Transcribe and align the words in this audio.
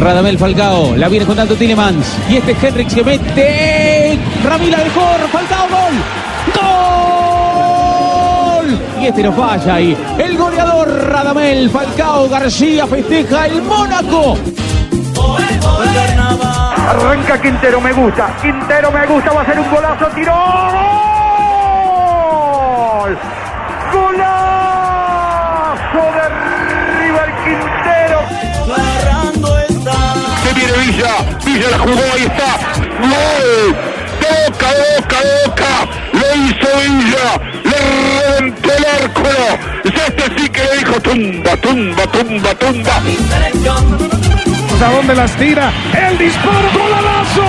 Radamel 0.00 0.38
Falcao, 0.38 0.96
la 0.96 1.08
viene 1.08 1.26
contando 1.26 1.54
Tillemans. 1.54 2.16
Y 2.30 2.38
este 2.38 2.56
Henrix 2.60 2.94
que 2.94 3.04
mete. 3.04 4.18
Ramila 4.42 4.78
dejó, 4.78 5.02
Falcao, 5.30 5.68
gol. 5.68 5.92
¡Gol! 8.64 8.78
Y 8.98 9.06
este 9.06 9.22
no 9.22 9.32
falla 9.32 9.74
ahí. 9.74 9.94
El 10.18 10.38
goleador 10.38 10.88
Radamel 11.06 11.68
Falcao 11.68 12.30
García 12.30 12.86
festeja 12.86 13.46
el 13.46 13.60
Mónaco. 13.62 14.38
Arranca 16.88 17.40
Quintero, 17.42 17.78
me 17.82 17.92
gusta. 17.92 18.34
Quintero 18.40 18.90
me 18.90 19.06
gusta, 19.06 19.32
va 19.32 19.42
a 19.42 19.44
ser 19.44 19.60
un 19.60 19.70
golazo, 19.70 20.06
tiró. 20.14 20.32
¡Gol! 23.02 23.18
Se 30.50 30.56
viene 30.56 30.72
Villa, 30.78 31.14
Villa 31.44 31.70
la 31.70 31.78
jugó, 31.78 32.02
ahí 32.12 32.24
está. 32.24 32.58
¡Gol! 33.00 33.76
Boca, 34.20 34.66
boca, 34.96 35.16
boca. 35.46 35.72
Lo 36.12 36.26
hizo 36.44 36.68
Villa. 36.82 37.26
Le 37.62 37.78
reventó 38.32 38.68
el 38.72 38.84
arco. 38.84 39.30
Este 39.84 40.24
sí 40.36 40.48
que 40.48 40.64
le 40.64 40.76
dijo 40.78 41.00
tumba, 41.00 41.56
tumba, 41.58 42.06
tumba, 42.06 42.54
tumba. 42.56 43.00
Selección. 43.28 43.98
¿A 44.84 44.90
dónde 44.90 45.14
las 45.14 45.32
tira? 45.36 45.72
El 45.94 46.18
disparo, 46.18 46.68
golalazo. 46.74 47.42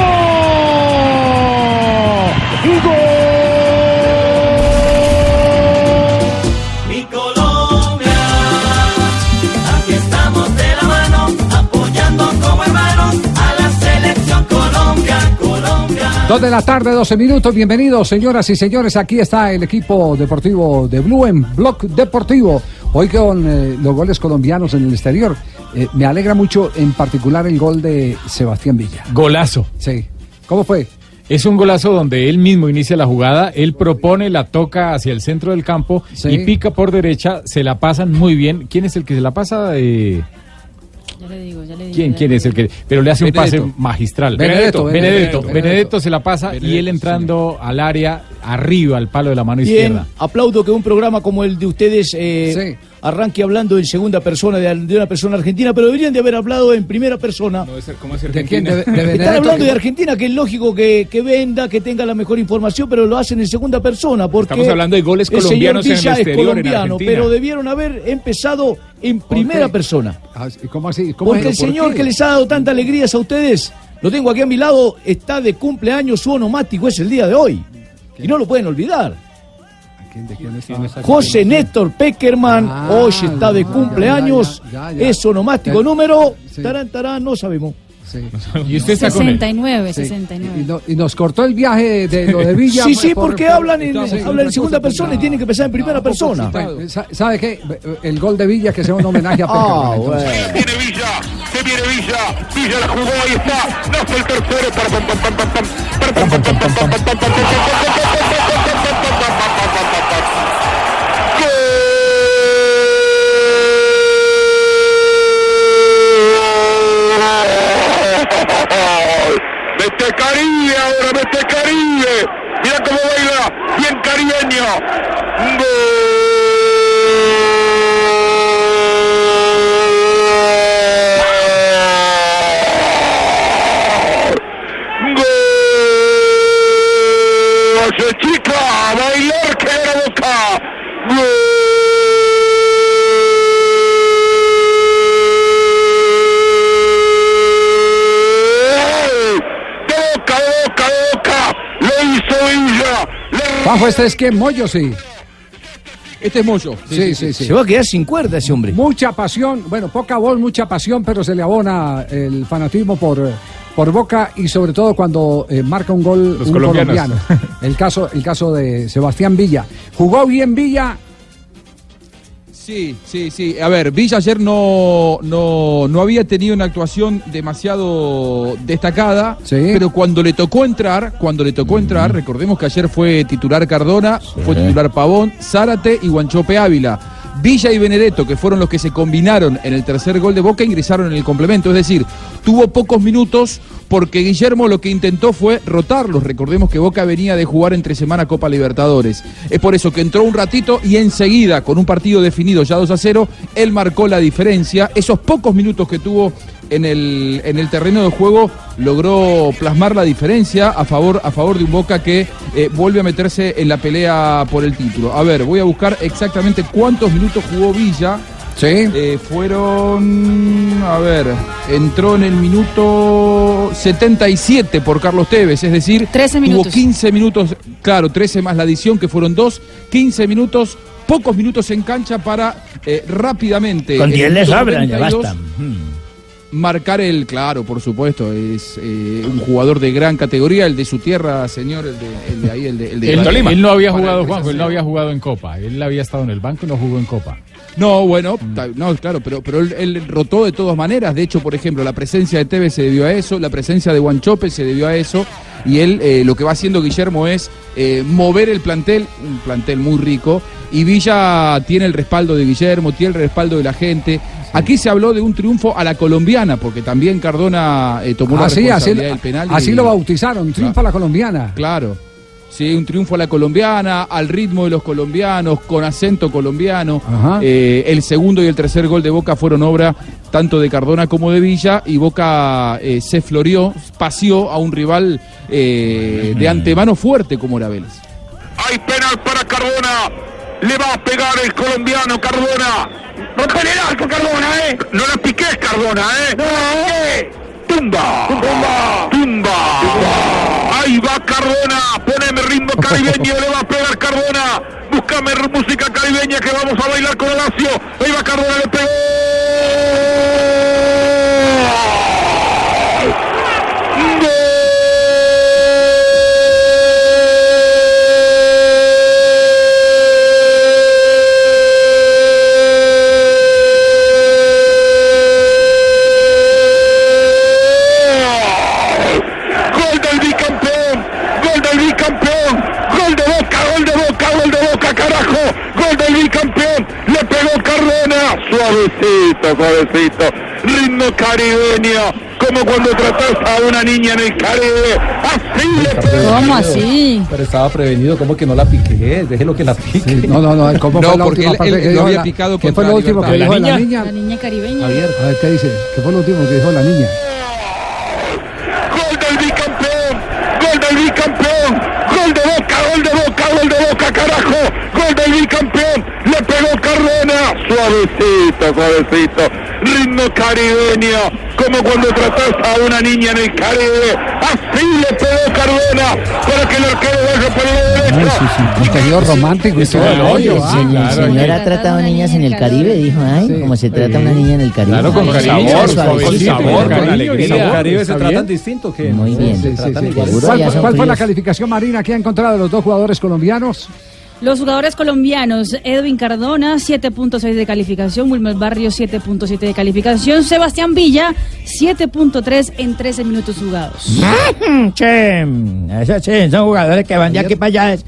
Gol. 2.83 3.30
Dos 16.31 16.39
de 16.39 16.49
la 16.49 16.61
tarde, 16.61 16.91
12 16.93 17.17
minutos. 17.17 17.53
Bienvenidos, 17.53 18.07
señoras 18.07 18.49
y 18.49 18.55
señores. 18.55 18.95
Aquí 18.95 19.19
está 19.19 19.51
el 19.51 19.63
equipo 19.63 20.15
deportivo 20.15 20.88
de 20.88 21.01
Blue 21.01 21.25
en 21.25 21.45
Block 21.57 21.83
Deportivo. 21.83 22.61
Hoy 22.93 23.09
con 23.09 23.45
eh, 23.45 23.77
los 23.83 23.93
goles 23.93 24.17
colombianos 24.17 24.73
en 24.73 24.85
el 24.85 24.93
exterior. 24.93 25.35
Eh, 25.75 25.89
me 25.93 26.05
alegra 26.05 26.33
mucho, 26.33 26.71
en 26.77 26.93
particular, 26.93 27.47
el 27.47 27.59
gol 27.59 27.81
de 27.81 28.16
Sebastián 28.28 28.78
Villa. 28.78 29.03
Golazo. 29.11 29.66
Sí. 29.78 30.06
¿Cómo 30.47 30.63
fue? 30.63 30.88
Es 31.28 31.45
un 31.45 31.57
golazo 31.57 31.91
donde 31.91 32.29
él 32.29 32.38
mismo 32.38 32.69
inicia 32.69 32.95
la 32.95 33.06
jugada, 33.06 33.50
él 33.50 33.73
propone, 33.73 34.29
la 34.29 34.45
toca 34.45 34.94
hacia 34.94 35.11
el 35.11 35.19
centro 35.19 35.51
del 35.51 35.66
campo 35.66 36.06
Sí. 36.13 36.29
y 36.29 36.45
pica 36.45 36.72
por 36.72 36.91
derecha, 36.91 37.41
se 37.44 37.61
la 37.61 37.77
pasan 37.77 38.13
muy 38.13 38.35
bien. 38.35 38.67
¿Quién 38.69 38.85
es 38.85 38.95
el 38.95 39.03
que 39.03 39.16
se 39.16 39.22
la 39.22 39.31
pasa? 39.31 39.72
Eh, 39.75 40.23
Ya 41.21 41.27
le 41.27 41.39
digo, 41.43 41.63
ya 41.63 41.75
le 41.75 41.83
digo. 41.85 41.95
¿Quién, 41.95 42.13
quién 42.13 42.31
es 42.33 42.45
el 42.47 42.53
que? 42.53 42.69
Pero 42.87 43.01
le 43.03 43.11
hace 43.11 43.25
un 43.25 43.31
pase 43.31 43.61
magistral. 43.77 44.37
Benedetto, 44.37 44.85
Benedetto, 44.85 44.85
Benedetto, 44.85 45.41
Benedetto, 45.41 45.53
Benedetto. 45.67 45.99
se 45.99 46.09
la 46.09 46.19
pasa 46.21 46.55
y 46.55 46.77
él 46.77 46.87
entrando 46.87 47.57
al 47.61 47.79
área 47.79 48.23
arriba, 48.43 48.97
al 48.97 49.07
palo 49.07 49.29
de 49.29 49.35
la 49.35 49.43
mano 49.43 49.61
Bien, 49.61 49.69
izquierda. 49.93 50.07
aplaudo 50.17 50.63
que 50.65 50.71
un 50.71 50.81
programa 50.81 51.21
como 51.21 51.43
el 51.43 51.59
de 51.59 51.65
ustedes 51.67 52.15
eh, 52.17 52.77
Sí. 52.79 52.87
Arranque 53.01 53.41
hablando 53.44 53.78
en 53.78 53.85
segunda 53.85 54.19
persona 54.19 54.57
de, 54.59 54.75
de 54.75 54.95
una 54.95 55.07
persona 55.07 55.35
argentina, 55.38 55.73
pero 55.73 55.88
deberían 55.88 56.13
de 56.13 56.19
haber 56.19 56.35
hablado 56.35 56.73
en 56.73 56.85
primera 56.85 57.17
persona. 57.17 57.66
¿De 58.31 58.45
quién? 58.45 58.63
¿De, 58.63 58.84
de 58.84 59.12
Están 59.13 59.35
hablando 59.38 59.66
de 59.66 59.72
Argentina, 59.72 60.16
que 60.16 60.25
es 60.25 60.31
lógico 60.31 60.73
que, 60.75 61.07
que 61.09 61.22
venda, 61.22 61.67
que 61.67 61.81
tenga 61.81 62.06
la 62.06 62.13
mejor 62.16 62.38
información, 62.39 62.88
pero 62.89 63.06
lo 63.06 63.17
hacen 63.17 63.39
en 63.39 63.47
segunda 63.47 63.79
persona. 63.79 64.28
Porque 64.28 64.53
Estamos 64.53 64.67
hablando 64.69 64.95
de 64.95 65.01
goles 65.01 65.29
el 65.31 65.41
señor 65.41 65.73
colombianos 65.73 65.85
en 65.85 65.91
el 65.91 65.97
Villa 65.97 66.13
es 66.13 66.28
en 66.28 66.35
colombiano, 66.35 66.78
Argentina. 66.95 67.12
pero 67.12 67.29
debieron 67.29 67.67
haber 67.67 68.03
empezado 68.06 68.78
en 69.01 69.19
primera 69.19 69.69
persona. 69.69 70.19
Ah, 70.35 70.47
¿Cómo 70.69 70.89
así? 70.89 71.13
¿Cómo 71.13 71.31
Porque 71.31 71.47
el 71.47 71.53
es? 71.53 71.59
¿Por 71.59 71.68
señor 71.69 71.89
qué? 71.91 71.97
que 71.97 72.03
les 72.03 72.22
ha 72.22 72.28
dado 72.28 72.47
tanta 72.47 72.72
alegrías 72.72 73.13
a 73.16 73.18
ustedes, 73.18 73.73
lo 74.01 74.12
tengo 74.12 74.29
aquí 74.29 74.41
a 74.41 74.45
mi 74.45 74.57
lado, 74.57 74.95
está 75.06 75.41
de 75.41 75.56
cumpleaños, 75.56 76.19
su 76.22 76.33
onomático 76.33 76.88
es 76.88 77.00
el 77.00 77.09
día 77.09 77.28
de 77.28 77.33
hoy. 77.35 77.63
Y 78.19 78.28
no 78.28 78.38
lo 78.38 78.45
pueden 78.45 78.68
olvidar. 78.68 79.16
¿Quién- 80.11 80.27
de 80.27 80.35
quién 80.35 80.55
está? 80.57 81.01
José 81.03 81.45
Néstor 81.45 81.91
Peckerman, 81.94 82.67
Ah, 82.69 82.89
hoy 82.91 83.11
está 83.11 83.53
de 83.53 83.63
ya, 83.63 83.69
cumpleaños, 83.69 84.61
ya, 84.72 84.91
ya, 84.91 84.97
ya. 84.99 85.07
es 85.09 85.25
número, 85.83 86.35
Sí. 86.53 86.61
tarán, 86.61 86.89
tarán, 86.89 87.23
no 87.23 87.35
sabemos. 87.35 87.73
Sí. 88.05 88.19
Y 88.67 88.75
usted 88.75 88.91
está 88.94 89.09
con 89.09 89.21
él. 89.21 89.35
69, 89.39 89.94
Sí. 89.94 90.01
69. 90.01 90.59
Y, 90.59 90.63
no- 90.66 90.81
y 90.85 90.95
nos 90.97 91.16
cortó 91.16 91.45
el 91.45 91.53
viaje 91.53 91.83
de, 91.83 92.25
de 92.25 92.29
lo 92.33 92.39
de 92.39 92.53
Villa. 92.55 92.83
Sí, 92.83 92.94
sí, 92.94 93.13
por- 93.16 93.27
porque 93.27 93.45
por- 93.45 93.53
hablan 93.53 93.81
en, 93.83 93.94
Sí, 94.09 94.19
hablan 94.19 94.47
en 94.47 94.51
segunda 94.51 94.81
persona 94.81 95.13
y 95.16 95.17
tienen 95.17 95.39
que 95.39 95.44
empezar 95.44 95.67
en 95.67 95.71
primera 95.71 96.01
persona. 96.01 96.51
¿Sabe 97.11 97.39
qué? 97.39 97.61
El 98.03 98.19
gol 98.19 98.38
de 98.38 98.47
Villa 98.47 98.73
que 98.73 98.83
sea 98.83 98.95
un 98.95 99.05
homenaje 99.05 99.44
a 99.44 99.45
Ah, 99.50 99.91
Peckerman. 99.94 100.00
bueno. 100.07 100.23
Viene 100.53 100.73
Villa, 100.85 101.21
se 101.53 101.63
viene 101.63 101.81
Villa. 101.88 102.47
Villa 102.53 102.79
la 102.81 102.88
jugó, 102.89 103.11
ahí 103.23 103.33
está. 103.33 103.81
No 103.88 104.05
fue 104.05 104.17
el 104.17 104.25
tercero. 104.25 104.71
Caribe 120.13 120.75
ahora, 120.77 121.11
mete 121.13 121.39
Caribe. 121.47 122.16
Mira 122.63 122.79
cómo 122.83 122.99
baila, 123.09 123.41
bien 123.77 123.95
caribeño. 124.01 124.67
¡Gol! 125.57 125.81
¡Gol! 137.75 137.89
¡Se 137.97 138.07
chica! 138.19 138.59
¡A 138.59 138.94
bailar 138.95 139.51
que 139.57 139.66
la 139.66 139.94
boca! 140.03 140.35
¡Gol! 141.09 141.51
¡De 149.88 149.95
boca, 150.13 150.35
de 150.39 150.50
boca, 150.63 150.85
de 150.88 151.00
boca! 151.13 151.39
¡Lo 151.79 151.94
hizo 152.03 152.38
Villa! 152.47 152.95
¡Le 153.31 153.45
Juanjo, 153.71 153.87
este 153.87 154.05
es 154.05 154.15
que 154.15 154.31
Moyo, 154.31 154.67
sí. 154.67 154.91
Este 156.19 156.39
es 156.39 156.45
Moyo. 156.45 156.75
Sí, 156.89 157.15
sí, 157.15 157.31
sí. 157.33 157.45
Se 157.45 157.53
va 157.53 157.62
a 157.62 157.65
quedar 157.65 157.85
sin 157.85 158.03
cuerda 158.06 158.38
ese 158.38 158.51
hombre. 158.51 158.73
Mucha 158.73 159.12
pasión, 159.13 159.63
bueno, 159.69 159.88
poca 159.88 160.18
voz, 160.18 160.38
mucha 160.38 160.68
pasión, 160.68 161.03
pero 161.03 161.23
se 161.23 161.33
le 161.33 161.41
abona 161.41 162.06
el 162.09 162.45
fanatismo 162.45 162.95
por, 162.97 163.31
por 163.75 163.91
Boca 163.91 164.31
y 164.35 164.47
sobre 164.50 164.73
todo 164.73 164.94
cuando 164.94 165.47
eh, 165.50 165.63
marca 165.63 165.94
un 165.94 166.03
gol 166.03 166.38
Los 166.39 166.47
un 166.47 166.53
colombianos. 166.53 166.95
colombiano. 166.95 167.50
El 167.62 167.75
caso, 167.77 168.09
el 168.13 168.21
caso 168.23 168.51
de 168.53 168.89
Sebastián 168.89 169.38
Villa. 169.38 169.65
Jugó 169.95 170.25
bien 170.25 170.53
Villa, 170.53 170.97
Sí, 172.63 172.96
sí, 173.06 173.31
sí. 173.31 173.60
A 173.60 173.68
ver, 173.69 173.92
Villa 173.92 174.18
ayer 174.18 174.40
no, 174.40 175.18
no, 175.24 175.88
no 175.90 176.00
había 176.02 176.24
tenido 176.25 176.54
una 176.54 176.66
actuación 176.66 177.24
demasiado 177.31 178.56
destacada, 178.66 179.38
Sí. 179.44 179.56
pero 179.74 179.90
cuando 179.90 180.22
le 180.22 180.34
tocó 180.34 180.63
entrar, 180.63 181.13
cuando 181.18 181.44
le 181.44 181.54
tocó 181.54 181.80
entrar, 181.80 182.13
recordemos 182.13 182.60
que 182.60 182.68
ayer 182.68 182.88
fue 182.88 183.25
titular 183.25 183.68
Cardona, 183.68 184.19
fue 184.46 184.56
titular 184.56 184.92
Pavón, 184.92 185.34
Zárate 185.42 185.98
y 186.04 186.08
Guanchope 186.08 186.58
Ávila. 186.58 187.00
Villa 187.42 187.72
y 187.72 187.78
Benedetto, 187.78 188.28
que 188.28 188.38
fueron 188.38 188.60
los 188.60 188.69
que 188.69 188.80
se 188.80 188.92
combinaron 188.92 189.60
en 189.63 189.74
el 189.74 189.83
tercer 189.83 190.19
gol 190.19 190.36
de 190.36 190.42
Boca, 190.42 190.63
ingresaron 190.63 191.07
en 191.07 191.13
el 191.13 191.24
complemento. 191.24 191.69
Es 191.69 191.75
decir, 191.75 192.06
tuvo 192.44 192.68
pocos 192.68 193.01
minutos 193.01 193.62
porque 193.88 194.19
Guillermo 194.19 194.68
lo 194.68 194.80
que 194.80 194.89
intentó 194.89 195.33
fue 195.33 195.60
rotarlos. 195.66 196.24
Recordemos 196.24 196.69
que 196.69 196.80
Boca 196.80 197.04
venía 197.04 197.36
de 197.36 197.45
jugar 197.45 197.74
entre 197.74 197.95
semana 197.95 198.28
Copa 198.28 198.48
Libertadores. 198.48 199.24
Es 199.50 199.60
por 199.60 199.75
eso 199.75 199.92
que 199.92 200.01
entró 200.01 200.24
un 200.24 200.33
ratito 200.33 200.80
y 200.83 200.98
enseguida, 200.98 201.62
con 201.63 201.78
un 201.78 201.86
partido 201.86 202.22
definido 202.22 202.63
ya 202.63 202.78
2 202.78 202.92
a 202.92 202.98
0, 202.98 203.28
él 203.56 203.72
marcó 203.72 204.07
la 204.07 204.19
diferencia. 204.19 204.92
Esos 204.95 205.19
pocos 205.19 205.54
minutos 205.54 205.88
que 205.88 206.00
tuvo 206.00 206.31
en 206.71 206.85
el, 206.85 207.41
en 207.44 207.59
el 207.59 207.69
terreno 207.69 208.01
de 208.01 208.09
juego 208.09 208.50
logró 208.77 209.51
plasmar 209.59 209.95
la 209.95 210.03
diferencia 210.03 210.69
a 210.69 210.85
favor, 210.85 211.21
a 211.23 211.29
favor 211.29 211.57
de 211.57 211.65
un 211.65 211.71
Boca 211.71 212.01
que 212.01 212.27
eh, 212.56 212.69
vuelve 212.73 213.01
a 213.01 213.03
meterse 213.03 213.53
en 213.57 213.68
la 213.68 213.77
pelea 213.77 214.45
por 214.50 214.63
el 214.63 214.75
título. 214.75 215.13
A 215.13 215.21
ver, 215.23 215.44
voy 215.44 215.59
a 215.59 215.63
buscar 215.63 215.97
exactamente 216.01 216.63
cuántos 216.63 217.12
minutos 217.12 217.44
jugó 217.51 217.73
Villa. 217.73 218.19
Sí. 218.56 218.68
Eh, 218.68 219.18
fueron, 219.18 220.81
a 220.83 221.00
ver, 221.00 221.27
entró 221.69 222.15
en 222.15 222.23
el 222.23 222.33
minuto 222.33 223.71
77 223.74 224.81
por 224.81 225.00
Carlos 225.00 225.29
Tevez, 225.29 225.63
es 225.63 225.71
decir, 225.71 226.07
13 226.12 226.38
tuvo 226.38 226.41
minutos. 226.41 226.74
15 226.74 227.12
minutos, 227.12 227.56
claro, 227.81 228.09
13 228.09 228.41
más 228.41 228.56
la 228.56 228.63
adición 228.63 229.00
que 229.00 229.07
fueron 229.07 229.33
dos, 229.33 229.62
15 229.89 230.27
minutos, 230.27 230.77
pocos 231.07 231.35
minutos 231.35 231.71
en 231.71 231.81
cancha 231.81 232.19
para 232.19 232.65
eh, 232.85 233.03
rápidamente. 233.07 233.97
Con 233.97 234.09
en 234.09 234.15
10 234.15 234.27
el 234.27 234.33
le 234.33 234.39
minuto 234.41 234.59
sobran, 234.59 234.88
ya 234.88 234.97
92, 234.97 235.24
basta. 235.24 235.90
Marcar 236.51 237.01
el, 237.01 237.25
claro, 237.25 237.63
por 237.63 237.81
supuesto, 237.81 238.31
es 238.31 238.77
eh, 238.81 239.24
un 239.25 239.39
jugador 239.39 239.80
de 239.80 239.92
gran 239.92 240.18
categoría, 240.18 240.65
el 240.65 240.75
de 240.75 240.86
su 240.86 241.00
tierra, 241.00 241.48
señor, 241.48 241.86
el 241.88 242.00
de, 242.00 242.33
el 242.33 242.42
de 242.42 242.51
ahí, 242.51 242.65
el 242.68 242.77
de, 242.77 242.92
el 242.92 243.00
de 243.00 243.13
Él, 243.13 243.24
Tolima. 243.24 243.51
él 243.51 243.62
no 243.62 243.69
había 243.69 243.92
jugado, 243.92 244.25
Juanjo, 244.25 244.50
él 244.50 244.57
no 244.57 244.65
había 244.65 244.83
jugado 244.83 245.12
en 245.12 245.19
Copa. 245.19 245.57
Él 245.57 245.81
había 245.81 246.01
estado 246.01 246.24
en 246.24 246.30
el 246.30 246.39
banco 246.39 246.65
y 246.65 246.69
no 246.69 246.77
jugó 246.77 247.00
en 247.00 247.06
Copa. 247.06 247.38
No, 247.77 248.06
bueno, 248.06 248.38
no, 248.75 248.95
claro, 248.95 249.21
pero, 249.21 249.42
pero 249.42 249.62
él, 249.62 249.74
él 249.77 250.07
rotó 250.07 250.44
de 250.44 250.51
todas 250.51 250.75
maneras. 250.75 251.15
De 251.15 251.21
hecho, 251.21 251.39
por 251.39 251.56
ejemplo, 251.56 251.83
la 251.83 251.94
presencia 251.94 252.39
de 252.39 252.45
Tevez 252.45 252.74
se 252.74 252.83
debió 252.83 253.06
a 253.06 253.13
eso, 253.13 253.39
la 253.39 253.50
presencia 253.50 253.94
de 253.94 254.00
Guanchope 254.00 254.50
se 254.50 254.65
debió 254.65 254.88
a 254.88 254.95
eso. 254.95 255.25
Y 255.65 255.80
él 255.80 256.00
eh, 256.01 256.24
lo 256.25 256.36
que 256.36 256.44
va 256.44 256.51
haciendo 256.51 256.81
Guillermo 256.81 257.27
es 257.27 257.50
eh, 257.75 258.03
mover 258.06 258.50
el 258.50 258.62
plantel, 258.62 259.06
un 259.24 259.38
plantel 259.39 259.80
muy 259.80 259.98
rico. 259.98 260.42
Y 260.71 260.83
Villa 260.83 261.63
tiene 261.68 261.86
el 261.86 261.94
respaldo 261.94 262.36
de 262.36 262.45
Guillermo, 262.45 262.92
tiene 262.94 263.15
el 263.15 263.21
respaldo 263.21 263.57
de 263.57 263.63
la 263.63 263.74
gente. 263.74 264.19
Aquí 264.53 264.77
se 264.77 264.89
habló 264.89 265.13
de 265.13 265.21
un 265.21 265.33
triunfo 265.33 265.77
a 265.77 265.83
la 265.83 265.95
colombiana, 265.95 266.57
porque 266.57 266.81
también 266.81 267.19
Cardona 267.19 268.01
eh, 268.03 268.15
tomó 268.15 268.36
la 268.36 268.45
Así, 268.45 268.62
así, 268.69 268.92
responsabilidad 268.94 269.09
del 269.09 269.19
penal. 269.19 269.48
así 269.51 269.71
lo 269.71 269.86
bautizaron, 269.86 270.51
triunfa 270.53 270.83
la 270.83 270.92
colombiana. 270.92 271.51
Claro. 271.56 271.95
Sí, 272.50 272.75
un 272.75 272.86
triunfo 272.86 273.15
a 273.15 273.18
la 273.18 273.27
colombiana, 273.27 274.03
al 274.03 274.27
ritmo 274.27 274.65
de 274.65 274.71
los 274.71 274.83
colombianos, 274.83 275.62
con 275.62 275.86
acento 275.86 276.30
colombiano. 276.30 277.01
Eh, 277.42 277.86
el 277.88 278.03
segundo 278.03 278.44
y 278.44 278.48
el 278.48 278.56
tercer 278.56 278.89
gol 278.89 279.01
de 279.01 279.09
Boca 279.09 279.38
fueron 279.38 279.63
obra 279.63 279.95
tanto 280.31 280.59
de 280.59 280.69
Cardona 280.69 281.07
como 281.07 281.31
de 281.31 281.39
Villa 281.39 281.81
y 281.86 281.95
Boca 281.95 282.77
eh, 282.81 283.00
se 283.00 283.21
floreó, 283.21 283.74
paseó 283.98 284.51
a 284.51 284.57
un 284.57 284.74
rival 284.74 285.21
eh, 285.50 286.36
de 286.38 286.50
antemano 286.50 286.95
fuerte 286.95 287.38
como 287.38 287.57
era 287.57 287.69
Vélez. 287.69 287.94
Hay 288.57 288.77
penal 288.80 289.18
para 289.24 289.45
Cardona. 289.45 290.09
Le 290.62 290.77
va 290.77 290.94
a 290.94 291.03
pegar 291.03 291.33
el 291.44 291.53
colombiano 291.53 292.19
Cardona. 292.19 293.11
Rompe 293.38 293.62
el 293.62 293.80
arco 293.80 294.07
Cardona, 294.07 294.48
¿eh? 294.68 294.78
No 294.92 295.07
la 295.07 295.18
piques 295.18 295.57
Cardona, 295.57 296.01
¿eh? 296.01 296.36
No, 296.38 296.44
¿eh? 296.44 297.31
Tumba. 297.68 298.28
Tumba. 298.28 299.10
Tumba. 299.12 300.80
Ahí 300.81 301.00
va 301.00 301.19
Cardona. 301.25 301.80
Poneme 302.06 302.42
ritmo 302.44 302.74
caribeño. 302.81 303.33
le 303.39 303.50
va 303.50 303.60
a 303.60 303.63
pegar 303.63 303.98
Cardona. 303.98 304.62
Búscame 304.92 305.36
música 305.54 305.86
caribeña 305.92 306.39
que 306.39 306.51
vamos 306.51 306.86
a 306.86 306.89
bailar 306.89 307.18
con 307.18 307.30
Horacio. 307.30 307.69
Ahí 308.04 308.12
va 308.12 308.24
Cardona, 308.24 308.57
le 308.57 308.68
pegó. 308.68 309.40
Suavecito, 338.51 339.56
suavecito, 339.56 340.25
ritmo 340.63 341.06
caribeño, 341.15 342.01
como 342.39 342.65
cuando 342.65 342.89
tratas 342.92 343.36
a 343.45 343.68
una 343.68 343.83
niña 343.83 344.13
en 344.13 344.19
el 344.19 344.38
Caribe, 344.38 344.98
así 345.24 345.68
le. 345.68 346.25
¿Cómo 346.27 346.56
así? 346.56 347.24
Pero 347.30 347.44
estaba 347.44 347.69
prevenido, 347.69 348.18
como 348.18 348.36
que 348.36 348.45
no 348.45 348.56
la 348.56 348.65
piqué? 348.65 349.25
Déjelo 349.30 349.56
que 349.56 349.63
la 349.63 349.74
pique. 349.75 350.27
No, 350.27 350.42
no, 350.42 350.56
no, 350.56 350.80
¿cómo 350.80 351.00
No, 351.01 351.09
fue 351.09 351.18
la 351.18 351.25
última 351.25 351.51
él- 351.51 351.57
parte 351.57 351.74
él 351.75 351.81
que 351.81 351.89
dijo 351.89 352.01
había 352.03 352.18
la- 352.18 352.24
picado 352.24 352.57
¿Qué 352.59 352.74
fue 352.74 352.83
lo 352.86 352.95
último 352.95 353.21
que 353.21 353.31
Libertad. 353.31 353.53
dijo 353.56 353.59
¿La 353.59 353.69
la 353.71 353.77
niña? 353.77 353.86
niña? 353.86 354.06
La 354.06 354.12
niña 354.12 354.38
caribeña. 354.38 354.81
Javier, 354.88 355.09
a 355.21 355.25
ver, 355.27 355.38
¿qué 355.39 355.51
dice? 355.51 355.71
¿Qué 355.95 356.01
fue 356.01 356.12
lo 356.12 356.18
último 356.19 356.38
que 356.48 356.56
dijo 356.56 356.71
la 356.71 356.81
niña? 356.81 357.07
Gol 358.92 359.19
del 359.19 359.38
bicampeón, 359.45 360.13
gol 360.62 360.80
del 360.80 361.03
bicampeón, 361.06 361.71
gol 362.09 362.33
de 362.33 362.42
boca, 362.42 362.75
gol 362.92 363.03
de 363.03 363.09
boca, 363.12 363.44
gol 363.56 363.69
de 363.69 363.86
boca, 363.89 364.12
carajo, 364.12 364.59
gol 364.94 365.15
del 365.15 365.31
bicampeón, 365.42 366.06
le 366.25 366.38
pegó 366.44 366.81
Cardona, 366.81 367.50
suavecito, 367.68 368.74
suavecito, 368.74 369.42
ritmo 369.81 370.24
caribeño, 370.34 371.19
como 371.58 371.84
cuando 371.84 372.08
tratas 372.10 372.52
a 372.63 372.86
una 372.86 373.02
niña 373.02 373.31
en 373.31 373.38
el 373.38 373.56
Caribe, 373.56 374.16
así 374.42 374.86
le 374.86 375.16
pegó 375.16 375.54
Cardona, 375.54 376.24
para 376.48 376.69
que 376.69 376.75
el 376.78 376.84
arquero 376.86 377.18
vaya 377.25 377.56
por 377.56 377.66
la 377.66 378.04
derecha. 378.04 378.74
Contenido 378.80 379.22
romántico 379.22 379.81
y 379.81 379.86
todo 379.86 380.08
el 380.12 380.19
rollo. 380.19 380.56
sí, 380.56 380.62
ah. 380.63 380.88
claro. 380.90 381.10
El 381.25 381.31
señor 381.34 381.52
ha 381.52 381.63
tratado 381.63 382.02
niñas 382.02 382.31
en 382.34 382.44
el 382.44 382.56
Caribe, 382.58 382.94
dijo, 382.96 383.22
ay, 383.24 383.60
como 383.62 383.75
se 383.75 383.90
trata 383.90 384.19
una 384.19 384.31
niña 384.31 384.56
en 384.56 384.62
el 384.62 384.72
Caribe. 384.74 384.92
Claro, 385.00 385.13
con 385.13 385.28
Ay, 385.30 385.34
cariño, 385.46 385.69
sabor, 385.69 385.86
con 385.86 385.90
suavecito. 386.19 386.46
sabor, 386.58 386.84
con 386.84 387.10
alegría. 387.10 387.46
en 387.56 387.62
el 387.62 387.72
Caribe 387.72 387.96
se 387.98 388.02
¿Está 388.04 388.16
tratan 388.18 388.31
bien? 388.34 388.48
distinto 388.48 388.94
que 388.94 389.13
Muy 389.13 389.36
bien. 389.36 389.56
Sí, 389.62 389.75
sí, 389.78 389.84
sí. 389.94 390.12
¿Cuál, 390.13 390.72
cuál 390.81 390.96
fue 390.96 391.06
la 391.06 391.16
calificación, 391.16 391.69
Marina, 391.69 392.02
que 392.04 392.13
ha 392.13 392.18
encontrado 392.18 392.54
de 392.54 392.60
los 392.60 392.72
dos 392.72 392.84
jugadores 392.84 393.19
colombianos? 393.19 393.88
Los 394.41 394.59
jugadores 394.59 394.95
colombianos, 394.95 395.75
Edwin 395.83 396.17
Cardona, 396.17 396.75
7.6 396.77 397.53
de 397.53 397.65
calificación, 397.67 398.31
Wilmer 398.31 398.55
Barrios, 398.55 398.99
7.7 398.99 399.59
de 399.59 399.73
calificación, 399.73 400.43
Sebastián 400.43 400.95
Villa, 400.95 401.35
7.3 401.65 402.73
en 402.79 402.97
13 402.97 403.23
minutos 403.23 403.57
jugados. 403.57 404.19
Che, 404.95 405.41
esos 406.01 406.23
sí, 406.23 406.49
son 406.49 406.65
jugadores 406.65 407.07
que 407.07 407.17
van 407.17 407.31
de 407.33 407.39
aquí 407.39 407.55
para 407.55 407.67
allá. 407.67 407.93
es- 407.93 408.05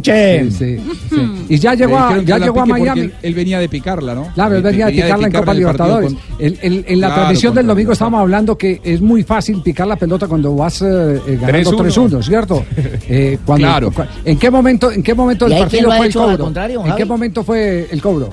Che. 0.00 0.50
Sí, 0.50 0.78
sí. 1.10 1.24
Y 1.50 1.58
ya 1.58 1.74
llegó 1.74 1.92
Le 1.92 2.20
a, 2.20 2.22
ya 2.22 2.38
llegó 2.38 2.60
a 2.62 2.66
Miami. 2.66 3.00
Él, 3.02 3.14
él 3.22 3.34
venía 3.34 3.58
de 3.58 3.68
picarla, 3.68 4.14
¿no? 4.14 4.28
Claro, 4.34 4.56
él 4.56 4.62
venía 4.62 4.86
de 4.86 4.92
picarla 4.92 5.26
en 5.26 5.32
Copa 5.32 5.52
Libertadores. 5.54 6.12
con- 6.14 6.20
El- 6.38 6.58
el- 6.62 6.84
en 6.88 7.00
la 7.00 7.08
Claro, 7.08 7.14
transmisión 7.22 7.54
del 7.54 7.66
domingo 7.66 7.92
estábamos 7.92 8.20
hablando 8.22 8.56
que 8.56 8.80
es 8.82 9.00
muy 9.02 9.22
fácil 9.24 9.60
picar 9.62 9.86
la 9.86 9.96
pelota 9.96 10.26
cuando 10.26 10.54
vas 10.56 10.80
eh, 10.80 11.20
eh, 11.26 11.38
ganando 11.40 11.72
3-1. 11.72 12.08
3-1, 12.18 12.22
¿cierto? 12.22 12.64
Eh, 13.12 13.38
cuando- 13.44 13.66
Claro. 13.66 13.92
¿En 14.24 14.38
qué 14.38 14.50
momento, 14.50 14.90
en 14.90 15.02
qué 15.02 15.14
momento 15.14 15.48
¿Y 15.48 15.49
del 15.54 15.62
partido 15.62 15.90
fue 15.90 16.06
el 16.06 16.12
cobro? 16.14 16.38
contrario, 16.44 16.78
¿En 16.80 16.84
qué 16.86 16.90
Javi? 16.92 17.04
momento 17.04 17.44
fue 17.44 17.88
el 17.90 18.00
cobro? 18.02 18.30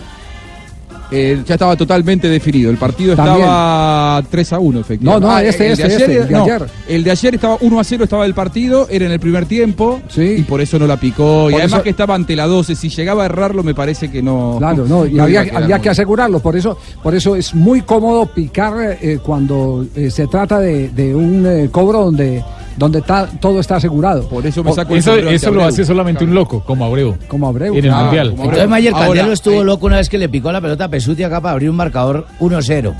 Eh, 1.09 1.41
ya 1.47 1.53
estaba 1.55 1.77
totalmente 1.77 2.27
definido. 2.27 2.69
El 2.69 2.75
partido 2.75 3.15
También. 3.15 3.37
estaba 3.37 4.21
3 4.29 4.51
a 4.53 4.59
1, 4.59 4.79
efectivamente. 4.81 5.25
No, 5.25 5.31
no, 5.31 5.37
Ah, 5.37 5.41
este, 5.41 5.67
el 5.67 5.71
este, 5.71 5.87
de 5.87 5.93
ayer, 5.95 6.01
este, 6.09 6.21
el 6.21 6.27
de 6.27 6.33
no, 6.33 6.43
ayer. 6.43 6.65
el 6.89 7.03
de 7.05 7.11
ayer 7.11 7.35
estaba 7.35 7.57
1 7.61 7.79
a 7.79 7.83
0, 7.85 8.03
estaba 8.03 8.25
el 8.25 8.33
partido, 8.33 8.87
era 8.89 9.05
en 9.05 9.13
el 9.13 9.19
primer 9.21 9.45
tiempo 9.45 10.01
Sí. 10.09 10.35
y 10.39 10.41
por 10.41 10.59
eso 10.59 10.77
no 10.77 10.85
la 10.85 10.97
picó. 10.99 11.49
y 11.49 11.53
Por 11.53 11.61
además 11.61 11.77
eso- 11.77 11.83
que 11.83 11.89
estaba 11.91 12.13
ante 12.13 12.35
la 12.35 12.45
12, 12.45 12.75
si 12.75 12.89
llegaba 12.89 13.23
a 13.23 13.27
errarlo 13.27 13.63
me 13.63 13.73
parece 13.73 14.11
que 14.11 14.21
no. 14.21 14.55
Claro, 14.57 14.85
no, 14.85 15.05
y 15.05 15.11
iba 15.13 15.23
había, 15.23 15.45
había 15.55 15.79
que 15.79 15.89
asegurarlo, 15.89 16.39
por 16.41 16.57
eso, 16.57 16.77
por 17.01 17.15
eso 17.15 17.37
es 17.37 17.55
muy 17.55 17.83
cómodo 17.83 18.25
picar 18.25 18.97
eh, 19.01 19.19
cuando 19.25 19.85
eh, 19.95 20.11
se 20.11 20.27
trata 20.27 20.59
de, 20.59 20.89
de 20.89 21.15
un 21.15 21.45
eh, 21.45 21.69
cobro 21.71 22.03
donde, 22.03 22.43
donde 22.77 22.99
está, 22.99 23.27
todo 23.39 23.59
está 23.59 23.75
asegurado. 23.77 24.27
Por 24.29 24.45
eso 24.45 24.63
me 24.63 24.71
saco 24.71 24.93
el 24.93 24.99
Eso, 24.99 25.15
eso 25.17 25.51
lo 25.51 25.63
hace 25.65 25.83
solamente 25.83 26.23
un 26.23 26.33
loco, 26.33 26.61
como 26.63 26.85
Abreu. 26.85 27.17
Como 27.27 27.47
Abreu. 27.47 27.75
En 27.75 27.83
el 27.85 27.91
Ah, 27.91 28.03
Mundial. 28.03 28.35
Entonces 28.37 28.69
Mayer 28.69 28.93
Candelo 28.93 29.33
estuvo 29.33 29.61
eh, 29.61 29.65
loco 29.65 29.87
una 29.87 29.97
vez 29.97 30.07
que 30.09 30.17
le 30.17 30.29
picó 30.29 30.51
la 30.51 30.61
pelota 30.61 30.85
a 30.85 30.87
Pesuti 30.87 31.23
acá 31.23 31.41
para 31.41 31.53
abrir 31.53 31.69
un 31.69 31.75
marcador 31.75 32.27
1-0. 32.39 32.93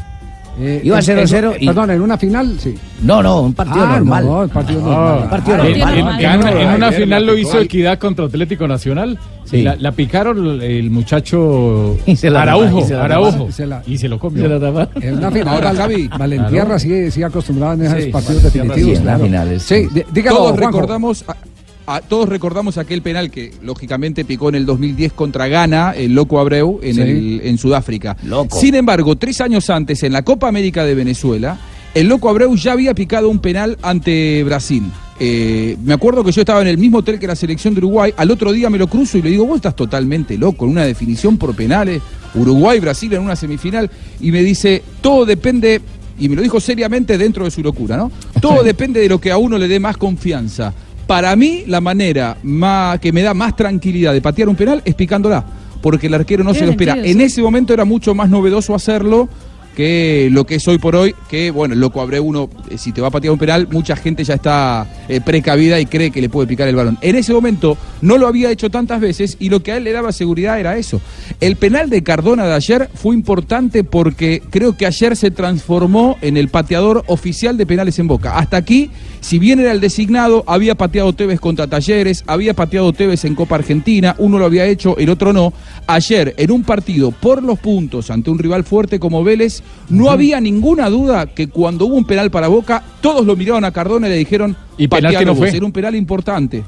Eh, 0.60 0.82
Iba 0.84 0.98
en- 1.00 1.04
0-0 1.06 1.54
en- 1.56 1.64
y- 1.64 1.66
Perdón, 1.68 1.92
en 1.92 2.02
una 2.02 2.18
final, 2.18 2.60
sí. 2.60 2.74
No, 3.04 3.22
no, 3.22 3.42
un 3.42 3.54
partido 3.54 3.84
Ah, 3.86 3.98
normal. 3.98 4.26
no, 4.26 4.44
el 4.44 4.50
partido 4.50 4.82
Ah, 4.86 4.90
normal. 4.90 5.20
Un 5.24 5.30
partido 5.30 5.56
en, 5.56 5.62
normal. 5.62 5.76
en- 5.78 5.80
normal. 6.06 6.20
en 6.26 6.40
una, 6.40 6.62
en 6.62 6.76
una 6.76 6.88
Ayer 6.88 7.02
final 7.02 7.26
lo 7.28 7.38
hizo 7.38 7.60
Equidad 7.60 8.00
contra 8.00 8.26
Atlético 8.26 8.68
Nacional. 8.68 9.20
Sí. 9.46 9.62
La, 9.62 9.76
la 9.78 9.92
picaron 9.94 10.62
el 10.62 10.90
muchacho 10.90 11.96
Y 12.06 12.16
se 12.18 12.30
la 12.30 12.42
Araujo, 12.42 12.80
y 12.80 12.84
se 12.84 12.94
la 12.96 13.06
Araujo, 13.06 13.48
y 13.48 13.52
se 13.54 13.66
la- 13.68 13.84
y 13.88 13.98
se 13.98 14.08
lo 14.10 14.20
comió. 14.20 14.44
Se 14.44 14.50
la. 14.50 14.90
En 15.00 15.18
una 15.20 15.32
final, 15.32 15.48
Ahora, 15.56 15.74
Javi. 15.76 16.08
Valentierra 16.10 16.66
Claro. 16.66 16.80
sí, 16.80 17.12
sí 17.12 17.24
acostumbrado 17.24 17.74
en 17.74 17.84
esos 17.84 18.04
Sí, 18.04 18.10
partidos 18.10 18.44
definitivos. 18.44 18.90
sí, 18.92 18.96
en 18.96 19.02
claro. 19.04 19.24
finales, 19.24 19.64
Sí, 19.64 19.84
sí. 19.84 19.90
dí- 19.94 20.06
dígalo, 20.12 20.38
Todos 20.38 20.52
Juanjo. 20.58 20.72
recordamos. 20.72 21.24
a- 21.28 21.36
a- 21.88 22.02
todos 22.02 22.30
recordamos 22.30 22.78
aquel 22.78 23.02
penal 23.02 23.32
que 23.32 23.52
lógicamente 23.64 24.24
picó 24.26 24.50
en 24.50 24.56
el 24.56 24.66
2010 24.66 25.14
contra 25.14 25.48
Ghana, 25.48 25.94
el 25.96 26.14
Loco 26.14 26.40
Abreu, 26.40 26.80
en, 26.84 26.96
Sí. 26.96 27.02
el- 27.02 27.42
en 27.44 27.58
Sudáfrica. 27.58 28.16
Loco. 28.24 28.60
Sin 28.60 28.76
embargo, 28.76 29.16
tres 29.16 29.42
años 29.42 29.70
antes, 29.70 30.04
en 30.04 30.14
la 30.14 30.22
Copa 30.22 30.48
América 30.48 30.84
de 30.86 30.94
Venezuela, 30.94 31.58
el 31.94 32.08
Loco 32.08 32.30
Abreu 32.30 32.56
ya 32.56 32.74
había 32.74 32.94
picado 32.94 33.30
un 33.30 33.40
penal 33.40 33.78
ante 33.82 34.44
Brasil. 34.44 34.84
Eh, 35.20 35.76
me 35.84 35.94
acuerdo 35.94 36.24
que 36.24 36.32
yo 36.32 36.42
estaba 36.42 36.62
en 36.62 36.68
el 36.68 36.78
mismo 36.78 37.00
hotel 37.00 37.18
que 37.18 37.26
la 37.26 37.36
selección 37.36 37.74
de 37.74 37.80
Uruguay. 37.80 38.14
Al 38.18 38.30
otro 38.30 38.52
día 38.52 38.70
me 38.70 38.78
lo 38.78 38.86
cruzo 38.88 39.18
y 39.18 39.24
le 39.24 39.32
digo, 39.32 39.48
vos 39.48 39.56
estás 39.56 39.76
totalmente 39.76 40.38
loco, 40.38 40.66
en 40.66 40.72
una 40.72 40.84
definición 40.86 41.38
por 41.38 41.56
penales. 41.56 42.02
Uruguay-Brasil 42.36 43.14
en 43.14 43.22
una 43.22 43.36
semifinal. 43.36 43.90
Y 44.22 44.32
me 44.32 44.44
dice, 44.44 44.84
todo 45.02 45.26
depende, 45.26 45.82
y 46.20 46.30
me 46.30 46.36
lo 46.36 46.42
dijo 46.44 46.60
seriamente 46.60 47.18
dentro 47.18 47.46
de 47.46 47.52
su 47.52 47.64
locura, 47.64 47.98
¿no? 47.98 48.12
Todo 48.42 48.62
depende 48.64 49.00
de 49.00 49.10
lo 49.10 49.20
que 49.20 49.32
a 49.32 49.38
uno 49.38 49.58
le 49.58 49.68
dé 49.68 49.80
más 49.80 49.98
confianza. 49.98 50.74
Para 51.08 51.36
mí, 51.36 51.64
la 51.68 51.80
manera 51.82 52.38
más, 52.44 53.00
que 53.00 53.12
me 53.14 53.22
da 53.22 53.34
más 53.34 53.56
tranquilidad 53.56 54.14
de 54.14 54.22
patear 54.22 54.50
un 54.50 54.56
penal 54.56 54.82
es 54.86 54.94
picándola. 54.94 55.44
Porque 55.82 56.08
el 56.08 56.14
arquero 56.14 56.44
no 56.44 56.54
se 56.54 56.66
lo 56.66 56.72
espera. 56.72 56.94
sentido, 56.94 57.12
En 57.14 57.20
sí. 57.20 57.26
ese 57.26 57.42
momento 57.42 57.74
era 57.74 57.86
mucho 57.86 58.14
más 58.14 58.30
novedoso 58.30 58.76
hacerlo 58.76 59.30
que 59.78 60.30
lo 60.32 60.48
que 60.48 60.56
es 60.56 60.68
hoy 60.68 60.80
por 60.80 60.96
hoy, 60.96 61.14
que 61.30 61.52
bueno, 61.52 61.76
loco 61.76 62.02
abre 62.02 62.20
uno, 62.20 62.50
eh, 62.68 62.80
si 62.80 62.92
te 62.92 63.00
va 63.00 63.10
a 63.10 63.12
patear 63.12 63.32
un 63.32 63.38
penal, 63.38 63.68
mucha 63.70 63.96
gente 63.96 64.24
ya 64.24 64.34
está 64.34 64.88
eh, 65.08 65.22
precavida 65.22 65.80
y 65.80 65.86
cree 65.86 66.10
que 66.10 66.20
le 66.20 66.30
puede 66.30 66.48
picar 66.48 66.68
el 66.68 66.76
balón. 66.76 66.98
En 67.02 67.16
ese 67.16 67.32
momento 67.32 67.78
no 68.02 68.18
lo 68.18 68.26
había 68.26 68.50
hecho 68.50 68.72
tantas 68.72 69.00
veces 69.00 69.38
y 69.40 69.50
lo 69.50 69.62
que 69.62 69.74
a 69.74 69.78
él 69.78 69.84
le 69.84 69.92
daba 69.92 70.12
seguridad 70.12 70.60
era 70.60 70.78
eso. 70.78 71.00
El 71.42 71.58
penal 71.58 71.92
de 71.92 72.02
Cardona 72.02 72.48
de 72.48 72.56
ayer 72.56 72.90
fue 72.96 73.14
importante 73.14 73.84
porque 73.84 74.42
creo 74.50 74.76
que 74.76 74.88
ayer 74.88 75.16
se 75.16 75.30
transformó 75.30 76.18
en 76.22 76.38
el 76.38 76.50
pateador 76.50 77.04
oficial 77.06 77.56
de 77.56 77.68
penales 77.68 78.00
en 78.00 78.08
Boca. 78.08 78.36
Hasta 78.36 78.58
aquí, 78.58 78.90
si 79.22 79.38
bien 79.38 79.60
era 79.60 79.72
el 79.72 79.80
designado, 79.80 80.44
había 80.48 80.74
pateado 80.74 81.14
Tevez 81.14 81.40
contra 81.40 81.68
Talleres, 81.68 82.24
había 82.26 82.56
pateado 82.56 82.94
Tevez 82.94 83.26
en 83.26 83.36
Copa 83.36 83.58
Argentina, 83.58 84.16
uno 84.18 84.40
lo 84.40 84.46
había 84.46 84.66
hecho, 84.66 84.98
el 84.98 85.12
otro 85.12 85.34
no. 85.34 85.54
Ayer, 85.86 86.34
en 86.38 86.50
un 86.50 86.64
partido 86.64 87.12
por 87.12 87.44
los 87.44 87.60
puntos 87.60 88.10
ante 88.10 88.32
un 88.32 88.40
rival 88.40 88.64
fuerte 88.64 89.00
como 89.00 89.24
Vélez, 89.24 89.62
no 89.90 90.10
había 90.12 90.40
ninguna 90.42 90.90
duda 90.90 91.28
que 91.28 91.48
cuando 91.50 91.86
hubo 91.86 91.96
un 91.96 92.06
penal 92.06 92.30
para 92.32 92.48
Boca, 92.48 92.84
todos 93.02 93.26
lo 93.26 93.36
miraron 93.36 93.64
a 93.66 93.72
Cardona 93.72 94.08
y 94.08 94.12
le 94.12 94.18
dijeron, 94.18 94.56
¿Y 94.78 94.88
penal 94.88 95.12
que 95.12 95.16
"Patealo 95.18 95.26
no 95.34 95.40
vos". 95.40 95.50
fue? 95.50 95.58
Era 95.58 95.66
un 95.66 95.72
penal 95.72 95.96
importante. 95.96 96.64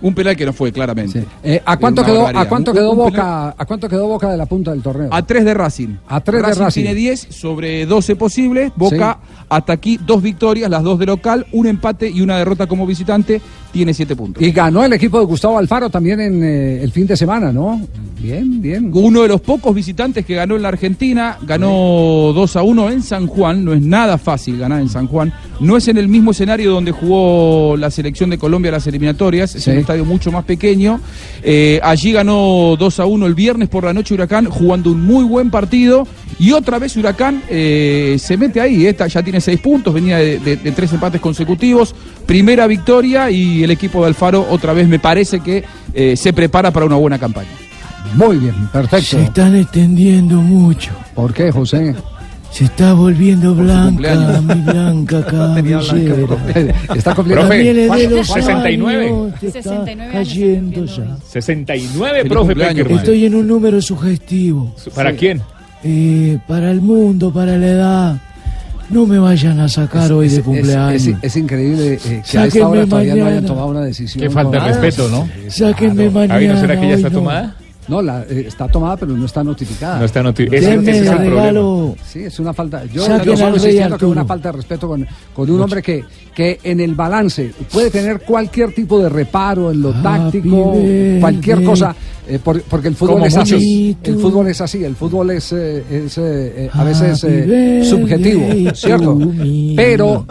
Un 0.00 0.14
penal 0.14 0.36
que 0.36 0.46
no 0.46 0.52
fue, 0.52 0.70
claramente. 0.70 1.24
Eh, 1.42 1.60
¿A 1.64 1.76
cuánto 1.76 2.04
quedó, 2.04 2.18
barbaridad. 2.18 2.42
a 2.42 2.48
cuánto 2.48 2.72
quedó 2.72 2.90
penal- 2.92 3.10
Boca, 3.10 3.54
a 3.58 3.64
cuánto 3.66 3.88
quedó 3.88 4.06
Boca 4.06 4.30
de 4.30 4.36
la 4.36 4.46
punta 4.46 4.70
del 4.70 4.80
torneo? 4.80 5.08
A 5.10 5.22
3 5.26 5.44
de 5.44 5.54
Racing. 5.54 5.96
A 6.06 6.20
tres 6.20 6.40
de 6.40 6.54
Racing. 6.54 6.82
tiene 6.82 6.94
10 6.94 7.26
sobre 7.30 7.84
12 7.84 8.14
posibles. 8.14 8.70
Boca 8.76 9.18
hasta 9.48 9.72
aquí 9.72 9.98
dos 10.06 10.22
victorias, 10.22 10.70
las 10.70 10.84
dos 10.84 11.00
de 11.00 11.06
local, 11.06 11.46
un 11.50 11.66
empate 11.66 12.08
y 12.08 12.20
una 12.20 12.38
derrota 12.38 12.68
como 12.68 12.86
visitante. 12.86 13.40
Tiene 13.72 13.92
7 13.92 14.16
puntos. 14.16 14.42
Y 14.42 14.50
ganó 14.50 14.82
el 14.82 14.92
equipo 14.94 15.18
de 15.18 15.26
Gustavo 15.26 15.58
Alfaro 15.58 15.90
también 15.90 16.20
en 16.20 16.42
eh, 16.42 16.82
el 16.82 16.90
fin 16.90 17.06
de 17.06 17.16
semana, 17.16 17.52
¿no? 17.52 17.80
Bien, 18.20 18.60
bien. 18.60 18.90
Uno 18.92 19.22
de 19.22 19.28
los 19.28 19.40
pocos 19.40 19.72
visitantes 19.74 20.24
que 20.24 20.34
ganó 20.34 20.56
en 20.56 20.62
la 20.62 20.68
Argentina, 20.68 21.38
ganó 21.42 22.32
2 22.34 22.56
a 22.56 22.62
1 22.62 22.90
en 22.90 23.02
San 23.02 23.26
Juan, 23.26 23.64
no 23.64 23.72
es 23.74 23.82
nada 23.82 24.18
fácil 24.18 24.58
ganar 24.58 24.80
en 24.80 24.88
San 24.88 25.06
Juan, 25.06 25.32
no 25.60 25.76
es 25.76 25.86
en 25.86 25.98
el 25.98 26.08
mismo 26.08 26.30
escenario 26.32 26.72
donde 26.72 26.90
jugó 26.92 27.76
la 27.76 27.90
selección 27.90 28.30
de 28.30 28.38
Colombia 28.38 28.72
las 28.72 28.86
eliminatorias, 28.86 29.54
es 29.54 29.62
Sí. 29.64 29.70
un 29.70 29.78
estadio 29.78 30.04
mucho 30.04 30.32
más 30.32 30.44
pequeño, 30.44 31.00
Eh, 31.44 31.78
allí 31.84 32.10
ganó 32.12 32.74
2 32.76 32.98
a 33.00 33.06
1 33.06 33.26
el 33.26 33.34
viernes 33.34 33.68
por 33.68 33.84
la 33.84 33.92
noche 33.92 34.14
Huracán, 34.14 34.46
jugando 34.46 34.90
un 34.90 35.00
muy 35.06 35.24
buen 35.24 35.50
partido, 35.50 36.06
y 36.40 36.50
otra 36.50 36.78
vez 36.80 36.96
Huracán 36.96 37.42
eh, 37.48 38.16
se 38.18 38.36
mete 38.36 38.60
ahí, 38.60 38.86
esta 38.86 39.06
ya 39.06 39.22
tiene 39.22 39.40
6 39.40 39.60
puntos, 39.60 39.94
venía 39.94 40.16
de, 40.18 40.38
de- 40.40 40.56
de 40.56 40.72
tres 40.72 40.92
empates 40.92 41.20
consecutivos, 41.20 41.94
primera 42.26 42.66
victoria 42.66 43.30
y 43.30 43.57
el 43.64 43.70
equipo 43.70 44.00
de 44.02 44.08
Alfaro 44.08 44.46
otra 44.50 44.72
vez 44.72 44.88
me 44.88 44.98
parece 44.98 45.40
que 45.40 45.64
eh, 45.94 46.16
se 46.16 46.32
prepara 46.32 46.70
para 46.70 46.86
una 46.86 46.96
buena 46.96 47.18
campaña. 47.18 47.48
Muy 48.14 48.38
bien, 48.38 48.54
perfecto. 48.72 49.06
Se 49.18 49.24
están 49.24 49.54
extendiendo 49.56 50.36
mucho. 50.36 50.90
¿Por 51.14 51.34
qué, 51.34 51.50
José? 51.52 51.94
Se 52.50 52.64
está 52.64 52.94
volviendo 52.94 53.54
blanca, 53.54 54.40
mi 54.40 54.54
blanca 54.62 55.24
cabellera. 55.30 56.76
Está 56.94 57.14
cumpliendo. 57.14 57.46
Profe, 57.46 57.74
de 57.74 57.86
¿cuánto? 57.86 58.10
los 58.10 58.26
69. 58.26 59.06
años 59.06 59.34
que 59.38 59.46
está 59.48 59.62
69 59.62 60.02
años 60.02 60.12
cayendo 60.12 60.84
ya. 60.86 61.16
69, 61.28 62.18
Feliz 62.18 62.32
profe 62.32 62.56
Peckerman. 62.56 62.98
Estoy 62.98 63.26
en 63.26 63.34
un 63.34 63.46
número 63.46 63.82
sugestivo. 63.82 64.74
¿Para 64.94 65.12
quién? 65.12 65.42
Eh, 65.84 66.38
para 66.48 66.70
el 66.70 66.80
mundo, 66.80 67.32
para 67.32 67.56
la 67.58 67.66
edad. 67.66 68.22
No 68.90 69.04
me 69.06 69.18
vayan 69.18 69.60
a 69.60 69.68
sacar 69.68 70.10
hoy 70.12 70.28
de 70.28 70.36
Es- 70.38 70.42
cumpleaños. 70.42 71.06
Es, 71.06 71.14
es 71.22 71.36
increíble 71.36 71.98
eh, 72.04 72.22
que 72.30 72.38
a 72.38 72.46
esta 72.46 72.66
hora 72.68 72.86
todavía 72.86 73.14
no 73.14 73.22
hayan 73.22 73.28
mañana. 73.34 73.46
tomado 73.46 73.66
una 73.68 73.82
decisión. 73.82 74.22
Qué 74.22 74.30
falta 74.30 74.60
de 74.64 74.68
respeto, 74.72 75.08
¿no? 75.10 75.28
Sáquenme 75.48 76.08
mañana. 76.10 76.34
Javi, 76.34 76.48
¿no 76.48 76.56
será 76.60 76.74
que 76.80 76.82
ya 76.82 76.88
hoy 76.88 76.94
está 76.94 77.10
no. 77.10 77.18
tomada? 77.18 77.56
No, 77.86 78.02
la, 78.02 78.22
eh, 78.28 78.44
está 78.46 78.68
tomada, 78.68 78.98
pero 78.98 79.12
no 79.12 79.24
está 79.24 79.42
notificada. 79.42 79.98
No 79.98 80.04
está 80.04 80.22
notificada. 80.22 80.58
Ese, 80.58 80.74
es 80.74 80.84
de 80.84 80.98
el 80.98 81.04
problema. 81.06 81.24
regalo. 81.40 81.96
Sí, 82.06 82.18
es 82.24 82.38
una 82.38 82.52
falta. 82.52 82.84
Yo 82.84 83.06
yo 83.24 83.34
solo 83.36 83.36
rey 83.36 83.54
insistiendo 83.54 83.96
que 83.98 84.04
es 84.04 84.10
una 84.10 84.24
falta 84.26 84.48
de 84.50 84.56
respeto 84.58 84.88
con, 84.88 85.06
con 85.34 85.50
un 85.50 85.60
hombre 85.62 85.82
que, 85.82 86.04
que 86.34 86.60
en 86.64 86.80
el 86.80 86.94
balance 86.94 87.50
puede 87.72 87.90
tener 87.90 88.20
cualquier 88.20 88.72
tipo 88.74 88.98
de 89.00 89.08
reparo 89.08 89.70
en 89.70 89.80
lo 89.80 89.88
Happy 89.90 90.02
táctico, 90.02 90.76
cualquier 91.20 91.64
cosa, 91.64 91.94
eh, 92.28 92.38
por- 92.42 92.62
porque 92.62 92.88
el 92.88 92.94
fútbol 92.94 93.14
Como 93.14 93.26
es 93.26 93.36
así. 93.36 93.96
El 94.04 94.16
fútbol 94.18 94.48
es 94.48 94.60
así, 94.60 94.84
el 94.84 94.94
fútbol 94.96 95.30
es, 95.30 95.52
eh, 95.52 95.82
es, 95.90 96.18
eh, 96.18 96.22
eh, 96.64 96.70
a 96.72 96.84
veces 96.84 97.24
eh, 97.24 97.82
subjetivo, 97.88 98.74
¿cierto? 98.74 99.18
Pero 99.76 100.26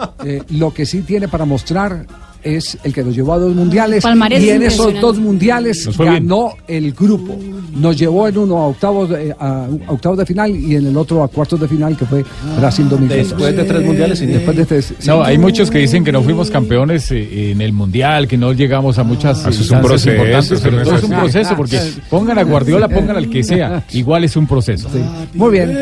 lo 0.50 0.72
que 0.72 0.86
sí 0.86 1.02
tiene 1.02 1.28
para 1.28 1.44
mostrar 1.44 2.06
es 2.42 2.78
el 2.84 2.92
que 2.92 3.02
nos 3.02 3.14
llevó 3.14 3.32
a 3.34 3.38
dos 3.38 3.54
mundiales 3.54 4.02
Palmarés 4.02 4.42
y 4.42 4.50
en 4.50 4.62
esos 4.62 5.00
dos 5.00 5.18
mundiales 5.18 5.88
bien. 5.98 6.12
ganó 6.14 6.52
el 6.66 6.92
grupo. 6.92 7.36
Nos 7.74 7.96
llevó 7.98 8.28
en 8.28 8.38
uno 8.38 8.56
a 8.58 8.66
octavos 8.68 9.10
de, 9.10 9.34
a, 9.38 9.64
a 9.66 9.92
octavos 9.92 10.18
de 10.18 10.26
final 10.26 10.54
y 10.56 10.74
en 10.76 10.86
el 10.86 10.96
otro 10.96 11.22
a 11.22 11.28
cuartos 11.28 11.60
de 11.60 11.68
final 11.68 11.96
que 11.96 12.04
fue 12.06 12.24
Brasil 12.58 12.88
2006. 12.88 13.28
Después 13.30 13.56
de 13.56 13.64
tres 13.64 13.82
mundiales, 13.84 14.18
sin 14.18 14.32
Después 14.32 14.68
de 14.68 14.82
sí. 14.82 14.94
No, 15.06 15.22
hay 15.22 15.38
muchos 15.38 15.70
que 15.70 15.78
dicen 15.78 16.04
que 16.04 16.12
no 16.12 16.22
fuimos 16.22 16.50
campeones 16.50 17.10
eh, 17.10 17.50
en 17.52 17.60
el 17.60 17.72
mundial, 17.72 18.26
que 18.28 18.36
no 18.38 18.52
llegamos 18.52 18.98
a 18.98 19.04
muchas 19.04 19.44
Eso 19.46 19.62
es 19.62 19.70
un 19.70 19.80
proceso, 19.80 20.10
importantes, 20.10 20.50
eso 20.52 20.62
pero 20.62 20.76
no 20.78 20.82
todo 20.84 20.94
es 20.94 21.02
es 21.02 21.08
un 21.10 21.16
proceso, 21.16 21.56
porque 21.56 21.80
pongan 22.10 22.38
a 22.38 22.42
Guardiola, 22.44 22.88
pongan 22.88 23.16
al 23.16 23.28
que 23.30 23.42
sea, 23.42 23.84
igual 23.92 24.24
es 24.24 24.36
un 24.36 24.46
proceso. 24.46 24.88
Muy 25.34 25.50
bien. 25.52 25.76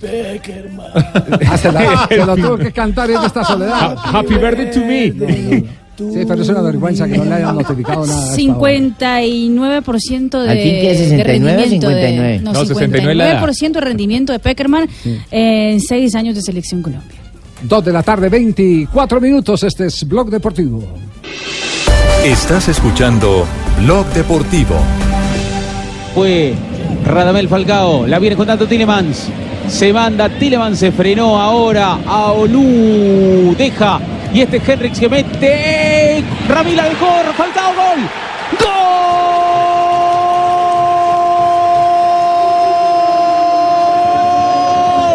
Peckerman. 0.00 0.86
Ah, 1.50 1.56
se, 1.56 1.72
la- 1.72 2.06
se 2.08 2.16
lo 2.24 2.36
tuvo 2.36 2.56
que 2.58 2.70
cantar 2.72 3.10
en 3.10 3.22
esta 3.24 3.44
soledad. 3.44 3.96
Ha- 3.98 4.18
Happy 4.18 4.34
birthday 4.34 4.59
to 4.66 4.80
me. 4.80 5.64
Sí, 6.00 6.24
pero 6.26 6.40
es 6.40 6.48
una 6.48 6.62
vergüenza 6.62 7.06
que 7.06 7.18
no 7.18 7.26
le 7.26 7.34
hayan 7.34 7.54
notificado 7.56 8.06
nada. 8.06 8.32
a 8.32 8.34
esta 8.34 8.56
hora. 8.56 8.80
59% 9.20 10.42
de, 10.42 10.50
¿Al 10.50 10.56
fin 10.58 10.72
qué, 10.80 10.88
de 10.88 10.96
69 10.96 11.20
o 11.20 11.24
rendimiento. 11.26 11.88
59? 11.88 12.28
De, 12.32 12.38
no, 12.40 12.52
No, 12.54 12.64
69 12.64 13.14
la 13.14 13.30
edad. 13.32 13.42
59% 13.46 13.72
de 13.72 13.80
rendimiento 13.82 14.32
de 14.32 14.38
Peckerman 14.38 14.88
en 15.30 15.80
seis 15.82 16.14
años 16.14 16.34
de 16.36 16.40
selección 16.40 16.80
Colombia. 16.80 17.18
Dos 17.62 17.84
de 17.84 17.92
la 17.92 18.02
tarde, 18.02 18.30
24 18.30 19.20
minutos. 19.20 19.62
Este 19.62 19.84
es 19.88 20.08
Blog 20.08 20.30
Deportivo. 20.30 20.82
Estás 22.24 22.68
escuchando 22.68 23.44
Blog 23.82 24.06
Deportivo. 24.14 24.76
Fue 26.14 26.54
Radamel 27.04 27.46
Falcao, 27.48 28.06
la 28.06 28.18
viene 28.18 28.36
contando 28.36 28.66
Tillemans. 28.66 29.28
Se 29.68 29.92
manda, 29.92 30.30
Tillemans 30.30 30.78
se 30.78 30.92
frenó 30.92 31.38
ahora 31.38 31.98
a 32.06 32.32
Olú. 32.32 33.54
Deja. 33.58 34.00
Y 34.32 34.42
este 34.42 34.62
Henrix 34.64 35.00
que 35.00 35.08
mete. 35.08 36.22
Ramila 36.48 36.84
de 36.84 36.94
Cor, 36.94 37.24
Falcao, 37.36 37.74
gol. 37.74 38.08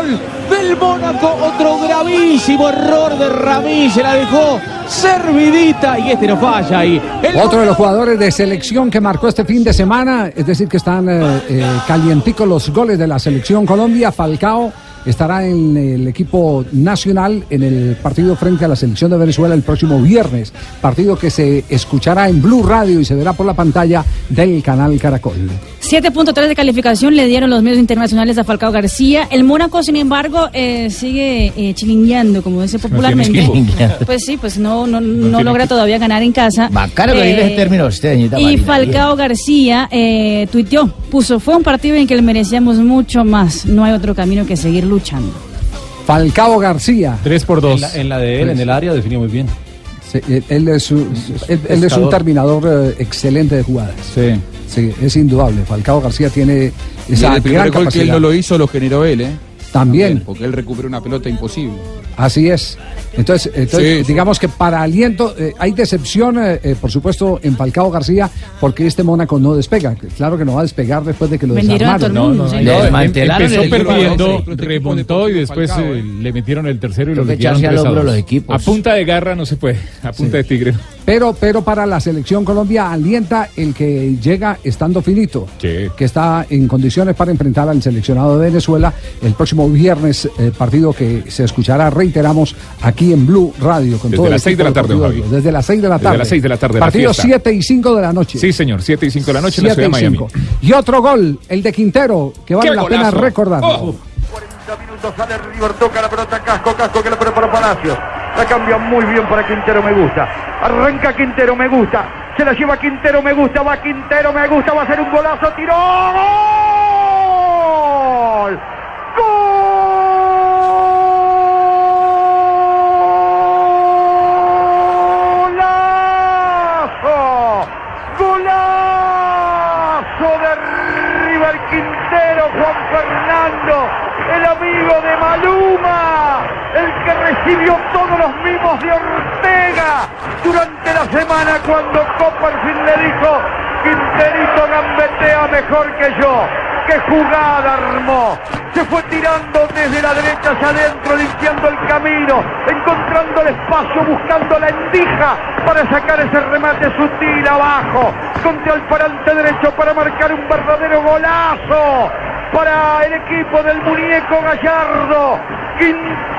¡Gol! 0.05 0.19
Del 0.49 0.77
Mónaco, 0.77 1.37
otro 1.41 1.79
gravísimo 1.79 2.69
error 2.69 3.17
de 3.17 3.29
Ramí, 3.29 3.89
se 3.89 4.03
la 4.03 4.15
dejó 4.15 4.59
servidita 4.87 5.97
y 5.97 6.11
este 6.11 6.27
no 6.27 6.37
falla 6.37 6.79
ahí. 6.79 7.01
El 7.23 7.37
Otro 7.37 7.61
de 7.61 7.65
los 7.67 7.77
jugadores 7.77 8.19
de 8.19 8.29
selección 8.31 8.91
que 8.91 9.01
marcó 9.01 9.27
este 9.29 9.45
fin 9.45 9.63
de 9.63 9.73
semana, 9.73 10.29
es 10.35 10.45
decir, 10.45 10.67
que 10.67 10.77
están 10.77 11.09
eh, 11.09 11.41
eh, 11.49 11.65
calienticos 11.87 12.47
los 12.47 12.69
goles 12.69 12.99
de 12.99 13.07
la 13.07 13.17
selección 13.17 13.65
Colombia, 13.65 14.11
Falcao 14.11 14.71
estará 15.05 15.45
en 15.45 15.77
el 15.77 16.07
equipo 16.07 16.65
nacional 16.71 17.45
en 17.49 17.63
el 17.63 17.97
partido 18.01 18.35
frente 18.35 18.65
a 18.65 18.67
la 18.67 18.75
selección 18.75 19.11
de 19.11 19.17
Venezuela 19.17 19.55
el 19.55 19.61
próximo 19.61 20.01
viernes, 20.01 20.53
partido 20.81 21.17
que 21.17 21.29
se 21.29 21.63
escuchará 21.69 22.29
en 22.29 22.41
Blue 22.41 22.63
Radio 22.63 22.99
y 22.99 23.05
se 23.05 23.15
verá 23.15 23.33
por 23.33 23.45
la 23.45 23.53
pantalla 23.53 24.03
del 24.29 24.61
canal 24.63 24.99
Caracol. 24.99 25.49
7.3 25.89 26.47
de 26.47 26.55
calificación 26.55 27.15
le 27.15 27.27
dieron 27.27 27.49
los 27.49 27.61
medios 27.61 27.79
internacionales 27.79 28.37
a 28.37 28.43
Falcao 28.43 28.71
García. 28.71 29.27
El 29.29 29.43
Mónaco, 29.43 29.83
sin 29.83 29.95
embargo, 29.95 30.49
eh, 30.51 30.89
sigue 30.89 31.53
eh, 31.55 31.73
chilingueando, 31.75 32.41
como 32.41 32.61
dice 32.63 32.79
popularmente. 32.79 33.47
Pues 34.05 34.25
sí, 34.25 34.37
pues 34.37 34.57
no, 34.57 34.87
no, 34.87 34.99
no 34.99 35.43
logra 35.43 35.67
todavía 35.67 35.97
ganar 35.97 36.23
en 36.23 36.31
casa. 36.31 36.69
Bacano 36.71 37.13
que 37.13 37.19
Eh, 37.21 37.45
ese 37.45 37.55
término 37.55 37.85
usted, 37.85 38.17
Y 38.17 38.27
Marina. 38.29 38.63
Falcao 38.65 39.15
García 39.15 39.87
eh, 39.91 40.47
tuiteó, 40.51 40.87
puso, 40.87 41.39
fue 41.39 41.55
un 41.55 41.63
partido 41.63 41.95
en 41.95 42.07
que 42.07 42.15
le 42.15 42.21
merecíamos 42.21 42.77
mucho 42.77 43.23
más. 43.23 43.65
No 43.65 43.83
hay 43.83 43.93
otro 43.93 44.15
camino 44.15 44.45
que 44.45 44.57
seguir 44.57 44.85
luchando. 44.85 45.31
Falcao 46.05 46.57
García. 46.59 47.17
3 47.23 47.45
por 47.45 47.57
En 47.57 47.61
2. 47.63 47.81
la, 47.81 47.95
en 47.95 48.09
la 48.09 48.17
de 48.17 48.41
él, 48.41 48.49
en 48.49 48.59
el 48.59 48.69
área, 48.69 48.93
definió 48.93 49.19
muy 49.19 49.27
bien. 49.27 49.47
Sí, 50.11 50.19
él, 50.49 50.67
es 50.67 50.91
un, 50.91 51.11
él- 51.47 51.59
él 51.67 51.83
es 51.83 51.93
un 51.93 52.09
terminador 52.09 52.63
eh, 52.65 52.95
excelente 52.99 53.55
de 53.55 53.63
jugadas. 53.63 53.95
Sí. 54.13 54.39
Sí, 54.67 54.91
es 55.01 55.15
indudable. 55.15 55.61
Falcao 55.65 56.01
García 56.01 56.29
tiene 56.29 56.71
Y 57.07 57.13
esa 57.13 57.35
el 57.35 57.41
primer 57.41 57.69
gran 57.71 57.83
gol 57.83 57.91
que 57.91 58.01
él 58.01 58.09
no 58.09 58.19
lo 58.19 58.33
hizo 58.33 58.57
lo 58.57 58.67
generó 58.67 59.05
él, 59.05 59.21
¿eh? 59.21 59.31
También. 59.71 60.21
Porque 60.25 60.45
él 60.45 60.53
recuperó 60.53 60.87
una 60.87 61.01
pelota 61.01 61.29
imposible. 61.29 61.73
Así 62.17 62.49
es. 62.49 62.77
Entonces, 63.17 63.51
entonces 63.55 63.97
Sí, 63.99 64.03
sí. 64.03 64.07
digamos 64.11 64.39
que 64.39 64.49
para 64.49 64.81
aliento 64.81 65.33
eh, 65.37 65.53
hay 65.57 65.71
decepción, 65.71 66.37
eh, 66.37 66.59
eh, 66.63 66.75
por 66.79 66.91
supuesto, 66.91 67.39
en 67.43 67.55
Falcao 67.55 67.89
García, 67.91 68.29
porque 68.59 68.85
este 68.87 69.03
Mónaco 69.03 69.39
no 69.39 69.55
despega. 69.55 69.95
Claro 70.17 70.37
que 70.37 70.45
no 70.45 70.53
va 70.55 70.59
a 70.59 70.63
despegar 70.63 71.03
después 71.03 71.29
de 71.31 71.39
que 71.39 71.47
lo 71.47 71.53
desarmaron. 71.53 72.49
sí. 72.49 72.57
No, 72.63 72.81
Desmantelaron 72.81 73.41
empezó 73.53 73.61
el- 73.63 73.69
perdiendo, 73.69 74.43
remontó 74.57 75.29
y 75.29 75.33
después 75.33 75.71
Falcao, 75.71 75.93
eh, 75.93 76.03
le 76.03 76.33
metieron 76.33 76.67
el 76.67 76.79
tercero 76.79 77.11
y 77.11 77.15
lo 77.15 77.23
liquidaron 77.23 77.59
echarse 77.59 77.67
al 77.67 77.73
3 77.75 77.85
a 77.85 77.89
hombro 77.89 78.03
2. 78.03 78.11
los 78.11 78.19
equipos. 78.21 78.55
A 78.61 78.65
punta 78.65 78.93
de 78.93 79.05
garra 79.05 79.35
no 79.35 79.45
se 79.45 79.55
puede, 79.57 79.77
a 80.03 80.11
punta 80.11 80.37
de 80.37 80.43
tigre. 80.43 80.73
Pero, 81.05 81.35
pero 81.39 81.61
para 81.61 81.85
la 81.85 81.99
selección 81.99 82.43
Colombia 82.43 82.91
alienta 82.91 83.49
el 83.55 83.73
que 83.75 84.15
llega 84.21 84.57
estando 84.63 85.01
finito, 85.03 85.45
Sí. 85.61 85.87
que 85.95 86.05
está 86.05 86.45
en 86.49 86.67
condiciones 86.67 87.15
para 87.15 87.31
enfrentar 87.31 87.69
al 87.69 87.81
seleccionado 87.81 88.39
de 88.39 88.47
Venezuela 88.49 88.91
el 89.21 89.33
próximo 89.33 89.69
viernes, 89.69 90.27
eh, 90.39 90.51
partido 90.57 90.93
que 90.93 91.23
se 91.29 91.43
escuchará, 91.43 91.89
reiteramos, 91.91 92.55
aquí 92.81 93.13
en 93.13 93.27
Blue 93.27 93.53
Radio. 93.61 93.99
Con 93.99 94.09
Desde 94.11 94.23
todo 94.23 94.31
las 94.31 94.41
seis 94.41 94.57
de 94.57 94.63
la 94.63 94.73
tarde, 94.73 94.97
Javi. 94.97 95.23
Desde 95.29 95.51
las 95.51 95.65
6 95.65 95.81
de 95.81 95.87
la 95.89 95.95
Desde 95.95 96.03
tarde. 96.03 96.17
las 96.17 96.27
seis 96.27 96.41
de 96.43 96.49
la 96.49 96.57
tarde, 96.57 96.79
Partido 96.79 97.13
fiesta. 97.13 97.23
7 97.23 97.53
y 97.53 97.61
5 97.61 97.95
de 97.95 98.01
la 98.01 98.13
noche. 98.13 98.39
Sí, 98.39 98.51
señor, 98.51 98.81
7 98.81 99.05
y 99.05 99.11
5 99.11 99.25
de 99.27 99.33
la 99.33 99.41
noche 99.41 99.61
en 99.61 99.67
la 99.67 99.73
7 99.75 99.87
ciudad 99.89 99.99
de 99.99 100.09
Miami. 100.11 100.17
5. 100.17 100.57
Y 100.61 100.73
otro 100.73 101.01
gol, 101.01 101.39
el 101.49 101.61
de 101.61 101.71
Quintero, 101.71 102.33
que 102.45 102.55
vale 102.55 102.69
¡Qué 102.71 102.75
la 102.75 102.83
pena 102.85 102.97
golazo! 103.11 103.17
recordarlo. 103.21 103.67
Oh. 103.67 103.95
40 105.05 105.11
minutos 105.11 105.13
sale 105.15 105.37
River, 105.37 105.73
toca 105.73 106.01
la 106.01 106.09
pelota 106.09 106.39
Casco, 106.39 106.73
Casco 106.75 107.03
que 107.03 107.09
la 107.09 107.17
pone 107.17 107.31
para 107.31 107.51
Palacios. 107.51 107.97
La 108.37 108.45
cambia 108.45 108.77
muy 108.77 109.05
bien 109.05 109.25
para 109.27 109.45
Quintero, 109.45 109.83
me 109.83 109.93
gusta. 109.93 110.27
Arranca 110.61 111.13
Quintero, 111.15 111.55
me 111.55 111.67
gusta. 111.67 112.05
Se 112.37 112.43
la 112.43 112.53
lleva 112.53 112.77
Quintero, 112.77 113.21
me 113.21 113.33
gusta. 113.33 113.61
Va 113.61 113.77
Quintero, 113.77 114.33
me 114.33 114.47
gusta. 114.47 114.73
Va 114.73 114.81
a 114.81 114.87
ser 114.87 114.99
un 114.99 115.11
golazo. 115.11 115.53
Tiró. 115.53 115.73
¡Golazo! 127.05 127.67
¡Golazo 128.19 129.49
de 130.41 130.55
River 131.25 131.55
Quintero, 131.69 132.43
Juan 132.51 132.77
Fernando! 132.91 133.75
El 134.33 134.43
amigo 134.45 135.01
de 135.01 135.15
Maluma, 135.35 136.47
el 136.75 137.03
que 137.03 137.13
recibió 137.13 137.77
todos 137.91 138.19
los 138.19 138.35
mimos 138.37 138.79
de 138.79 138.91
Ortega 138.91 140.07
durante 140.41 140.93
la 140.93 141.05
semana 141.05 141.59
cuando 141.65 142.05
Copperfield 142.17 142.85
le 142.85 143.03
dijo, 143.03 143.41
Quinterito 143.83 144.67
gambetea 144.69 145.47
mejor 145.47 145.93
que 145.97 146.21
yo. 146.21 146.47
¡Qué 146.87 146.99
jugada 146.99 147.73
armó! 147.73 148.39
Se 148.73 148.85
fue 148.85 149.01
tirando 149.03 149.67
desde 149.73 150.01
la 150.01 150.13
derecha 150.13 150.51
hacia 150.51 150.69
adentro, 150.69 151.15
limpiando 151.17 151.67
el 151.67 151.87
camino, 151.87 152.43
encontrando 152.67 153.41
el 153.41 153.47
espacio, 153.47 154.03
buscando 154.05 154.59
la 154.59 154.69
endija 154.69 155.35
para 155.65 155.81
sacar 155.89 156.19
ese 156.21 156.39
remate 156.39 156.85
sutil 156.95 157.47
abajo, 157.47 158.13
contra 158.41 158.75
el 158.75 158.81
parante 158.83 159.35
derecho 159.35 159.71
para 159.75 159.93
marcar 159.93 160.33
un 160.33 160.47
verdadero 160.47 161.01
golazo 161.01 162.24
para 162.55 163.05
el 163.05 163.13
equipo 163.13 163.61
del 163.63 163.81
muñeco 163.81 164.41
Gallardo. 164.41 165.39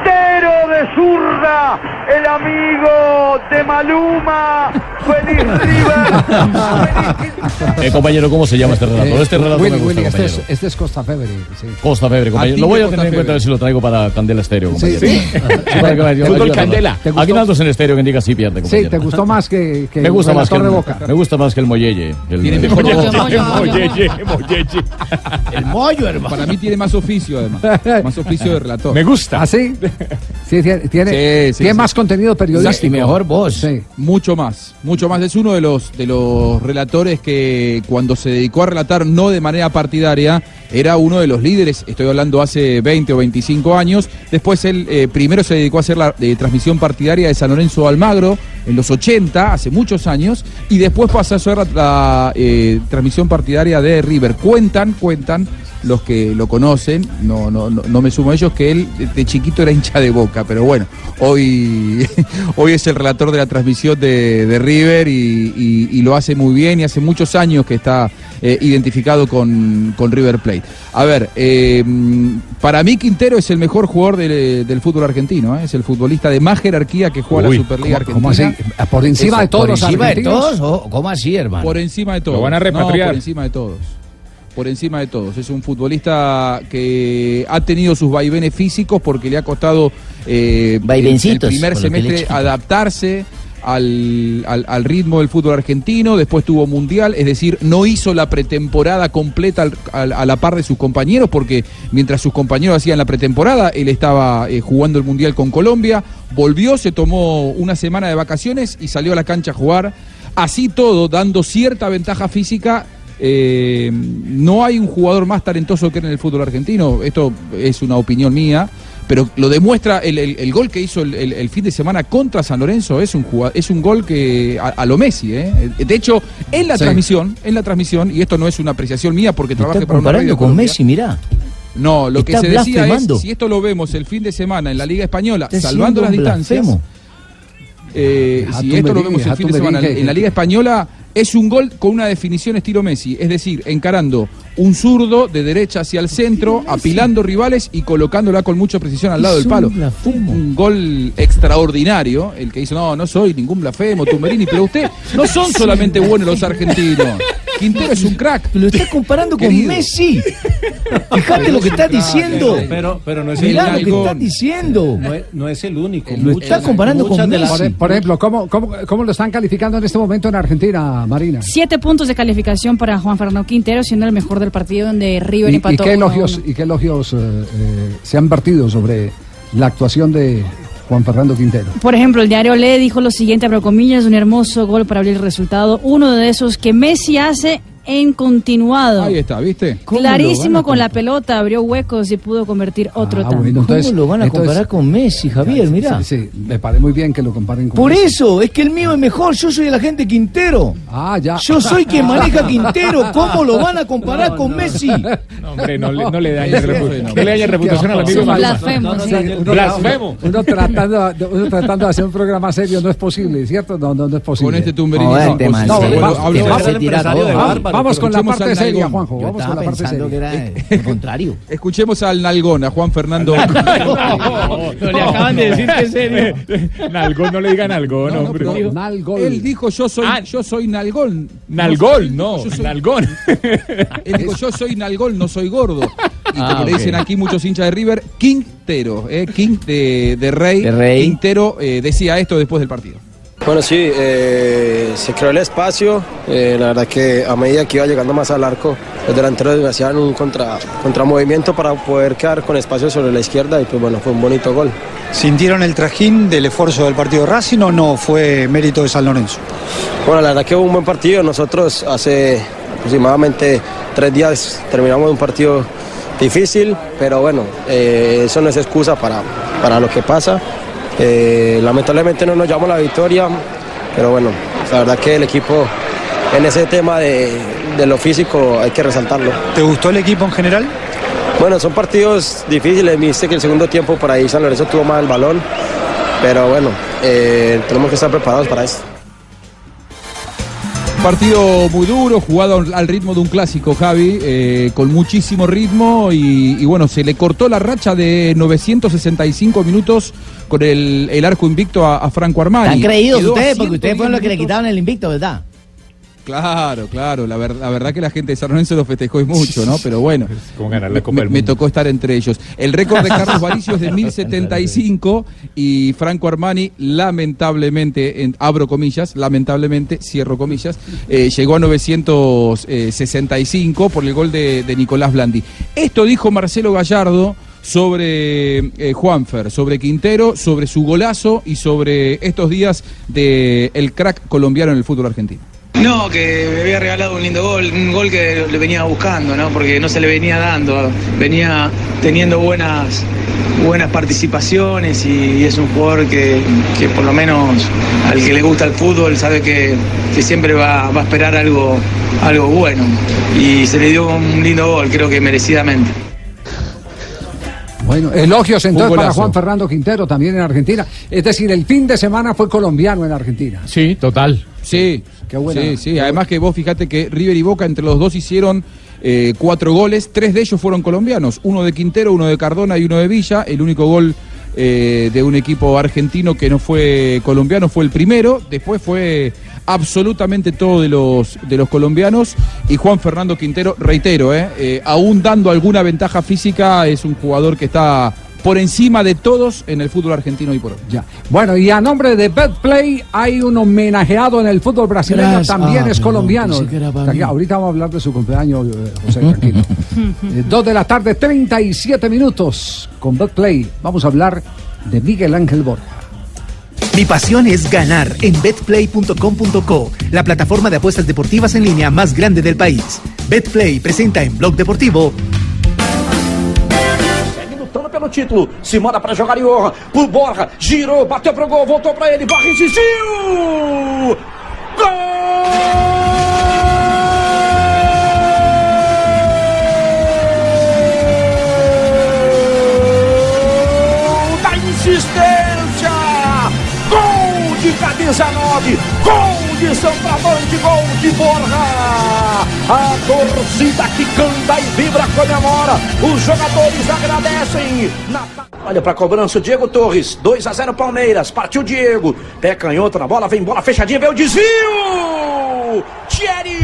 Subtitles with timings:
[0.07, 1.81] Quintero de zurda,
[2.17, 4.73] el amigo de Maluma.
[5.05, 7.27] Feliz River.
[7.81, 9.19] Eh, compañero, ¿cómo se llama este relator?
[9.19, 11.27] Eh, Este relator Willy, me gusta, Willy, este, es, este es Costa Febre.
[11.61, 11.67] sí.
[11.81, 12.59] Costa Febre, compañero.
[12.59, 14.71] Lo voy a Costa tener en cuenta a ver si lo traigo para Candela Estéreo,
[14.73, 15.01] compañero.
[15.01, 15.39] Sí, sí.
[15.81, 16.97] para que Fútbol Candela.
[17.05, 20.39] En estéreo, quien diga sí pierde, Sí, te gustó más que, que me gusta el
[20.39, 21.07] más que el, relator de Boca.
[21.07, 22.15] me gusta más que el Molleye.
[22.31, 23.15] El, el- mejor voz.
[23.15, 24.85] Molleye, Molleye.
[25.53, 26.29] el mollo, hermano.
[26.29, 27.63] Para mí tiene más oficio, además.
[28.05, 28.93] Más oficio de relator.
[28.95, 29.43] Me gusta.
[29.43, 29.75] ¿Ah, sí?
[30.49, 31.77] Sí, tiene, tiene, Sí, sí, tiene sí.
[31.77, 32.87] más contenido periodístico.
[32.87, 33.55] Y mejor voz.
[33.55, 33.83] Sí.
[33.97, 35.21] Mucho más, mucho más.
[35.23, 39.41] Es uno de los, de los relatores que cuando se dedicó a relatar no de
[39.41, 44.09] manera partidaria, era uno de los líderes, estoy hablando hace 20 o 25 años.
[44.31, 47.89] Después él eh, primero se dedicó a hacer la eh, transmisión partidaria de San Lorenzo
[47.89, 52.81] Almagro en los 80, hace muchos años, y después pasó a hacer la, la, eh,
[52.89, 54.35] transmisión partidaria de River.
[54.35, 55.47] Cuentan, cuentan
[55.83, 59.07] los que lo conocen, no, no, no, no me sumo a ellos, que él de,
[59.07, 60.87] de chiquito era hincha de boca, pero bueno,
[61.21, 62.07] hoy,
[62.57, 66.35] hoy es el relator de la transmisión de, de River y, y- y lo hace
[66.35, 68.11] muy bien y hace muchos años que está
[68.43, 70.63] eh, identificado con, con River Plate.
[70.93, 71.85] A ver, eh,
[72.61, 75.65] para mí Quintero es el mejor jugador del, del fútbol argentino, ¿eh?
[75.65, 78.73] es el futbolista de más jerarquía que juega Uy, la Superliga ¿cómo- cómo Argentina.
[78.79, 78.89] así?
[78.91, 80.59] ¿Por encima de todos ¿Por los encima de argentinos?
[80.59, 80.83] todos?
[80.87, 81.65] ¿O ¿Cómo así, hermano?
[81.65, 82.39] Por encima de todos.
[82.39, 83.09] Lo van a No, repatriar.
[83.09, 83.77] por encima de todos.
[84.57, 85.37] Por encima de todos.
[85.37, 89.93] Es un futbolista que ha tenido sus vaivenes físicos porque le ha costado
[90.27, 93.25] eh, el, Vaivencitos, el primer semestre adaptarse
[93.63, 96.17] al, al- al ritmo del fútbol argentino.
[96.17, 100.55] Después tuvo mundial, es decir, no hizo la pretemporada completa al- al- a la par
[100.57, 105.05] de sus compañeros porque mientras sus compañeros hacían la pretemporada, él estaba eh, jugando el
[105.05, 106.03] mundial con Colombia.
[106.35, 109.93] Volvió, se tomó una semana de vacaciones y salió a la cancha a jugar.
[110.35, 112.85] Así todo, dando cierta ventaja física,
[113.19, 117.03] eh, no hay un jugador más talentoso que él en el fútbol argentino.
[117.03, 118.69] Esto es una opinión mía,
[119.09, 122.61] pero lo demuestra el, el- el gol que hizo el, fin de semana contra San
[122.61, 123.01] Lorenzo.
[123.01, 123.25] Es un
[123.55, 125.35] es un gol que a, a lo Messi.
[125.35, 125.71] ¿eh?
[125.79, 126.85] De hecho, en la Sí.
[126.85, 129.99] transmisión, en la transmisión, y esto no es una apreciación mía porque Está trabajé para
[130.01, 130.55] una radio con.
[130.57, 131.19] Messi, mirá.
[131.77, 134.79] No, lo que se decía es, si esto lo vemos el fin de semana en
[134.79, 136.67] la Liga Española, salvando las distancias,
[137.95, 141.35] eh, Deja si esto lo vemos el fin de semana en la Liga Española, es
[141.35, 145.99] un gol con una definición estilo Messi, es decir, encarando un zurdo de derecha hacia
[146.01, 149.73] el centro, apilando rivales y colocándola con mucha precisión al lado del palo.
[150.05, 155.27] un gol extraordinario, el que dice, no, no soy ningún blasfemo, Tumberini, pero usted, no
[155.27, 157.19] son solamente buenos los argentinos.
[157.59, 158.51] Quintero es un crack.
[158.55, 159.69] Lo está comparando con Querido.
[159.69, 160.21] Messi.
[161.15, 162.59] Fíjate lo que está diciendo.
[162.69, 164.03] Pero, pero no es el Mirá lo que único.
[164.03, 164.99] está diciendo.
[165.01, 166.15] No es, no es el único.
[166.19, 169.97] Lo está comparando con Por, por ejemplo, ¿cómo, cómo, cómo lo están calificando en este
[169.97, 171.41] momento en Argentina, Marina?
[171.43, 175.53] Siete puntos de calificación para Juan Fernando Quintero, siendo el mejor del partido donde River
[175.53, 179.11] ¿Y, empató y qué elogios, y qué elogios eh, eh, se han vertido sobre
[179.53, 180.45] la actuación de,
[180.89, 181.67] Juan Fernando Quintero.
[181.81, 185.17] Por ejemplo, el diario Le dijo lo siguiente, abro comillas, un hermoso gol para abrir
[185.17, 189.03] el resultado, uno de esos que Messi hace en continuado.
[189.05, 189.79] Ahí está, ¿viste?
[189.85, 193.39] Clarísimo con la pelota, abrió huecos y pudo convertir otro Ah, tanto.
[193.39, 195.69] bueno, entonces- ¿Cómo lo van a entonces- comparar con Messi, Javier?
[195.71, 196.03] Mirá.
[196.03, 198.05] Sí, sí, me parece muy bien que lo comparen con Por Messi.
[198.07, 200.75] eso, es que el mío es mejor, yo soy el agente Quintero.
[200.91, 201.37] Ah, ya.
[201.39, 204.91] Yo soy quien maneja Quintero, ¿cómo lo van a comparar con Messi?
[205.47, 208.23] No, hombre, no, le- no le dañe no reputación al amigo.
[208.23, 210.17] Uno- Blasfemo.
[210.23, 213.79] Uno tratando, de- uno tratando de hacer un programa serio no es posible, ¿cierto?
[213.79, 214.47] No, no, no es posible.
[214.47, 215.49] Con este tumberín No, es este
[217.77, 218.93] Vamos, con la parte seria, Nalgón.
[219.07, 219.21] Juanjo.
[219.21, 220.31] Yo Vamos con estaba la parte pensando seria.
[220.31, 221.37] que era el contrario.
[221.49, 223.35] Escuchemos al Nalgón, a Juan Fernando.
[223.47, 226.35] No, le acaban de decir que es serio.
[226.91, 228.45] Nalgón, no le digan Nalgón, hombre.
[228.45, 229.21] no, Nalgol.
[229.21, 230.21] Él dijo yo soy, Ah.
[230.21, 231.29] yo soy Nalgón.
[231.49, 233.07] Nalgón, no, Yo soy- Nalgón.
[234.05, 235.81] Él dijo yo soy Nalgón, no soy gordo.
[235.83, 240.31] Y Ah, como le dicen aquí muchos hinchas de River, Quintero, eh, King de, de
[240.31, 240.61] Rey.
[240.63, 241.03] De Rey.
[241.05, 242.97] Quintero eh, decía esto después del partido.
[243.47, 246.03] Bueno, sí, eh, se creó el espacio.
[246.27, 249.97] eh, la verdad que a medida que iba llegando más al arco, los delanteros hacían
[249.97, 254.13] un contra, contramovimiento para poder quedar con espacio sobre la izquierda y pues bueno, fue
[254.13, 254.69] un bonito gol.
[255.13, 259.05] ¿Sintieron el trajín del esfuerzo del partido de Racing o no fue mérito de San
[259.05, 259.39] Lorenzo?
[260.05, 261.23] Bueno, la verdad que hubo un buen partido.
[261.23, 262.43] Nosotros hace
[262.79, 263.61] aproximadamente
[263.95, 265.65] tres días terminamos un partido
[266.19, 269.23] difícil, pero bueno, eh, eso no es excusa para,
[269.63, 270.41] para lo que pasa.
[270.99, 273.29] Eh, lamentablemente no nos llevamos la victoria,
[273.95, 274.31] pero bueno,
[274.73, 275.67] la verdad que el equipo
[276.37, 277.33] en ese tema de,
[277.77, 279.31] de lo físico hay que resaltarlo.
[279.55, 280.67] ¿Te gustó el equipo en general?
[281.39, 285.01] Bueno, son partidos difíciles, viste que el segundo tiempo por ahí San Lorenzo tuvo más
[285.01, 285.43] el balón,
[286.23, 286.71] pero bueno,
[287.03, 288.96] eh, tenemos que estar preparados para eso.
[291.07, 296.57] Partido muy duro, jugado al ritmo de un clásico, Javi, eh, con muchísimo ritmo y,
[296.59, 300.13] y bueno, se le cortó la racha de 965 minutos
[300.49, 302.75] con el, el arco invicto a, a Franco Armani.
[302.75, 303.57] ¿Están creídos ustedes?
[303.57, 305.43] Porque ustedes 110 fueron los que le quitaron el invicto, ¿verdad?
[306.27, 309.25] Claro, claro, la, ver- la verdad que la gente de San Lorenzo lo festejó y
[309.25, 309.77] mucho, ¿no?
[309.81, 310.27] Pero bueno,
[310.59, 311.53] Como ganar la Copa me, del me Mundo.
[311.55, 312.41] tocó estar entre ellos.
[312.57, 319.15] El récord de Carlos Varicio es de 1075 y Franco Armani, lamentablemente, en- abro comillas,
[319.15, 320.77] lamentablemente, cierro comillas,
[321.09, 325.45] eh, llegó a 965 por el gol de, de Nicolás Blandi.
[325.77, 332.51] Esto dijo Marcelo Gallardo sobre eh, Juanfer, sobre Quintero, sobre su golazo y sobre estos
[332.51, 335.41] días del el crack colombiano en el fútbol argentino.
[335.83, 339.51] No, que me había regalado un lindo gol, un gol que le venía buscando, ¿no?
[339.51, 343.05] Porque no se le venía dando, venía teniendo buenas
[343.65, 346.41] buenas participaciones y, es un jugador que,
[346.79, 347.69] que por lo menos
[348.11, 349.75] al que le gusta el fútbol sabe que,
[350.15, 351.79] que siempre va, va a esperar algo,
[352.23, 352.85] algo bueno.
[353.39, 356.06] Y se le dio un lindo gol, creo que merecidamente.
[357.87, 359.13] Bueno, elogios entonces para.
[359.13, 360.87] Juan Fernando Quintero también en Argentina.
[361.11, 363.63] Es decir, el fin de semana fue colombiano en Argentina.
[363.67, 364.45] Sí, total.
[364.63, 365.61] Sí, Qué buena.
[365.61, 365.99] sí, sí.
[365.99, 368.65] Además que vos fíjate que River y Boca entre los dos hicieron
[369.03, 372.85] eh, cuatro goles, tres de ellos fueron colombianos, uno de Quintero, uno de Cardona y
[372.85, 373.43] uno de Villa.
[373.43, 374.15] El único gol
[374.57, 379.33] eh, de un equipo argentino que no fue colombiano fue el primero, después fue
[379.67, 382.35] absolutamente todo de los de los colombianos
[382.69, 387.57] y Juan Fernando Quintero, reitero, eh, eh, aún dando alguna ventaja física, es un jugador
[387.57, 390.79] que está por encima de todos en el fútbol argentino y por hoy.
[390.89, 391.03] Ya.
[391.31, 395.49] Bueno, y a nombre de Betplay hay un homenajeado en el fútbol brasileño, Gracias.
[395.59, 396.55] también Ah, es colombiano.
[396.55, 399.63] ahorita vamos a hablar de su cumpleaños, eh, José, tranquilo.
[399.97, 403.67] Eh, dos de la tarde, 37 minutos con Betplay.
[403.83, 404.41] Vamos a hablar
[404.85, 405.83] de Miguel Ángel Borja.
[406.95, 412.43] Mi pasión es ganar en betplay.com.co, la plataforma de apuestas deportivas en línea más grande
[412.43, 413.01] del país.
[413.29, 415.13] Betplay presenta en Blog Deportivo
[417.67, 418.49] lutando pelo título.
[418.63, 419.73] Se manda para jogar e honra.
[419.93, 420.49] Por Borja.
[420.59, 422.25] Girou, bateu pro gol, voltou pra ele.
[422.27, 422.83] Borja insistiu.
[424.77, 424.87] Gol
[434.43, 435.56] da insistência.
[437.79, 438.79] Gol de camisa 9.
[439.05, 440.57] Gol de centroavante.
[440.57, 441.57] Gol de Borja.
[442.69, 445.75] A torcida que canta e vibra, comemora.
[446.03, 447.91] Os jogadores agradecem.
[448.09, 448.25] Na-
[448.65, 450.17] Olha pra cobrança, o Diego Torres.
[450.17, 451.31] 2 a 0 Palmeiras.
[451.31, 452.15] Partiu Diego.
[452.41, 454.43] Pé canhoto na bola, vem bola fechadinha, veio o desvio.
[456.09, 456.56] Thierry.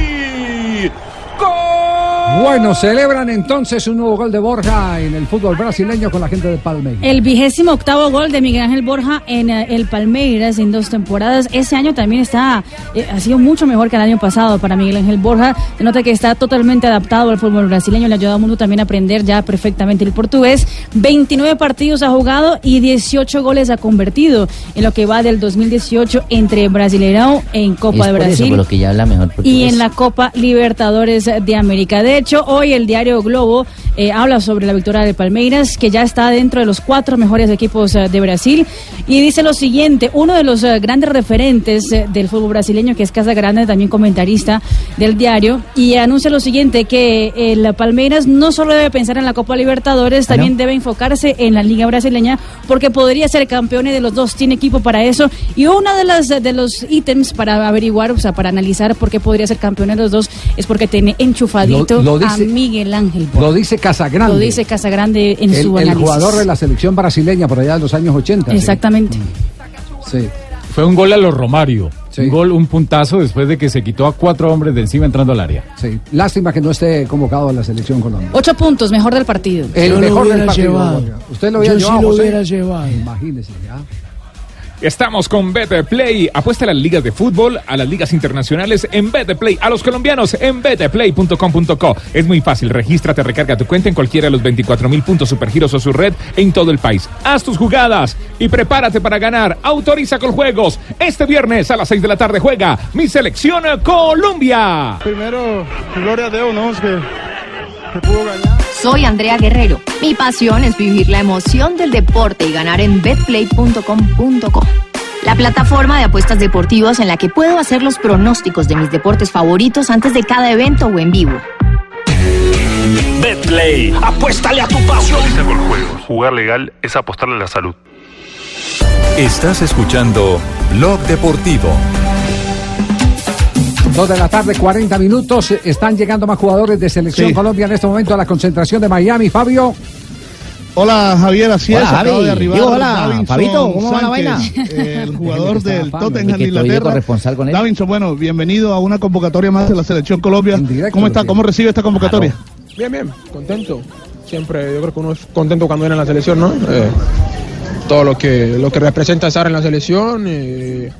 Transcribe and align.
Bueno, 2.40 2.74
celebran 2.74 3.28
entonces 3.28 3.86
un 3.86 3.98
nuevo 3.98 4.16
gol 4.16 4.32
de 4.32 4.38
Borja 4.38 4.98
en 5.00 5.14
el 5.14 5.26
fútbol 5.26 5.54
brasileño 5.54 6.10
con 6.10 6.22
la 6.22 6.28
gente 6.28 6.48
de 6.48 6.56
Palmeiras. 6.56 7.02
El 7.02 7.20
vigésimo 7.20 7.72
octavo 7.72 8.10
gol 8.10 8.32
de 8.32 8.40
Miguel 8.40 8.62
Ángel 8.62 8.82
Borja 8.82 9.22
en 9.26 9.50
eh, 9.50 9.66
el 9.68 9.86
Palmeiras 9.86 10.58
en 10.58 10.72
dos 10.72 10.88
temporadas. 10.88 11.48
Ese 11.52 11.76
año 11.76 11.92
también 11.92 12.22
está, 12.22 12.64
eh, 12.94 13.06
ha 13.12 13.20
sido 13.20 13.38
mucho 13.38 13.66
mejor 13.66 13.90
que 13.90 13.96
el 13.96 14.02
año 14.02 14.18
pasado 14.18 14.58
para 14.58 14.76
Miguel 14.76 14.96
Ángel 14.96 15.18
Borja. 15.18 15.54
Se 15.76 15.84
nota 15.84 16.02
que 16.02 16.10
está 16.10 16.34
totalmente 16.34 16.86
adaptado 16.86 17.30
al 17.30 17.38
fútbol 17.38 17.68
brasileño. 17.68 18.08
Le 18.08 18.14
ha 18.14 18.16
ayudado 18.16 18.38
mucho 18.38 18.56
también 18.56 18.80
a 18.80 18.84
aprender 18.84 19.24
ya 19.24 19.42
perfectamente 19.42 20.04
el 20.04 20.12
portugués. 20.12 20.66
29 20.94 21.56
partidos 21.56 22.02
ha 22.02 22.08
jugado 22.08 22.58
y 22.62 22.80
18 22.80 23.42
goles 23.42 23.68
ha 23.68 23.76
convertido 23.76 24.48
en 24.74 24.84
lo 24.84 24.92
que 24.92 25.04
va 25.04 25.22
del 25.22 25.38
2018 25.38 26.24
entre 26.30 26.68
Brasileirão 26.68 27.42
en 27.52 27.74
Copa 27.74 27.98
Es 27.98 28.06
de 28.06 28.12
por 28.12 28.20
eso 28.20 28.28
Brasil 28.28 28.48
por 28.48 28.58
lo 28.58 28.66
que 28.66 28.78
ya 28.78 28.90
habla 28.90 29.06
mejor 29.06 29.30
y 29.42 29.64
en 29.64 29.78
la 29.78 29.90
Copa 29.90 30.32
Libertadores 30.34 31.24
de 31.24 31.56
América. 31.56 32.02
De 32.02 32.21
hecho, 32.22 32.44
hoy 32.46 32.72
el 32.72 32.86
diario 32.86 33.22
Globo 33.22 33.66
eh, 33.96 34.10
habla 34.10 34.40
sobre 34.40 34.66
la 34.66 34.72
victoria 34.72 35.02
de 35.02 35.12
Palmeiras, 35.14 35.76
que 35.76 35.90
ya 35.90 36.02
está 36.02 36.30
dentro 36.30 36.60
de 36.60 36.66
los 36.66 36.80
cuatro 36.80 37.16
mejores 37.18 37.50
equipos 37.50 37.94
eh, 37.94 38.08
de 38.10 38.20
Brasil, 38.20 38.66
y 39.06 39.20
dice 39.20 39.42
lo 39.42 39.52
siguiente, 39.54 40.10
uno 40.14 40.34
de 40.34 40.42
los 40.44 40.62
eh, 40.64 40.80
grandes 40.80 41.10
referentes 41.10 41.84
del 41.90 42.28
fútbol 42.28 42.48
brasileño, 42.50 42.94
que 42.96 43.02
es 43.02 43.12
Casa 43.12 43.34
Grande, 43.34 43.66
también 43.66 43.88
comentarista 43.90 44.62
del 44.96 45.16
diario, 45.18 45.60
y 45.76 45.96
anuncia 45.96 46.30
lo 46.30 46.40
siguiente, 46.40 46.84
que 46.86 47.32
el 47.36 47.74
Palmeiras 47.74 48.26
no 48.26 48.50
solo 48.52 48.72
debe 48.74 48.90
pensar 48.90 49.18
en 49.18 49.24
la 49.24 49.34
Copa 49.34 49.56
Libertadores, 49.56 50.26
también 50.26 50.56
debe 50.56 50.72
enfocarse 50.72 51.36
en 51.38 51.54
la 51.54 51.62
Liga 51.62 51.86
Brasileña, 51.86 52.38
porque 52.66 52.90
podría 52.90 53.28
ser 53.28 53.46
campeón 53.46 53.84
de 53.84 54.00
los 54.00 54.14
dos, 54.14 54.34
tiene 54.34 54.54
equipo 54.54 54.80
para 54.80 55.04
eso, 55.04 55.30
y 55.56 55.66
uno 55.66 55.94
de, 55.96 56.04
las, 56.04 56.28
de 56.28 56.52
los 56.52 56.86
ítems 56.88 57.32
para 57.34 57.68
averiguar, 57.68 58.10
o 58.12 58.18
sea, 58.18 58.32
para 58.32 58.48
analizar 58.48 58.94
por 58.94 59.10
qué 59.10 59.20
podría 59.20 59.46
ser 59.46 59.58
campeón 59.58 59.88
de 59.88 59.96
los 59.96 60.10
dos, 60.10 60.30
es 60.56 60.66
porque 60.66 60.86
tiene 60.86 61.14
enchufadito 61.18 61.96
Lo- 61.96 62.11
lo 62.11 62.11
dice- 62.18 62.44
a 62.44 62.46
Miguel 62.46 62.94
Ángel. 62.94 63.26
Borja. 63.32 63.40
Lo 63.48 63.52
dice 63.52 63.78
Casagrande. 63.78 64.34
Lo 64.34 64.38
dice 64.40 64.64
Casagrande 64.64 65.36
en 65.40 65.54
el, 65.54 65.62
su 65.62 65.76
el 65.78 65.84
análisis. 65.88 66.00
jugador 66.02 66.34
de 66.36 66.44
la 66.44 66.56
selección 66.56 66.94
brasileña 66.96 67.46
por 67.48 67.60
allá 67.60 67.74
de 67.74 67.80
los 67.80 67.94
años 67.94 68.14
80. 68.14 68.50
sí. 68.50 68.56
Exactamente. 68.56 69.18
Sí. 70.10 70.28
Fue 70.74 70.84
un 70.86 70.94
gol 70.94 71.12
a 71.12 71.16
los 71.18 71.34
Romario. 71.34 71.90
Un 72.18 72.28
gol, 72.28 72.52
un 72.52 72.66
puntazo 72.66 73.18
después 73.18 73.46
de 73.48 73.56
que 73.56 73.68
se 73.70 73.82
quitó 73.82 74.06
a 74.06 74.12
cuatro 74.12 74.52
hombres 74.52 74.74
de 74.74 74.82
encima 74.82 75.06
entrando 75.06 75.32
al 75.32 75.40
área. 75.40 75.64
Sí. 75.76 75.98
Lástima 76.12 76.52
que 76.52 76.60
no 76.60 76.70
esté 76.70 77.06
convocado 77.06 77.48
a 77.48 77.52
la 77.54 77.64
selección 77.64 78.00
Colombia. 78.00 78.28
Ocho 78.32 78.52
puntos, 78.54 78.90
mejor 78.90 79.14
del 79.14 79.24
partido. 79.24 79.66
El 79.74 79.88
Yo 79.90 79.94
lo 79.94 80.00
mejor 80.00 80.28
del 80.28 80.44
partido. 80.46 80.72
llevado. 80.72 81.02
Usted 81.30 81.52
lo 81.52 81.58
hubiera 81.60 81.74
Yo 81.74 81.78
sí 81.80 81.84
llevado. 81.86 82.02
lo 82.02 82.08
José? 82.08 82.22
hubiera 82.22 82.42
llevado. 82.42 82.90
Imagínese, 82.90 83.52
ya. 83.64 83.76
Estamos 84.82 85.28
con 85.28 85.52
Betplay. 85.52 86.28
Apuesta 86.34 86.64
a 86.64 86.68
las 86.68 86.76
ligas 86.76 87.04
de 87.04 87.12
fútbol, 87.12 87.60
a 87.66 87.76
las 87.76 87.88
ligas 87.88 88.12
internacionales 88.12 88.86
en 88.90 89.12
Betplay. 89.12 89.58
A 89.60 89.70
los 89.70 89.82
colombianos 89.82 90.34
en 90.34 90.60
betplay.com.co. 90.60 91.96
Es 92.12 92.26
muy 92.26 92.40
fácil. 92.40 92.68
Regístrate, 92.68 93.22
recarga 93.22 93.56
tu 93.56 93.64
cuenta 93.66 93.88
en 93.88 93.94
cualquiera 93.94 94.26
de 94.26 94.32
los 94.32 94.42
24 94.42 94.88
mil 94.88 95.02
puntos 95.02 95.28
supergiros 95.28 95.72
o 95.74 95.80
su 95.80 95.92
red 95.92 96.12
en 96.36 96.52
todo 96.52 96.70
el 96.70 96.78
país. 96.78 97.08
Haz 97.24 97.44
tus 97.44 97.56
jugadas 97.56 98.16
y 98.38 98.48
prepárate 98.48 99.00
para 99.00 99.18
ganar. 99.18 99.58
Autoriza 99.62 100.18
con 100.18 100.32
juegos. 100.32 100.78
Este 100.98 101.26
viernes 101.26 101.70
a 101.70 101.76
las 101.76 101.88
6 101.88 102.02
de 102.02 102.08
la 102.08 102.16
tarde 102.16 102.40
juega 102.40 102.78
mi 102.94 103.08
selección 103.08 103.62
Colombia. 103.82 104.98
Primero, 105.02 105.64
gloria 105.94 106.26
a 106.26 106.30
Dios. 106.30 106.42
Soy 108.80 109.04
Andrea 109.04 109.36
Guerrero. 109.36 109.80
Mi 110.00 110.14
pasión 110.14 110.64
es 110.64 110.76
vivir 110.76 111.08
la 111.08 111.20
emoción 111.20 111.76
del 111.76 111.90
deporte 111.90 112.46
y 112.46 112.52
ganar 112.52 112.80
en 112.80 113.00
betplay.com.co. 113.02 114.66
La 115.24 115.36
plataforma 115.36 115.98
de 115.98 116.04
apuestas 116.04 116.38
deportivas 116.38 116.98
en 116.98 117.06
la 117.08 117.16
que 117.16 117.28
puedo 117.28 117.58
hacer 117.58 117.82
los 117.82 117.98
pronósticos 117.98 118.66
de 118.66 118.76
mis 118.76 118.90
deportes 118.90 119.30
favoritos 119.30 119.90
antes 119.90 120.14
de 120.14 120.24
cada 120.24 120.50
evento 120.50 120.86
o 120.86 120.98
en 120.98 121.12
vivo. 121.12 121.40
Betplay, 123.22 123.94
apuéstale 124.02 124.62
a 124.62 124.66
tu 124.66 124.78
pasión. 124.86 125.20
con 125.46 125.68
juegos. 125.68 126.00
Jugar 126.06 126.32
legal 126.32 126.72
es 126.82 126.96
apostarle 126.96 127.36
a 127.36 127.38
la 127.38 127.46
salud. 127.46 127.74
Estás 129.16 129.62
escuchando 129.62 130.40
Blog 130.72 130.98
Deportivo. 131.02 131.68
Dos 133.94 134.08
de 134.08 134.16
la 134.16 134.28
tarde, 134.28 134.54
40 134.54 134.98
minutos. 134.98 135.50
Están 135.64 135.96
llegando 135.96 136.26
más 136.26 136.38
jugadores 136.38 136.80
de 136.80 136.88
Selección 136.88 137.28
Sí. 137.28 137.34
Colombia 137.34 137.66
en 137.66 137.72
este 137.72 137.86
momento 137.86 138.14
a 138.14 138.16
la 138.16 138.26
concentración 138.26 138.80
de 138.80 138.88
Miami. 138.88 139.28
Fabio. 139.28 139.74
Hola 140.74 141.18
Javier, 141.20 141.50
así 141.52 141.74
Hola, 141.74 141.84
es, 141.84 141.90
Javi. 141.90 142.24
de 142.24 142.30
arribar 142.30 142.56
Digo, 142.58 142.70
hola, 142.70 142.88
Davinson 142.92 143.26
Fabito, 143.26 143.72
¿cómo 143.74 143.92
va 143.92 144.00
la 144.00 144.08
vaina? 144.08 144.38
Sánchez, 144.40 144.72
el 144.72 145.16
jugador 145.18 145.62
del 145.62 145.90
Tottenham 145.90 146.38
de 146.38 146.44
Inglaterra. 146.44 146.80
corresponsal 146.84 147.36
con 147.36 147.48
él. 147.48 147.52
Davinson, 147.52 147.86
bueno, 147.86 148.16
bienvenido 148.16 148.72
a 148.72 148.78
una 148.80 148.98
convocatoria 148.98 149.50
más 149.50 149.68
de 149.68 149.74
la 149.74 149.84
selección 149.84 150.20
Colombia. 150.20 150.58
¿Cómo 150.90 151.06
está? 151.08 151.24
¿Cómo 151.24 151.42
recibe 151.42 151.68
esta 151.68 151.82
convocatoria? 151.82 152.34
Bien, 152.78 152.90
bien, 152.90 153.10
contento. 153.30 153.82
Siempre 154.24 154.72
yo 154.72 154.80
creo 154.80 154.94
que 154.94 155.00
uno 155.00 155.12
es 155.12 155.18
contento 155.34 155.66
cuando 155.66 155.82
viene 155.84 155.94
a 155.94 155.98
la 155.98 156.06
selección, 156.06 156.40
¿no? 156.40 156.50
Eh, 156.70 156.88
todo 157.86 158.02
lo 158.04 158.16
que, 158.16 158.56
lo 158.58 158.72
que 158.72 158.80
representa 158.80 159.26
estar 159.26 159.46
en 159.46 159.52
la 159.52 159.60
selección. 159.60 160.24
eh, 160.26 160.90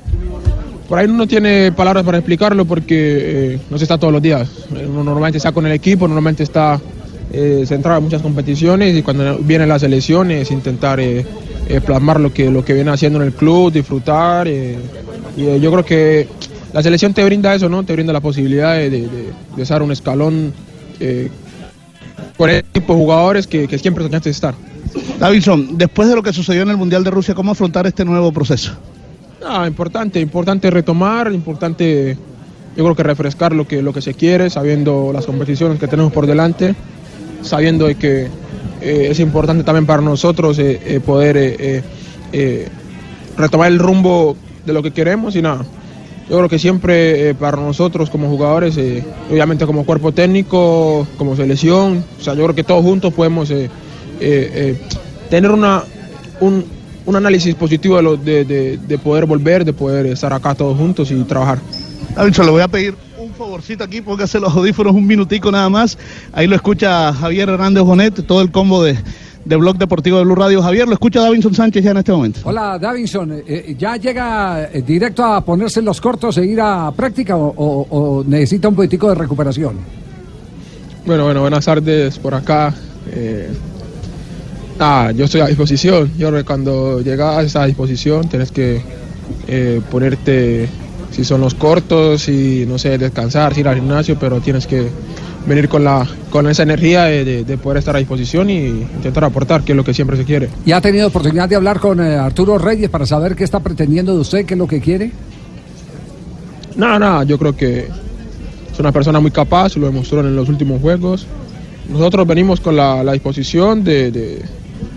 por 0.93 0.99
ahí 0.99 1.07
no 1.07 1.25
tiene 1.25 1.71
palabras 1.71 2.03
para 2.03 2.19
explicarlo 2.19 2.65
porque 2.65 3.53
eh, 3.55 3.59
no 3.71 3.79
se 3.79 3.85
está 3.85 3.97
todos 3.97 4.13
los 4.13 4.21
días. 4.21 4.47
Eh, 4.75 4.85
Uno 4.87 5.03
normalmente 5.03 5.39
está 5.39 5.51
con 5.51 5.65
el 5.65 5.71
equipo, 5.71 6.07
normalmente 6.07 6.43
está 6.43 6.79
eh, 7.31 7.63
centrado 7.65 7.97
en 7.97 8.03
muchas 8.03 8.21
competiciones 8.21 8.95
y 8.95 9.01
cuando 9.01 9.39
viene 9.39 9.65
la 9.65 9.79
selección 9.79 10.29
es 10.29 10.51
intentar 10.51 10.99
plasmar 11.83 12.19
lo 12.19 12.31
que, 12.31 12.51
lo 12.51 12.63
que 12.63 12.75
viene 12.75 12.91
haciendo 12.91 13.19
en 13.19 13.25
el 13.25 13.33
club, 13.33 13.73
disfrutar. 13.73 14.47
y 14.47 14.75
yo 15.35 15.71
creo 15.71 15.83
que 15.83 16.27
la 16.73 16.83
selección 16.83 17.11
te 17.11 17.23
brinda 17.25 17.55
eso, 17.55 17.69
¿no? 17.69 17.81
Te 17.83 17.93
brinda 17.93 18.13
la 18.13 18.21
posibilidad 18.21 18.75
de, 18.75 18.91
de, 18.91 19.01
de- 19.07 19.81
un 19.81 19.91
escalón 19.91 20.53
con 22.37 22.49
el 22.51 22.63
tipo 22.65 22.93
de 22.93 22.99
jugadores 22.99 23.47
que, 23.47 23.67
que 23.67 23.79
siempre 23.79 24.03
soñaste 24.03 24.29
estar. 24.29 24.53
Davinson, 25.19 25.75
después 25.75 26.07
de 26.07 26.13
lo 26.13 26.21
que 26.21 26.33
sucedió 26.33 26.61
en 26.61 26.69
el 26.69 26.77
Mundial 26.77 27.03
de 27.03 27.09
Rusia, 27.09 27.33
¿cómo 27.33 27.51
afrontar 27.51 27.87
este 27.87 28.05
nuevo 28.05 28.31
proceso? 28.31 28.73
Ah, 29.45 29.67
importante, 29.67 30.19
importante 30.19 30.69
retomar, 30.69 31.31
importante 31.31 32.17
yo 32.75 32.83
creo 32.83 32.95
que 32.95 33.03
refrescar 33.03 33.53
lo 33.53 33.67
que, 33.67 33.81
lo 33.81 33.93
que 33.93 34.01
se 34.01 34.13
quiere, 34.13 34.49
sabiendo 34.49 35.11
las 35.13 35.25
competiciones 35.25 35.79
que 35.79 35.87
tenemos 35.87 36.11
por 36.11 36.25
delante, 36.25 36.75
sabiendo 37.41 37.87
que 37.97 38.27
eh, 38.81 39.07
es 39.11 39.19
importante 39.19 39.63
también 39.63 39.85
para 39.85 40.01
nosotros 40.01 40.57
eh, 40.59 40.79
eh, 40.85 40.99
poder 40.99 41.83
retomar 43.37 43.71
el 43.71 43.79
rumbo 43.79 44.35
de 44.65 44.73
lo 44.73 44.81
que 44.81 44.91
queremos 44.91 45.35
y 45.35 45.41
nada. 45.41 45.65
Yo 46.29 46.37
creo 46.37 46.49
que 46.49 46.57
siempre 46.57 47.35
para 47.35 47.57
nosotros 47.57 48.09
como 48.09 48.29
jugadores, 48.29 48.77
obviamente 49.29 49.65
como 49.65 49.85
cuerpo 49.85 50.13
técnico, 50.13 51.05
como 51.17 51.35
selección, 51.35 52.03
o 52.19 52.23
sea, 52.23 52.33
yo 52.33 52.43
creo 52.43 52.55
que 52.55 52.63
todos 52.63 52.81
juntos 52.81 53.13
podemos 53.13 53.51
tener 55.29 55.51
una, 55.51 55.83
un, 56.39 56.65
un 57.05 57.15
análisis 57.15 57.53
positivo 57.55 57.97
de, 57.97 58.03
lo- 58.03 58.17
de, 58.17 58.45
de- 58.45 58.77
de 58.77 58.97
poder 58.97 59.25
volver, 59.25 59.65
de 59.65 59.73
poder 59.73 60.05
estar 60.07 60.31
acá 60.33 60.55
todos 60.55 60.77
juntos 60.77 61.11
y 61.11 61.15
trabajar. 61.23 61.59
Davinson, 62.15 62.45
le 62.45 62.51
voy 62.51 62.61
a 62.61 62.67
pedir 62.67 62.95
un 63.17 63.31
favorcito 63.33 63.83
aquí, 63.83 64.01
póngase 64.01 64.39
los 64.39 64.53
audífonos 64.55 64.93
un 64.93 65.05
minutico 65.07 65.51
nada 65.51 65.69
más. 65.69 65.97
Ahí 66.31 66.47
lo 66.47 66.55
escucha 66.55 67.11
Javier 67.13 67.49
Hernández 67.49 67.83
Bonet, 67.83 68.25
todo 68.27 68.41
el 68.41 68.51
combo 68.51 68.83
de, 68.83 68.97
de 69.45 69.55
Blog 69.55 69.77
Deportivo 69.77 70.17
de 70.17 70.23
Blue 70.25 70.35
Radio. 70.35 70.61
Javier, 70.61 70.87
lo 70.87 70.93
escucha 70.93 71.21
Davinson 71.21 71.53
Sánchez 71.55 71.83
ya 71.83 71.91
en 71.91 71.97
este 71.97 72.11
momento. 72.11 72.41
Hola, 72.43 72.77
Davinson. 72.77 73.31
eh, 73.31 73.43
eh, 73.47 73.75
¿Ya 73.79 73.95
llega 73.97 74.69
eh, 74.71 74.81
directo 74.85 75.23
a 75.23 75.43
ponerse 75.43 75.79
en 75.79 75.85
los 75.85 75.99
cortos 75.99 76.37
e 76.37 76.45
ir 76.45 76.59
a 76.61 76.91
práctica 76.91 77.35
o, 77.35 77.47
o- 77.55 77.87
o 78.19 78.23
necesita 78.25 78.67
un 78.67 78.75
poquitico 78.75 79.09
de 79.09 79.15
recuperación? 79.15 79.77
Bueno, 81.05 81.25
bueno, 81.25 81.41
buenas 81.41 81.65
tardes 81.65 82.17
por 82.19 82.33
acá. 82.35 82.73
Eh, 83.11 83.49
ah, 84.79 85.11
yo 85.15 85.25
estoy 85.25 85.41
a 85.41 85.47
disposición. 85.47 86.11
Yo 86.17 86.29
creo 86.29 86.39
que 86.41 86.45
cuando 86.45 87.01
llegas 87.01 87.55
a 87.55 87.65
disposición 87.65 88.27
tienes 88.29 88.51
que 88.51 88.81
eh, 89.47 89.81
ponerte, 89.91 90.67
si 91.11 91.23
son 91.23 91.41
los 91.41 91.53
cortos, 91.53 92.27
y 92.29 92.65
no 92.67 92.77
sé, 92.77 92.97
descansar, 92.97 93.57
ir 93.57 93.67
al 93.67 93.75
gimnasio, 93.75 94.17
pero 94.19 94.39
tienes 94.41 94.67
que 94.67 94.87
venir 95.47 95.67
con, 95.67 95.83
la, 95.83 96.07
con 96.29 96.47
esa 96.49 96.63
energía 96.63 97.03
de, 97.03 97.25
de- 97.25 97.43
de 97.43 97.57
poder 97.57 97.77
estar 97.79 97.95
a 97.95 97.99
disposición 97.99 98.49
y 98.49 98.65
intentar 98.67 99.25
aportar, 99.25 99.63
que 99.63 99.73
es 99.73 99.75
lo 99.75 99.83
que 99.83 99.93
siempre 99.93 100.15
se 100.17 100.23
quiere. 100.23 100.49
¿Y 100.65 100.71
ha 100.71 100.79
tenido 100.81 101.07
oportunidad 101.07 101.49
de 101.49 101.55
hablar 101.57 101.79
con 101.79 101.99
eh, 101.99 102.15
Arturo 102.15 102.57
Reyes 102.57 102.89
para 102.89 103.05
saber 103.05 103.35
qué 103.35 103.43
está 103.43 103.59
pretendiendo 103.59 104.13
de 104.13 104.19
usted, 104.21 104.45
qué 104.45 104.53
es 104.53 104.57
lo 104.57 104.67
que 104.67 104.79
quiere? 104.79 105.11
Nada, 106.75 106.97
nada, 106.97 107.23
yo 107.23 107.37
creo 107.37 107.55
que 107.55 107.79
es 108.71 108.79
una 108.79 108.91
persona 108.91 109.19
muy 109.19 109.31
capaz, 109.31 109.75
lo 109.77 109.85
demostró 109.85 110.21
en 110.21 110.35
los 110.35 110.49
últimos 110.49 110.81
juegos. 110.81 111.27
Nosotros 111.89 112.25
venimos 112.25 112.59
con 112.61 112.75
la, 112.77 113.03
la 113.03 113.11
disposición 113.11 113.83
de, 113.83 114.11
de- 114.11 114.41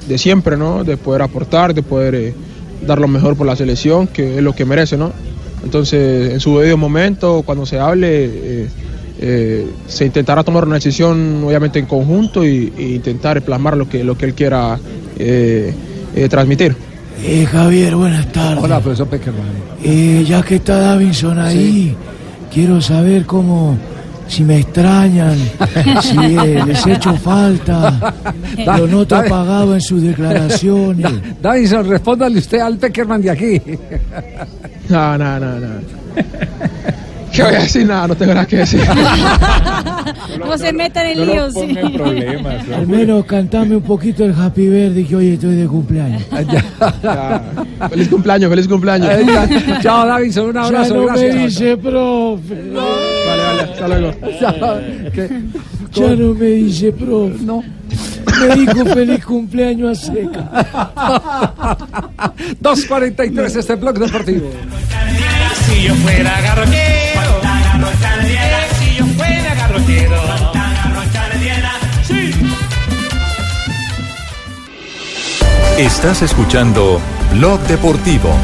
de 0.06 0.18
siempre, 0.18 0.56
¿no? 0.56 0.84
De 0.84 0.96
poder 0.96 1.22
aportar, 1.22 1.74
de 1.74 1.82
poder 1.82 2.14
eh, 2.14 2.34
dar 2.86 3.00
lo 3.00 3.08
mejor 3.08 3.36
por 3.36 3.46
la 3.46 3.56
selección, 3.56 4.06
que 4.06 4.36
es 4.36 4.42
lo 4.42 4.54
que 4.54 4.64
merece, 4.64 4.96
¿no? 4.96 5.12
Entonces, 5.64 6.32
en 6.32 6.40
su 6.40 6.58
debido 6.58 6.76
momento, 6.76 7.42
cuando 7.44 7.66
se 7.66 7.78
hable, 7.78 8.24
eh, 8.24 8.68
eh, 9.18 9.66
se 9.88 10.06
intentará 10.06 10.44
tomar 10.44 10.64
una 10.64 10.74
decisión, 10.76 11.42
obviamente 11.44 11.78
en 11.78 11.86
conjunto, 11.86 12.44
y, 12.44 12.72
y 12.76 12.94
intentar 12.94 13.42
plasmar 13.42 13.76
lo 13.76 13.88
que, 13.88 14.04
lo 14.04 14.16
que 14.16 14.26
él 14.26 14.34
quiera 14.34 14.78
eh, 15.18 15.72
eh, 16.14 16.28
transmitir. 16.28 16.76
Eh, 17.24 17.46
Javier, 17.46 17.96
buenas 17.96 18.30
tardes. 18.30 18.62
Hola, 18.62 18.80
profesor 18.80 19.08
Peckerman. 19.08 19.46
Eh, 19.82 20.24
ya 20.26 20.42
que 20.42 20.56
está 20.56 20.78
Davinson 20.78 21.38
ahí, 21.38 21.96
quiero 22.52 22.80
saber 22.80 23.24
cómo, 23.24 23.76
si 24.28 24.42
me 24.44 24.58
extrañan, 24.58 25.36
si 26.02 26.16
eh, 26.22 26.62
les 26.66 26.86
echo 26.86 27.14
falta, 27.16 28.14
lo 28.76 28.86
noto 28.86 29.14
David- 29.14 29.26
apagado 29.32 29.74
en 29.74 29.80
sus 29.80 30.02
declaraciones. 30.02 31.12
Davison, 31.40 31.88
respóndale 31.88 32.38
usted 32.38 32.58
al 32.60 32.76
Peckerman 32.78 33.22
de 33.22 33.30
aquí. 33.30 33.60
No, 34.88 35.16
no, 35.18 35.40
no, 35.40 35.58
no. 35.60 35.68
¿Qué 37.32 37.42
voy 37.42 37.54
a 37.54 37.58
decir? 37.60 37.86
Nada, 37.86 38.08
no 38.08 38.14
tengo 38.16 38.32
nada 38.34 38.46
que 38.46 38.56
decir. 38.58 38.80
No 40.38 40.56
se 40.56 40.72
metan 40.72 41.06
en 41.06 41.26
líos. 41.26 41.54
sí. 41.54 41.76
Al 42.74 42.86
menos 42.86 43.24
cantame 43.24 43.74
un 43.76 43.82
poquito 43.82 44.24
el 44.24 44.32
Happy 44.32 44.68
Birthday 44.68 45.04
que 45.04 45.16
hoy 45.16 45.28
estoy 45.30 45.56
de 45.56 45.66
cumpleaños. 45.66 46.22
Feliz 47.90 48.08
cumpleaños, 48.08 48.50
feliz 48.50 48.68
cumpleaños. 48.68 49.08
Ya. 49.26 49.80
Chao, 49.80 50.06
Davison, 50.06 50.46
un 50.46 50.52
Ya 50.54 50.62
abrazo. 50.62 50.94
no 50.94 51.12
me 51.12 51.30
dice 51.30 51.76
profe. 51.76 52.54
Hasta 53.62 53.88
luego. 53.88 54.12
Ya 55.92 56.14
no 56.14 56.34
me 56.34 56.46
dice 56.46 56.92
profe. 56.92 57.38
No. 57.40 57.64
Me 58.40 58.54
dijo 58.54 58.84
feliz 58.84 59.24
cumpleaños 59.24 59.98
a 59.98 60.12
seca. 60.12 60.50
2.43 62.60 63.56
este 63.56 63.74
blog 63.76 63.98
deportivo. 63.98 64.50
Si 65.66 65.84
yo 65.84 65.94
fuera 65.94 66.36
si 68.78 68.96
yo 68.98 69.06
fuera 69.16 69.66
sí. 72.06 72.32
Estás 75.78 76.22
escuchando 76.22 77.00
Blog 77.32 77.60
Deportivo. 77.62 78.34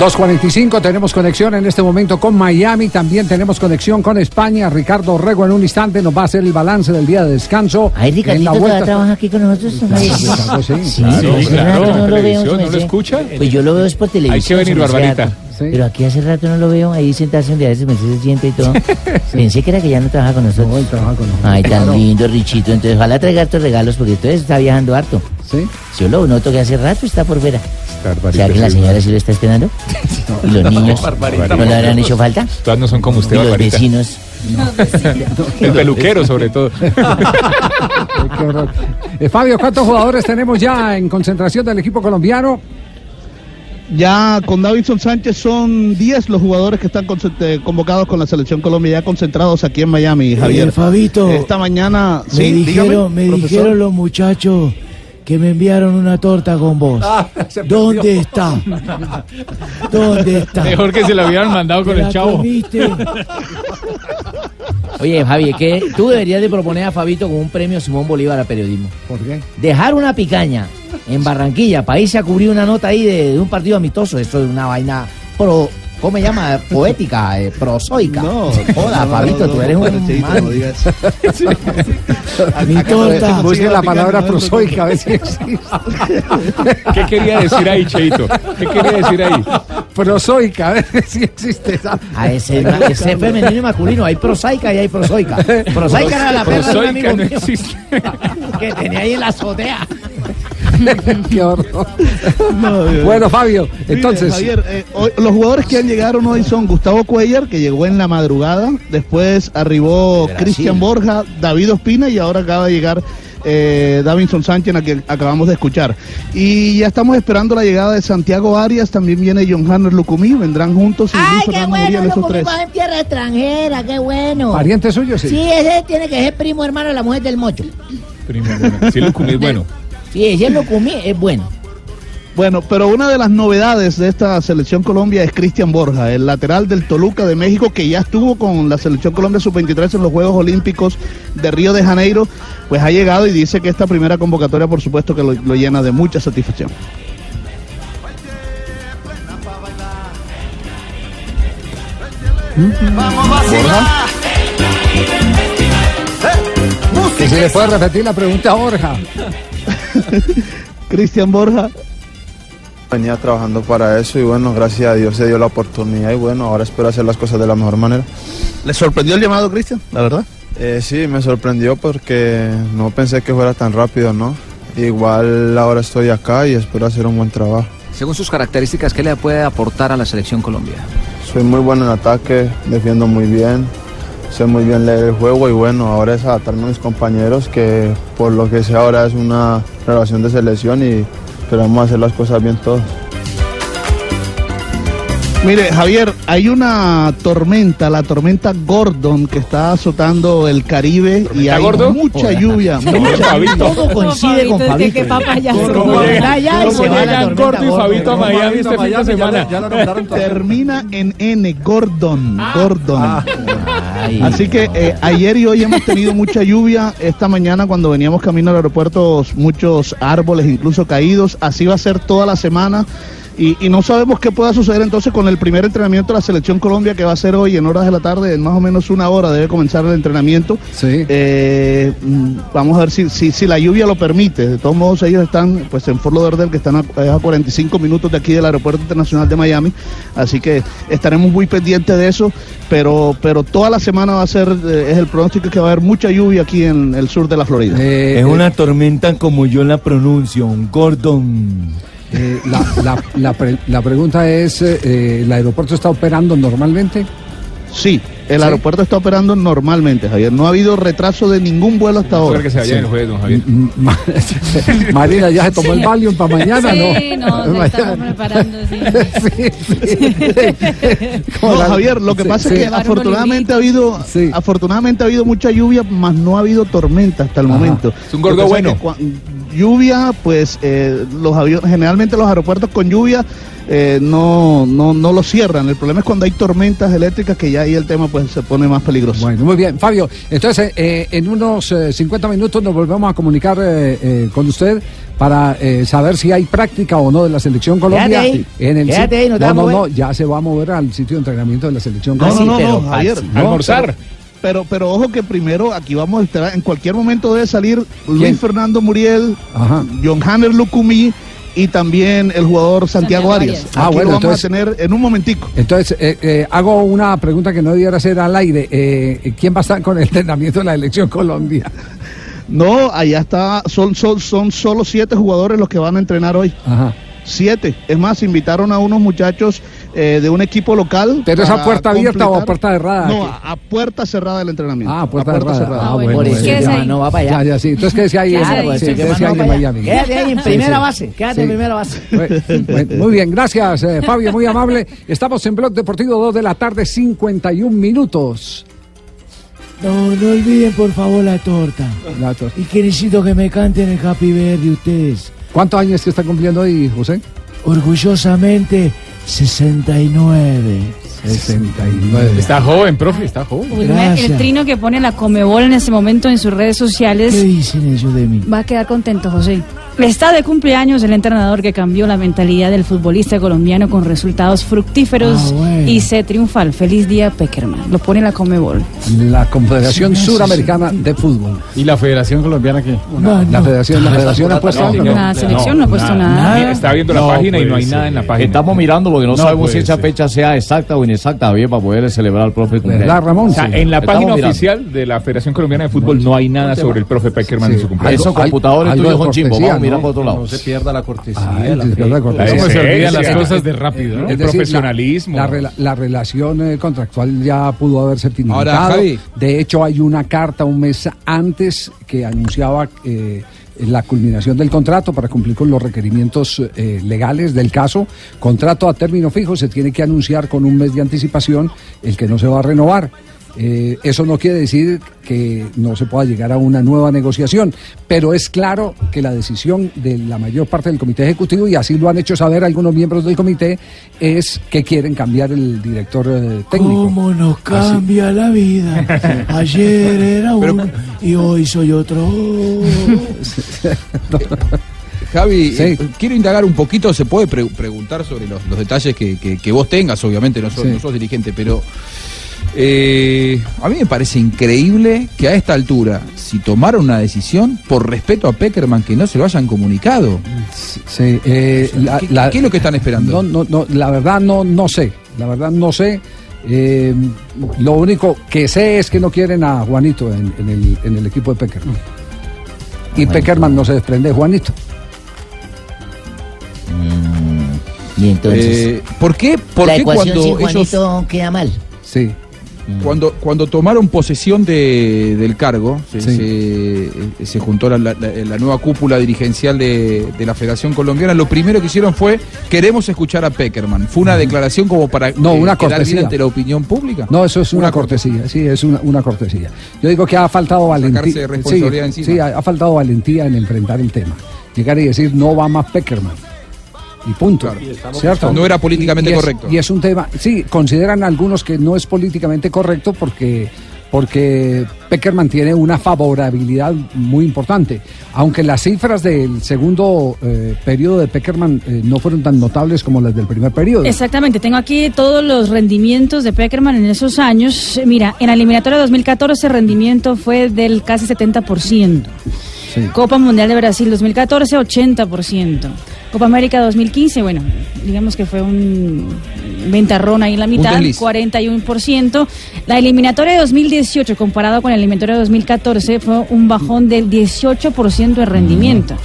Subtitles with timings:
[0.00, 4.70] 2.45, tenemos conexión en este momento con Miami, también tenemos conexión con España.
[4.70, 7.92] Ricardo Rego en un instante nos va a hacer el balance del día de descanso.
[7.94, 8.84] Ay, en Ricardito, la ¿todavía vuelta.
[8.86, 9.74] trabaja aquí con nosotros?
[9.82, 10.74] Ricardo, sí.
[10.84, 12.14] Sí, Claro, claro, no lo veo.
[12.16, 13.20] televisión, se me ¿no lo hace- escucha?
[13.36, 14.34] Pues yo lo veo es por televisión.
[14.34, 15.32] Hay que venir, Barbarita.
[15.70, 18.48] Pero aquí hace rato no lo veo, ahí sentarse donde a veces me se siente
[18.48, 18.72] y todo.
[19.32, 20.68] Pensé que era que ya no trabaja con nosotros.
[20.68, 21.52] No, él trabaja con nosotros.
[21.52, 21.92] Ay, tan Claro.
[21.92, 22.72] lindo, Richito.
[22.72, 25.20] Entonces, ojalá traiga hartos regalos porque entonces está viajando harto.
[25.50, 25.66] ¿Sí?
[25.98, 27.60] Yo lo noto que hace rato está por fuera.
[28.04, 29.68] Barbarita, ¿Será que la señora sí lo está esperando?
[30.44, 31.02] ¿Y los niños?
[31.02, 31.48] Barbarita.
[31.54, 32.46] ¿No le habrán hecho falta?
[32.64, 33.76] Todas no son como usted, ¿Y los Barbarita.
[33.76, 34.16] vecinos?
[35.60, 36.70] El peluquero, sobre todo.
[38.38, 38.68] Qué horror.
[39.18, 42.60] Eh, Fabio, ¿cuántos jugadores tenemos ya en concentración del equipo colombiano?
[43.96, 47.06] Ya con Davidson Sánchez son 10 los jugadores que están
[47.40, 50.68] eh, convocados con la selección Colombia, ya concentrados aquí en Miami, Javier.
[50.68, 53.48] Eh, Fabito, Esta mañana, me sí, dijeron, dígame, me profesor.
[53.50, 54.72] dijeron los muchachos
[55.24, 57.00] que me enviaron una torta con vos.
[57.04, 57.28] Ah,
[57.66, 58.60] ¿Dónde está?
[59.90, 60.64] ¿Dónde está?
[60.64, 62.36] Mejor que se lo hubieran mandado con ¿Te el la chavo.
[62.38, 62.88] comiste?
[65.00, 68.44] Oye, Javi, que tú deberías de proponer a Fabito con un premio Simón Bolívar a
[68.44, 68.88] periodismo.
[69.08, 69.40] ¿Por qué?
[69.60, 70.66] Dejar una picaña
[71.08, 74.18] en Barranquilla para irse a cubrir una nota ahí de, de un partido amistoso.
[74.18, 75.68] Esto es una vaina pro.
[76.00, 76.58] ¿Cómo se llama?
[76.70, 78.22] Poética, eh, prosoica.
[78.22, 80.44] No, Joda, no, Fabito, no, tú eres no, un man.
[80.44, 80.84] no digas.
[82.66, 83.42] Mi torta.
[83.42, 85.44] Busque la palabra prosoica, a ver si existe.
[86.94, 88.26] ¿Qué quería decir ahí, Cheito?
[88.58, 89.44] ¿Qué quería decir ahí?
[89.94, 91.74] Prosoica, a ver si existe.
[91.74, 91.98] esa.
[92.16, 95.36] A ese, ese femenino y masculino, hay prosaica y hay prosoica.
[95.74, 97.76] Prosaica era la perra de un amigo Prosoica no mío existe.
[98.58, 99.86] que tenía ahí en la azotea.
[101.30, 101.86] Qué horror.
[102.60, 103.04] No, Dios.
[103.04, 104.32] Bueno, Fabio, Mire, entonces.
[104.32, 107.96] Javier, eh, hoy- los jugadores que han llegado hoy son Gustavo Cuellar, que llegó en
[107.98, 110.28] la madrugada, después arribó.
[110.38, 113.02] Cristian Borja, David Ospina y ahora acaba de llegar
[113.44, 115.96] eh, Davinson Sánchez, a quien acabamos de escuchar.
[116.34, 120.74] Y ya estamos esperando la llegada de Santiago Arias, también viene John Hanner Lucumí, vendrán
[120.74, 122.46] juntos y Ay, qué bueno, Muriel, esos tres.
[122.62, 124.52] en tierra extranjera, qué bueno.
[124.52, 125.16] ¿Pariente suyo?
[125.18, 125.28] Sí.
[125.30, 127.64] Sí, ese tiene que ser primo hermano de la mujer del mocho.
[128.26, 129.64] Primo, bueno, Sí, lo comí, bueno.
[130.12, 131.48] Sí, ese lo comí, es bueno.
[132.36, 136.68] Bueno, pero una de las novedades de esta selección Colombia es Cristian Borja, el lateral
[136.68, 140.36] del Toluca de México, que ya estuvo con la selección Colombia sub-23 en los Juegos
[140.36, 140.96] Olímpicos
[141.34, 142.28] de Río de Janeiro,
[142.68, 145.82] pues ha llegado y dice que esta primera convocatoria, por supuesto, que lo, lo llena
[145.82, 146.70] de mucha satisfacción.
[152.56, 154.06] Borja.
[157.18, 158.96] Que si le puede repetir la pregunta a Borja.
[160.88, 161.70] Cristian Borja.
[162.90, 166.46] Venía trabajando para eso y bueno, gracias a Dios se dio la oportunidad y bueno,
[166.46, 168.02] ahora espero hacer las cosas de la mejor manera.
[168.64, 169.80] ¿Le sorprendió el llamado, Cristian?
[169.92, 170.24] La verdad.
[170.58, 174.34] Eh, sí, me sorprendió porque no pensé que fuera tan rápido, ¿no?
[174.76, 177.68] Igual ahora estoy acá y espero hacer un buen trabajo.
[177.94, 180.76] Según sus características, ¿qué le puede aportar a la selección Colombia?
[181.32, 183.66] Soy muy bueno en ataque, defiendo muy bien,
[184.30, 187.92] sé muy bien leer el juego y bueno, ahora es adaptarme a mis compañeros que
[188.16, 191.04] por lo que sé ahora es una relación de selección y
[191.48, 192.80] queremos hacer las cosas bien todos.
[195.42, 201.62] Mire, Javier, hay una tormenta, la tormenta Gordon, que está azotando el Caribe y hay
[201.62, 201.94] gordo?
[201.94, 202.78] mucha lluvia.
[202.84, 203.56] No, mucha.
[203.56, 205.72] Todo coincide con Fabito, es que papayazo.
[205.72, 207.80] ¿Cómo llega- llegan Gordo y Gordon.
[207.80, 209.48] Fabito a Miami este fin de semana?
[210.10, 213.02] Termina en N, Gordon, Gordon.
[213.02, 216.92] Ay, Así que eh, ayer y hoy hemos tenido mucha lluvia.
[217.00, 221.38] Esta mañana cuando veníamos camino al aeropuerto, muchos árboles incluso caídos.
[221.40, 222.84] Así va a ser toda la semana.
[223.40, 226.58] Y, y no sabemos qué pueda suceder entonces con el primer entrenamiento de la Selección
[226.58, 228.90] Colombia que va a ser hoy en horas de la tarde, en más o menos
[228.90, 230.58] una hora debe comenzar el entrenamiento.
[230.82, 234.46] Eh, mm, vamos a ver si, si, si la lluvia lo permite.
[234.46, 237.78] De todos modos, ellos están pues en Fort Lauderdale, que están a, es a 45
[237.78, 239.72] minutos de aquí del Aeropuerto Internacional de Miami.
[240.14, 242.30] Así que estaremos muy pendientes de eso.
[242.68, 245.72] Pero, pero toda la semana va a ser, eh, es el pronóstico que va a
[245.72, 247.82] haber mucha lluvia aquí en el sur de la Florida.
[247.82, 251.89] es una tormenta como yo la pronuncio, un Gordon.
[252.12, 257.06] Eh, la, la- la pre- la pregunta es, eh, eh, ¿el aeropuerto está operando normalmente?
[257.72, 258.44] Sí, el ¿Sí?
[258.44, 260.32] aeropuerto está operando normalmente, Javier.
[260.32, 262.42] No ha habido retraso de ningún vuelo hasta ahora.
[262.42, 263.40] que se vaya el jueves, don Javier.
[264.92, 266.72] Marina, ¿ya se tomó el Valium para mañana?
[266.72, 268.80] Sí, no, no, estamos preparando, sí.
[271.42, 272.54] No, Javier, lo que Sí, pasa sí.
[272.56, 273.98] es que afortunadamente ha habido,
[274.32, 277.54] afortunadamente ha habido mucha lluvia, más no ha habido tormenta hasta el Ajá.
[277.56, 277.92] momento.
[278.06, 278.76] Es un gordo bueno.
[279.54, 283.24] Lluvia, pues eh, los aviones, generalmente los aeropuertos con lluvia
[283.68, 285.68] eh, no, no, no lo cierran.
[285.68, 288.66] El problema es cuando hay tormentas eléctricas que ya ahí el tema pues se pone
[288.66, 289.20] más peligroso.
[289.22, 289.78] Bueno, muy bien.
[289.78, 294.48] Fabio, entonces eh, en unos eh, 50 minutos nos volvemos a comunicar eh, eh, con
[294.48, 294.82] usted
[295.16, 298.22] para eh, saber si hay práctica o no de la Selección Colombia.
[298.22, 298.44] Ahí.
[298.58, 301.18] En el ahí, no no, no, no, ya se va a mover al sitio de
[301.18, 302.66] entrenamiento de la Selección No, no, Colombia.
[302.68, 303.22] no, no, Javier.
[303.34, 303.94] No, Pero,
[304.40, 308.20] pero, pero ojo que primero aquí vamos a estar, en cualquier momento debe salir Luis
[308.22, 308.38] ¿Quién?
[308.38, 309.84] Fernando Muriel, Ajá.
[310.02, 311.12] John Hanner Lucumí
[311.56, 313.56] y también el jugador Santiago, Santiago Arias.
[313.64, 313.76] Arias.
[313.76, 315.50] Ah, Aquí bueno, lo vamos entonces- a tener en un momentico.
[315.56, 318.68] Entonces, eh, eh, hago una pregunta que no debiera hacer al aire.
[318.70, 321.70] Eh, ¿Quién va a estar con el entrenamiento de la Elección Colombia?
[322.48, 326.52] No, allá está, son, son, son solo siete jugadores los que van a entrenar hoy.
[326.66, 326.94] Ajá.
[327.24, 327.74] Siete.
[327.88, 329.62] Es más, invitaron a unos muchachos
[329.94, 331.22] eh, de un equipo local.
[331.26, 333.08] ¿Pero es a para puerta abierta o a puerta cerrada?
[333.08, 334.94] No, a, a puerta cerrada el entrenamiento.
[334.94, 335.88] Ah, puerta, A cerrada.
[335.88, 336.12] Ah, bueno.
[336.12, 336.78] Por eso bueno, ya.
[336.78, 337.42] no, no va para allá.
[337.42, 337.68] Ya, ya, sí.
[337.70, 338.34] Entonces, ¿qué decía ahí?
[338.36, 339.60] Claro, Sí, pues, sí, el que ¿qué más decía no ahí va en.
[339.60, 339.80] Miami?
[339.82, 340.80] Quédate ahí en primera sí.
[340.80, 341.08] base.
[341.16, 341.40] Quédate Sí.
[341.42, 342.96] en primera base.
[342.96, 344.86] Muy bien, gracias eh, Fabio, muy amable.
[345.08, 348.64] Estamos en Blog Deportivo 2 de la tarde, 51 minutos.
[349.82, 351.86] No, no olviden por favor la torta.
[352.56, 355.32] Y que necesito que me canten el Happy Birthday ustedes.
[355.52, 357.20] ¿Cuántos años que está cumpliendo hoy, José?
[357.64, 358.92] Orgullosamente,
[359.26, 360.80] 69.
[361.22, 362.32] 69.
[362.38, 363.72] Está joven, profe, está joven.
[363.72, 363.86] Uy,
[364.18, 367.34] el trino que pone la Comebol en este momento en sus redes sociales.
[367.34, 368.40] ¿Qué dicen ellos de mí?
[368.50, 369.62] Va a quedar contento, José.
[370.00, 375.50] Está de cumpleaños el entrenador que cambió la mentalidad del futbolista colombiano con resultados fructíferos
[375.52, 375.88] Ah, bueno.
[375.90, 376.72] y se triunfal.
[376.72, 377.90] Feliz día, Peckerman.
[377.90, 378.82] Lo pone la Comebol.
[379.18, 381.60] La Confederación Sí, sí, Suramericana de Fútbol.
[381.76, 382.96] ¿Y la Federación Colombiana qué?
[383.50, 385.04] La Federación, la Federación ha puesto algo.
[385.04, 386.70] La selección no ha puesto nada.
[386.72, 388.46] Está viendo la página y no hay nada en la página.
[388.46, 390.02] Estamos mirando porque no, No sabemos si esa ser.
[390.02, 393.06] fecha sea exacta o inexacta, bien, para poder celebrar al profe cumpleaños.
[393.06, 393.50] ¿Verdad, Ramón?
[393.50, 393.72] O sea, Sí.
[393.74, 394.50] en la Estamos página mirando.
[394.50, 397.78] oficial de la Federación Colombiana de Fútbol no hay nada sobre el profe Peckerman y
[397.78, 398.20] su cumpleaños.
[398.22, 399.32] Esos computadores tuyos de son
[399.96, 400.00] ¿no?
[400.02, 400.38] por otro lado.
[400.40, 401.42] No se pierda la cortesía.
[401.44, 402.56] Ah, se pierde la cortesía.
[402.56, 404.28] ¿Cómo se olvidan las cosas de rápido, no?
[404.30, 405.36] El decir, profesionalismo.
[405.36, 408.30] La, la rela- la relación eh, contractual ya pudo haberse.
[408.50, 409.18] Ahora, Javi.
[409.36, 413.42] De hecho, hay una carta un mes antes que anunciaba eh,
[413.86, 418.06] la culminación del contrato para cumplir con los requerimientos eh, legales del caso.
[418.38, 421.70] Contrato a término fijo se tiene que anunciar con un mes de anticipación
[422.02, 423.10] el que no se va a renovar.
[423.56, 427.74] Eh, eso no quiere decir que no se pueda llegar a una nueva negociación,
[428.08, 431.98] pero es claro que la decisión de la mayor parte del comité ejecutivo, y así
[431.98, 433.78] lo han hecho saber algunos miembros del comité,
[434.18, 437.04] es que quieren cambiar el director eh, técnico.
[437.04, 439.04] ¿Cómo nos cambia la vida?
[439.48, 440.88] Ayer era uno
[441.20, 442.26] y hoy soy otro.
[445.32, 449.38] Javi, eh, quiero indagar un poquito, se puede pre- preguntar sobre los, los detalles que,
[449.38, 450.88] que- que vos tengas, obviamente no sos, Sí.
[450.90, 451.80] no sos dirigente, pero
[452.76, 458.08] eh, a mí me parece increíble que a esta altura, si tomaron una decisión, por
[458.08, 460.38] respeto a Peckerman, que no se lo hayan comunicado.
[461.06, 463.42] Sí, eh, la- ¿Qué, la- qué es lo que están esperando?
[463.42, 465.12] No, no, no, la verdad no, no sé.
[465.38, 466.20] La verdad no sé.
[466.68, 467.14] Eh,
[467.78, 471.26] lo único que sé es que no quieren a Juanito en, en el, en el
[471.26, 471.96] equipo de Peckerman.
[473.16, 474.72] Y Peckerman no se desprende de Juanito.
[478.16, 478.64] Y entonces.
[478.76, 481.72] Eh, ¿Por qué, por la qué ecuación cuando sin ellos Juanito queda mal.
[482.02, 482.30] Sí.
[483.02, 487.10] Cuando, cuando tomaron posesión de- del cargo, se, se-
[487.46, 491.86] se juntó la, la- nueva cúpula dirigencial de, de la Federación Colombiana, lo primero que
[491.86, 492.38] hicieron fue,
[492.68, 494.06] queremos escuchar a Peckerman.
[494.08, 496.20] ¿Fue una declaración como para No, eh, una cortesía.
[496.20, 497.26] ante la opinión pública?
[497.30, 499.70] No, eso es una, cortesía, sí, es una, una cortesía.
[500.02, 501.22] Yo digo que ha faltado valentía.
[501.22, 501.38] Sí,
[502.04, 502.26] encima.
[502.26, 504.36] sí, ha, ha faltado valentía en enfrentar el tema.
[504.74, 506.34] Llegar y decir, no va más Peckerman.
[507.26, 507.74] Y punto.
[508.12, 508.52] ¿Cierto?
[508.52, 509.66] No era políticamente Y es- correcto.
[509.70, 513.68] Y es un tema, sí, consideran algunos que no es políticamente correcto porque
[514.10, 518.00] porque Peckerman tiene una favorabilidad muy importante.
[518.34, 523.20] Aunque las cifras del segundo eh, periodo de Peckerman eh, no fueron tan notables como
[523.20, 524.04] las del primer periodo.
[524.04, 528.00] Exactamente, tengo aquí todos los rendimientos de Peckerman en esos años.
[528.04, 532.22] Mira, en la eliminatoria de 2014 el rendimiento fue del casi 70%.
[533.12, 535.90] Copa Mundial de Brasil 2014, 80%.
[536.32, 537.62] Copa América 2015, bueno,
[538.04, 539.28] digamos que fue un
[539.88, 541.20] ventarrón ahí en la mitad, desliz.
[541.20, 542.46] 41%.
[542.86, 548.34] La eliminatoria de 2018 comparado con la eliminatoria de 2014 fue un bajón del 18%
[548.34, 549.16] de rendimiento.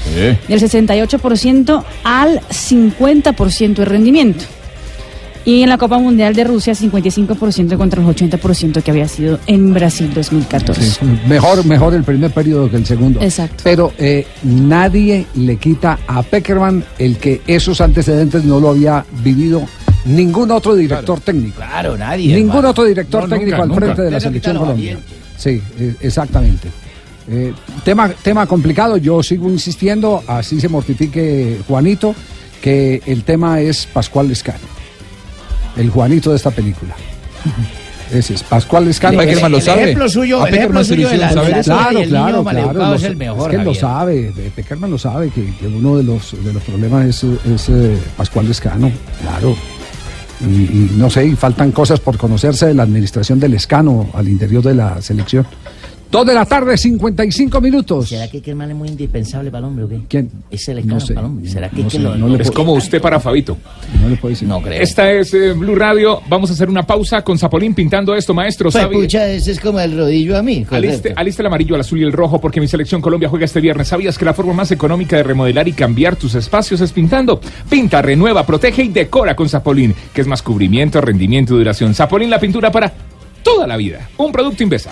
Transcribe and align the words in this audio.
Del 0.48 0.60
68% 0.60 1.84
al 2.04 2.42
50% 2.42 3.76
de 3.76 3.86
rendimiento. 3.86 4.46
Y 5.46 5.62
en 5.62 5.70
la 5.70 5.78
Copa 5.78 6.00
Mundial 6.00 6.34
de 6.34 6.44
Rusia, 6.44 6.74
55% 6.74 7.78
contra 7.78 8.02
los 8.02 8.16
80% 8.16 8.82
que 8.82 8.92
había 8.92 9.08
sido 9.08 9.40
en 9.46 9.74
Brasil 9.76 10.12
2014. 10.14 10.82
Sí, 10.82 11.00
mejor, 11.28 11.64
mejor 11.66 11.94
el 11.94 12.04
primer 12.04 12.32
periodo 12.32 12.70
que 12.70 12.78
el 12.78 12.86
segundo. 12.86 13.22
Exacto. 13.22 13.62
Pero 13.64 13.94
eh, 14.00 14.26
nadie 14.44 15.28
le 15.36 15.58
quita 15.58 16.00
a 16.08 16.24
Peckerman 16.24 16.84
el 16.98 17.18
que 17.18 17.42
esos 17.46 17.80
antecedentes 17.80 18.44
no 18.44 18.60
lo 18.60 18.70
había 18.70 19.06
vivido 19.24 19.62
ningún 20.06 20.50
otro 20.50 20.76
director 20.76 21.20
técnico. 21.22 21.58
Claro, 21.58 21.96
nadie. 21.96 22.34
Ningún 22.36 22.50
hermano. 22.50 22.70
otro 22.72 22.86
director 22.86 23.24
No, 23.24 23.30
técnico 23.30 23.52
nunca, 23.58 23.64
al 23.64 23.70
nunca. 23.70 23.82
frente 23.86 24.02
de 24.02 24.12
la 24.12 24.20
selección 24.20 24.58
colombiana. 24.58 25.00
Sí, 25.38 25.62
eh, 25.80 25.94
exactamente. 26.02 26.70
Eh, 27.30 27.54
tema, 27.84 28.10
tema 28.10 28.46
complicado, 28.48 28.98
yo 28.98 29.22
sigo 29.22 29.50
insistiendo, 29.52 30.24
así 30.28 30.60
se 30.60 30.70
mortifique 30.70 31.60
Juanito, 31.68 32.16
que 32.62 33.02
el 33.06 33.24
tema 33.24 33.62
es 33.62 33.88
Pascual 33.88 34.28
Lescano, 34.28 34.60
el 35.78 35.90
Juanito 35.90 36.30
de 36.32 36.36
esta 36.38 36.52
película. 36.52 36.96
Ese 38.12 38.36
es 38.36 38.44
Pascual 38.44 38.86
Lescano. 38.86 39.20
El- 39.22 39.30
el- 39.30 39.34
el 39.34 39.38
ejemplo 39.80 40.08
suyo, 40.10 40.46
el 40.46 40.54
ejemplo 40.56 40.84
suyo 40.84 41.10
de 41.10 41.18
la, 41.18 41.30
de 41.34 41.50
la 41.50 41.62
Claro, 41.64 42.04
claro, 42.04 42.38
niño 42.44 42.44
claro. 42.50 42.74
lo 42.74 42.94
es 42.96 43.04
el 43.04 43.16
mejor. 43.18 43.50
que 43.50 43.58
lo 43.58 43.64
Javier. 43.64 43.82
sabe, 43.82 44.28
eh, 44.38 44.52
Peckerman 44.56 44.92
lo 44.92 44.98
sabe, 44.98 45.30
que, 45.30 45.54
que 45.60 45.68
uno 45.68 45.98
de 45.98 46.04
los, 46.04 46.36
de 46.44 46.54
los 46.54 46.62
problemas 46.64 47.06
es, 47.06 47.24
es, 47.24 47.70
eh, 47.70 47.98
Pascual 48.16 48.48
Lescano, 48.48 48.92
claro. 49.22 49.56
Y, 50.42 50.46
y 50.46 50.92
no 50.98 51.10
sé, 51.10 51.26
y 51.26 51.36
faltan 51.36 51.72
cosas 51.72 52.00
por 52.00 52.18
conocerse 52.18 52.68
de 52.68 52.74
la 52.76 52.84
administración 52.84 53.40
del 53.40 53.54
Escano 53.56 54.10
al 54.14 54.28
interior 54.28 54.62
de 54.64 54.76
la 54.76 55.02
selección. 55.02 55.48
Dos 56.12 56.26
de 56.26 56.34
la 56.34 56.46
tarde, 56.46 56.78
55 56.78 57.60
minutos. 57.60 58.10
¿Será 58.10 58.30
que 58.30 58.42
Kerman 58.42 58.72
es 58.72 58.76
muy 58.78 58.88
indispensable 58.88 59.52
para 59.52 59.60
el 59.60 59.66
hombre 59.66 59.86
o 59.86 59.90
qué? 59.90 60.00
¿Quién? 60.08 60.32
Es 60.50 60.68
el 60.70 60.86
No 60.88 61.00
sé. 61.00 61.14
para 61.14 61.28
el 61.28 61.34
hombre. 61.34 61.50
¿Será 61.50 61.70
que, 61.70 61.82
No 61.82 61.90
que 61.90 61.98
sé, 61.98 62.04
lo, 62.04 62.16
no 62.16 62.28
le 62.30 62.42
Es 62.42 62.52
como 62.52 62.74
usted 62.74 63.02
para 63.02 63.20
Fabito. 63.20 63.58
No 64.02 64.08
le 64.10 64.16
puedo 64.16 64.32
decir. 64.32 64.48
No 64.48 64.62
creo. 64.62 64.82
Esta 64.82 65.12
es 65.12 65.34
eh, 65.34 65.54
Blue 65.54 65.76
Radio. 65.76 66.22
Vamos 66.30 66.50
a 66.50 66.54
hacer 66.54 66.70
una 66.70 66.84
pausa 66.84 67.22
con 67.24 67.38
Zapolín 67.38 67.74
pintando 67.74 68.16
esto, 68.16 68.34
maestro. 68.34 68.70
Pues 68.72 68.88
pucha, 68.88 69.28
ese 69.28 69.52
es 69.52 69.60
como 69.60 69.80
el 69.80 69.98
rodillo 69.98 70.38
a 70.38 70.42
mí. 70.44 70.66
Aliste, 70.70 71.14
aliste 71.16 71.42
el 71.42 71.48
amarillo, 71.48 71.76
el 71.76 71.82
azul 71.82 72.00
y 72.00 72.04
el 72.04 72.12
rojo 72.14 72.40
porque 72.40 72.62
mi 72.62 72.68
selección 72.68 73.02
Colombia 73.02 73.28
juega 73.28 73.46
este 73.46 73.60
viernes. 73.60 73.88
¿Sabías 73.88 74.18
que 74.18 74.26
la 74.26 74.34
forma 74.34 74.54
más 74.54 74.72
económica 74.72 75.18
de 75.18 75.24
remodelar 75.24 75.68
y 75.68 75.74
cambiar 75.74 76.16
tus 76.16 76.36
espacios 76.36 76.80
es 76.82 76.92
pintando? 76.92 77.42
Pinta, 77.70 78.02
renueva, 78.02 78.46
protege 78.46 78.84
y 78.84 78.88
decora 78.90 79.36
con 79.36 79.50
Zapolín, 79.50 79.94
que 80.14 80.22
es 80.22 80.28
más 80.28 80.42
cubrimiento, 80.42 81.02
rendimiento 81.02 81.56
y 81.56 81.58
duración. 81.58 81.94
Zapolín, 81.94 82.30
la 82.30 82.40
pintura 82.40 82.72
para 82.72 82.94
toda 83.44 83.68
la 83.68 83.76
vida. 83.76 84.10
Un 84.18 84.32
producto 84.32 84.64
Invesa. 84.64 84.92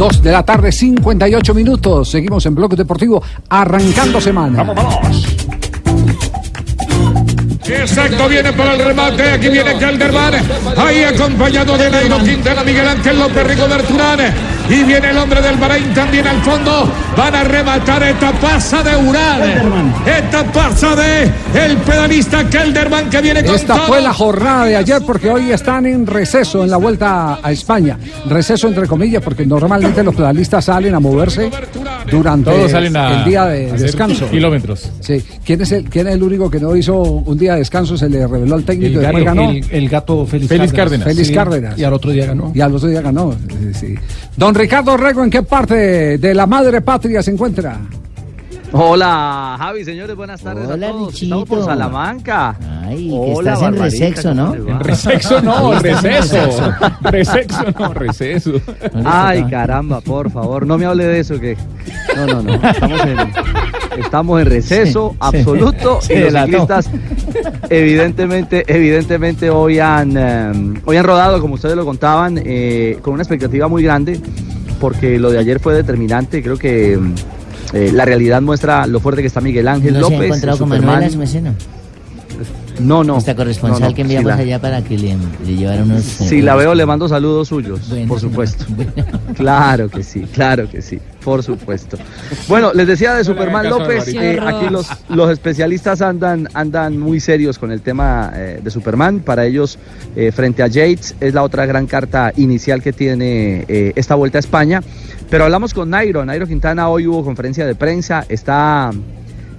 Dos 0.00 0.22
de 0.22 0.32
la 0.32 0.42
tarde, 0.42 0.72
58 0.72 1.52
minutos. 1.52 2.10
Seguimos 2.10 2.46
en 2.46 2.54
Bloque 2.54 2.74
Deportivo, 2.74 3.22
arrancando 3.50 4.18
semana. 4.18 4.64
Exacto, 7.66 8.26
viene 8.26 8.50
para 8.54 8.76
el 8.76 8.82
remate. 8.82 9.32
Aquí 9.32 9.50
viene 9.50 9.76
Calderman. 9.76 10.36
Ahí 10.78 11.02
acompañado 11.02 11.76
de 11.76 11.90
Nairo 11.90 12.18
Quintana, 12.20 12.64
Miguel 12.64 12.88
Ángel 12.88 13.18
López 13.18 13.46
Rigoberto 13.46 13.94
Urán. 13.94 14.20
Y 14.70 14.84
viene 14.84 15.10
el 15.10 15.16
hombre 15.18 15.42
del 15.42 15.56
Bahrein 15.56 15.92
también 15.94 16.26
al 16.26 16.40
fondo. 16.42 16.88
Van 17.16 17.34
a 17.34 17.42
rematar 17.42 18.02
esta 18.04 18.30
pasa 18.34 18.82
de 18.84 18.96
Urán. 19.08 19.92
Esta 20.06 20.44
pasa 20.52 20.94
de 20.94 21.24
el 21.64 21.76
pedalista 21.78 22.48
Calderman 22.48 23.10
que 23.10 23.20
viene 23.20 23.42
con 23.44 23.54
Esta 23.56 23.74
todo. 23.74 23.86
fue 23.88 24.00
la 24.00 24.12
jornada 24.14 24.64
de 24.66 24.76
ayer 24.76 25.02
porque 25.04 25.28
hoy 25.28 25.50
están 25.50 25.86
en 25.86 26.06
receso 26.06 26.62
en 26.62 26.70
la 26.70 26.76
vuelta 26.76 27.40
a 27.42 27.50
España. 27.50 27.98
Receso 28.28 28.68
entre 28.68 28.86
comillas 28.86 29.22
porque 29.24 29.44
normalmente 29.44 30.04
los 30.04 30.14
pedalistas 30.14 30.64
salen 30.66 30.94
a 30.94 31.00
moverse 31.00 31.50
durante 32.10 32.50
Todos 32.52 32.70
salen 32.70 32.96
a 32.96 33.18
el 33.18 33.24
día 33.24 33.46
de 33.46 33.72
descanso. 33.72 34.30
kilómetros. 34.30 34.88
Sí. 35.00 35.20
¿Quién 35.44 35.62
es, 35.62 35.72
el, 35.72 35.84
¿Quién 35.90 36.06
es 36.06 36.14
el 36.14 36.22
único 36.22 36.48
que 36.48 36.60
no 36.60 36.76
hizo 36.76 36.96
un 37.02 37.36
día 37.36 37.54
de 37.54 37.58
descanso? 37.58 37.96
Se 37.96 38.08
le 38.08 38.24
reveló 38.24 38.54
al 38.54 38.62
técnico 38.64 38.92
y 38.92 38.94
El 38.96 39.00
después 39.02 39.24
gato, 39.24 39.36
ganó. 39.36 39.50
el- 39.50 39.64
el 39.70 39.88
gato 39.88 40.26
Félix 40.26 40.48
Félix 40.48 40.72
Cárdenas. 40.72 41.08
Félix 41.08 41.26
Sí, 41.28 41.34
Cárdenas. 41.34 41.76
y 41.78 41.82
al 41.82 41.92
otro 41.92 42.12
día 42.12 42.26
ganó. 42.26 42.52
Y 42.54 42.60
al 42.60 42.72
otro 42.74 42.88
día 42.88 43.00
ganó. 43.00 43.32
sí, 43.32 43.74
sí. 43.74 43.94
Don 44.36 44.54
Ricardo 44.60 44.94
Rego, 44.98 45.24
¿en 45.24 45.30
qué 45.30 45.42
parte 45.42 46.18
de 46.18 46.34
la 46.34 46.46
madre 46.46 46.82
patria 46.82 47.22
se 47.22 47.30
encuentra? 47.30 47.78
Hola, 48.72 49.56
Javi, 49.58 49.84
señores, 49.86 50.14
buenas 50.14 50.42
tardes 50.42 50.68
Hola, 50.68 50.88
a 50.88 50.90
todos. 50.90 51.22
Estamos 51.22 51.48
por 51.48 51.64
Salamanca. 51.64 52.56
Ay, 52.82 53.08
que 53.08 53.32
estás 53.32 53.62
en 53.62 53.76
resexo, 53.78 54.34
¿no? 54.34 54.54
En 54.54 54.80
resexo 54.80 55.40
no, 55.40 55.78
receso. 55.80 56.36
Receso 57.00 57.64
no, 57.78 57.94
receso. 57.94 58.52
Ay, 59.04 59.44
caramba, 59.44 60.02
por 60.02 60.30
favor, 60.30 60.66
no 60.66 60.76
me 60.76 60.84
hable 60.84 61.06
de 61.06 61.20
eso 61.20 61.40
que. 61.40 61.56
No, 62.14 62.26
no, 62.26 62.42
no. 62.42 62.54
Estamos 62.54 63.00
en, 63.06 63.18
estamos 63.98 64.40
en 64.40 64.46
receso 64.46 65.10
Sí, 65.10 65.14
sí. 65.14 65.18
absoluto 65.20 66.00
Se 66.02 66.14
y 66.14 66.30
los 66.30 66.44
ciclistas, 66.44 66.90
evidentemente, 67.70 68.64
evidentemente 68.68 69.50
hoy 69.50 69.78
han, 69.78 70.16
eh, 70.16 70.80
hoy 70.84 70.96
han 70.96 71.04
rodado, 71.04 71.40
como 71.40 71.54
ustedes 71.54 71.74
lo 71.76 71.84
contaban, 71.84 72.40
eh, 72.44 72.98
con 73.02 73.14
una 73.14 73.22
expectativa 73.22 73.66
muy 73.66 73.82
grande, 73.82 74.20
porque 74.80 75.18
lo 75.20 75.30
de 75.30 75.38
ayer 75.38 75.60
fue 75.60 75.74
determinante. 75.74 76.42
Creo 76.42 76.56
que 76.56 76.98
eh, 77.72 77.90
la 77.92 78.04
realidad 78.04 78.42
muestra 78.42 78.86
lo 78.86 78.98
fuerte 78.98 79.20
que 79.20 79.28
está 79.28 79.40
Miguel 79.40 79.68
Ángel 79.68 79.94
¿No 79.94 80.00
se 80.00 80.06
ha 80.06 80.10
López. 80.10 80.26
encontrado 80.26 80.58
con. 80.58 80.70
No, 82.80 83.04
no. 83.04 83.18
Esta 83.18 83.34
corresponsal 83.34 83.80
no, 83.80 83.88
no, 83.88 83.94
que 83.94 84.02
enviamos 84.02 84.32
sí 84.32 84.36
la- 84.36 84.42
allá 84.42 84.58
para 84.60 84.82
que 84.82 84.96
le, 84.98 85.16
le 85.46 85.56
llevara 85.56 85.82
unos... 85.82 86.02
Si 86.02 86.42
la 86.42 86.54
veo, 86.56 86.74
le 86.74 86.86
mando 86.86 87.08
saludos 87.08 87.48
suyos, 87.48 87.88
Bueno, 87.88 88.08
por 88.08 88.20
supuesto. 88.20 88.64
Claro 89.36 89.88
que 89.88 90.02
sí, 90.02 90.22
claro 90.32 90.68
que 90.68 90.82
sí, 90.82 90.98
por 91.24 91.42
supuesto. 91.42 91.96
Bueno, 92.48 92.72
les 92.74 92.86
decía 92.86 93.14
de 93.14 93.24
Superman 93.24 93.70
López, 93.70 94.08
eh, 94.08 94.38
aquí 94.44 94.68
los, 94.68 94.86
los 95.08 95.30
especialistas 95.30 96.02
andan, 96.02 96.48
andan 96.52 96.98
muy 96.98 97.20
serios 97.20 97.58
con 97.58 97.70
el 97.72 97.80
tema 97.80 98.32
eh, 98.34 98.60
de 98.62 98.70
Superman. 98.70 99.20
Para 99.20 99.46
ellos, 99.46 99.78
eh, 100.16 100.30
frente 100.32 100.62
a 100.62 100.66
Yates, 100.66 101.14
es 101.20 101.32
la 101.32 101.42
otra 101.42 101.64
gran 101.64 101.86
carta 101.86 102.32
inicial 102.36 102.82
que 102.82 102.92
tiene 102.92 103.64
eh, 103.68 103.92
esta 103.96 104.14
vuelta 104.14 104.38
a 104.38 104.40
España. 104.40 104.82
Pero 105.30 105.44
hablamos 105.44 105.72
con 105.72 105.88
Nairo, 105.90 106.24
Nairo 106.26 106.46
Quintana 106.46 106.88
hoy 106.88 107.06
hubo 107.06 107.24
conferencia 107.24 107.64
de 107.66 107.74
prensa, 107.76 108.26
está 108.28 108.90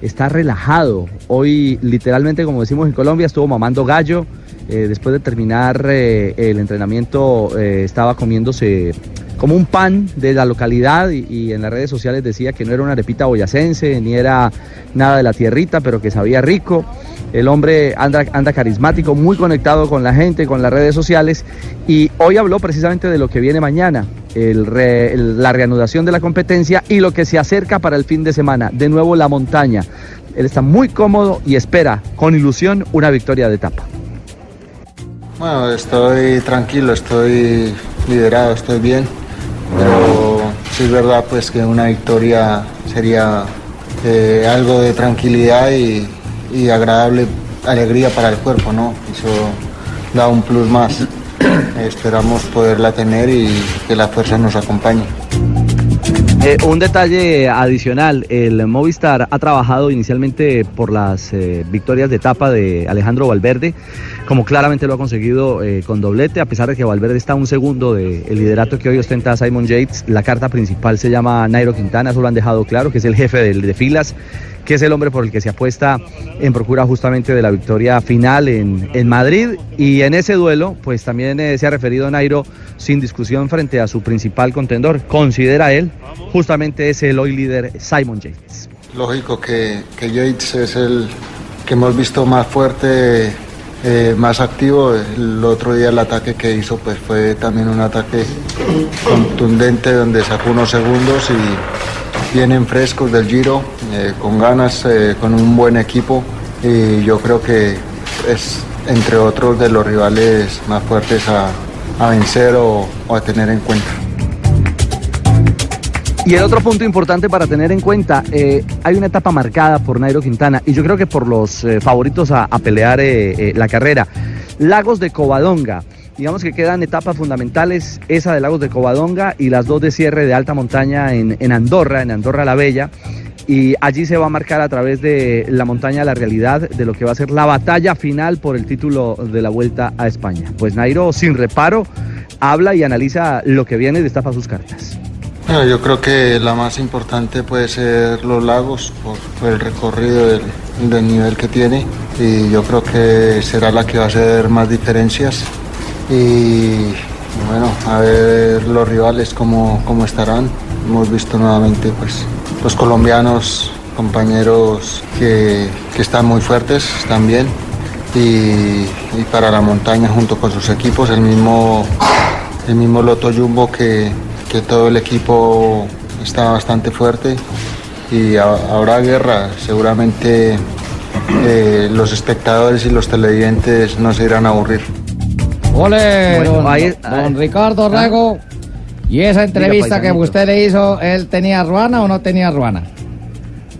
está 0.02 0.30
relajado. 0.30 1.08
Hoy, 1.28 1.80
literalmente, 1.82 2.44
como 2.46 2.62
decimos 2.62 2.88
en 2.88 2.94
Colombia, 2.94 3.26
estuvo 3.26 3.48
mamando 3.48 3.86
gallo. 3.86 4.26
Eh, 4.70 4.88
después 4.88 5.14
de 5.14 5.20
terminar 5.20 5.86
eh, 5.90 6.34
el 6.38 6.60
entrenamiento, 6.60 7.58
eh, 7.60 7.84
estaba 7.84 8.16
comiéndose 8.16 8.94
como 9.38 9.56
un 9.56 9.66
pan 9.66 10.08
de 10.16 10.34
la 10.34 10.46
localidad 10.46 11.10
y, 11.10 11.26
y 11.30 11.52
en 11.52 11.64
las 11.64 11.72
redes 11.72 11.90
sociales 11.90 12.24
decía 12.24 12.54
que 12.54 12.64
no 12.64 12.74
era 12.74 12.84
una 12.84 12.92
arepita 12.92 13.26
boyacense, 13.26 14.00
ni 14.00 14.14
era 14.14 14.52
nada 14.94 15.18
de 15.18 15.24
la 15.24 15.34
tierrita, 15.34 15.82
pero 15.82 16.02
que 16.02 16.12
sabía 16.12 16.42
rico. 16.42 16.86
El 17.34 17.48
hombre 17.48 17.94
anda, 17.98 18.26
anda 18.34 18.54
carismático, 18.54 19.16
muy 19.16 19.38
conectado 19.38 19.90
con 19.90 20.04
la 20.04 20.14
gente, 20.14 20.46
con 20.46 20.62
las 20.62 20.72
redes 20.72 20.94
sociales. 20.94 21.46
Y 21.88 22.12
hoy 22.18 22.38
habló 22.38 22.60
precisamente 22.60 23.10
de 23.10 23.18
lo 23.18 23.30
que 23.30 23.40
viene 23.40 23.60
mañana, 23.60 24.06
la 24.36 25.54
reanudación 25.54 26.06
de 26.06 26.12
la 26.12 26.20
competencia 26.20 26.84
y 26.88 27.00
lo 27.00 27.12
que 27.12 27.26
se 27.26 27.38
acerca 27.38 27.80
para 27.80 27.96
el 27.96 28.06
fin 28.06 28.24
de 28.24 28.34
semana. 28.34 28.70
De 28.72 28.90
nuevo 28.90 29.16
la 29.16 29.28
montaña. 29.28 29.84
Él 30.36 30.46
está 30.46 30.62
muy 30.62 30.90
cómodo 30.90 31.42
y 31.46 31.56
espera 31.56 32.02
con 32.16 32.36
ilusión 32.36 32.86
una 32.94 33.10
victoria 33.10 33.50
de 33.50 33.56
etapa. 33.56 33.84
Bueno, 35.40 35.72
estoy 35.72 36.40
tranquilo, 36.42 36.94
estoy 36.94 37.74
liderado, 38.08 38.54
estoy 38.54 38.80
bien, 38.80 39.06
pero 39.78 40.40
sí 40.72 40.84
es 40.84 40.92
verdad 40.92 41.26
pues 41.30 41.50
que 41.50 41.66
una 41.66 41.88
victoria 41.88 42.64
sería 42.94 43.44
eh, 44.06 44.48
algo 44.48 44.80
de 44.80 44.94
tranquilidad 44.94 45.72
y, 45.72 46.08
y 46.54 46.70
agradable 46.70 47.26
alegría 47.66 48.10
para 48.10 48.30
el 48.30 48.38
cuerpo, 48.38 48.72
¿no? 48.72 48.94
Eso 49.12 49.28
da 50.14 50.28
un 50.28 50.42
plus 50.42 50.68
más. 50.68 51.08
Esperamos 51.80 52.44
poderla 52.46 52.92
tener 52.92 53.30
y 53.30 53.50
que 53.88 53.96
la 53.96 54.08
fuerza 54.08 54.38
nos 54.38 54.56
acompañe. 54.56 55.04
Eh, 56.44 56.58
un 56.66 56.80
detalle 56.80 57.50
adicional, 57.50 58.26
el 58.30 58.66
Movistar 58.66 59.28
ha 59.30 59.38
trabajado 59.38 59.92
inicialmente 59.92 60.66
por 60.66 60.92
las 60.92 61.32
eh, 61.34 61.64
victorias 61.70 62.10
de 62.10 62.16
etapa 62.16 62.50
de 62.50 62.88
Alejandro 62.90 63.28
Valverde, 63.28 63.76
como 64.28 64.44
claramente 64.44 64.88
lo 64.88 64.96
ha 64.96 64.98
conseguido 64.98 65.62
eh, 65.62 65.84
con 65.86 66.02
doblete, 66.02 66.40
a 66.40 66.46
pesar 66.46 66.68
de 66.68 66.76
que 66.76 66.84
Valverde 66.84 67.18
está 67.18 67.36
un 67.36 67.46
segundo 67.46 67.94
del 67.94 68.24
liderato 68.28 68.80
que 68.80 68.90
hoy 68.90 68.98
ostenta 68.98 69.38
Simon 69.38 69.68
Yates, 69.68 70.06
la 70.08 70.24
carta 70.24 70.50
principal 70.50 70.98
se 70.98 71.12
llama 71.12 71.48
Nairo 71.48 71.76
Quintana, 71.76 72.10
eso 72.10 72.22
lo 72.22 72.28
han 72.28 72.34
dejado 72.34 72.66
claro, 72.66 72.92
que 72.92 72.98
es 72.98 73.06
el 73.06 73.16
jefe 73.16 73.38
de, 73.38 73.54
de 73.54 73.74
filas, 73.76 74.16
que 74.66 74.76
es 74.76 74.82
el 74.82 74.92
hombre 74.92 75.12
por 75.12 75.24
el 75.24 75.32
que 75.32 75.42
se 75.42 75.50
apuesta 75.50 75.98
en 76.40 76.54
procura 76.54 76.86
justamente 76.86 77.34
de 77.34 77.42
la 77.42 77.52
victoria 77.52 78.02
final 78.02 78.48
en, 78.48 78.90
en 78.94 79.08
Madrid. 79.08 79.56
Y 79.78 80.02
en 80.02 80.14
ese 80.14 80.34
duelo, 80.34 80.76
pues 80.82 81.04
también 81.04 81.40
eh, 81.40 81.58
se 81.58 81.68
ha 81.68 81.70
referido 81.70 82.10
Nairo 82.10 82.46
sin 82.78 83.00
discusión 83.00 83.50
frente 83.50 83.80
a 83.80 83.88
su 83.88 84.02
principal 84.02 84.54
contendor. 84.54 85.02
Considera 85.08 85.74
él 85.74 85.92
justamente 86.32 86.90
es 86.90 87.04
el 87.04 87.20
hoy 87.20 87.36
líder 87.36 87.72
Simon 87.80 88.20
Yates. 88.20 88.70
Lógico 88.96 89.40
que, 89.40 89.84
que 89.98 90.12
Yates 90.12 90.56
es 90.56 90.76
el 90.76 91.08
que 91.66 91.76
hemos 91.76 91.96
visto 91.96 92.26
más 92.26 92.48
fuerte, 92.48 93.32
eh, 93.84 94.16
más 94.18 94.40
activo. 94.42 94.94
El 94.94 95.44
otro 95.44 95.76
día 95.76 95.90
el 95.90 96.00
ataque 96.00 96.34
que 96.34 96.54
hizo 96.54 96.78
pues 96.78 96.98
fue 96.98 97.36
también 97.36 97.70
un 97.70 97.80
ataque 97.80 98.24
contundente 99.04 99.94
donde 99.94 100.24
sacó 100.24 100.52
unos 100.52 100.70
segundos 100.70 101.30
y 101.30 102.36
vienen 102.36 102.66
frescos 102.66 103.12
del 103.12 103.28
Giro, 103.28 103.62
eh, 103.94 104.14
con 104.22 104.40
ganas, 104.40 104.86
eh, 104.86 105.16
con 105.20 105.34
un 105.34 105.56
buen 105.56 105.76
equipo 105.76 106.24
y 106.64 107.04
yo 107.04 107.20
creo 107.20 107.42
que 107.42 107.76
es 108.28 108.60
entre 108.88 109.18
otros 109.18 109.60
de 109.60 109.68
los 109.68 109.86
rivales 109.86 110.62
más 110.70 110.82
fuertes 110.84 111.28
a, 111.28 111.50
a 112.00 112.10
vencer 112.10 112.56
o, 112.56 112.88
a 113.10 113.20
tener 113.20 113.50
en 113.50 113.60
cuenta. 113.60 113.86
Y 116.26 116.36
el 116.36 116.44
otro 116.44 116.62
punto 116.62 116.86
importante 116.86 117.28
para 117.28 117.48
tener 117.48 117.72
en 117.72 117.82
cuenta, 117.82 118.24
eh, 118.32 118.64
hay 118.84 118.96
una 118.96 119.08
etapa 119.08 119.32
marcada 119.32 119.80
por 119.80 120.00
Nairo 120.00 120.22
Quintana 120.22 120.62
y 120.66 120.72
yo 120.72 120.84
creo 120.84 120.96
que 120.96 121.08
por 121.08 121.28
los 121.28 121.66
favoritos 121.82 122.32
a, 122.32 122.48
pelear 122.60 123.02
la 123.56 123.68
carrera. 123.68 124.08
Lagos 124.58 125.00
de 125.00 125.10
Covadonga. 125.10 125.84
Digamos 126.18 126.44
que 126.44 126.54
quedan 126.54 126.84
etapas 126.84 127.18
fundamentales, 127.18 128.00
esa 128.08 128.34
de 128.34 128.40
Lagos 128.40 128.60
de 128.60 128.70
Covadonga 128.70 129.36
y 129.38 129.50
las 129.50 129.66
dos 129.66 129.82
de 129.82 129.92
cierre 129.92 130.26
de 130.26 130.34
alta 130.34 130.54
montaña 130.54 131.14
en, 131.14 131.36
en 131.40 131.52
Andorra, 131.52 132.04
en 132.04 132.12
Andorra 132.12 132.46
la 132.46 132.56
Bella. 132.56 132.92
Y 133.48 133.74
allí 133.82 134.06
se 134.06 134.18
va 134.18 134.28
a 134.28 134.30
marcar 134.30 134.62
a 134.62 134.70
través 134.70 135.02
de 135.02 135.46
la 135.50 135.66
montaña 135.66 136.04
la 136.04 136.14
realidad 136.14 136.70
de 136.70 136.86
lo 136.86 136.94
que 136.94 137.06
va 137.06 137.12
a 137.12 137.16
ser 137.16 137.32
la 137.32 137.46
batalla 137.46 137.96
final 137.96 138.38
por 138.38 138.56
el 138.56 138.66
título 138.66 139.16
de 139.16 139.42
la 139.42 139.50
Vuelta 139.50 139.94
a 139.98 140.08
España. 140.08 140.52
Pues 140.58 140.76
Nairo, 140.76 141.12
sin 141.12 141.36
reparo, 141.36 141.86
habla 142.40 142.76
y 142.76 142.84
analiza 142.84 143.42
lo 143.46 143.66
que 143.66 143.78
viene 143.78 144.00
y 144.00 144.04
destapa 144.04 144.32
sus 144.32 144.48
cartas. 144.48 144.98
Bueno, 145.48 145.66
yo 145.66 145.82
creo 145.82 146.00
que 146.00 146.40
la 146.40 146.54
más 146.54 146.78
importante 146.78 147.44
puede 147.44 147.68
ser 147.68 148.24
los 148.24 148.44
lagos 148.44 148.94
por, 149.04 149.50
el 149.50 149.60
recorrido 149.60 150.28
del, 150.28 150.42
del 150.90 151.08
nivel 151.08 151.36
que 151.36 151.48
tiene 151.48 151.86
y 152.20 152.50
yo 152.50 152.64
creo 152.64 152.84
que 152.84 153.42
será 153.42 153.72
la 153.72 153.86
que 153.86 153.98
va 153.98 154.06
a 154.06 154.08
hacer 154.08 154.48
más 154.50 154.70
diferencias 154.70 155.44
y 156.10 156.94
bueno, 157.48 157.70
a 157.88 158.00
ver 158.00 158.68
los 158.68 158.88
rivales 158.88 159.34
cómo, 159.34 159.82
cómo 159.86 160.06
estarán. 160.06 160.50
Hemos 160.88 161.10
visto 161.12 161.38
nuevamente 161.38 161.92
pues 162.00 162.26
los 162.64 162.76
colombianos, 162.76 163.72
compañeros 163.96 165.04
que, 165.20 165.70
que 165.96 166.02
están 166.02 166.26
muy 166.26 166.42
fuertes, 166.42 166.84
están 167.00 167.28
bien 167.28 167.48
y, 168.16 168.20
y 168.20 169.26
para 169.32 169.52
la 169.52 169.62
montaña 169.62 170.10
junto 170.10 170.38
con 170.38 170.52
sus 170.52 170.70
equipos, 170.70 171.10
el 171.12 171.22
mismo, 171.22 171.86
el 172.68 172.76
mismo 172.76 173.02
Loto 173.02 173.32
Jumbo 173.34 173.72
que, 173.72 174.12
que 174.52 174.62
todo 174.62 174.88
el 174.90 174.98
equipo 174.98 175.88
está 176.24 176.52
bastante 176.52 176.92
fuerte 176.92 177.36
y 178.12 178.36
a- 178.36 178.76
habrá 178.76 179.00
guerra. 179.00 179.50
Seguramente 179.66 180.58
eh, 181.46 181.90
los 181.92 182.12
espectadores 182.12 182.86
y 182.86 182.90
los 182.90 183.08
televidentes 183.08 183.98
no 184.00 184.14
se 184.14 184.26
irán 184.26 184.46
a 184.46 184.50
aburrir. 184.50 184.82
Ole, 185.74 186.36
Bueno, 186.38 186.52
don, 186.56 186.68
ahí- 186.68 186.94
don 187.02 187.36
Ricardo 187.38 187.88
Rego. 187.88 188.38
¿Y 189.12 189.20
esa 189.20 189.44
entrevista 189.44 190.00
que 190.00 190.10
usted 190.14 190.46
le 190.46 190.64
hizo, 190.64 191.02
él 191.02 191.28
tenía 191.28 191.66
ruana 191.66 192.02
o 192.02 192.08
no 192.08 192.22
tenía 192.22 192.50
ruana? 192.50 192.84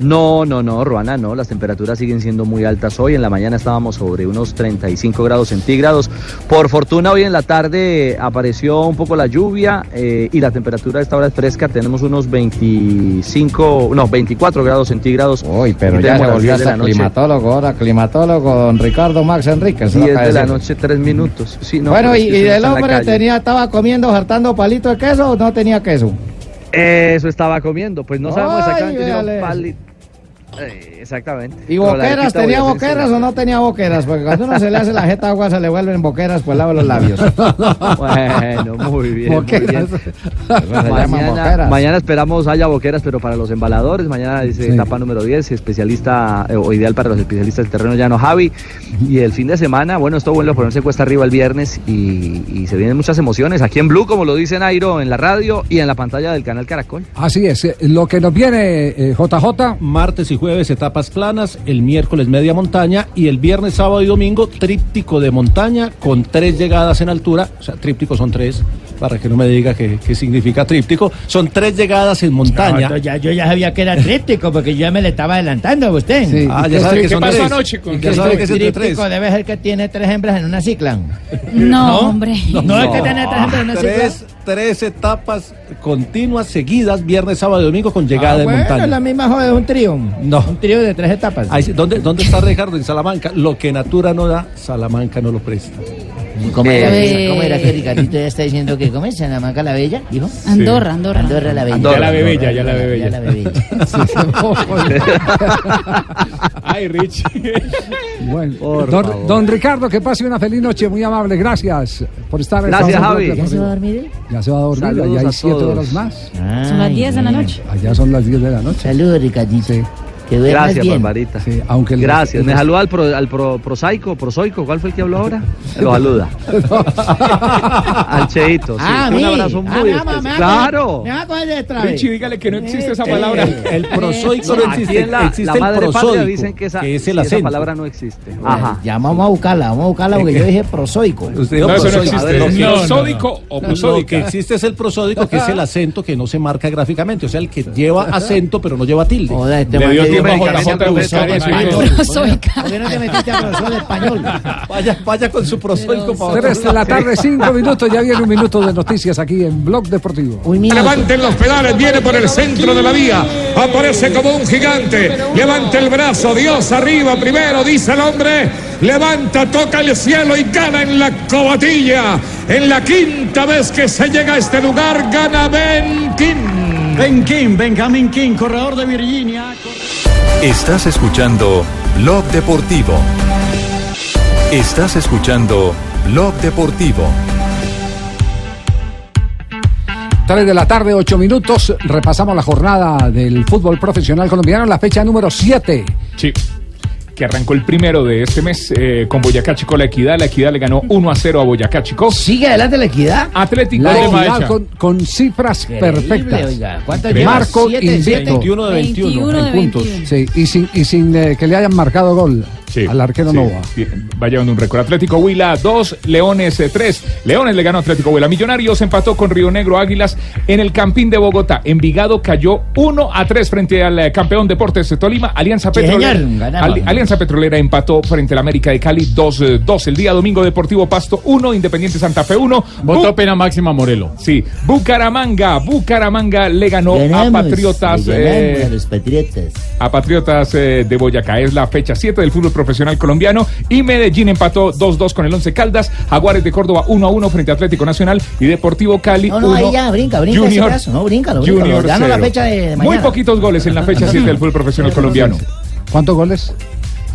No, 0.02 0.46
no, 0.46 0.64
no, 0.64 0.84
Ruana, 0.84 1.18
no. 1.18 1.36
Las 1.36 1.48
temperaturas 1.48 2.00
siguen 2.00 2.22
siendo 2.22 2.44
muy 2.44 2.66
altas 2.66 3.00
hoy. 3.00 3.16
En 3.16 3.22
la 3.22 3.30
mañana 3.30 3.58
estábamos 3.58 3.96
sobre 3.96 4.26
unos 4.26 4.54
35 4.56 5.24
grados 5.24 5.50
centígrados. 5.50 6.10
Por 6.48 6.70
fortuna, 6.70 7.12
hoy 7.12 7.24
en 7.24 7.32
la 7.32 7.44
tarde 7.44 8.18
apareció 8.20 8.82
un 8.82 8.96
poco 8.96 9.16
la 9.16 9.28
lluvia 9.28 9.84
eh, 9.94 10.30
y 10.32 10.40
la 10.40 10.52
temperatura 10.52 11.00
a 11.00 11.04
esta 11.04 11.18
hora 11.18 11.28
es 11.28 11.34
fresca. 11.34 11.68
Tenemos 11.68 12.02
unos 12.02 12.30
25, 12.30 13.92
no, 13.94 14.08
24 14.08 14.64
grados 14.64 14.88
centígrados. 14.88 15.44
Uy, 15.48 15.76
pero 15.78 16.00
ya 16.00 16.18
se 16.18 16.26
volvió 16.26 16.40
10 16.56 16.60
de 16.60 16.66
hasta 16.72 16.84
climatólogo 16.84 17.54
ahora, 17.54 17.74
climatólogo, 17.74 18.56
don 18.56 18.80
Ricardo 18.80 19.24
Max 19.24 19.48
Enríquez. 19.48 19.94
10 19.94 20.06
lo 20.06 20.12
acaba 20.12 20.28
de 20.28 20.34
la 20.34 20.46
noche, 20.46 20.76
3 20.76 20.98
minutos. 20.98 21.60
Sí, 21.62 21.80
no, 21.80 21.92
bueno, 21.92 22.16
y, 22.16 22.22
y 22.22 22.48
el 22.48 22.66
hombre 22.66 23.02
tenía, 23.06 23.38
estaba 23.38 23.70
comiendo, 23.70 24.10
hartando 24.10 24.56
palito 24.56 24.90
de 24.90 24.98
queso 24.98 25.32
o 25.32 25.36
no 25.36 25.54
tenía 25.54 25.82
queso? 25.84 26.12
Eso 26.72 27.28
estaba 27.28 27.62
comiendo. 27.62 28.04
Pues 28.04 28.20
no 28.20 28.32
sabemos 28.32 28.60
exactamente 28.60 29.06
si 29.06 29.91
Eh, 30.60 30.98
exactamente. 31.02 31.56
¿Y 31.70 31.78
boqueras? 31.78 32.34
¿Tenía 32.34 32.62
boqueras 32.62 33.10
o 33.10 33.20
no 33.20 33.34
tenía 33.34 33.60
boqueras? 33.60 34.06
Porque 34.06 34.24
cuando 34.24 34.46
uno 34.46 34.60
se 34.60 34.70
le 34.70 34.78
hace 34.78 34.92
la 34.94 35.04
jeta 35.04 35.30
agua 35.30 35.50
se 35.50 35.60
le 35.60 35.70
vuelven 35.70 36.02
boqueras, 36.02 36.42
pues 36.44 36.58
lava 36.58 36.74
los 36.74 36.86
labios. 36.86 37.20
Bueno, 37.98 38.76
muy 38.90 39.10
bien. 39.12 39.34
Boqueras. 39.34 39.90
Muy 39.90 40.00
Mañana, 41.00 41.30
boqueras. 41.30 41.70
mañana 41.70 41.98
esperamos 41.98 42.48
haya 42.48 42.68
boqueras, 42.68 43.02
pero 43.02 43.20
para 43.20 43.36
los 43.36 43.50
embaladores. 43.52 44.08
Mañana 44.08 44.42
dice 44.42 44.64
Sí. 44.64 44.72
etapa 44.72 45.00
número 45.00 45.24
10, 45.24 45.52
especialista 45.52 46.46
eh, 46.50 46.56
o 46.56 46.72
ideal 46.74 46.94
para 46.94 47.10
los 47.10 47.20
especialistas 47.20 47.66
del 47.66 47.72
terreno 47.72 47.96
llano 47.96 48.18
Javi. 48.18 48.52
Y 49.08 49.20
el 49.20 49.32
fin 49.32 49.48
de 49.48 49.58
semana, 49.58 49.98
bueno, 49.98 50.18
esto 50.18 50.34
vuelve 50.34 50.52
a 50.52 50.54
ponerse 50.54 50.82
cuesta 50.82 51.04
arriba 51.04 51.24
el 51.26 51.32
viernes 51.32 51.80
y, 51.88 52.44
y 52.52 52.68
se 52.68 52.76
vienen 52.78 52.98
muchas 52.98 53.18
emociones 53.18 53.62
aquí 53.62 53.80
en 53.80 53.88
Blue, 53.88 54.06
como 54.06 54.26
lo 54.26 54.36
dice 54.36 54.60
Nairo, 54.60 55.02
en 55.02 55.10
la 55.10 55.18
radio 55.18 55.64
y 55.70 55.80
en 55.80 55.88
la 55.88 55.96
pantalla 55.96 56.34
del 56.34 56.44
canal 56.44 56.66
Caracol. 56.66 57.04
Así 57.16 57.46
es, 57.48 57.68
lo 57.82 58.08
que 58.08 58.20
nos 58.20 58.34
viene 58.34 58.88
eh, 58.90 59.16
JJ. 59.18 59.78
Martes 59.80 60.30
y 60.32 60.38
jueves 60.42 60.72
etapas 60.72 61.12
planas, 61.12 61.60
el 61.68 61.84
miércoles 61.84 62.28
media 62.28 62.56
montaña 62.56 63.08
y 63.14 63.28
el 63.28 63.38
viernes, 63.38 63.76
sábado 63.76 64.02
y 64.02 64.08
domingo 64.08 64.48
tríptico 64.48 65.20
de 65.20 65.30
montaña 65.30 65.92
con 66.00 66.24
tres 66.24 66.58
llegadas 66.58 67.00
en 67.00 67.10
altura. 67.10 67.48
O 67.60 67.62
sea, 67.62 67.76
tríptico 67.76 68.18
son 68.18 68.32
tres, 68.32 68.64
para 69.02 69.18
que 69.18 69.28
no 69.28 69.36
me 69.36 69.48
diga 69.48 69.74
qué, 69.74 69.98
significa 70.14 70.64
tríptico. 70.64 71.12
Son 71.26 71.48
tres 71.48 71.76
llegadas 71.76 72.22
en 72.22 72.32
montaña. 72.34 72.88
No, 72.88 72.98
ya, 72.98 73.18
yo 73.18 73.32
ya 73.32 73.48
sabía 73.48 73.74
que 73.74 73.82
era 73.82 73.98
tríptico 73.98 74.52
porque 74.52 74.76
yo 74.76 74.82
ya 74.82 74.92
me 74.92 75.02
le 75.02 75.10
estaba 75.10 75.34
adelantando 75.34 75.88
a 75.88 75.92
usted. 75.92 76.30
Sí. 76.30 76.48
Ah, 76.50 76.68
ya 76.68 76.80
sabe 76.82 77.02
que 77.02 77.10
son 77.10 77.20
tres. 77.24 77.42
¿Y 77.74 77.76
¿Y 77.76 77.80
qué 77.80 78.00
qué 78.00 78.14
sabe 78.14 78.38
que 78.38 78.44
es 78.44 78.50
entre 78.52 78.72
tríptico 78.72 79.02
tres? 79.02 79.10
debe 79.10 79.32
ser 79.32 79.44
que 79.44 79.58
tiene 79.58 79.90
tres 79.90 80.08
hembras 80.08 80.38
en 80.40 80.46
una 80.46 80.62
cicla. 80.62 81.00
No, 81.52 82.00
hombre. 82.02 82.36
No, 82.64 82.80
es 82.80 82.90
que 82.92 83.02
tiene 83.02 83.26
tres 83.28 83.42
hembras 83.44 83.62
en 83.62 83.70
una 83.72 83.76
Tres, 83.80 84.14
cicla. 84.14 84.36
tres 84.46 84.84
etapas 84.84 85.54
continuas, 85.82 86.46
seguidas, 86.46 87.04
viernes, 87.04 87.40
sábado 87.40 87.64
y 87.64 87.66
domingo 87.66 87.92
con 87.92 88.08
llegada 88.08 88.36
Ah, 88.36 88.38
de 88.38 88.44
bueno, 88.44 88.60
montaña. 88.60 88.86
la 88.88 89.00
misma 89.00 89.28
joda 89.30 89.48
es 89.48 89.52
un 89.54 89.66
trío. 89.66 89.98
No. 90.22 90.46
Un 90.48 90.58
trío 90.58 90.80
de 90.80 90.94
tres 90.94 91.10
etapas. 91.10 91.48
Ahí 91.50 91.64
¿dónde, 91.74 91.98
¿Dónde 92.00 92.22
está 92.22 92.40
Ricardo? 92.40 92.78
En 92.78 92.84
Salamanca. 92.84 93.32
Lo 93.34 93.58
que 93.58 93.72
Natura 93.74 94.14
no 94.14 94.28
da, 94.28 94.46
Salamanca 94.56 95.22
no 95.22 95.32
lo 95.32 95.40
presta. 95.40 95.72
¿Cómo 96.54 96.72
era 96.72 96.90
que- 96.90 97.28
¿Cómo 97.30 97.42
era 97.42 97.58
que 97.60 97.72
Ricardito 97.72 98.14
ya 98.14 98.28
está 98.28 98.44
diciendo 98.44 98.78
que 98.78 98.90
cómo 98.90 99.06
es 99.06 99.18
Salamanca 99.18 99.64
la 99.64 99.74
Bella, 99.74 100.02
dijo? 100.10 100.30
Andorra, 100.48 100.94
Andorra. 100.94 101.20
Andorra 101.22 101.54
la 101.54 101.64
Bella. 101.64 101.76
Andorra. 101.76 101.96
Ya 101.96 102.00
la 102.00 102.12
Andorra, 102.12 102.52
ya, 102.52 102.64
la 102.64 102.74
bebé, 102.74 103.00
Ya 103.00 103.10
la 103.10 103.20
bebé. 103.20 103.44
Ay, 106.64 106.88
Rich. 106.88 107.24
Bueno, 108.28 108.54
Por 108.60 108.90
don, 108.90 109.04
favor. 109.06 109.28
don 109.28 109.48
Ricardo, 109.48 109.90
que 109.90 110.02
pase 110.02 110.26
una 110.26 110.40
feliz 110.40 110.62
noche, 110.62 110.88
muy 110.90 111.04
amable, 111.04 111.36
gracias 111.38 112.04
por 112.30 112.42
estar 112.42 112.64
en 112.64 112.72
Gracias, 112.72 113.00
Javi. 113.00 113.36
¿Ya 113.36 113.48
se 113.48 113.58
va 113.60 113.66
a 113.66 113.70
dormir? 113.70 114.12
Ya 114.30 114.44
se 114.44 114.52
va 114.52 114.58
a 114.58 114.62
dormir, 114.62 114.80
Saludos 114.84 115.18
allá 115.18 115.28
hay 115.28 115.34
siete 115.34 115.60
todos. 115.60 115.78
horas 115.78 115.94
más. 115.94 116.32
Son 116.68 116.80
las 116.80 116.90
10 116.90 117.16
de 117.16 117.22
la 117.22 117.32
noche. 117.32 117.62
Allá 117.70 117.96
son 117.96 118.12
las 118.12 118.26
10 118.26 118.42
de 118.42 118.52
la 118.52 118.62
noche. 118.62 118.80
Saludos, 118.82 119.22
Ricardito. 119.22 119.66
Sí. 119.74 119.82
Que 120.32 120.40
Gracias, 120.40 120.86
bien. 120.86 121.02
Barbarita. 121.02 121.40
aunque 121.68 121.94
el- 121.96 122.02
Gracias. 122.02 122.40
el- 122.40 122.46
Me 122.46 122.54
saluda 122.54 122.80
al, 122.80 122.88
pro, 122.88 123.04
al 123.16 123.28
pro- 123.28 123.60
prosaico, 123.60 124.16
prosaico. 124.16 124.66
¿Cuál 124.66 124.80
fue 124.80 124.92
el 124.92 124.96
que 124.96 125.02
habló 125.02 125.18
ahora? 125.18 125.44
Lo 125.80 125.92
saluda. 125.92 126.30
al 128.08 128.28
Cheito. 128.28 128.76
sí. 128.78 128.86
Ah, 128.88 129.08
Un 129.10 129.18
mí. 129.18 129.24
abrazo 129.24 129.64
Ah, 129.68 129.80
muy 129.84 129.92
Claro. 130.38 131.02
Me 131.04 131.10
va 131.12 131.22
a 131.22 131.28
coger 131.28 131.48
detrás. 131.48 131.84
Richie, 131.84 132.12
dígale 132.12 132.40
que 132.40 132.50
no 132.52 132.58
existe 132.60 132.92
esa 132.94 133.04
Eh, 133.04 133.12
palabra. 133.12 133.44
El 133.44 133.88
prosóico 133.88 134.56
no 134.56 134.64
existe, 134.72 135.06
la, 135.06 135.20
existe 135.28 135.44
la 135.46 135.54
el 135.54 135.60
madre 135.60 135.76
patria 135.88 135.92
prosódico, 136.02 136.26
dicen 136.26 136.54
que 136.54 136.66
esa, 136.66 136.80
que 136.80 136.96
es 136.96 137.08
el 137.08 137.20
sí, 137.26 137.36
esa 137.36 137.40
palabra 137.44 137.76
no 137.76 137.86
existe. 137.86 138.32
Ajá. 138.44 138.80
Ya 138.84 138.98
vamos 138.98 139.26
a 139.26 139.30
buscarla, 139.30 139.70
vamos 139.70 139.84
a 139.84 139.88
buscarla 139.88 140.18
porque 140.18 140.34
yo 140.34 140.46
dije 140.46 140.64
prosóico. 140.64 141.26
Usted 141.36 141.58
dijo 141.58 141.68
No, 141.68 141.76
eso 141.76 141.84
no 141.86 141.92
prosódico. 141.92 142.16
existe. 142.16 142.26
Ver, 142.26 142.40
lo 142.40 142.48
que- 142.48 142.72
¿Prosódico 142.88 143.42
o 143.50 143.56
Lo 143.62 143.68
prosódica? 143.68 144.08
que 144.10 144.20
existe 144.20 144.56
es 144.56 144.64
el 144.64 144.74
prosódico, 144.76 145.28
que 145.28 145.38
es 145.38 145.48
el 145.50 145.60
acento 145.60 146.04
que 146.04 146.16
no 146.16 146.26
se 146.28 146.40
marca 146.40 146.70
gráficamente, 146.70 147.26
o 147.26 147.30
sea, 147.30 147.40
el 147.42 147.50
que 147.50 147.64
lleva 147.76 148.04
acento 148.06 148.62
pero 148.62 148.78
no 148.78 148.86
lleva 148.86 149.06
tilde. 149.06 149.34
Joda, 149.34 149.60
este 149.62 149.78
Español. 153.74 154.24
Vaya, 154.68 154.98
vaya 155.04 155.30
con 155.30 155.46
su 155.46 155.60
prosódico 155.60 156.16
para 156.16 156.42
Tres 156.42 156.64
de 156.64 156.74
la 156.74 156.86
tarde, 156.86 157.16
cinco 157.16 157.52
minutos. 157.54 157.90
Ya 157.92 158.02
viene 158.02 158.22
un 158.22 158.30
minuto 158.30 158.62
de 158.62 158.74
noticias 158.74 159.20
aquí 159.20 159.44
en 159.44 159.64
Blog 159.64 159.88
Deportivo. 159.88 160.42
Levanten 160.54 161.22
los 161.22 161.36
pedales, 161.36 161.78
viene 161.78 162.02
por 162.02 162.16
el 162.16 162.28
centro 162.30 162.74
de 162.74 162.82
la 162.82 162.92
vía, 162.92 163.26
aparece 163.56 164.12
como 164.12 164.36
un 164.36 164.48
gigante, 164.48 165.18
levanta 165.36 165.80
el 165.80 165.90
brazo, 165.90 166.34
Dios 166.34 166.72
arriba 166.72 167.16
primero, 167.16 167.64
dice 167.64 167.94
el 167.94 168.00
hombre, 168.02 168.50
levanta, 168.82 169.46
toca 169.50 169.82
el 169.82 169.96
cielo 169.96 170.36
y 170.36 170.44
gana 170.44 170.84
en 170.84 171.00
la 171.00 171.12
cobatilla. 171.28 172.20
En 172.48 172.70
la 172.70 172.84
quinta 172.84 173.46
vez 173.46 173.72
que 173.72 173.88
se 173.88 174.10
llega 174.10 174.34
a 174.34 174.38
este 174.38 174.62
lugar, 174.62 175.10
gana 175.12 175.48
Ben 175.48 176.14
King. 176.16 176.96
Ben 176.98 177.24
King, 177.24 177.58
Benjamin 177.58 178.10
King, 178.10 178.36
corredor 178.36 178.76
de 178.76 178.86
Virginia. 178.86 179.54
Estás 180.42 180.88
escuchando 180.88 181.64
Blog 181.98 182.24
Deportivo. 182.26 182.94
Estás 184.52 184.96
escuchando 184.96 185.74
Blog 186.08 186.34
Deportivo. 186.36 187.08
3 190.28 190.46
de 190.46 190.54
la 190.54 190.66
tarde, 190.66 190.94
8 190.94 191.18
minutos. 191.18 191.76
Repasamos 191.80 192.36
la 192.36 192.42
jornada 192.42 193.10
del 193.10 193.44
fútbol 193.46 193.78
profesional 193.80 194.30
colombiano, 194.30 194.66
la 194.66 194.80
fecha 194.80 195.04
número 195.04 195.30
7. 195.30 195.86
Sí. 196.16 196.34
Que 197.22 197.26
arrancó 197.26 197.54
el 197.54 197.64
primero 197.64 198.04
de 198.04 198.24
este 198.24 198.42
mes 198.42 198.74
eh, 198.76 199.06
con 199.08 199.22
Boyacá 199.22 199.54
Chico 199.54 199.78
La 199.78 199.84
Equidad. 199.84 200.18
La 200.18 200.26
Equidad 200.26 200.52
le 200.52 200.58
ganó 200.58 200.82
1 200.88 201.12
a 201.12 201.14
0 201.14 201.42
a 201.42 201.44
Boyacá 201.44 201.84
Chico. 201.84 202.12
¿Sigue 202.12 202.48
adelante 202.48 202.78
la 202.78 202.86
equidad? 202.86 203.30
Atlético 203.32 203.84
La 203.84 203.94
de 203.94 204.06
equidad 204.06 204.28
Maecha. 204.30 204.48
con, 204.48 204.66
con 204.76 205.00
cifras 205.06 205.70
Increíble, 205.70 205.92
perfectas. 205.92 206.46
oiga. 206.48 206.84
Marco 207.24 207.70
invicto. 207.70 208.04
siete. 208.04 208.24
21 208.24 208.66
de 208.66 208.74
21, 208.74 209.08
21 209.28 209.44
de 209.44 209.52
puntos. 209.52 209.84
21. 209.84 210.08
Sí, 210.08 210.26
y 210.34 210.46
sin, 210.48 210.70
y 210.74 210.84
sin 210.84 211.16
eh, 211.16 211.36
que 211.38 211.46
le 211.46 211.58
hayan 211.58 211.76
marcado 211.76 212.16
gol 212.16 212.44
Sí, 212.72 212.86
al 212.88 213.02
arquero 213.02 213.32
sí, 213.32 213.36
Nova. 213.36 213.62
bien, 213.76 214.10
Va 214.22 214.28
llevando 214.30 214.52
un 214.54 214.58
récord. 214.58 214.82
Atlético 214.82 215.18
Huila 215.18 215.56
2, 215.58 215.98
Leones 216.08 216.62
3. 216.72 217.04
Leones 217.26 217.56
le 217.56 217.64
ganó 217.64 217.80
Atlético 217.80 218.12
Huila. 218.12 218.28
Millonarios 218.28 218.82
empató 218.82 219.16
con 219.16 219.30
Río 219.30 219.52
Negro 219.52 219.78
Águilas 219.78 220.18
en 220.48 220.60
el 220.60 220.72
Campín 220.72 221.10
de 221.10 221.18
Bogotá. 221.18 221.62
Envigado 221.64 222.22
cayó 222.22 222.62
1 222.76 223.10
a 223.14 223.26
3 223.26 223.50
frente 223.50 223.84
al 223.84 224.00
eh, 224.00 224.12
campeón 224.12 224.48
Deportes 224.48 224.94
Tolima. 224.98 225.28
Alianza 225.30 225.72
Petrolera. 225.72 226.20
Alianza 226.86 227.18
Petrolera 227.18 227.58
empató 227.58 228.02
frente 228.02 228.34
al 228.34 228.40
América 228.40 228.72
de 228.72 228.80
Cali 228.80 229.06
2-2. 229.14 229.88
El 229.88 229.96
día 229.96 230.14
domingo 230.14 230.44
Deportivo 230.44 230.88
Pasto 230.88 231.22
1, 231.26 231.54
Independiente 231.54 232.00
Santa 232.00 232.24
Fe 232.24 232.36
1. 232.36 232.64
Votó 232.84 233.14
pena 233.16 233.36
máxima 233.36 233.74
Morelo. 233.74 234.12
Sí, 234.18 234.44
Bucaramanga, 234.66 235.58
Bucaramanga 235.60 236.50
le 236.50 236.70
ganó 236.70 236.96
a 236.96 237.32
Patriotas. 237.32 238.08
eh, 238.08 238.64
a 238.66 238.70
los 238.70 238.86
patriotas. 238.86 239.54
a 239.80 239.92
Patriotas 239.92 240.56
eh, 240.56 240.86
de 240.88 240.98
Boyacá. 240.98 241.40
Es 241.40 241.54
la 241.54 241.68
fecha 241.68 241.96
7 241.96 242.22
del 242.22 242.32
fútbol 242.32 242.52
profesional 242.62 242.98
colombiano 242.98 243.48
y 243.70 243.84
Medellín 243.84 244.30
empató 244.30 244.72
2-2 244.72 245.14
con 245.14 245.26
el 245.26 245.34
Once 245.34 245.54
Caldas, 245.54 245.92
Jaguares 246.10 246.44
de 246.44 246.52
Córdoba 246.52 246.86
1-1 246.88 247.30
frente 247.30 247.52
a 247.52 247.56
Atlético 247.56 247.86
Nacional 247.86 248.22
y 248.40 248.46
Deportivo 248.46 249.00
Cali 249.00 249.30
No, 249.30 249.40
no, 249.40 249.48
1, 249.50 249.56
ahí 249.58 249.72
ya, 249.72 249.92
brinca, 249.92 250.20
brinca 250.22 250.40
ese 250.40 250.48
Junior, 250.50 250.70
caso, 250.70 250.92
no, 250.92 251.04
bríncalo, 251.04 251.42
bríncalo. 251.42 251.82
Junior 251.82 252.10
la 252.10 252.20
fecha 252.20 252.44
de- 252.44 252.76
Muy 252.78 253.00
poquitos 253.00 253.40
goles 253.40 253.66
en 253.66 253.76
la 253.76 253.84
fecha 253.84 254.08
7 254.08 254.26
del 254.26 254.38
fútbol 254.38 254.54
profesional 254.54 254.94
colombiano. 254.94 255.38
¿Cuántos 255.92 256.16
goles? 256.16 256.54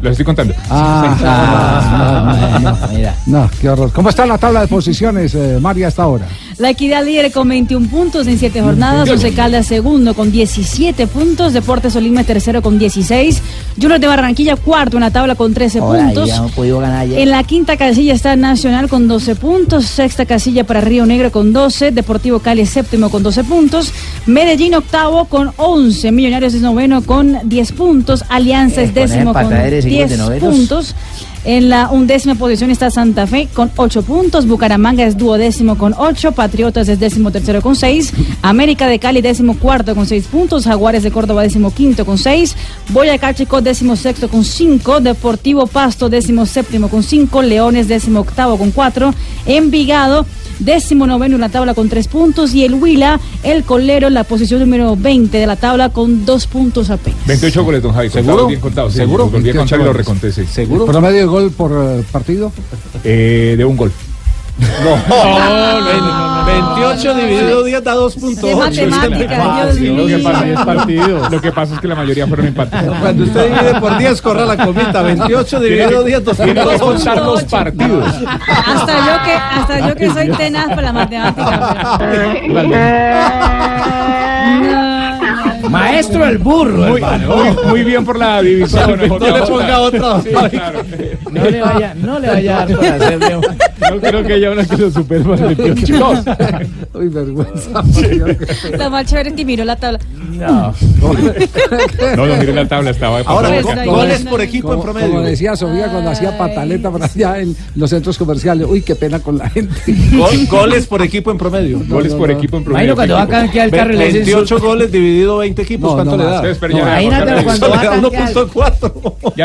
Los 0.07 0.13
estoy 0.13 0.25
contando. 0.25 0.55
Ah, 0.71 2.61
no, 2.63 2.89
mira. 2.97 3.17
no, 3.27 3.51
qué 3.61 3.69
horror. 3.69 3.91
¿Cómo 3.93 4.09
está 4.09 4.25
la 4.25 4.39
tabla 4.39 4.61
de 4.61 4.69
posiciones, 4.69 5.35
eh, 5.35 5.59
María, 5.61 5.89
hasta 5.89 6.05
ahora? 6.05 6.27
La 6.59 6.71
Equidad 6.71 7.05
líder 7.05 7.33
con 7.33 7.49
21 7.49 7.89
puntos 7.89 8.27
en 8.29 8.39
7 8.39 8.63
jornadas. 8.63 9.11
Once 9.11 9.33
Caldas 9.35 9.67
segundo 9.67 10.15
con 10.15 10.31
17 10.31 11.07
puntos. 11.09 11.53
Deportes 11.53 11.97
Olima 11.97 12.23
tercero 12.23 12.63
con 12.63 12.79
16. 12.79 13.43
Junior 13.81 13.99
de 14.01 14.07
Barranquilla 14.07 14.57
cuarto 14.57 14.97
en 14.97 15.03
la 15.03 15.11
tabla 15.11 15.35
con 15.35 15.53
13 15.53 15.81
Ahora, 15.81 15.99
ahí 15.99 16.05
puntos. 16.07 16.29
ya 16.29 16.37
hemos 16.37 16.53
podido 16.53 16.79
ganar 16.79 17.01
ayer. 17.01 17.19
En 17.19 17.31
la 17.31 17.43
quinta 17.43 17.77
casilla 17.77 18.15
está 18.15 18.37
Nacional 18.37 18.89
con 18.89 19.09
12 19.09 19.35
puntos, 19.35 19.87
sexta 19.87 20.25
casilla 20.25 20.65
para 20.65 20.81
Río 20.81 21.05
Negro 21.05 21.33
con 21.33 21.53
12, 21.53 21.91
Deportivo 21.91 22.39
Cali 22.39 22.65
séptimo 22.65 23.11
con 23.11 23.23
12 23.23 23.45
puntos, 23.45 23.93
Medellín 24.27 24.75
octavo 24.75 25.25
con 25.25 25.53
11, 25.57 26.13
Millonarios 26.13 26.55
es 26.55 26.61
noveno 26.63 27.03
con 27.03 27.39
10 27.45 27.73
puntos, 27.73 28.25
Alianza 28.29 28.83
Eh, 28.83 28.85
es 28.85 28.95
décimo 28.95 29.33
con 29.33 29.43
empatadero, 29.43 29.77
ese 29.77 29.89
equipo 29.89 29.96
10 29.97 30.11
de 30.11 30.17
novenos. 30.17 30.55
puntos. 30.55 30.95
En 31.45 31.69
la 31.69 31.91
undécima 31.91 32.35
posición 32.35 32.73
está 32.73 32.91
Santa 32.91 33.29
Fe 33.29 33.49
con 33.55 33.71
8 33.77 34.03
puntos, 34.03 34.49
Bucaramanga 34.49 35.05
es 35.05 35.17
duodécimo 35.17 35.79
con 35.79 35.95
8, 35.97 36.33
Patriotas 36.33 36.89
es 36.89 36.99
décimo 36.99 37.31
tercero 37.31 37.63
con 37.63 37.77
6, 37.77 38.13
América 38.43 38.89
de 38.89 38.99
Cali 38.99 39.21
décimo 39.21 39.57
cuarto 39.57 39.95
con 39.95 40.07
6 40.07 40.27
puntos, 40.27 40.65
Jaguares 40.65 41.05
de 41.05 41.13
Córdoba 41.13 41.43
décimo 41.43 41.73
quinto 41.73 42.05
con 42.05 42.19
6, 42.19 42.57
Boyacá 42.89 43.33
Chico 43.33 43.61
décimo 43.61 43.95
sexto 43.95 44.29
con 44.29 44.43
5, 44.45 45.01
Deportivo 45.01 45.69
Pasto 45.69 46.09
décimo 46.09 46.47
séptimo 46.47 46.89
con 46.89 47.05
5, 47.05 47.43
Leones 47.43 47.87
décimo 47.87 48.21
octavo 48.21 48.59
con 48.59 48.73
4, 48.73 49.15
Envigado 49.47 50.27
décimo 50.59 51.07
noveno 51.07 51.35
en 51.37 51.41
la 51.41 51.49
tabla 51.49 51.75
con 51.75 51.89
3 51.89 52.09
puntos 52.09 52.55
y 52.55 52.65
el 52.65 52.75
Huila, 52.75 53.21
el 53.43 53.65
colero 53.65 54.09
en 54.09 54.15
la 54.15 54.25
posición 54.25 54.61
número 54.61 54.97
20 54.97 55.37
de 55.37 55.47
la 55.47 55.57
tabla 55.57 55.91
con 55.91 56.25
2 56.25 56.47
puntos 56.47 56.91
apenas. 56.91 57.27
28 57.27 57.65
goles, 57.65 57.83
don 57.83 57.93
Javi. 57.93 58.11
¿Seguro? 58.11 58.47
Bien 58.47 58.61
contados. 58.61 58.93
sí, 58.93 58.99
¿Seguro? 58.99 59.25
volví 59.27 59.51
a 59.51 59.53
28 59.53 59.59
contar 59.61 59.81
y 59.81 59.85
lo 59.85 59.93
reconté, 59.93 60.33
sí. 60.33 60.47
¿Seguro? 60.47 60.87
¿Promedio 60.87 61.19
de 61.21 61.27
gol 61.27 61.51
por 61.51 61.73
eh, 61.73 62.03
partido? 62.11 62.53
Eh, 63.05 63.55
de 63.57 63.65
un 63.65 63.77
gol. 63.77 63.93
No, 64.87 65.81
no, 65.81 66.47
28 66.47 67.15
dividido 67.15 67.65
10 67.65 67.83
da 67.85 67.95
2.8. 67.97 68.41
De 68.41 68.55
matemática, 68.55 69.67
Dios 69.73 69.79
mío. 70.87 71.21
Lo 71.31 71.41
que 71.41 71.51
pasa 71.53 71.75
es 71.75 71.81
que 71.81 71.89
la 71.89 71.95
mayoría 71.97 72.27
fueron 72.27 72.47
empates. 72.47 72.83
Cuando 73.01 73.25
usted 73.25 73.51
divide 73.53 73.81
por 73.81 73.99
10, 73.99 74.23
corra 74.23 74.47
la 74.47 74.57
comita. 74.57 75.03
28 75.03 75.61
dividido 75.61 76.05
10, 76.05 76.23
Tiene 76.37 76.55
que 76.55 76.79
contar 76.79 77.19
2.8. 77.19 77.25
los 77.25 77.45
partidos. 77.45 78.07
Hasta 78.67 78.93
yo 78.97 79.25
que, 79.25 79.33
hasta 79.33 79.89
yo 79.89 79.95
que 79.97 80.11
soy 80.11 80.29
tenaz 80.37 80.69
para 80.69 80.83
la 80.83 80.93
matemática. 80.93 81.99
Maestro 85.71 86.25
el 86.25 86.39
burro, 86.39 86.87
Muy, 86.87 87.01
muy, 87.03 87.57
muy 87.69 87.85
bien 87.85 88.05
por 88.05 88.19
la 88.19 88.41
división. 88.41 88.89
No 88.91 88.97
le 88.97 89.09
ponga 89.43 89.81
otra. 89.81 90.21
Sí, 90.23 90.31
claro. 90.31 90.81
No 91.31 91.45
le 91.45 91.61
vaya, 91.61 91.95
no 91.97 92.19
le 92.19 92.29
vaya 92.29 92.57
a 92.63 92.67
dar 92.67 92.77
por 92.77 92.87
hacerle 92.87 93.37
un- 93.37 93.45
No 93.79 94.01
creo 94.01 94.25
que 94.25 94.33
haya 94.35 94.51
una 94.51 94.65
que 94.65 94.77
lo 94.77 94.91
supere 94.91 95.23
por 95.25 95.39
28. 95.39 95.99
Dos. 95.99 96.19
Uy, 96.95 97.09
vergüenza. 97.09 97.83
Lo 98.79 98.91
más 98.91 99.07
chévere 99.07 99.31
es 99.31 99.37
que 99.37 99.45
miró 99.45 99.65
la 99.65 99.77
tabla. 99.77 99.99
No. 100.31 100.75
No, 102.17 102.27
no, 102.27 102.37
mire 102.37 102.53
la 102.55 102.67
tabla, 102.67 102.91
estaba. 102.91 103.21
Ahora, 103.21 103.61
goles 103.85 104.23
por 104.23 104.41
equipo 104.41 104.75
en 104.75 104.81
promedio. 104.83 105.09
como 105.09 105.21
decía 105.23 105.57
Sofía 105.57 105.89
cuando 105.91 106.11
hacía 106.11 106.37
pataleta 106.37 106.91
por 106.91 107.03
allá 107.03 107.39
en 107.41 107.57
los 107.75 107.91
centros 107.91 108.17
comerciales. 108.19 108.67
Uy, 108.69 108.83
qué 108.83 108.95
pena 108.95 109.21
con 109.21 109.39
la 109.39 109.49
gente. 109.51 109.75
Gol- 110.13 110.47
goles 110.49 110.87
por 110.87 111.03
equipo 111.03 111.31
en 111.31 111.39
promedio. 111.39 111.81
Goles 111.87 112.15
por 112.15 112.31
equipo 112.31 112.57
en 112.59 112.65
promedio. 112.65 112.95
Cuando 112.95 113.15
va 113.15 113.23
a 113.23 113.29
canjear 113.29 113.67
el 113.67 113.71
carro 113.73 113.93
y 113.95 113.97
le 113.99 114.07
dicen 114.07 114.25
28 114.25 114.59
goles 114.59 114.93
dividido 114.93 115.39
20 115.39 115.63
equipos, 115.63 115.91
No, 115.91 115.95
¿cuánto 115.97 116.17
le 116.17 116.25
más. 116.25 116.43
da? 116.43 116.51
Espera, 116.51 116.73
ya, 116.75 116.85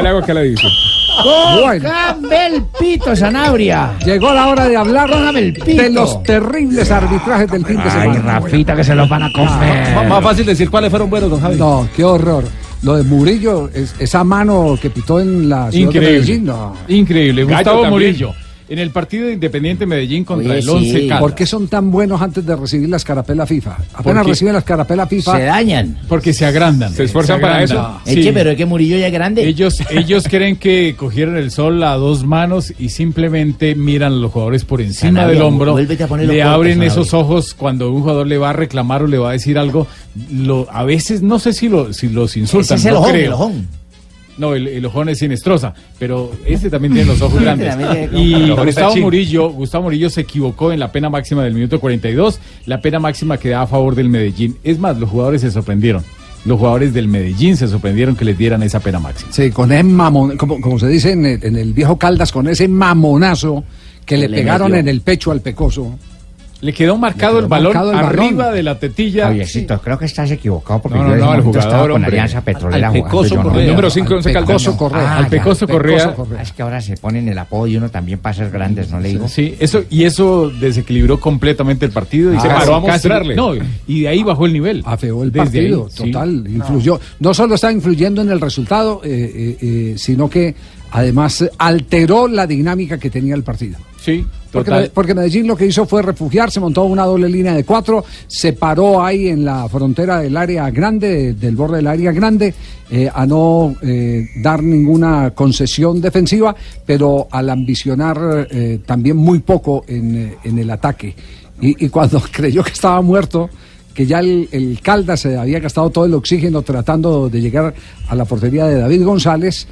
le 0.01 0.09
hago 0.09 0.19
acá 0.19 0.33
la 0.33 0.41
división. 0.41 0.71
Va 1.17 1.51
a 1.51 1.73
Le 1.73 1.79
da 1.79 1.81
canjear. 1.81 1.81
1.4. 1.81 1.81
Ya 1.81 1.91
le 1.91 1.91
hago 1.91 1.91
acá 1.91 1.91
la 1.91 2.13
división. 2.13 2.31
Cójame 2.31 2.47
el 2.55 2.63
pito, 2.79 3.15
Sanabria. 3.15 3.91
Llegó 4.05 4.33
la 4.33 4.47
hora 4.47 4.67
de 4.67 4.77
hablar 4.77 5.09
Cójame 5.09 5.39
el 5.39 5.53
pito. 5.53 5.81
de 5.81 5.89
los 5.89 6.23
terribles 6.23 6.91
arbitrajes 6.91 7.51
del 7.51 7.65
fin 7.65 7.77
de 7.77 7.83
Ay, 7.83 7.91
semana. 8.13 8.39
Rafita, 8.39 8.75
que 8.75 8.83
se 8.83 8.95
los 8.95 9.09
van 9.09 9.23
a 9.23 9.31
comer. 9.31 10.07
Más 10.09 10.23
fácil 10.23 10.45
decir 10.45 10.69
cuáles 10.69 10.89
fueron 10.89 11.09
buenos, 11.09 11.29
don 11.29 11.39
Javi. 11.41 11.55
No, 11.57 11.87
qué 11.95 12.03
horror. 12.03 12.43
Lo 12.83 12.95
de 12.95 13.03
Murillo, 13.03 13.69
es- 13.73 13.93
esa 13.99 14.23
mano 14.23 14.75
que 14.81 14.89
pitó 14.89 15.19
en 15.19 15.47
la 15.47 15.69
ciudad 15.69 15.71
de 15.71 15.79
Increíble. 15.99 16.11
Medellín, 16.19 16.45
no. 16.45 16.73
Increíble. 16.87 17.43
Gustavo. 17.43 17.85
Murillo. 17.85 18.33
En 18.71 18.79
el 18.79 18.91
partido 18.91 19.27
de 19.27 19.33
Independiente 19.33 19.85
Medellín 19.85 20.23
contra 20.23 20.51
Oye, 20.51 20.61
el 20.61 20.69
11 20.69 20.99
sí. 21.01 21.09
¿Por 21.19 21.35
qué 21.35 21.45
son 21.45 21.67
tan 21.67 21.91
buenos 21.91 22.21
antes 22.21 22.45
de 22.45 22.55
recibir 22.55 22.87
la 22.87 22.95
escarapela 22.95 23.45
FIFA? 23.45 23.77
Apenas 23.95 24.25
reciben 24.25 24.53
la 24.53 24.59
escarapela 24.59 25.07
FIFA. 25.07 25.37
Se 25.37 25.43
dañan. 25.43 25.97
Porque 26.07 26.31
se 26.31 26.45
agrandan. 26.45 26.93
Se 26.93 27.03
esfuerzan 27.03 27.41
para 27.41 27.57
agrandan. 27.57 27.97
eso. 28.05 28.19
Eche, 28.21 28.31
pero 28.31 28.51
es 28.51 28.55
que 28.55 28.65
Murillo 28.65 28.97
ya 28.97 29.07
es 29.07 29.13
grande. 29.13 29.45
Ellos, 29.45 29.83
ellos 29.89 30.23
creen 30.29 30.55
que 30.55 30.95
cogieron 30.97 31.35
el 31.35 31.51
sol 31.51 31.83
a 31.83 31.95
dos 31.95 32.23
manos 32.23 32.73
y 32.79 32.87
simplemente 32.87 33.75
miran 33.75 34.13
a 34.13 34.15
los 34.15 34.31
jugadores 34.31 34.63
por 34.63 34.79
encima 34.79 35.27
del 35.27 35.41
hombro. 35.41 35.77
Le 35.77 35.97
cortes, 35.97 36.41
abren 36.45 36.81
esos 36.81 37.13
ojos 37.13 37.53
cuando 37.53 37.91
un 37.91 38.03
jugador 38.03 38.25
le 38.25 38.37
va 38.37 38.51
a 38.51 38.53
reclamar 38.53 39.03
o 39.03 39.07
le 39.07 39.17
va 39.17 39.31
a 39.31 39.33
decir 39.33 39.57
algo. 39.57 39.85
Lo, 40.31 40.69
a 40.71 40.85
veces 40.85 41.21
no 41.21 41.39
sé 41.39 41.51
si, 41.51 41.67
lo, 41.67 41.91
si 41.91 42.07
los 42.07 42.37
insultan. 42.37 42.77
Ese 42.77 42.83
es 42.83 42.85
el 42.85 42.93
no 42.93 42.99
ojón, 43.01 43.11
creo. 43.11 43.25
el 43.25 43.33
ojón. 43.33 43.80
No, 44.41 44.55
el, 44.55 44.67
el 44.67 44.83
ojón 44.85 45.07
es 45.09 45.19
sinestrosa, 45.19 45.71
pero 45.99 46.31
este 46.47 46.71
también 46.71 46.93
tiene 46.95 47.07
los 47.09 47.21
ojos 47.21 47.39
grandes. 47.43 47.75
Y 48.11 48.49
Gustavo. 48.49 48.95
Murillo, 48.97 49.49
Gustavo 49.51 49.83
Murillo 49.83 50.09
se 50.09 50.21
equivocó 50.21 50.71
en 50.71 50.79
la 50.79 50.91
pena 50.91 51.11
máxima 51.11 51.43
del 51.43 51.53
minuto 51.53 51.79
42, 51.79 52.39
la 52.65 52.81
pena 52.81 52.99
máxima 52.99 53.37
que 53.37 53.49
da 53.49 53.61
a 53.61 53.67
favor 53.67 53.93
del 53.93 54.09
Medellín. 54.09 54.57
Es 54.63 54.79
más, 54.79 54.97
los 54.97 55.09
jugadores 55.11 55.41
se 55.41 55.51
sorprendieron. 55.51 56.03
Los 56.43 56.57
jugadores 56.57 56.91
del 56.91 57.07
Medellín 57.07 57.55
se 57.55 57.67
sorprendieron 57.67 58.15
que 58.15 58.25
les 58.25 58.35
dieran 58.35 58.63
esa 58.63 58.79
pena 58.79 58.97
máxima. 58.99 59.31
Sí, 59.31 59.51
con 59.51 59.71
ese 59.71 59.83
mamón, 59.83 60.37
como, 60.37 60.59
como 60.59 60.79
se 60.79 60.87
dice 60.87 61.11
en 61.11 61.23
el, 61.27 61.43
en 61.43 61.55
el 61.55 61.73
viejo 61.73 61.99
Caldas, 61.99 62.31
con 62.31 62.47
ese 62.47 62.67
mamonazo 62.67 63.63
que 64.07 64.17
le, 64.17 64.27
Le 64.27 64.37
pegaron 64.39 64.71
metió. 64.71 64.79
en 64.79 64.87
el 64.87 65.01
pecho 65.01 65.31
al 65.31 65.41
pecoso. 65.41 65.99
Le 66.61 66.73
quedó 66.73 66.95
marcado 66.95 67.33
quedó 67.33 67.39
el 67.39 67.47
balón 67.47 67.75
el 67.89 67.95
arriba 67.95 68.51
de 68.51 68.61
la 68.61 68.77
tetilla. 68.77 69.25
Javiercito, 69.27 69.81
creo 69.81 69.97
que 69.97 70.05
estás 70.05 70.29
equivocado 70.29 70.79
porque 70.83 70.97
No, 70.99 71.05
no, 71.05 71.09
no, 71.09 71.13
al 71.13 71.19
momento 71.43 71.43
jugador, 71.45 71.63
estaba 71.69 71.87
con. 71.93 72.05
Alianza 72.05 72.41
Petrolera 72.41 72.87
Al 72.87 72.93
jugando. 72.93 73.09
Pecoso 73.09 73.35
no- 73.35 73.43
Correa. 73.43 73.67
Número 73.67 73.89
cinco, 73.89 74.07
Al 74.09 74.13
once 74.17 74.33
Caldas, 74.33 74.47
Pecoso. 74.47 74.77
Correa. 74.77 75.11
Ah, 75.13 75.17
Al. 75.17 75.27
Pecoso 75.27 75.67
Correa. 75.67 76.15
Ah, 76.37 76.41
Es 76.43 76.51
que 76.51 76.61
ahora 76.61 76.79
se 76.81 76.97
ponen 76.97 77.27
el 77.27 77.37
apodo 77.39 77.65
y 77.67 77.77
uno 77.77 77.89
también 77.89 78.19
para 78.19 78.35
ser 78.35 78.51
grandes, 78.51 78.91
¿no 78.91 78.99
le 78.99 79.09
digo? 79.09 79.27
Sí, 79.27 79.55
eso, 79.59 79.83
y 79.89 80.03
eso 80.03 80.49
desequilibró 80.51 81.19
completamente 81.19 81.85
el 81.85 81.91
partido. 81.91 82.31
Y 82.33 82.37
Ah, 82.37 82.41
se 82.41 82.47
paró 82.47 82.75
a 82.75 82.79
mostrarle. 82.79 83.35
No, 83.35 83.53
y 83.87 84.01
de 84.01 84.07
ahí 84.07 84.21
bajó 84.21 84.45
el 84.45 84.53
nivel. 84.53 84.83
Afeó 84.85 85.23
el 85.23 85.31
partido, 85.31 85.85
ahí, 85.85 85.91
sí. 85.91 86.11
total, 86.11 86.45
influyó. 86.47 86.99
No 87.19 87.33
solo 87.33 87.55
está 87.55 87.71
influyendo 87.71 88.21
en 88.21 88.29
el 88.29 88.39
resultado, 88.39 89.01
eh, 89.03 89.09
eh, 89.33 89.57
eh, 89.61 89.93
sino 89.97 90.29
que 90.29 90.53
además 90.91 91.43
alteró 91.57 92.27
la 92.27 92.45
dinámica 92.45 92.99
que 92.99 93.09
tenía 93.09 93.33
el 93.33 93.43
partido. 93.43 93.79
Sí, 93.99 94.25
Porque, 94.51 94.91
porque 94.93 95.13
Medellín 95.15 95.47
lo 95.47 95.55
que 95.55 95.65
hizo 95.65 95.85
fue 95.85 96.01
refugiarse, 96.01 96.59
montó 96.59 96.83
una 96.83 97.05
doble 97.05 97.29
línea 97.29 97.53
de 97.53 97.63
cuatro, 97.63 98.03
se 98.27 98.53
paró 98.53 99.01
ahí 99.03 99.29
en 99.29 99.45
la 99.45 99.67
frontera 99.69 100.19
del 100.19 100.35
área 100.35 100.69
grande, 100.69 101.07
de- 101.07 101.33
del 101.33 101.55
borde 101.55 101.77
del 101.77 101.87
área 101.87 102.11
grande, 102.11 102.53
eh, 102.89 103.09
a 103.13 103.25
no 103.25 103.73
eh, 103.81 104.27
dar 104.41 104.61
ninguna 104.61 105.31
concesión 105.31 106.01
defensiva, 106.01 106.53
pero 106.85 107.27
al 107.31 107.49
ambicionar 107.49 108.47
eh, 108.51 108.79
también 108.85 109.15
muy 109.15 109.39
poco 109.39 109.85
en, 109.87 110.35
en 110.43 110.59
el 110.59 110.69
ataque. 110.69 111.15
Y, 111.61 111.85
y 111.85 111.89
cuando 111.89 112.21
creyó 112.31 112.63
que 112.63 112.71
estaba 112.71 113.01
muerto, 113.01 113.49
que 113.93 114.05
ya 114.05 114.19
el, 114.19 114.47
el 114.51 114.79
Caldas 114.81 115.19
se 115.21 115.37
había 115.37 115.59
gastado 115.59 115.89
todo 115.89 116.05
el 116.05 116.13
oxígeno 116.13 116.61
tratando 116.61 117.29
de 117.29 117.41
llegar 117.41 117.73
a 118.07 118.15
la 118.15 118.23
portería 118.25 118.65
de 118.65 118.79
David 118.79 119.03
González, 119.03 119.67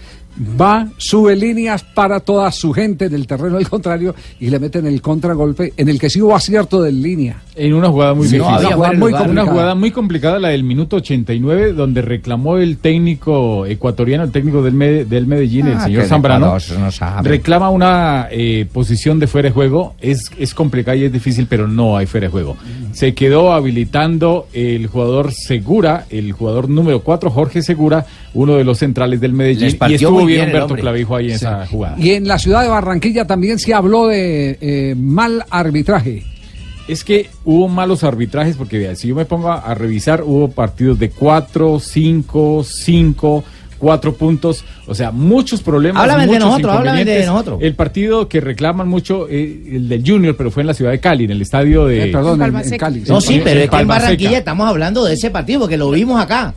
va, 0.59 0.88
sube 0.97 1.36
líneas 1.36 1.84
para 1.84 2.19
toda 2.19 2.51
su 2.51 2.71
gente 2.71 3.09
del 3.09 3.27
terreno 3.27 3.57
del 3.57 3.67
contrario 3.69 4.15
y 4.39 4.49
le 4.49 4.59
meten 4.59 4.86
el 4.88 5.01
contragolpe 5.01 5.73
en 5.75 5.89
el 5.89 5.99
que 5.99 6.09
sí 6.09 6.21
hubo 6.21 6.36
acierto 6.36 6.82
de 6.82 6.91
línea. 6.91 7.41
En 7.55 7.73
una 7.73 7.89
jugada 7.89 8.13
muy 8.13 8.27
Sí, 8.27 8.36
difícil. 8.38 8.57
una, 8.67 8.75
jugada 8.75 8.93
muy 8.93 9.13
una 9.13 9.45
jugada 9.45 9.75
muy 9.75 9.91
complicada, 9.91 10.39
la 10.39 10.49
del 10.49 10.63
minuto 10.63 10.95
89, 10.97 11.73
donde 11.73 12.01
reclamó 12.01 12.57
el 12.57 12.77
técnico 12.77 13.65
ecuatoriano, 13.65 14.23
el 14.23 14.32
técnico 14.32 14.61
del, 14.63 14.73
Mede- 14.75 15.03
del 15.05 15.27
Medellín, 15.27 15.67
el 15.67 15.77
Ah, 15.77 15.84
señor 15.84 16.05
Zambrano. 16.05 16.55
No 16.80 16.91
sabe. 16.91 17.27
reclama 17.30 17.69
una 17.69 18.27
eh, 18.32 18.65
posición 18.71 19.19
de 19.19 19.27
fuera 19.27 19.49
de 19.49 19.53
juego. 19.53 19.95
Es, 19.99 20.32
es 20.38 20.53
complicada 20.53 20.95
y 20.95 21.03
es 21.03 21.11
difícil, 21.11 21.47
pero 21.49 21.67
no 21.67 21.97
hay 21.97 22.05
fuera 22.05 22.27
de 22.27 22.32
juego. 22.32 22.55
Se 22.93 23.13
quedó 23.13 23.51
habilitando 23.51 24.47
el 24.53 24.88
jugador 24.88 25.34
Segura, 25.34 26.05
el 26.09 26.32
jugador 26.32 26.69
número 26.69 27.01
4, 27.01 27.30
Jorge 27.30 27.61
Segura, 27.61 28.05
uno 28.34 28.55
de 28.55 28.63
los 28.63 28.77
centrales 28.77 29.19
del 29.19 29.34
Medellín. 29.34 29.63
Les 29.65 29.73
Y 29.73 29.77
partió 29.77 30.11
estuvo 30.20 30.26
bien 30.28 30.45
Humberto. 30.47 30.76
Clavijo 30.76 31.15
ahí 31.15 31.26
en 31.32 31.39
Sí. 31.39 31.45
esa 31.45 31.65
jugada. 31.67 31.95
Y 31.99 32.11
en 32.11 32.28
la 32.28 32.38
ciudad 32.39 32.61
de 32.63 32.67
Barranquilla 32.70 33.26
también 33.26 33.59
se 33.59 33.74
habló 33.74 34.07
de 34.07 34.57
eh, 34.61 34.95
mal 34.97 35.43
arbitraje. 35.49 36.24
Es 36.88 37.03
que 37.03 37.30
hubo 37.45 37.67
malos 37.67 38.03
arbitrajes 38.03 38.55
porque 38.55 38.80
vea, 38.80 38.95
si 38.95 39.09
yo 39.09 39.15
me 39.15 39.26
pongo 39.26 39.51
a, 39.51 39.59
a 39.59 39.76
revisar, 39.76 40.24
hubo 40.24 40.49
partidos 40.49 40.97
de 40.97 41.11
4, 41.11 41.80
5, 41.80 42.63
5, 42.63 43.43
4 43.78 44.13
puntos, 44.15 44.65
o 44.88 44.95
sea, 44.95 45.11
muchos 45.11 45.61
problemas. 45.61 46.01
Háblame 46.01 46.26
de 46.28 46.39
nosotros, 46.39 46.76
háblame 46.76 47.05
de 47.05 47.26
nosotros. 47.28 47.59
El 47.61 47.76
partido 47.76 48.28
que 48.28 48.41
reclaman 48.41 48.88
mucho, 48.89 49.28
eh, 49.30 49.61
el 49.74 49.88
del 49.88 50.03
Junior, 50.05 50.36
pero 50.36 50.49
fue 50.51 50.63
en 50.63 50.67
la 50.67 50.74
ciudad 50.74 50.89
de 50.91 50.99
Cali, 50.99 51.26
en 51.26 51.32
el 51.32 51.41
estadio 51.43 51.86
de... 51.86 52.09
Eh, 52.09 52.11
perdón, 52.11 52.34
en- 52.34 52.39
Palma 52.39 52.61
en 52.63 52.70
Seca. 52.70 52.88
Cali. 52.88 53.03
No, 53.07 53.22
sí, 53.22 53.39
pero 53.43 53.59
es 53.61 53.70
que 53.70 53.76
en 53.78 53.88
Barranquilla 53.88 54.38
estamos 54.39 54.67
hablando 54.67 55.05
de 55.05 55.13
ese 55.13 55.30
partido 55.30 55.59
porque 55.61 55.78
lo 55.78 55.91
vimos 55.91 56.20
acá. 56.20 56.53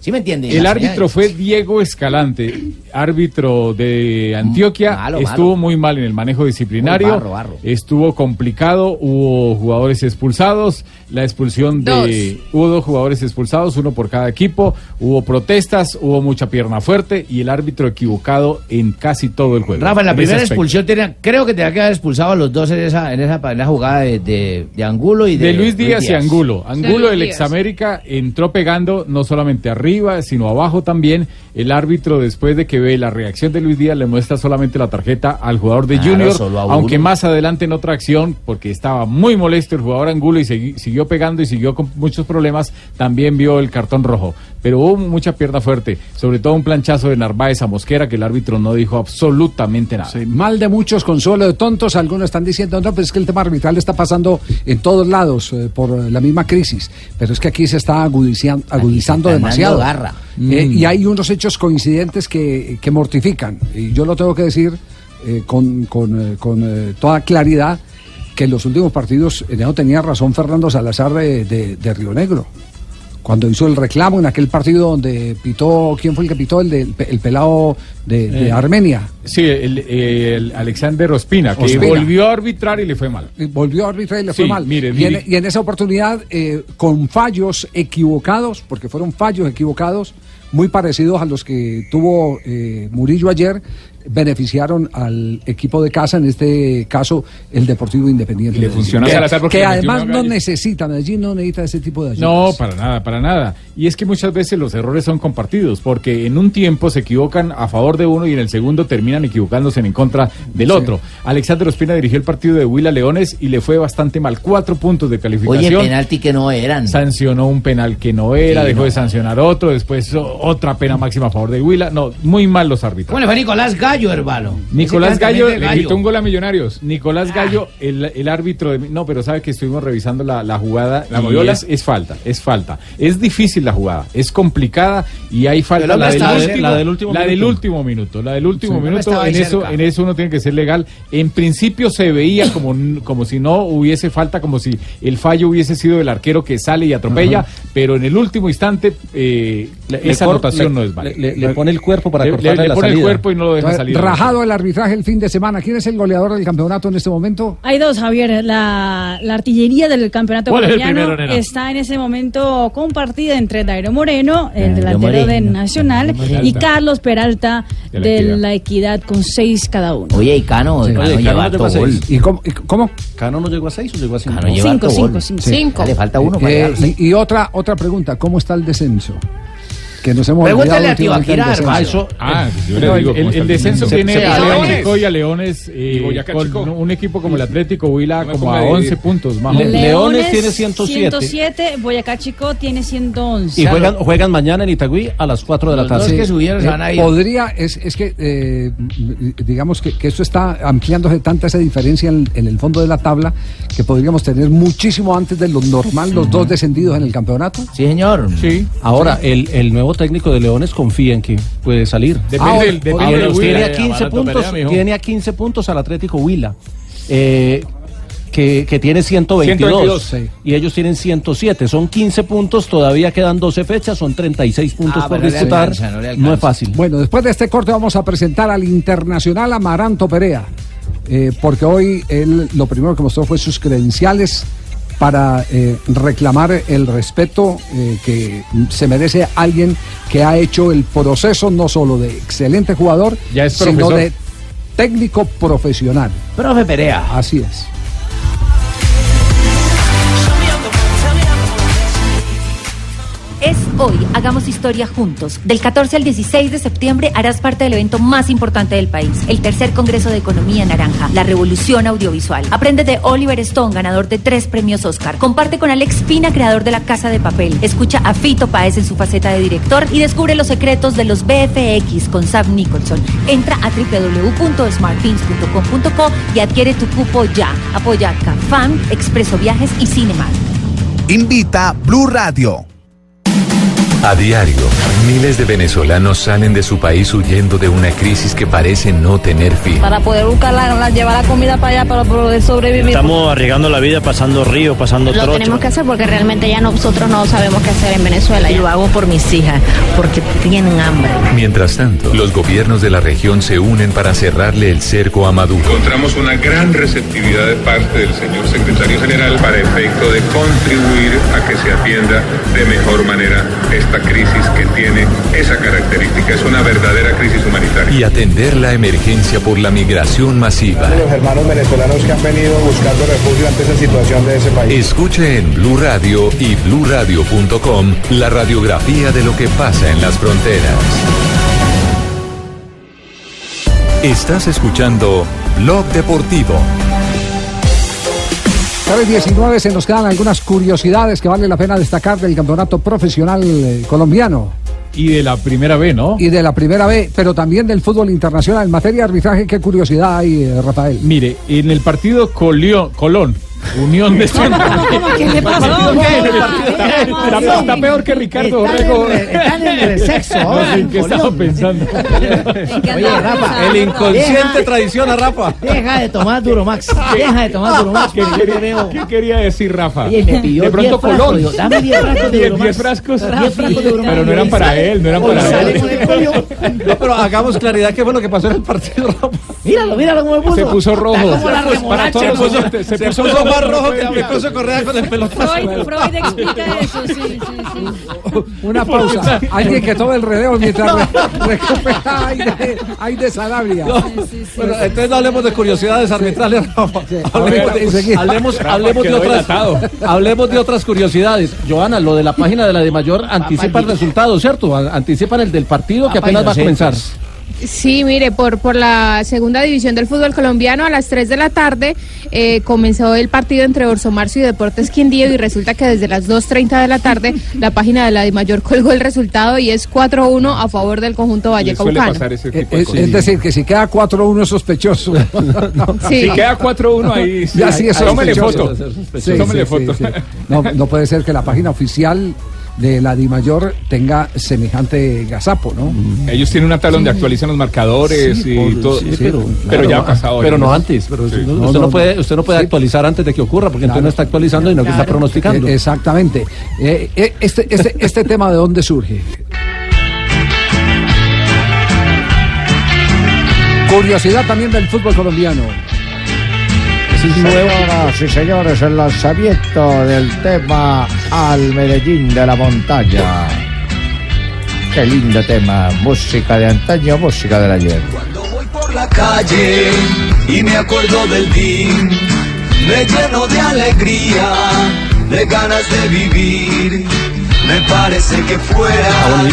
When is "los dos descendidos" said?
206.12-206.96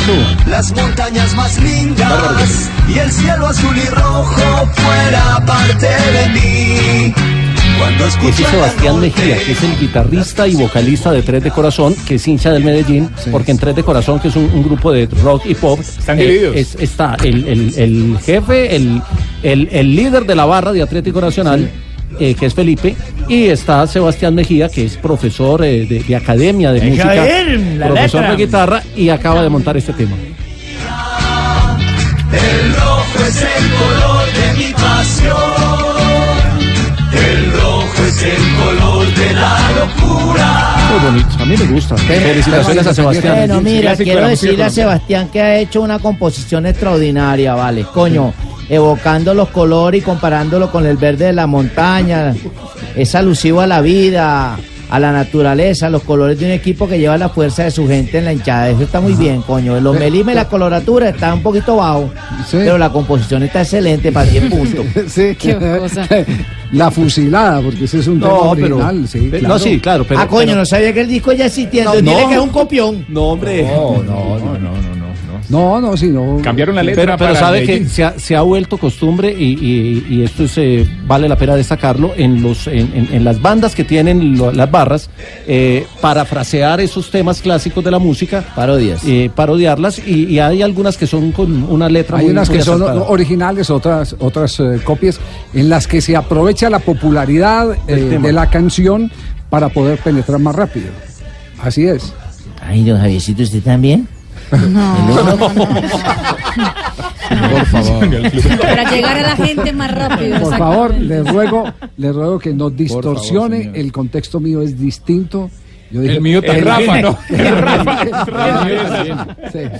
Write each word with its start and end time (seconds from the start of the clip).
las 0.46 0.72
montañas 0.72 1.36
más 1.36 1.60
lindas 1.60 2.70
y 2.88 2.98
el 2.98 3.12
cielo 3.12 3.48
azul 3.48 3.78
y 3.78 3.90
rojo 3.90 4.70
fuera 4.74 5.46
parte 5.46 5.88
de 5.88 6.30
mí. 6.30 7.37
Cuando 7.78 8.06
Ese 8.06 8.18
escuché 8.18 8.44
es 8.44 8.50
Sebastián 8.50 9.00
Mejía, 9.00 9.38
que 9.38 9.52
es 9.52 9.64
el 9.64 9.80
guitarrista 9.80 10.48
y 10.48 10.56
vocalista 10.56 11.12
de 11.12 11.22
Tres 11.22 11.44
de 11.44 11.52
Corazón, 11.52 11.96
que 12.08 12.16
es 12.16 12.28
hincha 12.28 12.52
del 12.52 12.64
Medellín, 12.64 13.10
porque 13.32 13.52
en 13.52 13.58
Tres 13.60 13.76
de 13.76 13.84
Corazón, 13.84 14.20
que 14.20 14.30
es 14.30 14.36
un, 14.36 14.46
un 14.54 14.64
grupo 14.64 14.92
de 14.92 15.08
rock 15.24 15.46
y 15.46 15.54
pop, 15.56 15.80
Están 15.80 16.20
eh, 16.20 16.52
es- 16.56 16.76
está 16.80 17.16
el, 17.24 17.48
el- 17.48 17.74
el 17.78 18.18
jefe, 18.24 18.76
el, 18.76 19.02
el- 19.44 19.70
el 19.72 19.96
líder 19.96 20.26
de 20.26 20.36
la 20.36 20.46
barra 20.46 20.72
de 20.74 20.82
Atlético 20.82 21.22
Nacional, 21.22 21.70
eh, 22.20 22.34
que 22.34 22.48
es 22.48 22.54
Felipe, 22.54 22.96
y 23.28 23.46
está 23.46 23.86
Sebastián 23.86 24.34
Mejía, 24.34 24.70
que 24.70 24.86
es 24.86 24.98
profesor 24.98 25.64
eh, 25.64 25.86
de, 25.86 26.02
de 26.04 26.16
academia 26.16 26.72
de 26.72 26.82
música, 26.82 27.14
profesor 27.88 28.22
letra. 28.22 28.32
de 28.32 28.36
guitarra, 28.46 28.84
y 28.96 29.10
acaba 29.10 29.44
de 29.44 29.50
montar 29.50 29.78
este 29.78 29.94
tema. 29.94 30.16
El 32.34 32.74
rojo 32.76 33.26
es 33.28 33.42
el 33.42 33.72
color 33.74 34.26
de 34.34 34.54
mi 34.68 34.74
pasión. 34.74 35.67
El 38.24 38.24
rojo 38.24 38.24
es 38.24 38.24
el 38.24 38.56
color 38.56 39.08
de 39.16 39.34
la 39.34 39.72
locura. 39.72 40.76
Muy 40.90 41.00
bonito, 41.12 41.30
a 41.40 41.46
mí 41.46 41.56
me 41.58 41.66
gusta. 41.66 41.98
Felicitaciones 41.98 42.88
a 42.88 42.94
Sebastián. 42.94 43.36
Bueno, 43.36 43.62
mira, 43.62 43.96
quiero 43.96 44.28
decirle 44.28 44.64
a. 44.64 44.70
Sebastián 44.70 45.30
que 45.30 45.42
ha 45.42 45.58
hecho 45.58 45.82
una 45.82 46.00
composición 46.00 46.66
extraordinaria, 46.66 47.54
¿vale? 47.54 47.84
Coño, 47.84 48.34
evocando 48.70 49.34
los 49.34 49.50
colores 49.50 50.02
y 50.02 50.04
comparándolo 50.04 50.72
con 50.72 50.86
el 50.86 50.98
verde 50.98 51.26
de 51.26 51.34
la 51.34 51.48
montaña. 51.48 52.34
Es 52.96 53.14
alusivo 53.14 53.62
a 53.62 53.68
la 53.68 53.82
vida, 53.82 54.58
a 54.90 55.00
la 55.00 55.12
naturaleza, 55.12 55.90
los 55.90 56.04
colores 56.04 56.40
de 56.40 56.46
un 56.46 56.52
equipo 56.52 56.88
que 56.88 56.98
lleva 57.00 57.18
la 57.18 57.30
fuerza 57.30 57.64
de 57.64 57.72
su 57.72 57.88
gente 57.88 58.20
en 58.20 58.26
la 58.26 58.34
hinchada. 58.34 58.70
Eso 58.70 58.84
está 58.84 59.02
muy 59.02 59.14
bien, 59.14 59.42
coño. 59.42 59.80
Los 59.80 59.98
melimes 60.00 60.34
y 60.34 60.36
la 60.36 60.48
coloratura 60.48 61.10
está 61.10 61.34
un 61.34 61.42
poquito 61.44 61.76
bajo, 61.78 62.10
pero 62.52 62.78
la 62.78 62.92
composición 62.92 63.44
está 63.44 63.62
excelente 63.62 64.12
para 64.12 64.30
10 64.30 64.50
puntos. 64.52 64.86
Sí. 65.08 65.36
La 66.74 66.92
fusilada, 66.92 67.62
porque 67.62 67.86
ese 67.86 68.00
es 68.00 68.08
un 68.08 68.20
tema 68.20 68.32
No, 68.34 68.52
pero- 68.54 68.76
original. 68.78 69.08
sí, 69.08 69.20
pero- 69.32 69.40
claro. 69.40 69.54
no, 69.54 69.60
sí, 69.60 69.80
claro, 69.80 70.06
pero- 70.06 70.20
Ah, 70.20 70.28
coño, 70.28 70.54
no 70.54 70.66
sabía 70.66 70.92
que 70.94 71.00
el 71.02 71.08
disco 71.08 71.32
ya 71.32 71.46
existía, 71.46 71.90
dile 71.94 72.12
que 72.28 72.34
es 72.34 72.40
un 72.42 72.50
copión. 72.50 73.06
No, 73.08 73.22
hombre. 73.30 73.64
No, 73.64 74.04
no, 74.04 74.38
no, 74.38 74.60
no, 74.60 74.97
no. 75.50 75.80
No, 75.82 75.96
sí, 75.98 76.08
no. 76.08 76.40
Cambiaron 76.44 76.76
la 76.76 76.84
letra 76.84 77.04
Pero, 77.04 77.18
pero 77.18 77.30
para 77.34 77.40
sabe 77.40 77.62
Medellín. 77.62 77.84
que 77.84 77.90
se 77.90 78.04
ha, 78.04 78.20
se 78.20 78.36
ha 78.36 78.42
vuelto 78.42 78.78
costumbre 78.78 79.32
y, 79.38 79.54
y- 79.54 80.06
y 80.10 80.24
esto 80.24 80.44
es, 80.44 80.58
eh, 80.58 80.88
vale 81.06 81.30
la 81.30 81.36
pena 81.38 81.56
destacarlo 81.56 82.14
en 82.18 82.42
los 82.42 82.68
en, 82.68 82.92
en- 82.94 83.10
en 83.12 83.24
las 83.24 83.42
bandas 83.42 83.74
que 83.76 83.84
tienen 83.84 84.38
lo- 84.38 84.52
las 84.52 84.70
barras 84.70 85.10
eh, 85.48 85.86
parafrasear 86.02 86.82
esos 86.82 87.10
temas 87.12 87.42
clásicos 87.42 87.84
de 87.84 87.92
la 87.92 88.00
música 88.00 88.44
parodias 88.56 89.02
parodiarlas 89.36 90.00
y, 90.06 90.26
y 90.26 90.40
hay 90.40 90.62
algunas 90.62 90.98
que 90.98 91.08
son 91.08 91.32
con 91.32 91.64
una 91.64 91.88
letra 91.90 92.18
Hay 92.18 92.26
muy, 92.26 92.32
unas 92.34 92.50
muy 92.50 92.58
que 92.58 92.64
son 92.64 92.82
originales, 93.08 93.70
otras 93.70 94.16
otras 94.20 94.60
eh, 94.60 94.80
copias, 94.84 95.20
en 95.54 95.70
las 95.70 95.88
que 95.88 96.02
se 96.02 96.16
aprovecha 96.16 96.70
la 96.70 96.80
popularidad 96.80 97.76
eh, 97.88 98.20
de 98.22 98.32
la 98.34 98.50
canción 98.50 99.12
para 99.50 99.70
poder 99.70 99.98
penetrar 100.00 100.40
más 100.40 100.56
rápido. 100.56 100.88
Así 101.62 101.88
es. 101.88 102.14
Ay, 102.62 102.84
don 102.84 103.00
Javiercito, 103.00 103.44
¿usted 103.44 103.62
también? 103.64 104.08
Por 107.50 107.66
favor. 107.66 108.10
Para 108.62 108.92
llegar 108.92 109.18
a 109.18 109.22
la 109.22 109.36
gente 109.36 109.74
más 109.74 109.92
rápido. 109.92 110.40
Por 110.40 110.58
favor, 110.58 110.94
le 110.94 111.24
ruego, 111.24 111.74
le 111.98 112.12
ruego 112.12 112.40
que 112.40 112.54
no 112.54 112.70
distorsione. 112.70 113.72
el 113.74 113.92
contexto 113.92 114.40
mío 114.40 114.62
es 114.62 114.80
distinto. 114.80 115.50
Yo 115.90 116.02
El 116.02 116.20
mío 116.22 116.40
el 116.40 116.46
también. 116.46 116.66
Rafa, 116.66 117.02
¿no? 117.02 117.18
El 117.30 117.46
El 117.46 117.58
Rafa. 117.58 118.04
Rafa. 118.26 118.70
El. 118.70 119.72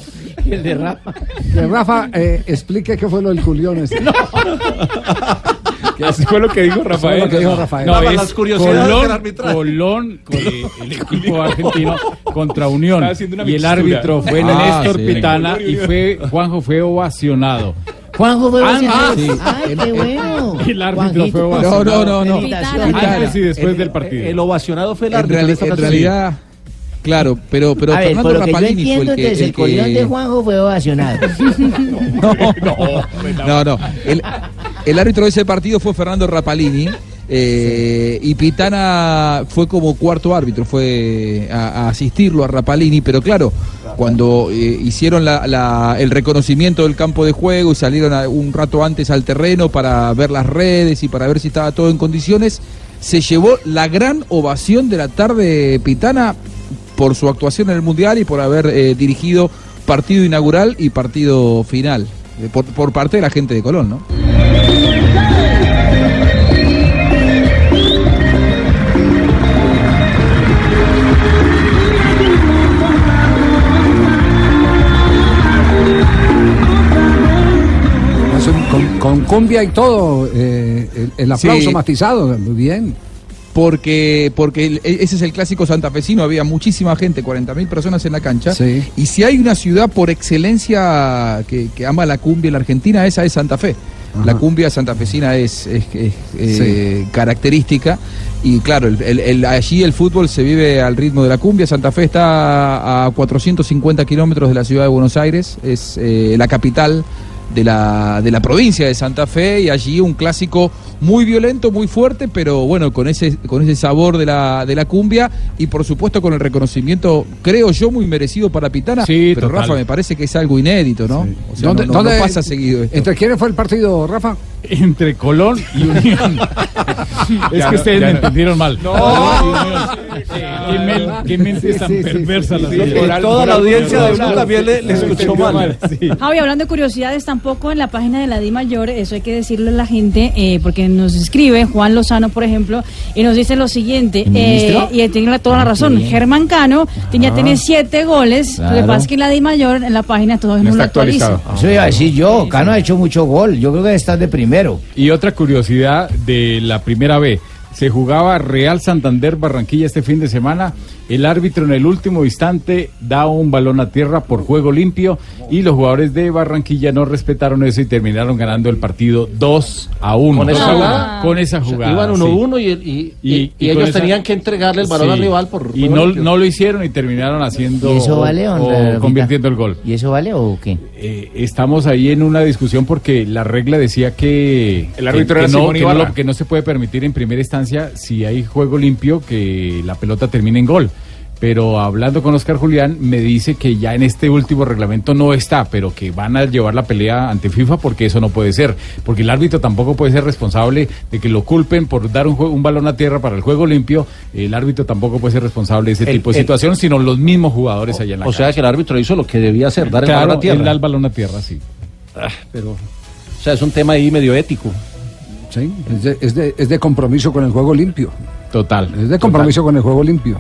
Sí. 0.44 0.50
De 0.50 0.74
Rafa. 0.76 1.14
Que 1.54 1.68
Rafa 1.68 2.10
eh, 2.14 2.44
explique 2.48 2.96
qué 2.96 3.10
fue 3.10 3.22
lo 3.22 3.28
del 3.30 3.42
Julián. 3.42 3.78
Este. 3.80 3.98
Que 3.98 4.04
así 6.06 6.24
fue 6.26 6.40
lo 6.40 6.48
que 6.50 6.62
dijo 6.64 6.84
Rafael. 6.84 7.20
lo 7.22 7.30
que 7.30 7.40
dijo 7.40 7.56
Rafael. 7.56 7.88
No, 7.88 8.02
es 8.02 8.14
las 8.16 8.34
curiosidades 8.34 8.76
del 8.88 8.92
Colón, 8.94 9.12
arbitraje. 9.12 9.54
Colón, 9.54 10.22
con 10.24 10.36
el 10.84 10.92
equipo 10.92 11.42
argentino 11.42 11.96
contra 12.24 12.68
Unión. 12.68 12.98
Estaba 12.98 13.12
haciendo 13.14 13.36
una 13.36 13.50
Y 13.50 13.56
el 13.56 13.66
árbitro 13.66 14.22
fue 14.22 14.42
Ah, 14.44 14.82
Néstor 14.84 15.02
sí. 15.02 15.14
Pitana 15.14 15.58
y 15.62 15.76
fue 15.76 16.20
Juanjo 16.30 16.62
fue 16.62 16.82
ovacionado. 16.82 17.76
Juanjo 18.18 18.50
fue 18.52 18.62
Ah, 18.64 18.70
ovacionado. 18.72 19.00
ah, 19.00 19.14
sí. 19.16 19.32
Ay, 19.44 19.76
qué 19.78 19.92
bueno. 19.92 20.58
El 20.66 20.82
árbitro 20.82 21.04
Juanjito. 21.14 21.32
fue 21.32 21.42
ovacionado. 21.42 21.84
No, 21.84 22.06
no, 22.06 22.26
no, 22.26 22.42
no. 22.42 22.98
Antes 22.98 23.36
y 23.36 23.40
después 23.42 23.68
El- 23.70 23.78
del 23.78 23.92
partido. 23.92 24.26
El 24.26 24.40
ovacionado 24.40 24.96
fue 24.96 25.08
el 25.08 25.14
En, 25.14 25.20
árbitro. 25.20 25.38
reali- 25.42 25.46
de 25.48 25.54
esta 25.54 25.66
en 25.66 25.72
ocasión. 25.72 25.92
realidad, 25.92 26.34
claro, 27.08 27.40
pero, 27.50 27.76
pero 27.76 27.94
a 27.94 28.00
ver, 28.00 28.08
Fernando 28.10 28.30
por 28.30 28.40
lo 28.40 28.46
que 28.46 28.52
yo 28.52 28.58
Rapalini 28.58 28.84
fue 28.84 28.94
el 28.94 29.00
que. 29.00 29.12
entonces 29.12 29.38
el, 29.40 29.44
el 29.46 29.52
que- 29.52 29.62
colión 29.62 29.94
de 29.94 30.04
Juanjo 30.06 30.44
fue 30.44 30.60
ovacionado. 30.60 31.20
No, 33.46 33.64
no. 33.64 33.78
El, 34.06 34.22
el 34.86 35.00
árbitro 35.00 35.24
de 35.24 35.30
ese 35.30 35.46
partido 35.46 35.80
fue 35.80 35.94
Fernando 35.94 36.28
Rapalini. 36.28 36.90
eh, 37.30 38.20
y 38.22 38.36
Pitana 38.36 39.44
fue 39.50 39.68
como 39.68 39.96
cuarto 39.96 40.34
árbitro, 40.36 40.64
fue 40.64 41.50
a, 41.52 41.86
a 41.86 41.90
asistirlo 41.90 42.44
a 42.46 42.48
Rapalini, 42.48 43.02
pero 43.02 43.22
claro, 43.22 43.52
cuando 43.98 44.48
eh, 44.50 44.56
hicieron 44.56 45.26
la- 45.26 45.46
la- 45.46 45.98
el 46.00 46.10
reconocimiento 46.10 46.84
del 46.84 46.96
campo 46.96 47.26
de 47.26 47.34
juego 47.34 47.74
y 47.74 47.76
salieron 47.76 48.14
a- 48.14 48.30
un 48.30 48.54
rato 48.54 48.82
antes 48.84 49.10
al 49.12 49.24
terreno 49.24 49.68
para 49.70 50.14
ver 50.14 50.32
las 50.32 50.46
redes 50.46 51.04
y 51.04 51.10
para 51.10 51.28
ver 51.28 51.40
si 51.42 51.50
estaba 51.50 51.74
todo 51.74 51.90
en 51.90 51.98
condiciones, 51.98 52.62
se 53.02 53.20
llevó 53.20 53.58
la 53.66 53.90
gran 53.90 54.24
ovación 54.30 54.88
de 54.90 54.96
la 54.98 55.10
tarde 55.10 55.82
Pitana 55.84 56.34
por 56.98 57.16
su 57.16 57.30
actuación 57.30 57.70
en 57.70 57.78
el 57.78 57.82
Mundial 57.82 58.18
y 58.18 58.26
por 58.26 58.42
haber 58.42 58.66
eh, 58.66 58.96
dirigido 58.96 59.50
partido 59.86 60.26
inaugural 60.26 60.76
y 60.78 60.90
partido 60.90 61.64
final, 61.64 62.08
eh, 62.42 62.50
por, 62.52 62.66
por 62.66 62.92
parte 62.92 63.18
de 63.18 63.22
la 63.22 63.30
gente 63.30 63.54
de 63.54 63.64
Colón, 63.64 63.88
¿no? 63.90 64.02
Con, 78.72 79.00
con 79.00 79.20
cumbia 79.22 79.64
y 79.64 79.68
todo, 79.70 80.30
eh, 80.34 80.90
el, 80.96 81.12
el 81.18 81.32
aplauso 81.32 81.62
Sí. 81.70 81.74
matizado, 81.74 82.28
muy 82.38 82.54
bien. 82.54 82.94
Porque, 83.62 84.32
porque 84.36 84.80
e- 84.84 84.98
ese 85.02 85.16
es 85.16 85.22
el 85.24 85.34
clásico 85.34 85.66
santafesino, 85.66 86.22
había 86.22 86.44
muchísima 86.44 86.96
gente, 86.96 87.24
40.000 87.24 87.68
personas 87.68 88.06
en 88.06 88.12
la 88.12 88.20
cancha. 88.20 88.54
Sí. 88.54 88.84
Y 88.96 89.08
si 89.08 89.24
hay 89.24 89.40
una 89.40 89.56
ciudad 89.56 89.90
por 89.90 90.12
excelencia 90.12 91.44
que, 91.48 91.70
que 91.76 91.84
ama 91.88 92.06
la 92.06 92.20
cumbia 92.20 92.50
en 92.50 92.54
la 92.54 92.60
Argentina, 92.60 93.04
esa 93.08 93.26
es 93.26 93.34
Santa 93.34 93.58
Fe. 93.58 93.76
La 94.26 94.36
cumbia 94.36 94.70
santafesina 94.70 95.36
es, 95.38 95.66
es- 95.66 95.84
es, 95.94 96.14
eh, 96.38 97.08
característica 97.12 97.98
y 98.44 98.60
claro, 98.60 98.88
el- 98.90 99.02
el- 99.02 99.20
el- 99.20 99.46
allí 99.46 99.82
el 99.84 99.92
fútbol 99.92 100.30
se 100.30 100.44
vive 100.44 100.80
al 100.80 100.96
ritmo 100.96 101.24
de 101.24 101.30
la 101.30 101.40
cumbia. 101.40 101.66
Santa 101.66 101.92
Fe 101.92 102.04
está 102.04 103.06
a 103.08 103.10
450 103.12 104.06
kilómetros 104.06 104.50
de 104.50 104.56
la 104.56 104.64
ciudad 104.66 104.84
de 104.84 104.88
Buenos 104.90 105.18
Aires, 105.18 105.58
es 105.64 105.98
eh, 106.00 106.36
la 106.38 106.48
capital 106.48 107.04
de 107.56 107.64
la, 107.64 108.22
de 108.22 108.30
la 108.30 108.40
provincia 108.40 108.86
de 108.86 108.94
Santa 108.94 109.26
Fe 109.26 109.62
y 109.62 109.70
allí 109.70 110.00
un 110.00 110.14
clásico 110.14 110.72
muy 111.02 111.26
violento, 111.26 111.72
muy 111.72 111.88
fuerte, 111.88 112.28
pero 112.28 112.66
bueno, 112.66 112.92
con 112.92 113.08
ese, 113.08 113.38
con 113.48 113.62
ese 113.62 113.76
sabor 113.76 114.18
de 114.18 114.26
la, 114.26 114.66
de 114.66 114.76
la 114.76 114.86
cumbia 114.86 115.30
y 115.58 115.68
por 115.68 115.84
supuesto 115.84 116.22
con 116.22 116.34
el 116.34 116.40
reconocimiento, 116.40 117.26
creo 117.42 117.72
yo, 117.72 117.92
muy 117.92 118.06
merecido 118.08 118.50
para 118.50 118.70
Pitana. 118.70 119.06
Sí, 119.06 119.34
pero 119.36 119.48
total. 119.48 119.62
Rafa, 119.64 119.74
me 119.76 119.86
parece 119.86 120.16
que 120.16 120.24
es 120.26 120.36
algo 120.36 120.58
inédito, 120.60 121.08
¿no? 121.08 121.28
O 121.52 121.56
sea, 121.56 121.68
¿Dónde- 121.70 121.86
no, 121.88 121.94
no- 121.94 122.00
no 122.04 122.10
dónde- 122.10 122.20
pasa 122.20 122.42
seguido 122.42 122.84
esto. 122.84 122.98
¿Entre 122.98 123.16
quiénes 123.16 123.38
fue 123.40 123.48
el 123.50 123.54
partido, 123.54 124.06
Rafa? 124.08 124.36
Entre 124.64 125.16
Colón 125.16 125.60
y 125.76 125.84
Unión. 125.84 126.40
es 127.52 127.64
que 127.66 127.72
no- 127.72 127.76
ustedes 127.76 128.00
ya 128.02 128.08
me 128.08 128.14
no. 128.14 128.18
entendieron 128.18 128.58
mal. 128.58 128.80
No. 128.84 128.94
Qué, 130.70 130.80
men- 130.80 131.10
qué 131.26 131.38
mente 131.38 131.74
tan 131.74 131.88
perversa 132.02 132.58
la 132.58 132.70
suya. 132.70 133.22
Toda 133.22 133.46
la 133.46 133.54
audiencia 133.56 134.02
de 134.04 134.12
Blue 134.14 134.34
también 134.36 134.66
le, 134.66 134.82
le 134.82 134.94
escuchó 134.94 135.36
mal. 135.36 135.78
Javi, 136.20 136.38
hablando 136.38 136.64
de 136.66 136.68
curiosidades, 136.68 137.26
tampoco 137.26 137.72
en 137.72 137.78
la 137.78 137.88
página 137.88 138.20
de 138.20 138.28
la 138.28 138.40
Di 138.40 138.52
Mayor, 138.52 138.90
eso 138.90 139.16
hay 139.16 139.22
que 139.22 139.34
decirle 139.34 139.70
a 139.70 139.74
la 139.74 139.86
gente, 139.86 140.34
eh, 140.88 140.90
nos 140.90 141.16
escribe 141.16 141.66
Juan 141.66 141.94
Lozano, 141.96 142.30
por 142.30 142.44
ejemplo, 142.44 142.84
y 143.14 143.24
nos 143.24 143.36
dice 143.36 143.56
lo 143.56 143.68
siguiente, 143.68 144.26
eh, 144.34 144.78
y 144.92 145.08
tiene 145.10 145.38
toda 145.40 145.58
la 145.58 145.62
Ah, 145.62 145.66
razón. 145.66 146.02
Germán 146.02 146.48
Cano 146.48 146.88
tenía 147.12 147.30
Ah. 147.30 147.34
tiene 147.36 147.58
siete 147.58 148.06
goles, 148.06 148.58
lo 148.58 148.64
que 148.66 148.70
Claro. 148.72 148.88
pasa 148.88 149.00
es 149.02 149.08
que 149.08 149.14
en 149.16 149.20
la 149.20 149.30
Di 149.30 149.42
Mayor, 149.42 149.84
en 149.84 149.94
la 149.94 150.04
página 150.04 150.38
todavía 150.38 150.70
no, 150.70 150.76
lo 150.76 150.84
actualiza. 150.84 151.40
Eso 151.56 151.70
iba 151.70 151.84
a 151.84 151.86
decir 151.88 152.14
yo. 152.14 152.48
Cano 152.50 152.72
ha 152.72 152.78
hecho 152.80 152.96
mucho 152.98 153.26
gol. 153.26 153.58
Yo 153.58 153.72
creo 153.72 153.84
que 153.84 153.96
está 153.96 154.18
de 154.18 154.28
primero. 154.28 154.80
Y 154.96 155.10
otra 155.10 155.32
curiosidad 155.34 156.10
de 156.10 156.60
la 156.62 156.82
primera 156.82 157.20
B. 157.20 157.40
Se 157.74 157.90
jugaba 157.90 158.38
Real 158.40 158.82
Santander 158.82 159.36
Barranquilla 159.36 159.86
este 159.86 160.02
fin 160.02 160.20
de 160.20 160.28
semana. 160.28 160.74
El 161.10 161.26
árbitro 161.26 161.66
en 161.66 161.72
el 161.74 161.86
último 161.86 162.26
instante 162.26 162.90
da 163.00 163.28
un 163.28 163.50
balón 163.52 163.80
a 163.80 163.90
tierra 163.92 164.22
por 164.22 164.44
juego 164.44 164.72
limpio 164.72 165.18
y 165.50 165.62
los 165.62 165.76
jugadores 165.76 166.14
de 166.14 166.30
Barranquilla 166.30 166.92
no 166.92 167.06
respetaron 167.06 167.64
eso 167.64 167.80
y 167.82 167.86
terminaron 167.86 168.36
ganando 168.38 168.70
el 168.70 168.78
partido 168.78 169.30
2 169.40 169.90
a 170.02 170.18
1. 170.18 170.38
Con 170.40 170.50
esa 170.50 170.74
jugada. 170.74 171.22
Con 171.22 171.38
esa 171.38 171.58
O 171.60 171.64
sea, 171.66 171.74
jugada. 171.76 171.92
iban 171.94 172.16
sí. 172.16 172.22
1-1 172.22 172.60
y, 172.60 172.66
y, 172.68 173.14
y- 173.24 173.52
y 173.58 173.68
con 173.70 173.78
ellos 173.78 173.90
esa- 173.90 174.00
tenían 174.02 174.24
que 174.24 174.34
entregarle 174.34 174.82
el 174.82 174.88
balón 174.90 175.08
Sí. 175.08 175.14
al 175.14 175.20
rival 175.20 175.48
por 175.48 175.72
Y 175.74 175.88
no, 175.88 176.06
limpio. 176.06 176.24
no 176.24 176.36
lo 176.38 176.46
hicieron 176.46 176.84
y 176.84 176.90
terminaron 176.90 177.42
haciendo. 177.42 177.94
¿Y 177.94 177.98
eso 177.98 178.20
vale, 178.20 178.48
o- 178.50 178.98
o 178.98 179.00
convirtiendo 179.00 179.48
el 179.48 179.56
gol. 179.56 179.78
¿Y 179.86 179.94
eso 179.94 180.12
vale 180.12 180.34
o 180.34 180.58
qué? 180.62 180.78
Eh, 180.98 181.32
estamos 181.36 181.88
ahí 181.88 182.10
en 182.10 182.22
una 182.22 182.42
discusión 182.42 182.86
porque 182.86 183.26
la 183.26 183.44
regla 183.46 183.78
decía 183.78 184.16
que, 184.16 184.90
El 184.98 185.08
árbitro 185.08 185.36
que, 185.36 185.40
era 185.42 185.48
que 185.48 185.54
no, 185.54 185.72
que, 185.72 185.80
no 185.82 185.94
lo- 185.94 186.14
que 186.14 186.24
no 186.24 186.34
se 186.34 186.44
puede 186.46 186.64
permitir 186.64 187.04
en 187.06 187.14
primera 187.14 187.40
instancia 187.40 187.92
si 187.96 188.26
hay 188.26 188.44
juego 188.44 188.78
limpio 188.78 189.22
que 189.26 189.82
la 189.86 189.96
pelota 189.96 190.28
termine 190.28 190.60
en 190.60 190.66
gol. 190.66 190.90
Pero 191.40 191.80
hablando 191.80 192.24
con 192.24 192.34
Oscar 192.34 192.56
Julián, 192.56 192.98
me 193.00 193.20
dice 193.20 193.54
que 193.54 193.78
ya 193.78 193.94
en 193.94 194.02
este 194.02 194.28
último 194.28 194.66
reglamento 194.66 195.14
no 195.14 195.34
está, 195.34 195.66
pero 195.66 195.94
que 195.94 196.10
van 196.10 196.36
a 196.36 196.46
llevar 196.46 196.74
la 196.74 196.84
pelea 196.84 197.30
ante 197.30 197.52
FIFA 197.52 197.78
porque 197.78 198.08
eso 198.08 198.20
no 198.20 198.30
puede 198.30 198.54
ser. 198.54 198.76
Porque 199.06 199.22
el 199.22 199.30
árbitro 199.30 199.60
tampoco 199.60 199.96
puede 199.96 200.12
ser 200.14 200.24
responsable 200.24 200.90
de 201.12 201.20
que 201.20 201.30
lo 201.30 201.44
culpen 201.44 201.86
por 201.86 202.12
dar 202.12 202.26
un, 202.26 202.36
un 202.40 202.64
balón 202.64 202.88
a 202.88 202.98
tierra 202.98 203.20
para 203.20 203.36
el 203.36 203.42
juego 203.44 203.68
limpio. 203.68 204.08
El 204.34 204.52
árbitro 204.56 204.86
tampoco 204.86 205.20
puede 205.20 205.34
ser 205.34 205.44
responsable 205.44 205.90
de 205.90 205.92
ese 205.94 206.04
El- 206.10 206.18
tipo 206.18 206.32
de 206.32 206.40
el- 206.40 206.44
situación, 206.44 206.76
sino 206.76 206.98
los 206.98 207.20
mismos 207.20 207.54
jugadores 207.54 208.00
allá 208.00 208.16
en 208.16 208.22
la 208.22 208.26
O 208.28 208.34
sea 208.34 208.48
cancha. 208.48 208.56
que 208.56 208.60
el 208.62 208.66
árbitro 208.66 208.98
hizo 208.98 209.16
lo 209.16 209.28
que 209.28 209.38
debía 209.40 209.68
hacer, 209.68 209.92
dar 209.92 210.06
el 210.06 210.10
balón 210.12 210.38
a 210.38 210.40
tierra. 210.40 210.58
él 210.60 210.66
da 210.66 210.72
el 210.72 210.80
balón 210.80 211.06
a 211.06 211.10
tierra, 211.12 211.40
sí. 211.42 211.60
Ah, 212.16 212.30
pero, 212.52 212.72
o 212.72 213.44
sea, 213.44 213.54
es 213.54 213.62
un 213.62 213.70
tema 213.70 213.94
ahí 213.94 214.10
medio 214.10 214.34
ético. 214.34 214.72
Sí, 215.52 215.72
es 215.94 216.04
de, 216.04 216.18
es 216.20 216.34
de- 216.34 216.56
es 216.58 216.68
de 216.68 216.80
compromiso 216.80 217.32
con 217.32 217.44
el 217.44 217.52
juego 217.52 217.76
limpio. 217.76 218.10
Total. 218.52 218.92
Es 219.00 219.10
de 219.10 219.20
compromiso 219.20 219.62
con 219.62 219.76
el 219.76 219.84
juego 219.84 220.04
limpio. 220.04 220.40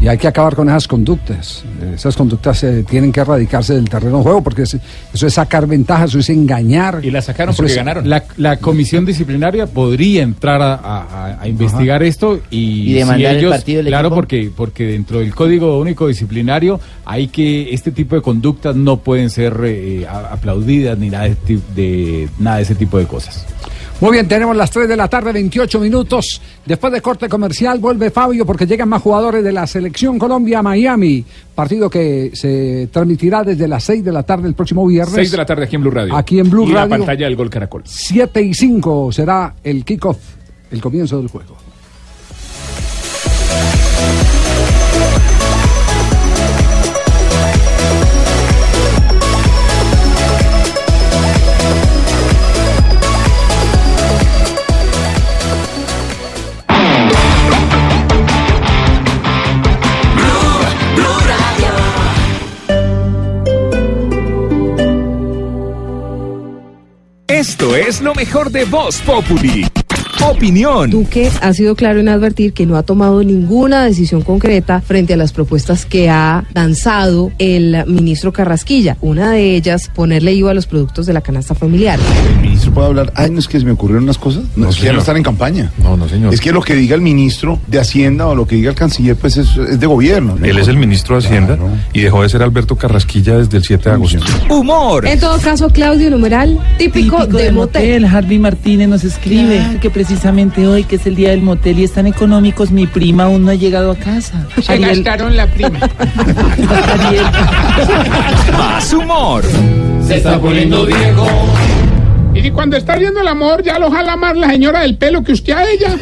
Y 0.00 0.06
hay 0.06 0.16
que 0.16 0.28
acabar 0.28 0.54
con 0.54 0.68
esas 0.68 0.86
conductas. 0.86 1.64
Esas 1.92 2.14
conductas 2.16 2.62
eh, 2.62 2.84
tienen 2.88 3.10
que 3.10 3.18
erradicarse 3.18 3.74
del 3.74 3.88
terreno 3.88 4.18
de 4.18 4.22
juego 4.22 4.42
porque 4.44 4.62
es- 4.62 4.76
eso 5.12 5.26
es 5.26 5.34
sacar 5.34 5.66
ventajas, 5.66 6.10
eso 6.10 6.20
es 6.20 6.30
engañar. 6.30 7.00
Y 7.02 7.10
la 7.10 7.20
sacaron 7.20 7.52
porque 7.52 7.72
es- 7.72 7.76
ganaron. 7.78 8.08
La, 8.08 8.22
la 8.36 8.58
comisión 8.58 9.04
disciplinaria 9.04 9.66
podría 9.66 10.22
entrar 10.22 10.62
a, 10.62 10.74
a- 10.76 11.42
a 11.42 11.48
investigar 11.48 12.04
esto 12.04 12.38
y, 12.48 12.90
Y 12.90 12.92
demandar 12.92 13.32
el 13.32 13.38
ellos, 13.38 13.50
partido 13.50 13.78
del 13.78 13.86
claro, 13.88 14.06
equipo. 14.08 14.14
porque 14.14 14.50
porque 14.54 14.84
dentro 14.86 15.18
del 15.18 15.34
código 15.34 15.80
único 15.80 16.06
disciplinario 16.06 16.78
hay 17.04 17.26
que 17.26 17.74
este 17.74 17.90
tipo 17.90 18.14
de 18.14 18.22
conductas 18.22 18.76
no 18.76 18.98
pueden 18.98 19.30
ser 19.30 19.56
eh, 19.64 20.06
aplaudidas 20.08 20.96
ni 20.96 21.10
nada 21.10 21.24
de, 21.28 21.58
de 21.74 22.28
nada 22.38 22.58
de 22.58 22.62
ese 22.62 22.76
tipo 22.76 22.98
de 22.98 23.06
cosas. 23.06 23.44
Muy 24.00 24.12
bien, 24.12 24.28
tenemos 24.28 24.56
las 24.56 24.70
3 24.70 24.88
de 24.88 24.96
la 24.96 25.08
tarde, 25.08 25.32
28 25.32 25.80
minutos. 25.80 26.40
Después 26.64 26.92
de 26.92 27.00
corte 27.00 27.28
comercial 27.28 27.80
vuelve 27.80 28.10
Fabio 28.10 28.46
porque 28.46 28.64
llegan 28.64 28.88
más 28.88 29.02
jugadores 29.02 29.42
de 29.42 29.50
la 29.50 29.66
Selección 29.66 30.20
Colombia 30.20 30.62
Miami. 30.62 31.24
Partido 31.52 31.90
que 31.90 32.30
se 32.32 32.88
transmitirá 32.92 33.42
desde 33.42 33.66
las 33.66 33.82
6 33.82 34.04
de 34.04 34.12
la 34.12 34.22
tarde 34.22 34.46
el 34.46 34.54
próximo 34.54 34.86
viernes. 34.86 35.16
6 35.16 35.32
de 35.32 35.36
la 35.36 35.46
tarde 35.46 35.64
aquí 35.64 35.74
en 35.74 35.82
Blue 35.82 35.90
Radio. 35.90 36.16
Aquí 36.16 36.38
en 36.38 36.48
Blue 36.48 36.68
y 36.68 36.74
Radio. 36.74 36.90
la 36.90 36.96
pantalla 36.98 37.24
del 37.24 37.34
Gol 37.34 37.50
Caracol. 37.50 37.82
7 37.84 38.40
y 38.40 38.54
5 38.54 39.10
será 39.10 39.56
el 39.64 39.84
kickoff, 39.84 40.18
el 40.70 40.80
comienzo 40.80 41.18
del 41.18 41.26
juego. 41.26 41.67
Es 67.76 68.00
lo 68.00 68.14
mejor 68.14 68.50
de 68.50 68.64
Voz 68.64 69.00
Populi. 69.02 69.77
Opinión. 70.26 70.90
Duque 70.90 71.30
ha 71.40 71.52
sido 71.52 71.74
claro 71.74 72.00
en 72.00 72.08
advertir 72.08 72.52
que 72.52 72.66
no 72.66 72.76
ha 72.76 72.82
tomado 72.82 73.22
ninguna 73.22 73.84
decisión 73.84 74.22
concreta 74.22 74.80
frente 74.80 75.14
a 75.14 75.16
las 75.16 75.32
propuestas 75.32 75.86
que 75.86 76.10
ha 76.10 76.44
lanzado 76.54 77.30
el 77.38 77.84
ministro 77.86 78.32
Carrasquilla. 78.32 78.96
Una 79.00 79.30
de 79.30 79.54
ellas, 79.56 79.90
ponerle 79.94 80.32
IVA 80.34 80.50
a 80.50 80.54
los 80.54 80.66
productos 80.66 81.06
de 81.06 81.12
la 81.12 81.20
canasta 81.20 81.54
familiar. 81.54 81.98
¿El 82.34 82.42
ministro 82.42 82.72
puede 82.72 82.88
hablar? 82.88 83.12
Ay, 83.14 83.30
no 83.30 83.38
es 83.38 83.48
que 83.48 83.58
se 83.58 83.64
me 83.64 83.72
ocurrieron 83.72 84.04
unas 84.04 84.18
cosas. 84.18 84.44
No, 84.56 84.64
No, 84.64 84.70
es 84.70 84.76
que 84.76 84.86
ya 84.86 84.92
no 84.92 84.98
están 85.00 85.16
en 85.16 85.22
campaña. 85.22 85.72
No, 85.82 85.96
no, 85.96 86.08
señor. 86.08 86.34
Es 86.34 86.40
que 86.40 86.52
lo 86.52 86.62
que 86.62 86.74
diga 86.74 86.94
el 86.94 87.00
ministro 87.00 87.60
de 87.66 87.78
Hacienda 87.78 88.26
o 88.26 88.34
lo 88.34 88.46
que 88.46 88.56
diga 88.56 88.70
el 88.70 88.76
canciller, 88.76 89.16
pues 89.16 89.36
es, 89.36 89.56
es 89.56 89.80
de 89.80 89.86
gobierno. 89.86 90.36
Él 90.42 90.58
es 90.58 90.68
el 90.68 90.76
ministro 90.76 91.18
de 91.18 91.26
Hacienda 91.26 91.58
y 91.92 92.00
dejó 92.00 92.22
de 92.22 92.28
ser 92.28 92.42
Alberto 92.42 92.76
Carrasquilla 92.76 93.38
desde 93.38 93.56
el 93.56 93.64
7 93.64 93.88
de 93.88 93.94
agosto. 93.94 94.18
Humor. 94.50 95.06
En 95.06 95.20
todo 95.20 95.38
caso, 95.38 95.68
Claudio 95.70 96.10
Numeral, 96.10 96.58
típico, 96.76 97.26
de, 97.26 97.52
motel. 97.52 98.04
Harvey 98.04 98.38
Martínez 98.38 98.88
nos 98.88 99.04
escribe 99.04 99.78
que 99.80 99.90
precisamente 100.08 100.66
hoy, 100.66 100.84
que 100.84 100.96
es 100.96 101.04
el 101.04 101.16
día 101.16 101.32
del 101.32 101.42
motel 101.42 101.80
y 101.80 101.84
están 101.84 102.06
económicos, 102.06 102.70
mi 102.70 102.86
prima 102.86 103.24
aún 103.24 103.44
no 103.44 103.50
ha 103.50 103.56
llegado 103.56 103.90
a 103.90 103.94
casa. 103.94 104.46
Se 104.62 104.78
gastaron 104.78 105.36
la 105.36 105.46
prima. 105.46 105.78
Más 108.56 108.90
humor. 108.94 109.44
Se 110.06 110.16
está 110.16 110.40
poniendo 110.40 110.86
viejo. 110.86 111.26
Y 112.32 112.40
si 112.40 112.50
cuando 112.50 112.78
está 112.78 112.96
viendo 112.96 113.20
el 113.20 113.28
amor 113.28 113.62
ya 113.62 113.78
lo 113.78 113.90
jala 113.90 114.16
más 114.16 114.34
la 114.34 114.48
señora 114.48 114.80
del 114.80 114.96
pelo 114.96 115.22
que 115.22 115.32
usted 115.32 115.52
a 115.52 115.70
ella. 115.70 115.94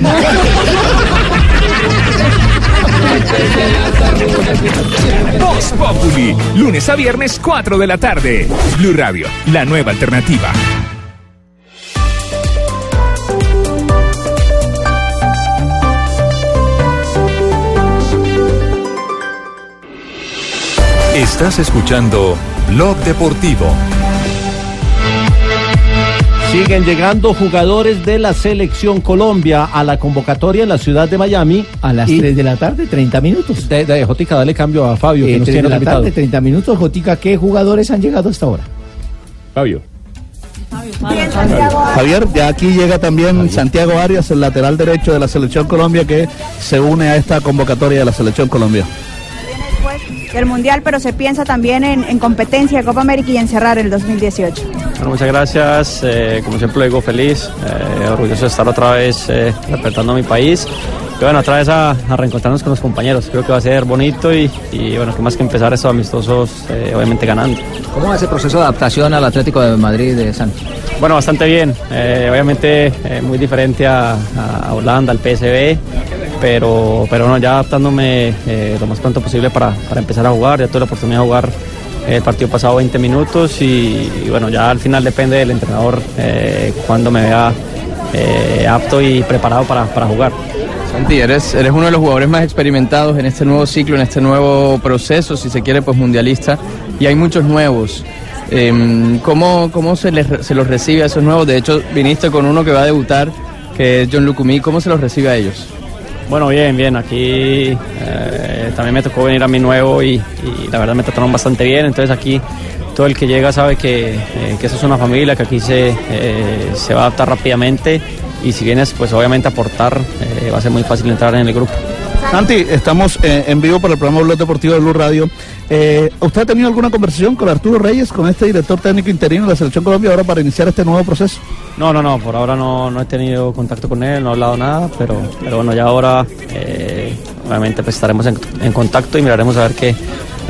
Voz 5.41 5.73
Populi. 5.73 6.37
Lunes 6.55 6.89
a 6.89 6.95
viernes, 6.95 7.41
4 7.43 7.77
de 7.77 7.87
la 7.89 7.99
tarde. 7.99 8.47
Blue 8.78 8.93
Radio, 8.93 9.27
la 9.47 9.65
nueva 9.65 9.91
alternativa. 9.91 10.53
Estás 21.16 21.59
escuchando 21.59 22.36
Blog 22.68 22.94
Deportivo. 22.98 23.66
Siguen 26.52 26.84
llegando 26.84 27.32
jugadores 27.34 28.05
de 28.05 28.18
la 28.18 28.32
selección 28.34 29.01
Colombia 29.01 29.64
a 29.64 29.82
la 29.82 29.98
convocatoria 29.98 30.62
en 30.64 30.68
la 30.68 30.78
ciudad 30.78 31.09
de 31.09 31.16
Miami. 31.18 31.64
A 31.82 31.93
las 31.93 32.06
3 32.09 32.36
de 32.36 32.43
la 32.43 32.56
tarde, 32.56 32.86
30 32.86 33.20
minutos. 33.22 33.66
De, 33.68 33.84
de 33.86 34.05
Jotica, 34.05 34.36
dale 34.36 34.52
cambio 34.55 34.84
a 34.84 34.97
Fabio, 34.97 35.24
que 35.26 35.34
Eh, 35.36 35.38
nos 35.38 35.47
3 35.47 35.55
tiene 35.55 35.62
de 35.66 35.70
la 35.70 35.76
invitado. 35.76 35.98
tarde, 36.01 36.12
30 36.12 36.40
minutos. 36.43 36.78
Jotica, 36.78 37.16
¿qué 37.16 37.36
jugadores 37.36 37.90
han 37.90 38.01
llegado 38.02 38.28
hasta 38.28 38.47
ahora? 38.47 38.62
Fabio. 39.55 39.80
Javier, 41.94 42.26
ya 42.34 42.48
aquí 42.48 42.68
llega 42.72 42.98
también 42.98 43.51
Santiago 43.51 43.98
Arias, 43.98 44.30
el 44.30 44.40
lateral 44.40 44.76
derecho 44.76 45.12
de 45.12 45.18
la 45.18 45.28
Selección 45.28 45.66
Colombia, 45.66 46.05
que 46.05 46.28
se 46.60 46.78
une 46.78 47.09
a 47.09 47.16
esta 47.16 47.40
convocatoria 47.40 48.01
de 48.01 48.05
la 48.05 48.12
Selección 48.12 48.48
Colombia. 48.48 48.84
Del 50.37 50.47
Mundial, 50.47 50.83
pero 50.83 51.01
se 51.01 51.13
piensa 51.13 51.45
también 51.45 51.85
en, 51.85 52.05
en 52.05 52.19
competencia 52.19 52.79
de 52.79 52.85
Copa 52.85 53.01
América 53.01 53.31
y 53.31 53.37
en 53.37 53.49
cerrar 53.49 53.79
el 53.79 53.91
2018. 53.91 54.63
Bueno, 54.97 55.11
muchas 55.11 55.29
gracias. 55.29 56.01
eh, 56.05 56.41
como 56.45 56.59
siempre 56.59 56.85
digo, 56.85 57.01
feliz, 57.01 57.49
eh, 57.67 58.09
orgulloso 58.09 58.43
de 58.43 58.47
estar 58.49 58.69
otra 58.69 58.93
vez 58.93 59.27
eh, 59.29 59.53
representando 59.69 60.13
a 60.13 60.15
mi 60.17 60.23
país 60.23 60.67
que, 61.19 61.25
bueno, 61.25 61.39
otra 61.41 61.57
vez 61.57 61.69
a, 61.69 61.91
a 61.93 62.17
reencontrarnos 62.17 62.63
con 62.63 62.71
los 62.71 62.81
compañeros. 62.81 63.29
Creo 63.31 63.43
que 63.45 63.51
va 63.53 63.59
a 63.59 63.61
ser 63.63 63.85
bonito 63.87 64.33
y, 64.35 64.51
y, 64.73 64.97
bueno, 64.99 65.15
que 65.17 65.23
más 65.23 65.35
que 65.37 65.43
empezar 65.43 65.73
estos 65.73 65.91
amistosos, 65.91 66.51
eh, 66.69 66.93
obviamente 66.95 67.25
ganando. 67.25 67.59
¿Cómo 67.95 68.09
va 68.09 68.17
ese 68.17 68.29
proceso 68.29 68.59
de 68.59 68.65
adaptación 68.65 69.15
al 69.15 69.25
Atlético 69.25 69.61
de 69.63 69.77
Madrid 69.79 70.15
de 70.15 70.35
Santi? 70.35 70.63
Bueno, 71.01 71.15
bastante 71.15 71.47
bien. 71.47 71.75
Eh, 71.91 72.29
obviamente 72.31 72.93
eh, 73.05 73.23
muy 73.23 73.39
diferente 73.39 73.87
a, 73.87 74.13
a, 74.13 74.75
Holanda, 74.75 75.11
al 75.13 75.19
PSV, 75.19 75.79
pero, 76.41 77.07
pero 77.09 77.25
bueno, 77.25 77.39
ya 77.39 77.53
adaptándome 77.53 78.35
eh, 78.47 78.77
lo 78.81 78.87
más 78.87 79.01
pronto 79.01 79.21
posible 79.21 79.51
para, 79.51 79.71
para, 79.89 80.01
empezar 80.01 80.27
a 80.27 80.31
jugar. 80.31 80.61
Ya 80.61 80.69
tuve 80.69 80.81
la 80.81 80.85
oportunidad 80.85 81.21
de 81.21 81.25
jugar 81.25 81.49
el 82.07 82.23
partido 82.23 82.49
pasado 82.49 82.77
20 82.77 82.99
minutos 82.99 83.61
y, 83.61 84.27
bueno, 84.29 84.49
ya 84.49 84.71
al 84.71 84.79
final 84.79 85.03
depende 85.03 85.39
del 85.39 85.51
entrenador 85.51 86.01
cuando 86.87 87.11
me 87.11 87.23
vea 87.23 87.53
apto 88.71 89.01
y 89.01 89.23
preparado 89.23 89.65
para, 89.65 89.87
para 89.87 90.07
jugar. 90.07 90.33
Santi, 90.93 91.21
eres, 91.21 91.55
eres 91.55 91.73
uno 91.73 91.87
de 91.87 91.91
los 91.91 92.01
jugadores 92.01 92.29
más 92.29 92.43
experimentados 92.43 93.19
en 93.19 93.27
este 93.27 93.45
nuevo 93.45 93.67
ciclo, 93.67 93.97
en 93.97 94.03
este 94.03 94.21
nuevo 94.21 94.79
proceso, 94.79 95.37
si 95.37 95.51
se 95.51 95.63
quiere, 95.63 95.83
pues 95.83 95.97
mundialista, 95.97 96.59
y 97.01 97.07
hay 97.07 97.15
muchos 97.15 97.45
nuevos. 97.45 98.05
Eh, 98.51 99.19
¿Cómo, 99.23 99.71
cómo 99.73 99.97
se, 99.97 100.13
les, 100.13 100.27
se 100.41 100.55
los 100.55 100.67
recibe 100.67 101.03
a 101.03 101.07
esos 101.07 101.23
nuevos? 101.23 101.47
De 101.47 101.57
hecho, 101.57 101.83
viniste 101.95 102.31
con 102.31 102.47
uno 102.47 102.65
que 102.65 102.71
va 102.71 102.83
a 102.83 102.87
debutar, 102.87 103.31
que 103.77 104.03
es 104.03 104.09
John 104.13 104.25
Lucumí. 104.25 104.61
¿Cómo 104.61 104.81
se 104.81 104.89
los 104.89 105.01
recibe 105.01 105.29
a 105.29 105.37
ellos? 105.37 105.67
Bueno, 106.28 106.48
bien, 106.48 106.77
bien. 106.77 106.97
Aquí 106.97 107.77
eh, 108.01 108.73
también 108.74 108.94
me 108.94 109.03
tocó 109.03 109.24
venir 109.24 109.43
a 109.43 109.48
mi 109.48 109.59
nuevo 109.59 110.03
y, 110.03 110.20
la 110.70 110.78
verdad 110.78 110.94
me 110.94 111.03
trataron 111.03 111.31
bastante 111.31 111.65
bien. 111.65 111.86
Entonces 111.86 112.11
aquí 112.11 112.40
todo 112.94 113.07
el 113.07 113.16
que 113.16 113.27
llega 113.27 113.53
sabe 113.53 113.77
que, 113.77 114.15
eh, 114.15 114.57
que 114.59 114.66
eso 114.66 114.77
es 114.77 114.82
una 114.82 114.98
familia, 114.98 115.36
que 115.36 115.43
aquí 115.43 115.61
se, 115.61 115.90
eh, 116.11 116.70
se 116.74 116.94
va 116.94 117.03
a 117.03 117.07
adaptar 117.07 117.28
rápidamente 117.28 118.01
y 118.43 118.53
si 118.53 118.65
vienes, 118.65 118.94
pues 118.97 119.12
obviamente 119.12 119.48
aportar, 119.48 120.01
eh, 120.20 120.51
va 120.51 120.59
a 120.59 120.61
ser 120.61 120.70
muy 120.70 120.82
fácil 120.82 121.11
entrar 121.11 121.35
en 121.35 121.47
el 121.47 121.55
grupo. 121.55 121.73
Santi, 122.31 122.55
estamos 122.55 123.19
eh, 123.23 123.44
en 123.47 123.61
vivo 123.61 123.81
para 123.81 123.94
el 123.94 123.98
programa 123.98 124.23
Blog 124.23 124.36
Deportivo 124.36 124.74
de 124.74 124.81
Blue 124.81 124.93
Radio. 124.93 125.28
Eh, 125.70 126.11
¿Usted 126.20 126.43
ha 126.43 126.47
tenido 126.47 126.69
alguna 126.69 126.90
conversación 126.90 127.36
con 127.36 127.48
Arturo 127.48 127.78
Reyes, 127.78 128.12
con 128.12 128.28
este 128.28 128.47
director 128.47 128.81
técnico 128.81 129.11
interino 129.11 129.44
de 129.44 129.51
la 129.51 129.57
Selección 129.57 129.85
Colombia, 129.85 130.11
ahora 130.11 130.24
para 130.24 130.40
iniciar 130.40 130.69
este 130.69 130.85
nuevo 130.85 131.03
proceso? 131.05 131.40
No, 131.77 131.93
no, 131.93 132.03
no, 132.03 132.19
por 132.19 132.35
ahora 132.35 132.57
no, 132.57 132.90
no 132.90 133.01
he 133.01 133.05
tenido 133.05 133.53
contacto 133.53 133.89
con 133.89 134.03
él, 134.03 134.23
no 134.23 134.31
he 134.31 134.32
hablado 134.32 134.57
nada, 134.57 134.90
pero, 134.98 135.16
pero 135.43 135.57
bueno, 135.57 135.73
ya 135.73 135.85
ahora 135.85 136.27
eh, 136.51 137.16
obviamente 137.47 137.82
pues 137.82 137.94
estaremos 137.94 138.27
en, 138.27 138.39
en, 138.61 138.73
contacto 138.73 139.19
y 139.19 139.23
miraremos 139.23 139.57
a 139.57 139.62
ver 139.62 139.74
qué, 139.74 139.94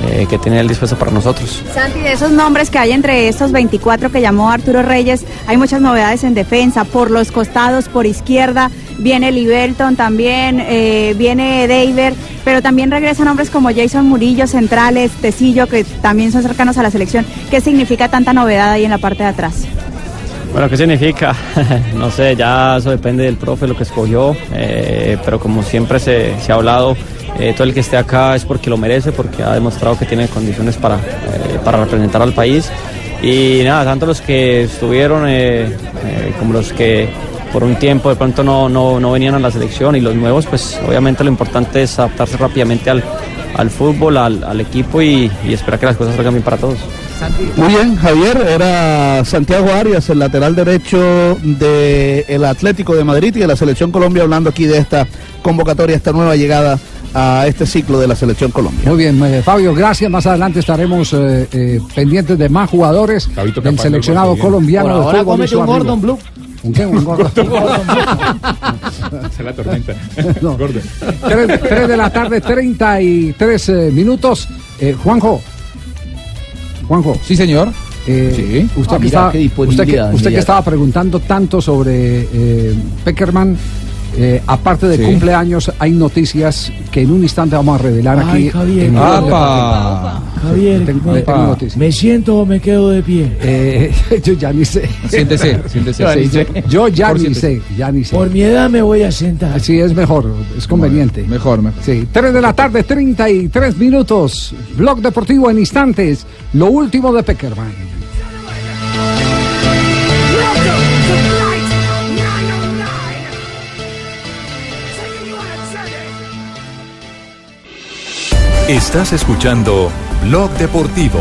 eh, 0.05 0.27
que 0.29 0.39
tiene 0.39 0.61
él 0.61 0.69
dispuesto 0.69 0.99
para 0.99 1.11
nosotros. 1.11 1.63
Santi, 1.75 2.01
de 2.01 2.13
esos 2.13 2.31
nombres 2.31 2.71
que 2.71 2.79
hay 2.79 2.93
entre 2.93 3.29
estos 3.29 3.53
24 3.53 4.11
que 4.11 4.21
llamó 4.21 4.51
Arturo 4.51 4.83
Reyes, 4.83 5.25
hay 5.47 5.57
muchas 5.57 5.81
novedades 5.81 6.25
en 6.25 6.35
defensa, 6.35 6.85
por 6.85 7.11
los 7.11 7.33
costados, 7.33 7.89
por 7.89 8.07
izquierda, 8.07 8.71
viene 8.99 9.33
Liberton 9.33 9.97
también, 9.97 10.61
eh, 10.61 11.15
viene 11.17 11.67
David, 11.67 12.15
pero 12.45 12.63
también 12.63 12.91
regresan 12.91 13.29
hombres 13.29 13.51
como 13.51 13.71
Jason 13.75 14.07
Murillo, 14.07 14.47
centrales, 14.47 15.13
Tecillo, 15.13 15.67
que 15.67 15.85
también 15.85 16.33
son 16.33 16.43
cercanos 16.43 16.79
a 16.79 16.83
la 16.83 16.91
selección. 16.91 17.25
¿Qué 17.51 17.61
significa 17.61 18.09
tanta 18.09 18.33
novedad 18.33 18.73
ahí 18.73 18.85
en 18.85 18.91
la 18.91 18.99
parte 18.99 19.23
de 19.23 19.31
atrás? 19.31 19.67
Bueno, 20.53 20.71
¿qué 20.71 20.77
significa? 20.77 21.35
no 21.95 22.11
sé, 22.11 22.35
ya 22.35 22.77
eso 22.79 22.91
depende 22.91 23.25
del 23.25 23.37
profe, 23.37 23.67
lo 23.67 23.77
que 23.77 23.83
escogió, 23.83 24.35
eh, 24.55 25.19
pero 25.25 25.39
como 25.39 25.63
siempre 25.63 25.99
se, 25.99 26.35
se 26.41 26.53
ha 26.53 26.55
hablado, 26.55 26.97
eh, 27.39 27.53
todo 27.53 27.65
el 27.65 27.75
que 27.75 27.81
esté 27.81 27.97
acá 27.97 28.35
es 28.35 28.45
porque 28.45 28.71
lo 28.71 28.77
merece, 28.77 29.13
porque 29.13 29.43
ha 29.43 29.53
demostrado 29.53 29.99
que 29.99 30.07
tiene 30.07 30.29
condiciones 30.29 30.77
para, 30.77 30.97
eh, 30.97 31.59
para 31.65 31.85
representar 31.85 32.23
al 32.23 32.33
país. 32.33 32.71
Y 33.23 33.61
nada, 33.65 33.85
tanto 33.85 34.07
los 34.07 34.21
que 34.21 34.65
estuvieron 34.65 35.25
eh, 35.27 35.77
como 36.39 36.53
los 36.53 36.73
que 36.73 37.09
por 37.53 37.65
un 37.65 37.77
tiempo 37.77 38.11
de 38.11 38.17
pronto 38.17 38.43
no, 38.43 38.69
no, 38.69 39.01
no, 39.01 39.13
venían 39.13 39.35
a 39.35 39.39
la 39.39 39.51
selección 39.51 39.97
y 39.97 40.01
los 40.01 40.15
nuevos, 40.15 40.47
pues 40.47 40.79
obviamente 40.87 41.25
lo 41.25 41.31
importante 41.31 41.83
es 41.83 41.99
adaptarse 41.99 42.37
rápidamente 42.37 42.91
al, 42.91 43.03
al 43.57 43.71
fútbol, 43.71 44.17
al, 44.19 44.45
al 44.45 44.61
equipo 44.61 45.01
y, 45.01 45.31
y, 45.45 45.53
esperar 45.55 45.81
que 45.81 45.87
las 45.87 45.97
cosas 45.97 46.17
salgan 46.17 46.35
bien 46.35 46.43
para 46.43 46.59
todos. 46.59 46.79
Muy 47.57 47.69
bien, 47.69 47.97
Javier, 47.97 48.37
era 48.47 49.25
Santiago 49.25 49.73
Arias, 49.73 50.11
el 50.11 50.19
lateral 50.19 50.55
derecho 50.55 51.39
del 51.43 52.45
Atlético 52.45 52.95
de 52.95 53.05
Madrid 53.05 53.35
y 53.35 53.41
de 53.41 53.47
la 53.47 53.57
Selección 53.57 53.91
Colombia, 53.91 54.23
hablando 54.25 54.51
aquí 54.51 54.67
de 54.67 54.77
esta 54.77 55.07
convocatoria, 55.41 55.97
esta 55.97 56.13
nueva 56.13 56.37
llegada 56.37 56.79
a 57.19 57.47
este 57.47 57.65
ciclo 57.65 57.99
de 57.99 58.07
la 58.07 58.15
Selección 58.15 58.51
Colombia. 58.51 58.91
Muy 58.91 58.99
bien, 58.99 59.23
eh, 59.25 59.41
Fabio, 59.43 59.75
gracias. 59.75 60.11
Más 60.11 60.27
adelante 60.27 60.61
estaremos 60.61 61.15
eh, 61.15 61.49
eh, 61.51 61.81
pendientes 61.95 62.39
de 62.39 62.49
más 62.51 62.69
jugadores 62.69 63.27
Fabito 63.35 63.63
del 63.63 63.79
seleccionado 63.79 64.37
colombiano. 64.37 64.89
Por 64.89 64.97
ahora 64.97 65.25
cómete 65.25 65.57
un 65.57 65.67
Gordon 65.67 66.01
Blue. 66.03 66.19
¿Un 66.63 66.73
qué? 66.75 66.85
¿Un 66.85 67.03
Gordon? 67.03 67.31
Se 69.35 69.43
la 69.43 69.55
tormenta. 69.55 69.95
no. 70.43 70.57
tres, 71.27 71.61
tres, 71.61 71.89
de 71.89 71.97
la 71.97 72.11
tarde, 72.11 72.41
33 72.43 73.69
eh, 73.69 73.91
minutos. 73.93 74.47
Juanjo. 75.03 75.41
Juanjo. 76.87 77.17
Sí, 77.25 77.35
señor. 77.35 77.69
Eh, 78.07 78.33
sí. 78.37 78.71
Usted, 78.81 78.95
Ah, 78.95 78.99
que, 78.99 79.05
mira, 79.05 79.31
estaba, 79.33 79.69
usted, 79.69 79.87
que, 79.87 80.03
usted 80.15 80.31
que 80.31 80.39
estaba 80.39 80.63
preguntando 80.63 81.21
tanto 81.21 81.61
sobre 81.61 82.29
eh, 82.33 82.75
Peckerman, 83.05 83.57
eh, 84.17 84.43
aparte 84.47 84.87
de 84.89 84.97
Sí. 84.97 85.03
cumpleaños, 85.05 85.71
hay 85.79 85.93
noticias 85.93 86.73
que 86.91 87.03
en 87.03 87.11
un 87.11 87.23
instante 87.23 87.55
vamos 87.57 87.79
a 87.79 87.83
revelar 87.83 88.19
Ay, 88.19 88.25
aquí. 88.49 88.51
Javier. 88.51 88.87
en 88.87 88.97
¡Apa! 88.97 89.21
Deportivo. 89.21 90.49
Javier, 90.49 90.85
Tengo- 90.87 91.13
me, 91.13 91.23
tengo 91.23 91.39
noticias. 91.47 91.77
¿me 91.77 91.93
siento 91.93 92.37
o 92.39 92.47
me 92.47 92.61
quedo 92.61 92.91
de 92.91 93.03
pie? 93.03 93.37
Eh, 93.41 93.93
yo 94.25 94.33
ya 94.35 94.53
ni 94.53 94.65
sé. 94.65 94.89
Siéntese, 95.09 95.61
siéntese. 95.69 96.05
Sí, 96.29 96.31
yo, 96.31 96.43
yo 96.69 96.89
ya 96.89 97.09
Por 97.09 97.17
ni 97.17 97.21
siéntese. 97.35 97.57
sé, 97.57 97.63
ya 97.77 97.91
ni 97.93 98.05
sé. 98.05 98.17
Por 98.17 98.31
mi 98.31 98.43
edad 98.43 98.71
me 98.71 98.83
voy 98.83 99.03
a 99.03 99.13
sentar. 99.13 99.59
Sí, 99.61 99.79
es 99.81 99.95
mejor, 99.95 100.33
es 100.57 100.67
conveniente. 100.67 101.23
Mejor, 101.25 101.63
mejor. 101.63 101.83
Sí, 101.83 102.07
3 102.13 102.33
de 102.33 102.41
la 102.41 102.53
tarde, 102.53 102.83
33 102.85 103.77
minutos. 103.77 104.55
Blog 104.77 105.01
Deportivo 105.01 105.51
en 105.51 105.59
instantes. 105.59 106.27
Lo 106.55 106.67
último 106.67 107.13
de 107.13 107.23
Peckerman. 107.23 107.73
Estás 118.69 119.13
escuchando 119.13 119.91
Blog 120.25 120.51
Deportivo. 120.59 121.21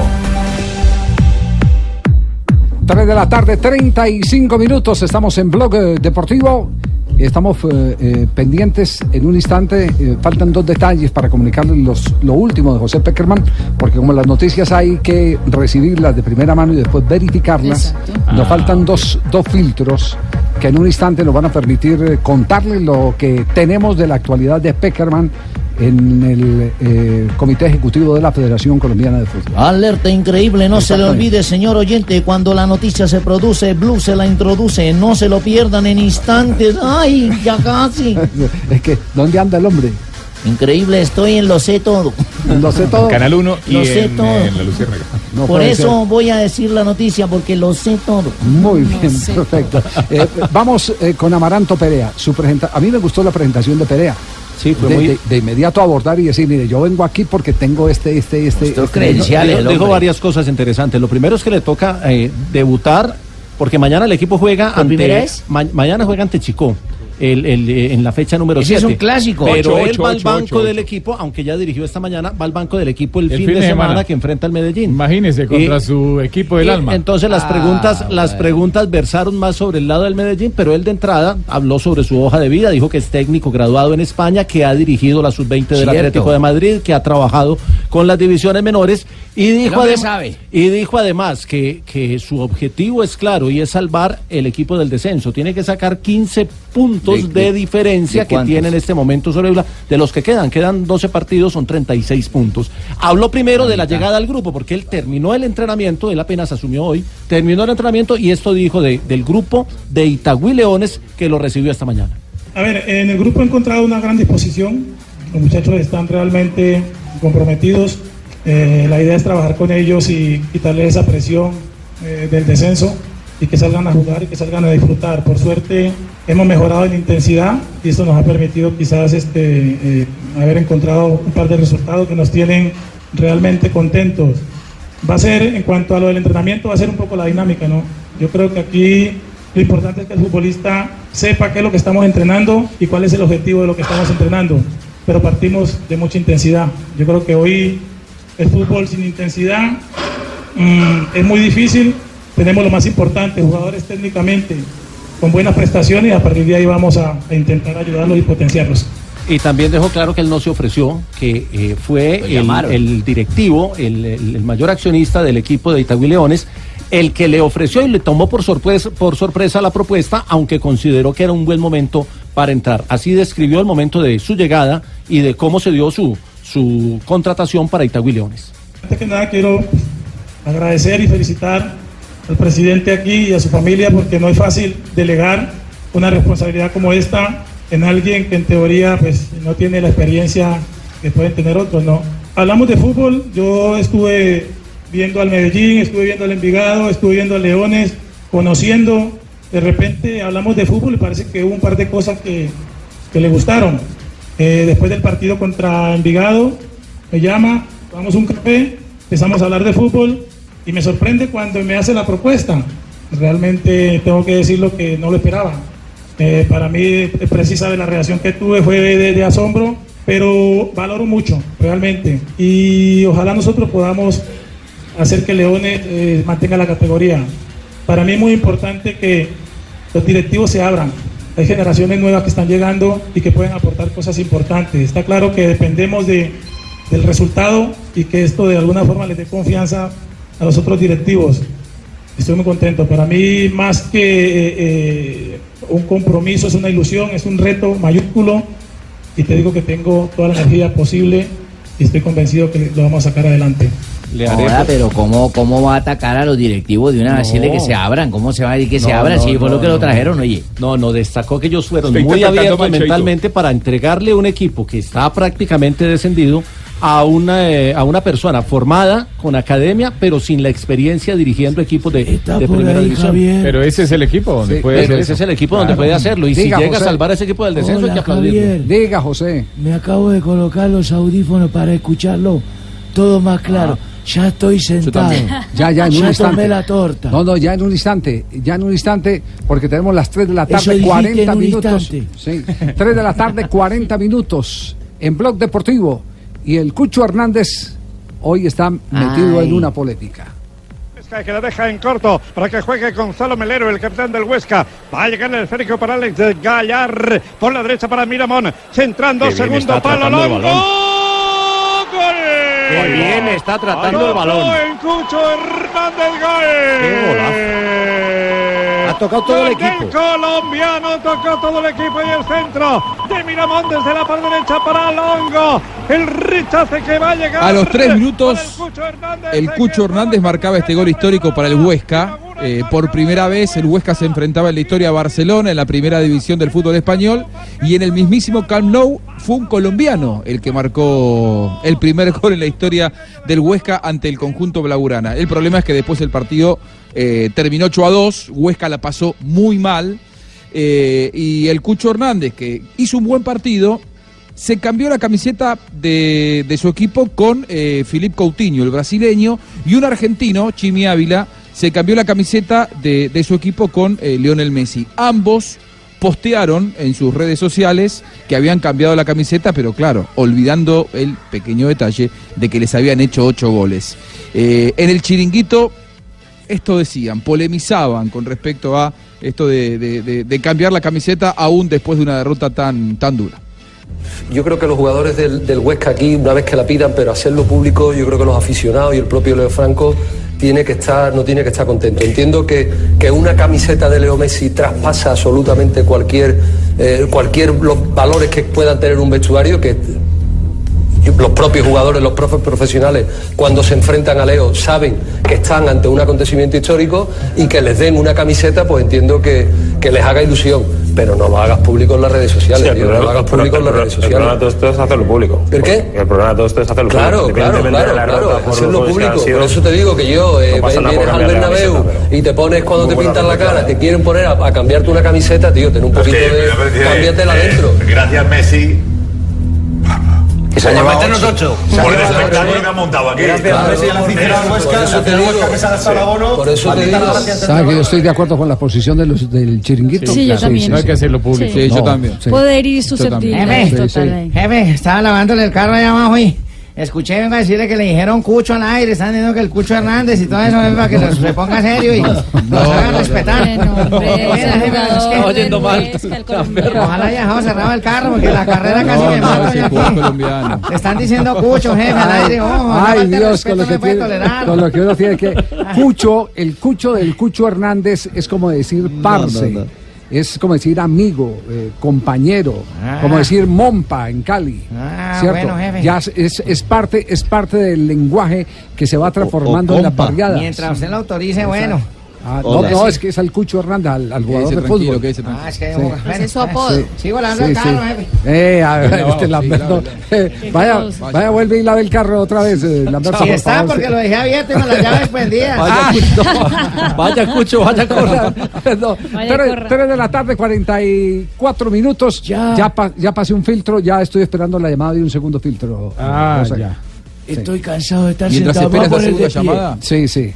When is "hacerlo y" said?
275.93-276.33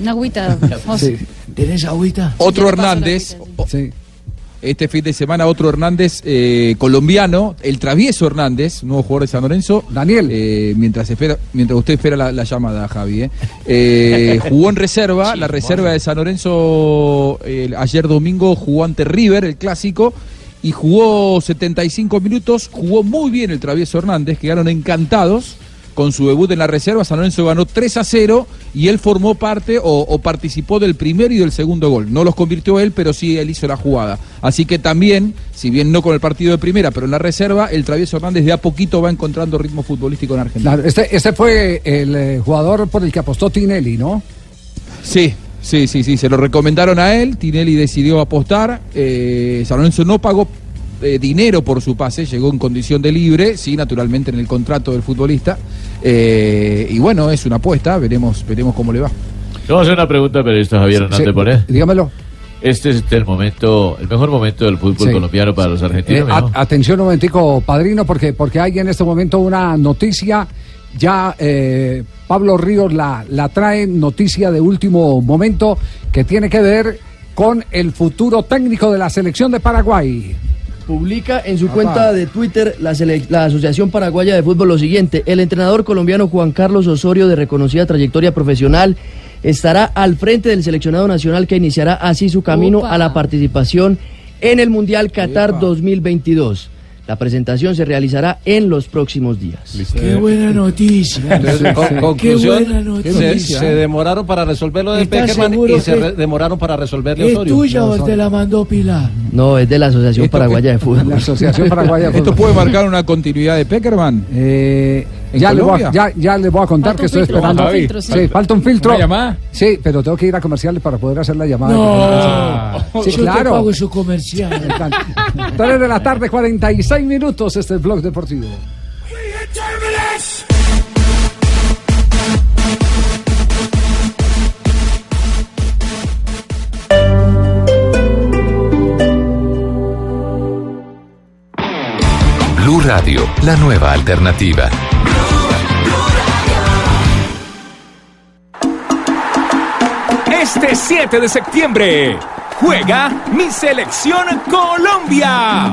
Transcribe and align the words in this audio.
Una 0.00 0.10
agüita. 0.10 0.58
José. 0.86 1.18
sí, 1.18 1.26
¿Tenés 1.54 1.84
agüita? 1.84 2.34
otro 2.38 2.68
Hernández, 2.68 3.34
agüita, 3.34 3.52
o- 3.62 3.66
sí. 3.68 3.90
este 4.62 4.88
fin 4.88 5.04
de 5.04 5.12
semana 5.12 5.46
otro 5.46 5.68
Hernández 5.68 6.20
eh, 6.24 6.74
colombiano, 6.78 7.54
el 7.62 7.78
travieso 7.78 8.26
Hernández, 8.26 8.82
nuevo 8.82 9.02
jugador 9.02 9.22
de 9.22 9.28
San 9.28 9.42
Lorenzo. 9.42 9.84
Daniel. 9.90 10.28
Eh, 10.30 10.74
mientras 10.76 11.08
espera, 11.08 11.38
mientras 11.52 11.78
usted 11.78 11.94
espera 11.94 12.16
la, 12.16 12.32
la 12.32 12.44
llamada, 12.44 12.88
Javi. 12.88 13.22
eh. 13.22 13.30
Eh, 13.66 14.40
jugó 14.48 14.68
en 14.70 14.76
reserva, 14.76 15.34
la 15.36 15.48
reserva 15.48 15.92
de 15.92 16.00
San 16.00 16.16
Lorenzo 16.16 17.38
eh, 17.44 17.70
ayer 17.76 18.06
domingo 18.08 18.54
jugó 18.56 18.84
ante 18.84 19.04
River, 19.04 19.44
el 19.44 19.56
clásico, 19.56 20.12
y 20.62 20.72
jugó 20.72 21.40
75 21.40 22.18
minutos, 22.20 22.68
jugó 22.72 23.02
muy 23.04 23.30
bien 23.30 23.50
el 23.50 23.60
travieso 23.60 23.98
Hernández, 23.98 24.38
quedaron 24.38 24.68
encantados 24.68 25.56
con 25.96 26.12
su 26.12 26.28
debut 26.28 26.50
en 26.52 26.60
la 26.60 26.68
reserva. 26.68 27.04
San 27.04 27.16
Lorenzo 27.16 27.44
ganó 27.46 27.64
3 27.66 27.96
a 27.96 28.04
0 28.04 28.46
y 28.74 28.86
él 28.86 29.00
formó 29.00 29.34
parte 29.34 29.78
o, 29.78 29.82
o 29.82 30.18
participó 30.18 30.78
del 30.78 30.94
primero 30.94 31.32
y 31.32 31.38
del 31.38 31.50
segundo 31.50 31.90
gol. 31.90 32.12
No 32.12 32.22
los 32.22 32.36
convirtió 32.36 32.78
él, 32.78 32.92
pero 32.92 33.12
sí 33.12 33.36
él 33.38 33.50
hizo 33.50 33.66
la 33.66 33.76
jugada. 33.76 34.18
Así 34.42 34.66
que 34.66 34.78
también, 34.78 35.34
si 35.54 35.70
bien 35.70 35.90
no 35.90 36.02
con 36.02 36.14
el 36.14 36.20
partido 36.20 36.52
de 36.52 36.58
primera, 36.58 36.90
pero 36.90 37.06
en 37.06 37.12
la 37.12 37.18
reserva, 37.18 37.66
el 37.66 37.84
Travieso 37.84 38.18
Hernández 38.18 38.44
de 38.44 38.52
a 38.52 38.58
poquito 38.58 39.00
va 39.00 39.10
encontrando 39.10 39.58
ritmo 39.58 39.82
futbolístico 39.82 40.34
en 40.34 40.40
Argentina. 40.40 40.74
Claro, 40.74 40.86
este, 40.86 41.16
este 41.16 41.32
fue 41.32 41.80
el 41.82 42.14
eh, 42.14 42.40
jugador 42.44 42.88
por 42.88 43.02
el 43.02 43.10
que 43.10 43.18
apostó 43.18 43.48
Tinelli, 43.48 43.96
¿no? 43.96 44.22
Sí, 45.02 45.32
sí, 45.62 45.86
sí, 45.86 46.04
sí, 46.04 46.16
se 46.18 46.28
lo 46.28 46.36
recomendaron 46.36 46.98
a 46.98 47.14
él, 47.14 47.38
Tinelli 47.38 47.74
decidió 47.74 48.20
apostar, 48.20 48.82
eh, 48.94 49.64
San 49.66 49.78
Lorenzo 49.78 50.04
no 50.04 50.18
pagó 50.18 50.46
eh, 51.02 51.18
dinero 51.18 51.62
por 51.62 51.80
su 51.82 51.96
pase, 51.96 52.24
llegó 52.26 52.50
en 52.50 52.58
condición 52.58 53.02
de 53.02 53.12
libre, 53.12 53.56
sí, 53.56 53.76
naturalmente 53.76 54.30
en 54.30 54.38
el 54.38 54.46
contrato 54.46 54.92
del 54.92 55.02
futbolista, 55.02 55.58
eh, 56.02 56.86
y 56.90 56.98
bueno, 56.98 57.30
es 57.30 57.44
una 57.46 57.56
apuesta, 57.56 57.98
veremos, 57.98 58.44
veremos 58.46 58.74
cómo 58.74 58.92
le 58.92 59.00
va. 59.00 59.10
Vamos 59.68 59.80
a 59.80 59.82
hacer 59.82 59.94
una 59.94 60.08
pregunta 60.08 60.38
al 60.38 60.44
periodista 60.44 60.78
Javier 60.78 61.02
Hernández 61.02 61.34
Bonet. 61.34 61.66
dígamelo. 61.66 62.10
Este 62.62 62.90
es 62.90 63.04
el 63.10 63.24
momento, 63.26 63.96
el 64.00 64.08
mejor 64.08 64.30
momento 64.30 64.64
del 64.64 64.78
fútbol 64.78 65.08
Sí. 65.08 65.12
colombiano 65.12 65.54
para 65.54 65.68
los 65.68 65.82
Eh, 65.82 65.84
argentinos. 65.84 66.30
a- 66.30 66.40
¿no? 66.40 66.50
atención 66.54 66.98
un 67.00 67.06
momentico, 67.06 67.60
padrino, 67.60 68.04
porque, 68.06 68.32
porque 68.32 68.58
hay 68.60 68.78
en 68.78 68.88
este 68.88 69.04
momento 69.04 69.38
una 69.40 69.76
noticia, 69.76 70.46
ya 70.96 71.34
eh, 71.38 72.02
Pablo 72.26 72.56
Ríos 72.56 72.92
la, 72.92 73.24
la 73.28 73.48
trae, 73.50 73.86
noticia 73.86 74.50
de 74.50 74.60
último 74.60 75.20
momento, 75.20 75.76
que 76.10 76.24
tiene 76.24 76.48
que 76.48 76.60
ver 76.60 76.98
con 77.34 77.62
el 77.70 77.92
futuro 77.92 78.42
técnico 78.44 78.90
de 78.90 78.98
la 78.98 79.10
selección 79.10 79.50
de 79.52 79.60
Paraguay. 79.60 80.34
Publica 80.86 81.42
en 81.44 81.58
su 81.58 81.66
Papá. 81.66 81.74
cuenta 81.74 82.12
de 82.12 82.26
Twitter 82.26 82.76
la, 82.80 82.92
sele- 82.94 83.24
la 83.28 83.44
Asociación 83.46 83.90
Paraguaya 83.90 84.34
de 84.36 84.42
Fútbol 84.42 84.68
lo 84.68 84.78
siguiente. 84.78 85.22
El 85.26 85.40
entrenador 85.40 85.84
colombiano 85.84 86.28
Juan 86.28 86.52
Carlos 86.52 86.86
Osorio, 86.86 87.26
de 87.26 87.34
reconocida 87.36 87.86
trayectoria 87.86 88.32
profesional, 88.32 88.96
estará 89.42 89.84
al 89.84 90.16
frente 90.16 90.48
del 90.50 90.62
seleccionado 90.62 91.08
nacional 91.08 91.46
que 91.46 91.56
iniciará 91.56 91.94
así 91.94 92.28
su 92.28 92.42
camino 92.42 92.86
a 92.86 92.98
la 92.98 93.12
participación 93.12 93.98
en 94.40 94.60
el 94.60 94.70
Mundial 94.70 95.10
Qatar 95.10 95.58
2022. 95.58 96.70
La 97.06 97.14
presentación 97.16 97.76
se 97.76 97.84
realizará 97.84 98.38
en 98.44 98.68
los 98.68 98.88
próximos 98.88 99.38
días. 99.38 99.60
Qué 99.94 100.16
buena 100.16 100.50
noticia. 100.52 101.22
Entonces, 101.36 101.72
con- 101.72 101.86
Qué 101.88 102.00
conclusión, 102.00 102.64
buena 102.64 102.78
se, 103.02 103.10
noticia. 103.12 103.58
se 103.60 103.66
demoraron 103.74 104.26
para 104.26 104.44
resolver 104.44 104.84
lo 104.84 104.92
de 104.94 105.02
¿Estás 105.02 105.20
Peckerman 105.22 105.50
seguro 105.52 105.76
y 105.76 105.80
se 105.80 105.94
que 105.94 106.00
re- 106.00 106.12
demoraron 106.12 106.58
para 106.58 106.76
resolverle 106.76 107.24
a 107.24 107.26
¿Es 107.28 107.32
Osorio. 107.34 107.54
tuya 107.54 107.84
o 107.84 108.04
te 108.04 108.16
la 108.16 108.28
mandó 108.28 108.64
Pilar? 108.64 109.08
No, 109.30 109.56
es 109.56 109.68
de 109.68 109.78
la 109.78 109.86
Asociación 109.86 110.28
Paraguaya 110.28 110.72
de 110.72 110.78
Fútbol. 110.78 111.08
La 111.08 111.16
Asociación 111.16 111.68
Paraguaya 111.68 112.10
de 112.10 112.10
¿Esto 112.18 112.32
Fútbol. 112.32 112.52
puede 112.52 112.54
marcar 112.54 112.88
una 112.88 113.04
continuidad 113.04 113.56
de 113.56 113.66
Peckerman? 113.66 114.24
Eh, 114.34 115.06
¿En 115.25 115.25
ya, 115.38 115.52
le 115.52 115.62
voy 115.62 115.82
a, 115.82 115.90
ya, 115.92 116.12
ya 116.16 116.38
le 116.38 116.48
voy 116.48 116.62
a 116.62 116.66
contar 116.66 116.90
Falta 116.92 117.00
que 117.00 117.06
estoy 117.06 117.20
filtro, 117.22 117.36
esperando. 117.36 117.62
falta 117.62 117.72
un 117.74 117.78
filtro, 117.80 118.02
sí. 118.02 118.12
Sí, 118.12 118.28
falta 118.28 118.54
un 118.54 118.62
filtro. 118.62 118.90
¿Una 118.92 118.98
llamada? 119.00 119.36
Sí, 119.52 119.80
pero 119.82 120.02
tengo 120.02 120.16
que 120.16 120.26
ir 120.26 120.36
a 120.36 120.40
comerciales 120.40 120.82
para 120.82 120.98
poder 120.98 121.18
hacer 121.20 121.36
la 121.36 121.46
llamada. 121.46 121.74
Ah. 121.78 122.78
Sí, 123.04 123.10
Yo 123.10 123.16
te 123.16 123.22
claro. 123.22 123.50
pago 123.52 123.72
su 123.72 123.88
comercial. 123.90 124.50
3 125.56 125.80
de 125.80 125.88
la 125.88 126.02
tarde, 126.02 126.28
46 126.30 127.04
minutos, 127.06 127.56
este 127.56 127.74
es 127.74 127.82
Blog 127.82 128.00
Deportivo. 128.02 128.46
Blue 142.56 142.80
Radio, 142.80 143.20
la 143.42 143.56
nueva 143.56 143.92
alternativa. 143.92 144.68
Este 150.46 150.76
7 150.76 151.18
de 151.18 151.28
septiembre 151.28 152.20
juega 152.60 153.10
mi 153.32 153.50
selección 153.50 154.24
Colombia. 154.48 155.72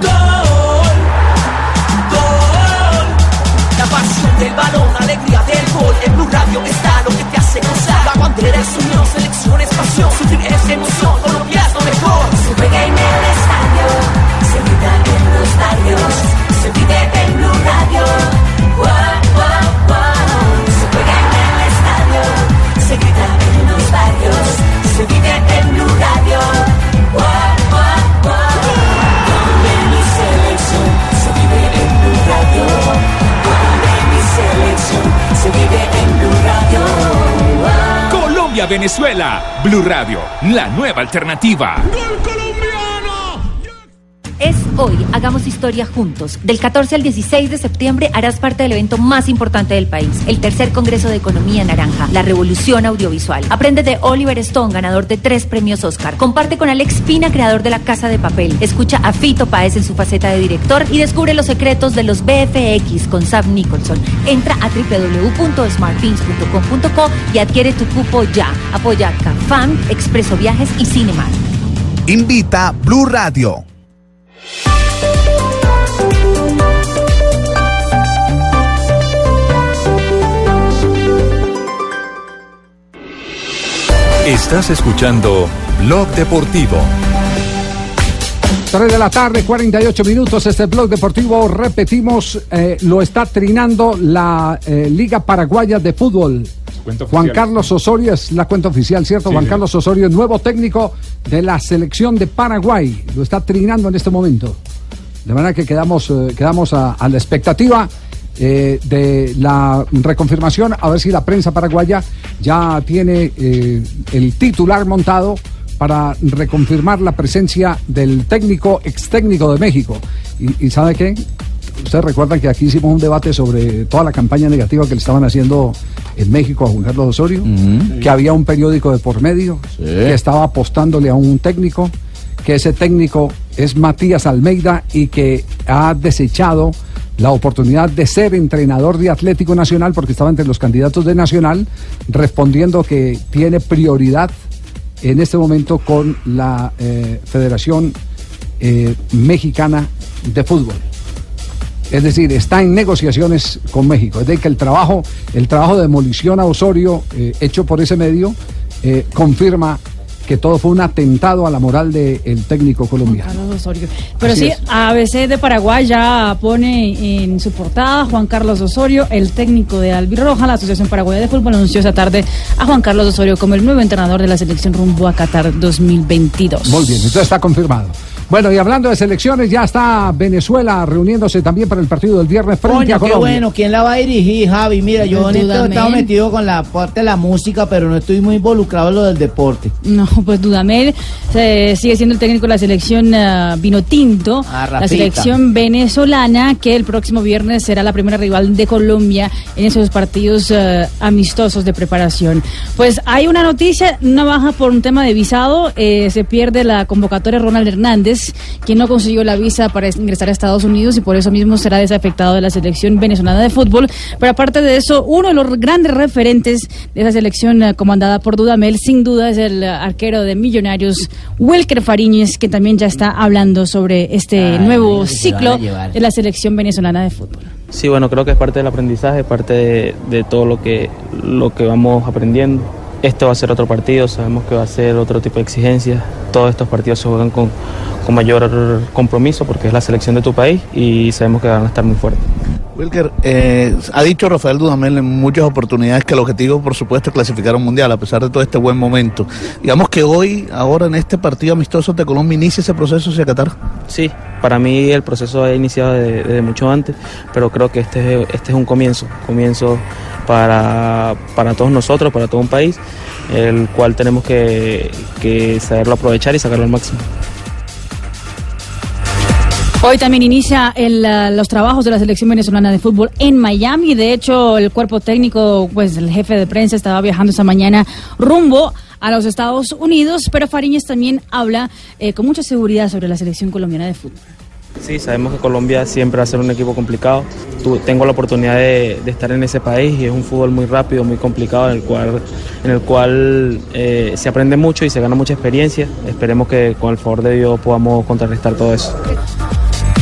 La 3.78 3.86
pasión 3.86 4.40
del 4.40 4.54
balón, 4.56 4.90
alegría 5.00 5.44
del 5.44 5.74
gol. 5.74 5.96
En 6.04 6.16
Blue 6.16 6.28
Radio 6.32 6.66
está 6.66 7.04
lo 7.04 7.12
que 7.12 7.24
te 7.24 7.38
hace 7.38 7.60
gozar. 7.60 8.04
La 8.04 8.14
bandera 8.20 8.60
es 8.60 8.78
unión, 8.84 9.06
selección 9.06 9.62
es 9.62 9.70
pasión. 9.70 10.12
Sufrir 10.18 10.42
es 10.42 10.70
emoción, 10.70 11.22
Colombia 11.22 11.64
es 11.68 11.74
lo 11.76 11.82
mejor. 11.82 12.26
Se 12.44 12.54
juega 12.56 12.84
en 12.84 12.94
el 12.94 13.24
estadio, 13.38 13.86
se 14.50 14.58
grita 14.66 14.90
en 15.06 15.40
los 15.40 15.50
barrios, 15.60 16.14
se 16.64 16.72
vive 16.72 17.23
Colombia-Venezuela. 38.84 39.42
Blue 39.64 39.82
Radio, 39.88 40.20
la 40.42 40.68
nueva 40.68 41.00
alternativa. 41.00 42.43
Hoy, 44.78 44.98
hagamos 45.12 45.48
historia 45.48 45.86
juntos. 45.86 46.40
Del 46.44 46.60
14 46.60 46.96
al 46.96 47.04
16 47.04 47.50
de 47.50 47.58
septiembre 47.58 48.10
harás 48.14 48.40
parte 48.40 48.64
del 48.64 48.74
evento 48.74 48.98
más 48.98 49.30
importante 49.30 49.76
del 49.76 49.88
país, 49.88 50.10
el 50.28 50.40
tercer 50.40 50.72
Congreso 50.72 51.10
de 51.10 51.18
Economía 51.18 51.64
Naranja, 51.64 52.08
la 52.12 52.22
revolución 52.22 52.86
audiovisual. 52.86 53.44
Aprende 53.50 53.84
de 53.84 53.98
Oliver 54.02 54.38
Stone, 54.40 54.74
ganador 54.74 55.08
de 55.08 55.18
tres 55.18 55.46
premios 55.46 55.84
Oscar. 55.84 56.18
Comparte 56.18 56.58
con 56.58 56.70
Alex 56.70 57.02
Pina, 57.02 57.32
creador 57.32 57.64
de 57.64 57.70
La 57.70 57.80
Casa 57.80 58.10
de 58.10 58.20
Papel. 58.20 58.58
Escucha 58.62 58.98
a 58.98 59.14
Fito 59.14 59.46
Páez 59.46 59.76
en 59.76 59.84
su 59.84 59.94
faceta 59.96 60.30
de 60.30 60.40
director 60.40 60.86
y 60.92 61.00
descubre 61.00 61.34
los 61.34 61.46
secretos 61.46 61.96
de 61.96 62.04
los 62.04 62.24
BFX 62.24 63.08
con 63.08 63.26
Sam 63.26 63.54
Nicholson. 63.54 64.00
Entra 64.26 64.56
a 64.62 64.70
www.smartpins.com.co 64.70 67.10
y 67.34 67.40
adquiere 67.40 67.74
tu 67.74 67.86
cupo 67.88 68.24
ya. 68.24 68.54
Apoya 68.74 69.12
CAFAM, 69.24 69.78
Expreso 69.90 70.38
Viajes 70.38 70.70
y 70.80 70.86
Cinemark. 70.86 71.32
Invita 72.08 72.74
Blue 72.84 73.06
Radio. 73.06 73.73
Estás 84.26 84.70
escuchando 84.70 85.50
Blog 85.82 86.08
Deportivo. 86.16 86.78
3 88.72 88.94
de 88.94 88.98
la 88.98 89.10
tarde, 89.10 89.44
48 89.44 90.04
minutos. 90.06 90.46
Este 90.48 90.66
blog 90.66 90.88
deportivo, 90.88 91.50
repetimos, 91.50 92.42
eh, 92.50 92.78
lo 92.84 93.02
está 93.02 93.26
trinando 93.26 93.98
la 94.00 94.58
eh, 94.66 94.88
Liga 94.90 95.20
Paraguaya 95.20 95.78
de 95.78 95.92
Fútbol. 95.92 96.48
Juan. 97.12 97.32
Carlos 97.34 97.70
Osorio 97.74 98.14
es 98.14 98.32
la 98.32 98.46
cuenta 98.46 98.70
oficial, 98.70 99.06
¿cierto? 99.06 99.28
Sí, 99.28 99.34
Juan 99.34 99.44
sí. 99.44 99.50
Carlos 99.50 99.76
Osorio, 99.76 100.08
nuevo 100.08 100.40
técnico 100.40 100.94
de 101.30 101.42
la 101.42 101.60
selección 101.60 102.16
de 102.16 102.28
Paraguay. 102.28 103.04
Lo 103.18 103.24
está 103.24 103.42
trinando 103.42 103.90
en 103.90 103.96
este 103.96 104.10
momento. 104.10 104.56
De 105.26 105.34
manera 105.34 105.54
que 105.54 105.66
quedamos, 105.66 106.10
eh, 106.10 106.34
quedamos 106.36 106.72
a, 106.72 106.94
a 106.94 107.10
la 107.10 107.18
expectativa 107.18 107.90
eh, 108.38 108.80
de 108.84 109.34
la 109.38 109.86
reconfirmación, 109.92 110.74
a 110.80 110.90
ver 110.90 111.00
si 111.00 111.10
la 111.10 111.24
prensa 111.24 111.52
paraguaya 111.52 112.04
ya 112.42 112.82
tiene 112.86 113.32
eh, 113.38 113.84
el 114.12 114.34
titular 114.34 114.86
montado 114.86 115.36
para 115.78 116.16
reconfirmar 116.22 117.02
la 117.02 117.12
presencia 117.12 117.78
del 117.88 118.26
técnico, 118.26 118.82
ex 118.84 119.10
técnico 119.10 119.52
de 119.54 119.60
México. 119.60 119.98
¿Y, 120.40 120.68
y 120.68 120.70
sabe 120.70 120.96
qué? 120.96 121.16
Ustedes 121.84 122.06
recuerdan 122.06 122.40
que 122.40 122.48
aquí 122.48 122.66
hicimos 122.66 122.94
un 122.94 123.00
debate 123.00 123.34
sobre 123.34 123.86
toda 123.86 124.04
la 124.04 124.12
campaña 124.12 124.48
negativa 124.48 124.84
que 124.86 124.92
le 124.92 125.00
estaban 125.00 125.24
haciendo 125.24 125.74
en 126.16 126.32
México 126.32 126.66
a 126.66 126.70
Juan 126.70 126.84
Carlos 126.84 127.08
Osorio, 127.08 127.44
que 128.02 128.10
había 128.10 128.34
un 128.34 128.46
periódico 128.46 128.92
de 128.92 129.00
por 129.00 129.22
medio, 129.22 129.60
que 129.78 130.14
estaba 130.14 130.44
apostándole 130.44 131.10
a 131.10 131.16
un 131.16 131.40
técnico, 131.40 131.90
que 132.46 132.56
ese 132.56 132.74
técnico 132.74 133.32
es 133.58 133.76
Matías 133.76 134.28
Almeida 134.28 134.84
y 134.94 135.08
que 135.08 135.44
ha 135.68 135.94
desechado 135.94 136.72
la 137.18 137.32
oportunidad 137.32 137.90
de 137.90 138.08
ser 138.08 138.34
entrenador 138.34 138.98
de 138.98 139.10
Atlético 139.10 139.56
Nacional 139.56 139.94
porque 139.94 140.14
estaba 140.14 140.30
entre 140.30 140.46
los 140.46 140.60
candidatos 140.60 141.06
de 141.06 141.16
Nacional, 141.16 141.68
respondiendo 142.10 142.84
que 142.84 143.20
tiene 143.30 143.60
prioridad 143.60 144.32
en 145.02 145.20
este 145.20 145.38
momento 145.38 145.78
con 145.80 146.18
la 146.26 146.74
eh, 146.80 147.20
Federación 147.26 147.94
eh, 148.60 148.96
Mexicana 149.12 149.88
de 150.34 150.44
Fútbol. 150.44 150.76
Es 151.92 152.02
decir, 152.02 152.32
está 152.32 152.62
en 152.62 152.74
negociaciones 152.74 153.60
con 153.70 153.88
México. 153.88 154.22
Es 154.22 154.26
decir, 154.26 154.42
que 154.42 154.48
el 154.48 154.58
trabajo, 154.58 155.04
el 155.34 155.48
trabajo 155.48 155.76
de 155.76 155.84
demolición 155.84 156.40
a 156.40 156.46
Osorio 156.46 157.04
eh, 157.16 157.34
hecho 157.40 157.66
por 157.66 157.82
ese 157.82 157.96
medio 157.96 158.34
confirma 159.14 159.80
que 160.28 160.38
todo 160.38 160.58
fue 160.58 160.72
un 160.72 160.82
atentado 160.82 161.46
a 161.46 161.52
la 161.52 161.60
moral 161.60 161.92
del 161.92 162.44
técnico 162.46 162.88
colombiano. 162.88 163.32
Carlos 163.32 163.56
Osorio. 163.56 163.88
Pero 164.20 164.34
Así 164.34 164.42
sí, 164.42 164.48
es. 164.48 164.62
ABC 164.70 165.28
de 165.28 165.38
Paraguay 165.38 165.86
ya 165.86 166.38
pone 166.40 167.24
en 167.24 167.40
su 167.40 167.52
portada 167.52 168.06
Juan 168.06 168.28
Carlos 168.28 168.62
Osorio, 168.62 169.08
el 169.10 169.32
técnico 169.32 169.80
de 169.80 169.92
Albirroja, 169.92 170.48
la 170.48 170.54
Asociación 170.54 170.88
Paraguaya 170.88 171.22
de 171.22 171.28
Fútbol, 171.28 171.56
anunció 171.56 171.80
esta 171.80 171.94
tarde 171.94 172.24
a 172.58 172.66
Juan 172.66 172.82
Carlos 172.82 173.08
Osorio 173.08 173.36
como 173.38 173.56
el 173.56 173.66
nuevo 173.66 173.82
entrenador 173.82 174.22
de 174.22 174.28
la 174.28 174.38
selección 174.38 174.74
rumbo 174.74 175.08
a 175.08 175.14
Qatar 175.14 175.60
2022. 175.60 176.70
Muy 176.70 176.86
bien, 176.86 176.98
entonces 176.98 177.24
está 177.24 177.40
confirmado. 177.40 177.90
Bueno, 178.30 178.52
y 178.52 178.58
hablando 178.58 178.90
de 178.90 178.96
selecciones, 178.96 179.50
ya 179.50 179.64
está 179.64 180.12
Venezuela 180.16 180.86
reuniéndose 180.86 181.42
también 181.42 181.70
para 181.70 181.82
el 181.82 181.88
partido 181.88 182.18
del 182.18 182.28
viernes 182.28 182.60
frente 182.60 182.78
Coño, 182.78 182.96
a 182.96 183.00
qué 183.00 183.00
Colombia. 183.00 183.18
bueno. 183.34 183.52
¿Quién 183.54 183.72
la 183.72 183.84
va 183.84 183.94
a 183.94 183.96
dirigir, 183.98 184.50
Javi? 184.50 184.82
Mira, 184.82 185.06
yo 185.06 185.30
en 185.30 185.36
esto 185.36 185.66
he 185.66 185.68
estado 185.68 185.90
metido 185.90 186.32
con 186.32 186.46
la 186.46 186.64
parte 186.64 187.02
de 187.02 187.06
la 187.06 187.16
música, 187.16 187.68
pero 187.68 187.90
no 187.90 187.98
estoy 187.98 188.22
muy 188.22 188.36
involucrado 188.36 188.90
en 188.90 188.96
lo 188.96 189.04
del 189.04 189.18
deporte. 189.18 189.72
No, 189.84 190.08
pues 190.26 190.42
Dudamel 190.42 190.94
eh, 191.36 191.76
sigue 191.78 191.96
siendo 191.96 192.14
el 192.14 192.20
técnico 192.20 192.44
de 192.44 192.50
la 192.50 192.58
selección 192.58 193.14
ah, 193.14 193.56
Vinotinto, 193.60 194.44
Ah, 194.52 194.68
la 194.72 194.88
selección 194.88 195.54
venezolana, 195.54 196.56
que 196.56 196.76
el 196.76 196.84
próximo 196.86 197.22
viernes 197.22 197.64
será 197.64 197.84
la 197.84 197.94
primera 197.94 198.18
rival 198.18 198.56
de 198.56 198.66
Colombia 198.68 199.30
en 199.56 199.66
esos 199.66 199.90
partidos 199.90 200.50
eh, 200.52 200.88
amistosos 201.00 201.66
de 201.66 201.74
preparación. 201.74 202.42
Pues 202.78 203.00
hay 203.06 203.28
una 203.28 203.44
noticia, 203.44 203.98
una 204.02 204.24
baja 204.24 204.52
por 204.54 204.72
un 204.72 204.82
tema 204.82 205.04
de 205.06 205.14
visado, 205.14 205.72
eh, 205.76 206.10
se 206.10 206.24
pierde 206.24 206.64
la 206.64 206.86
convocatoria 206.86 207.40
Ronald 207.40 207.68
Hernández, 207.68 208.13
quien 208.66 208.78
no 208.78 208.88
consiguió 208.88 209.24
la 209.24 209.36
visa 209.36 209.70
para 209.70 209.88
ingresar 209.90 210.30
a 210.30 210.32
Estados 210.32 210.64
Unidos 210.64 210.98
y 210.98 211.02
por 211.02 211.16
eso 211.16 211.32
mismo 211.32 211.58
será 211.58 211.78
desafectado 211.78 212.36
de 212.36 212.42
la 212.42 212.50
selección 212.50 213.00
venezolana 213.00 213.42
de 213.42 213.50
fútbol. 213.50 213.88
Pero 214.20 214.32
aparte 214.32 214.62
de 214.62 214.78
eso, 214.78 215.04
uno 215.04 215.30
de 215.30 215.34
los 215.34 215.60
grandes 215.60 215.94
referentes 215.94 216.68
de 216.94 217.02
esa 217.02 217.12
selección 217.12 217.64
eh, 217.64 217.74
comandada 217.74 218.20
por 218.20 218.36
Dudamel, 218.36 218.78
sin 218.78 219.04
duda 219.04 219.30
es 219.30 219.38
el 219.38 219.64
eh, 219.64 219.68
arquero 219.68 220.24
de 220.24 220.36
Millonarios, 220.36 221.10
Welker 221.40 221.82
Fariñez, 221.82 222.38
que 222.38 222.50
también 222.50 222.78
ya 222.78 222.88
está 222.88 223.10
hablando 223.12 223.66
sobre 223.66 224.16
este 224.16 224.60
nuevo 224.60 225.06
se 225.06 225.32
lo 225.32 225.38
van 225.40 225.48
a 225.48 225.58
ciclo 225.58 225.90
de 225.94 226.00
la 226.00 226.12
selección 226.12 226.56
venezolana 226.56 227.04
de 227.04 227.10
fútbol. 227.10 227.44
Sí, 227.70 227.88
bueno, 227.88 228.10
creo 228.10 228.24
que 228.24 228.32
es 228.32 228.38
parte 228.38 228.60
del 228.60 228.68
aprendizaje, 228.68 229.24
parte 229.24 229.54
de, 229.54 229.96
de 230.10 230.24
todo 230.24 230.46
lo 230.46 230.62
que, 230.62 230.90
lo 231.24 231.54
que 231.54 231.66
vamos 231.66 232.08
aprendiendo. 232.08 232.64
Este 233.04 233.26
va 233.26 233.34
a 233.34 233.36
ser 233.36 233.52
otro 233.52 233.68
partido, 233.68 234.08
sabemos 234.08 234.46
que 234.46 234.56
va 234.56 234.64
a 234.64 234.68
ser 234.68 234.96
otro 234.96 235.20
tipo 235.20 235.36
de 235.36 235.42
exigencias. 235.42 236.02
Todos 236.32 236.52
estos 236.52 236.70
partidos 236.70 237.00
se 237.00 237.10
juegan 237.10 237.32
con, 237.32 237.52
con 238.06 238.16
mayor 238.16 238.80
compromiso 238.94 239.44
porque 239.44 239.68
es 239.68 239.74
la 239.74 239.82
selección 239.82 240.16
de 240.16 240.22
tu 240.22 240.32
país 240.32 240.62
y 240.74 241.12
sabemos 241.12 241.42
que 241.42 241.50
van 241.50 241.64
a 241.64 241.68
estar 241.68 241.84
muy 241.84 241.98
fuertes. 241.98 242.24
Wilker, 242.76 243.12
eh, 243.22 243.76
ha 243.94 244.02
dicho 244.04 244.28
Rafael 244.28 244.58
Dudamel 244.58 244.98
en 244.98 245.06
muchas 245.06 245.44
oportunidades 245.46 246.06
que 246.06 246.16
el 246.16 246.20
objetivo, 246.20 246.60
por 246.60 246.74
supuesto, 246.74 247.12
es 247.12 247.14
clasificar 247.14 247.56
un 247.56 247.64
mundial, 247.64 247.92
a 247.92 247.98
pesar 247.98 248.24
de 248.24 248.30
todo 248.32 248.42
este 248.42 248.58
buen 248.58 248.78
momento. 248.78 249.28
Digamos 249.62 249.90
que 249.90 250.02
hoy, 250.02 250.48
ahora 250.52 250.88
en 250.88 250.96
este 250.96 251.20
partido 251.20 251.54
amistoso 251.54 251.94
de 251.94 252.04
Colombia, 252.04 252.36
inicia 252.36 252.62
ese 252.62 252.74
proceso 252.74 253.12
hacia 253.12 253.26
Qatar. 253.26 253.52
Sí, 253.88 254.10
para 254.42 254.58
mí 254.58 254.90
el 254.92 255.04
proceso 255.04 255.44
ha 255.44 255.54
iniciado 255.54 255.94
de- 255.94 256.24
desde 256.24 256.42
mucho 256.42 256.68
antes, 256.68 256.96
pero 257.32 257.52
creo 257.52 257.72
que 257.72 257.82
este, 257.82 258.24
es- 258.24 258.30
este 258.34 258.52
es 258.52 258.56
un 258.58 258.66
comienzo, 258.66 259.06
comienzo 259.28 259.78
para, 260.26 261.16
para 261.36 261.54
todos 261.54 261.70
nosotros, 261.70 262.12
para 262.12 262.28
todo 262.28 262.42
un 262.42 262.48
país, 262.48 262.80
el 263.36 263.68
cual 263.70 263.96
tenemos 263.96 264.24
que, 264.24 264.90
que 265.22 265.60
saberlo 265.60 265.94
aprovechar 265.94 266.34
y 266.34 266.40
sacarlo 266.40 266.64
al 266.64 266.72
máximo. 266.72 266.98
Hoy 269.86 269.98
también 269.98 270.24
inicia 270.24 270.74
los 270.78 271.50
trabajos 271.50 271.84
de 271.84 271.92
la 271.92 272.00
selección 272.00 272.30
venezolana 272.30 272.72
de 272.72 272.80
fútbol 272.80 273.12
en 273.20 273.38
Miami. 273.38 273.96
De 273.96 274.14
hecho, 274.14 274.58
el 274.58 274.72
cuerpo 274.72 275.02
técnico, 275.02 275.70
pues 275.74 275.98
el 275.98 276.10
jefe 276.10 276.36
de 276.38 276.48
prensa 276.48 276.78
estaba 276.78 277.02
viajando 277.02 277.32
esta 277.32 277.44
mañana 277.44 277.86
rumbo 278.18 278.74
a 279.02 279.12
los 279.12 279.26
Estados 279.26 279.74
Unidos, 279.74 280.30
pero 280.32 280.48
Fariñez 280.48 280.86
también 280.86 281.22
habla 281.30 281.70
eh, 282.00 282.14
con 282.14 282.26
mucha 282.26 282.44
seguridad 282.44 282.88
sobre 282.88 283.10
la 283.10 283.18
selección 283.18 283.52
colombiana 283.52 283.86
de 283.86 283.94
fútbol. 283.94 284.20
Sí, 284.82 285.00
sabemos 285.00 285.34
que 285.34 285.40
Colombia 285.40 285.86
siempre 285.86 286.18
va 286.18 286.24
a 286.24 286.28
ser 286.28 286.40
un 286.40 286.50
equipo 286.50 286.74
complicado. 286.74 287.26
Tengo 287.86 288.06
la 288.06 288.12
oportunidad 288.12 288.56
de, 288.56 289.02
de 289.04 289.12
estar 289.12 289.34
en 289.34 289.44
ese 289.44 289.60
país 289.60 290.00
y 290.00 290.06
es 290.06 290.12
un 290.12 290.24
fútbol 290.24 290.52
muy 290.52 290.66
rápido, 290.66 291.04
muy 291.04 291.18
complicado, 291.18 291.70
en 291.70 291.76
el 291.78 291.84
cual, 291.84 292.22
en 292.64 292.72
el 292.72 292.80
cual 292.80 293.60
eh, 293.74 294.14
se 294.16 294.30
aprende 294.30 294.56
mucho 294.56 294.86
y 294.86 294.90
se 294.90 295.02
gana 295.02 295.14
mucha 295.14 295.34
experiencia. 295.34 295.90
Esperemos 296.08 296.48
que 296.48 296.76
con 296.80 296.92
el 296.92 296.98
favor 296.98 297.22
de 297.22 297.36
Dios 297.36 297.60
podamos 297.60 298.06
contrarrestar 298.06 298.56
todo 298.56 298.74
eso. 298.74 298.98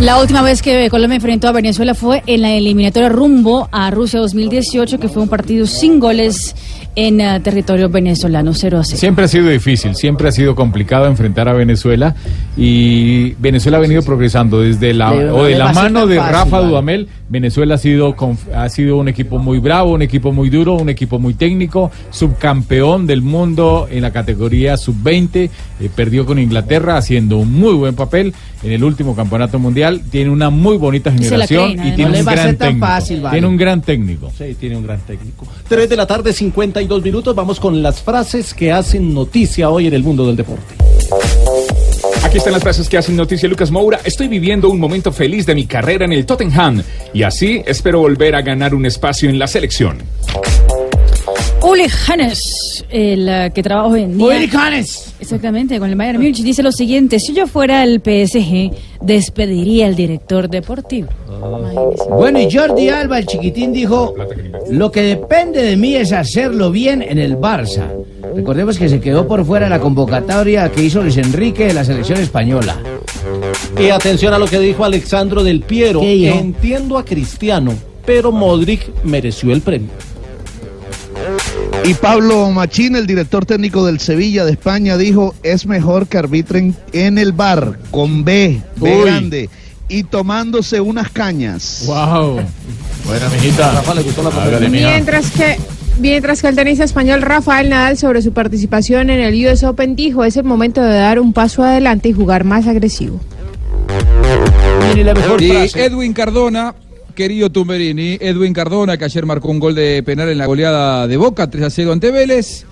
La 0.01 0.19
última 0.19 0.41
vez 0.41 0.63
que 0.63 0.89
Colombia 0.89 1.17
enfrentó 1.17 1.47
a 1.47 1.51
Venezuela 1.51 1.93
fue 1.93 2.23
en 2.25 2.41
la 2.41 2.51
eliminatoria 2.51 3.07
rumbo 3.07 3.69
a 3.71 3.91
Rusia 3.91 4.19
2018, 4.19 4.99
que 4.99 5.07
fue 5.07 5.21
un 5.21 5.29
partido 5.29 5.67
sin 5.67 5.99
goles 5.99 6.55
en 6.95 7.21
eh, 7.21 7.39
territorio 7.41 7.89
venezolano, 7.89 8.53
0 8.53 8.79
a 8.79 8.83
0. 8.83 8.97
Siempre 8.99 9.25
ha 9.25 9.27
sido 9.27 9.47
difícil, 9.47 9.95
siempre 9.95 10.27
ha 10.27 10.31
sido 10.31 10.55
complicado 10.55 11.05
enfrentar 11.07 11.47
a 11.47 11.53
Venezuela 11.53 12.15
y 12.57 13.31
Venezuela 13.39 13.77
ha 13.77 13.81
venido 13.81 14.01
progresando 14.01 14.59
desde 14.61 14.93
la 14.93 15.13
Le- 15.13 15.29
o 15.29 15.43
de 15.45 15.57
la 15.57 15.71
mano 15.73 16.05
de 16.05 16.17
fácil, 16.17 16.33
Rafa 16.33 16.57
vale. 16.57 16.67
Dudamel. 16.67 17.07
Venezuela 17.29 17.75
ha 17.75 17.77
sido 17.77 18.13
ha 18.53 18.67
sido 18.67 18.97
un 18.97 19.07
equipo 19.07 19.37
muy 19.39 19.59
bravo, 19.59 19.93
un 19.93 20.01
equipo 20.01 20.33
muy 20.33 20.49
duro, 20.49 20.73
un 20.75 20.89
equipo 20.89 21.17
muy 21.17 21.33
técnico, 21.33 21.89
subcampeón 22.09 23.07
del 23.07 23.21
mundo 23.21 23.87
en 23.89 24.01
la 24.01 24.11
categoría 24.11 24.75
sub-20, 24.77 25.49
eh, 25.79 25.89
perdió 25.95 26.25
con 26.25 26.39
Inglaterra 26.39 26.97
haciendo 26.97 27.37
un 27.37 27.51
muy 27.53 27.73
buen 27.73 27.95
papel 27.95 28.33
en 28.63 28.71
el 28.73 28.83
último 28.83 29.15
campeonato 29.15 29.59
mundial. 29.59 30.01
Tiene 30.11 30.29
una 30.29 30.49
muy 30.49 30.77
bonita 30.77 31.11
generación 31.11 31.73
creen, 31.73 31.87
y 31.87 31.95
tiene 31.95 32.11
no 32.11 32.19
un 32.19 32.25
gran 32.25 32.57
técnico. 32.57 32.85
fácil, 32.85 33.21
vale. 33.21 33.35
Tiene 33.35 33.47
un 33.47 33.57
gran 33.57 33.81
técnico. 33.81 34.31
Sí, 34.37 34.55
tiene 34.59 34.75
un 34.77 34.83
gran 34.83 34.99
técnico. 34.99 35.47
3 35.67 35.89
de 35.89 35.95
la 35.95 36.05
tarde, 36.05 36.33
52 36.81 37.03
minutos. 37.03 37.35
Vamos 37.35 37.59
con 37.59 37.83
las 37.83 38.01
frases 38.01 38.53
que 38.53 38.71
hacen 38.71 39.13
noticia 39.13 39.69
hoy 39.69 39.87
en 39.87 39.93
el 39.93 40.03
mundo 40.03 40.25
del 40.25 40.35
deporte. 40.35 40.75
Aquí 42.23 42.37
están 42.37 42.53
las 42.53 42.63
frases 42.63 42.89
que 42.89 42.97
hacen 42.97 43.15
noticia 43.15 43.47
Lucas 43.47 43.69
Moura. 43.69 43.99
Estoy 44.03 44.27
viviendo 44.27 44.69
un 44.69 44.79
momento 44.79 45.11
feliz 45.11 45.45
de 45.45 45.53
mi 45.53 45.65
carrera 45.65 46.05
en 46.05 46.13
el 46.13 46.25
Tottenham 46.25 46.81
y 47.13 47.23
así 47.23 47.61
espero 47.65 47.99
volver 47.99 48.35
a 48.35 48.41
ganar 48.41 48.73
un 48.73 48.85
espacio 48.85 49.29
en 49.29 49.37
la 49.37 49.47
selección. 49.47 49.99
Uli 51.63 51.85
Hannes, 52.07 52.83
el 52.89 53.29
eh, 53.29 53.51
que 53.53 53.61
trabaja 53.61 53.87
hoy 53.87 54.01
en 54.01 54.17
día. 54.17 54.27
Uli 54.27 54.49
Hannes. 54.51 55.13
Exactamente, 55.19 55.77
con 55.79 55.89
el 55.89 55.95
Bayern 55.95 56.17
Múnich 56.17 56.41
dice 56.41 56.63
lo 56.63 56.71
siguiente: 56.71 57.19
si 57.19 57.33
yo 57.33 57.45
fuera 57.45 57.83
el 57.83 58.01
PSG, 58.01 58.71
despediría 59.01 59.85
al 59.85 59.95
director 59.95 60.49
deportivo. 60.49 61.09
Bueno, 62.09 62.39
y 62.39 62.51
Jordi 62.51 62.89
Alba, 62.89 63.19
el 63.19 63.25
chiquitín, 63.25 63.73
dijo, 63.73 64.15
lo 64.69 64.91
que 64.91 65.01
depende 65.01 65.61
de 65.61 65.75
mí 65.75 65.95
es 65.95 66.11
hacerlo 66.11 66.71
bien 66.71 67.01
en 67.01 67.19
el 67.19 67.37
Barça. 67.37 67.87
Recordemos 68.35 68.77
que 68.77 68.89
se 68.89 68.99
quedó 68.99 69.27
por 69.27 69.45
fuera 69.45 69.65
de 69.65 69.71
la 69.71 69.79
convocatoria 69.79 70.71
que 70.71 70.83
hizo 70.83 71.01
Luis 71.01 71.17
Enrique 71.17 71.67
de 71.67 71.73
la 71.73 71.83
selección 71.83 72.19
española. 72.19 72.77
Y 73.79 73.89
atención 73.89 74.33
a 74.33 74.39
lo 74.39 74.47
que 74.47 74.59
dijo 74.59 74.83
Alexandro 74.83 75.43
del 75.43 75.61
Piero. 75.61 76.01
Entiendo 76.03 76.97
a 76.97 77.05
Cristiano, 77.05 77.73
pero 78.05 78.31
Modric 78.31 79.03
mereció 79.03 79.51
el 79.51 79.61
premio. 79.61 79.89
Y 81.83 81.93
Pablo 81.95 82.49
Machín, 82.51 82.95
el 82.95 83.07
director 83.07 83.45
técnico 83.45 83.85
del 83.85 83.99
Sevilla 83.99 84.45
de 84.45 84.51
España, 84.51 84.97
dijo, 84.97 85.33
es 85.41 85.65
mejor 85.65 86.07
que 86.07 86.17
arbitren 86.17 86.75
en 86.93 87.17
el 87.17 87.31
bar, 87.31 87.79
con 87.89 88.23
B, 88.23 88.61
B 88.75 88.95
Uy. 88.95 89.01
grande, 89.01 89.49
y 89.89 90.03
tomándose 90.03 90.79
unas 90.79 91.09
cañas. 91.09 91.83
Wow. 91.87 92.41
Buena, 93.05 93.29
mijita. 93.29 93.71
Rafa 93.73 93.95
le 93.95 94.03
gustó 94.03 94.23
la 94.23 94.29
Hágale. 94.29 94.69
Mientras 94.69 95.31
que, 95.31 95.57
mientras 95.99 96.41
que 96.41 96.47
el 96.49 96.55
tenista 96.55 96.83
español 96.83 97.21
Rafael 97.23 97.69
Nadal 97.69 97.97
sobre 97.97 98.21
su 98.21 98.31
participación 98.31 99.09
en 99.09 99.19
el 99.19 99.45
US 99.47 99.63
Open 99.63 99.95
dijo 99.95 100.23
es 100.23 100.37
el 100.37 100.43
momento 100.43 100.81
de 100.81 100.93
dar 100.93 101.19
un 101.19 101.33
paso 101.33 101.63
adelante 101.63 102.09
y 102.09 102.13
jugar 102.13 102.43
más 102.43 102.67
agresivo. 102.67 103.19
Mire 104.87 105.03
la 105.03 105.13
mejor 105.13 105.41
Y 105.41 105.49
frase. 105.49 105.85
Edwin 105.85 106.13
Cardona, 106.13 106.75
querido 107.11 107.49
Tumberini, 107.49 108.17
Edwin 108.19 108.53
Cardona, 108.53 108.97
que 108.97 109.05
ayer 109.05 109.25
marcó 109.25 109.49
un 109.49 109.59
gol 109.59 109.75
de 109.75 110.03
penal 110.03 110.29
en 110.29 110.37
la 110.37 110.45
goleada 110.45 111.07
de 111.07 111.17
Boca, 111.17 111.49
3 111.49 111.65
a 111.65 111.69
0 111.69 111.91
ante 111.91 112.11
Vélez, 112.11 112.65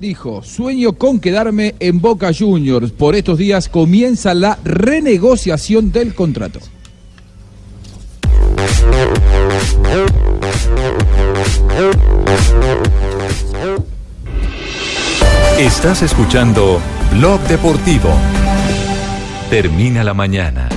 dijo, 0.00 0.42
sueño 0.42 0.92
con 0.92 1.20
quedarme 1.20 1.74
en 1.80 2.00
Boca 2.00 2.30
Juniors. 2.36 2.92
Por 2.92 3.14
estos 3.14 3.38
días 3.38 3.68
comienza 3.68 4.34
la 4.34 4.58
renegociación 4.64 5.92
del 5.92 6.14
contrato. 6.14 6.60
Estás 15.58 16.02
escuchando 16.02 16.80
Blog 17.12 17.40
Deportivo. 17.42 18.10
Termina 19.50 20.02
la 20.02 20.12
mañana. 20.12 20.68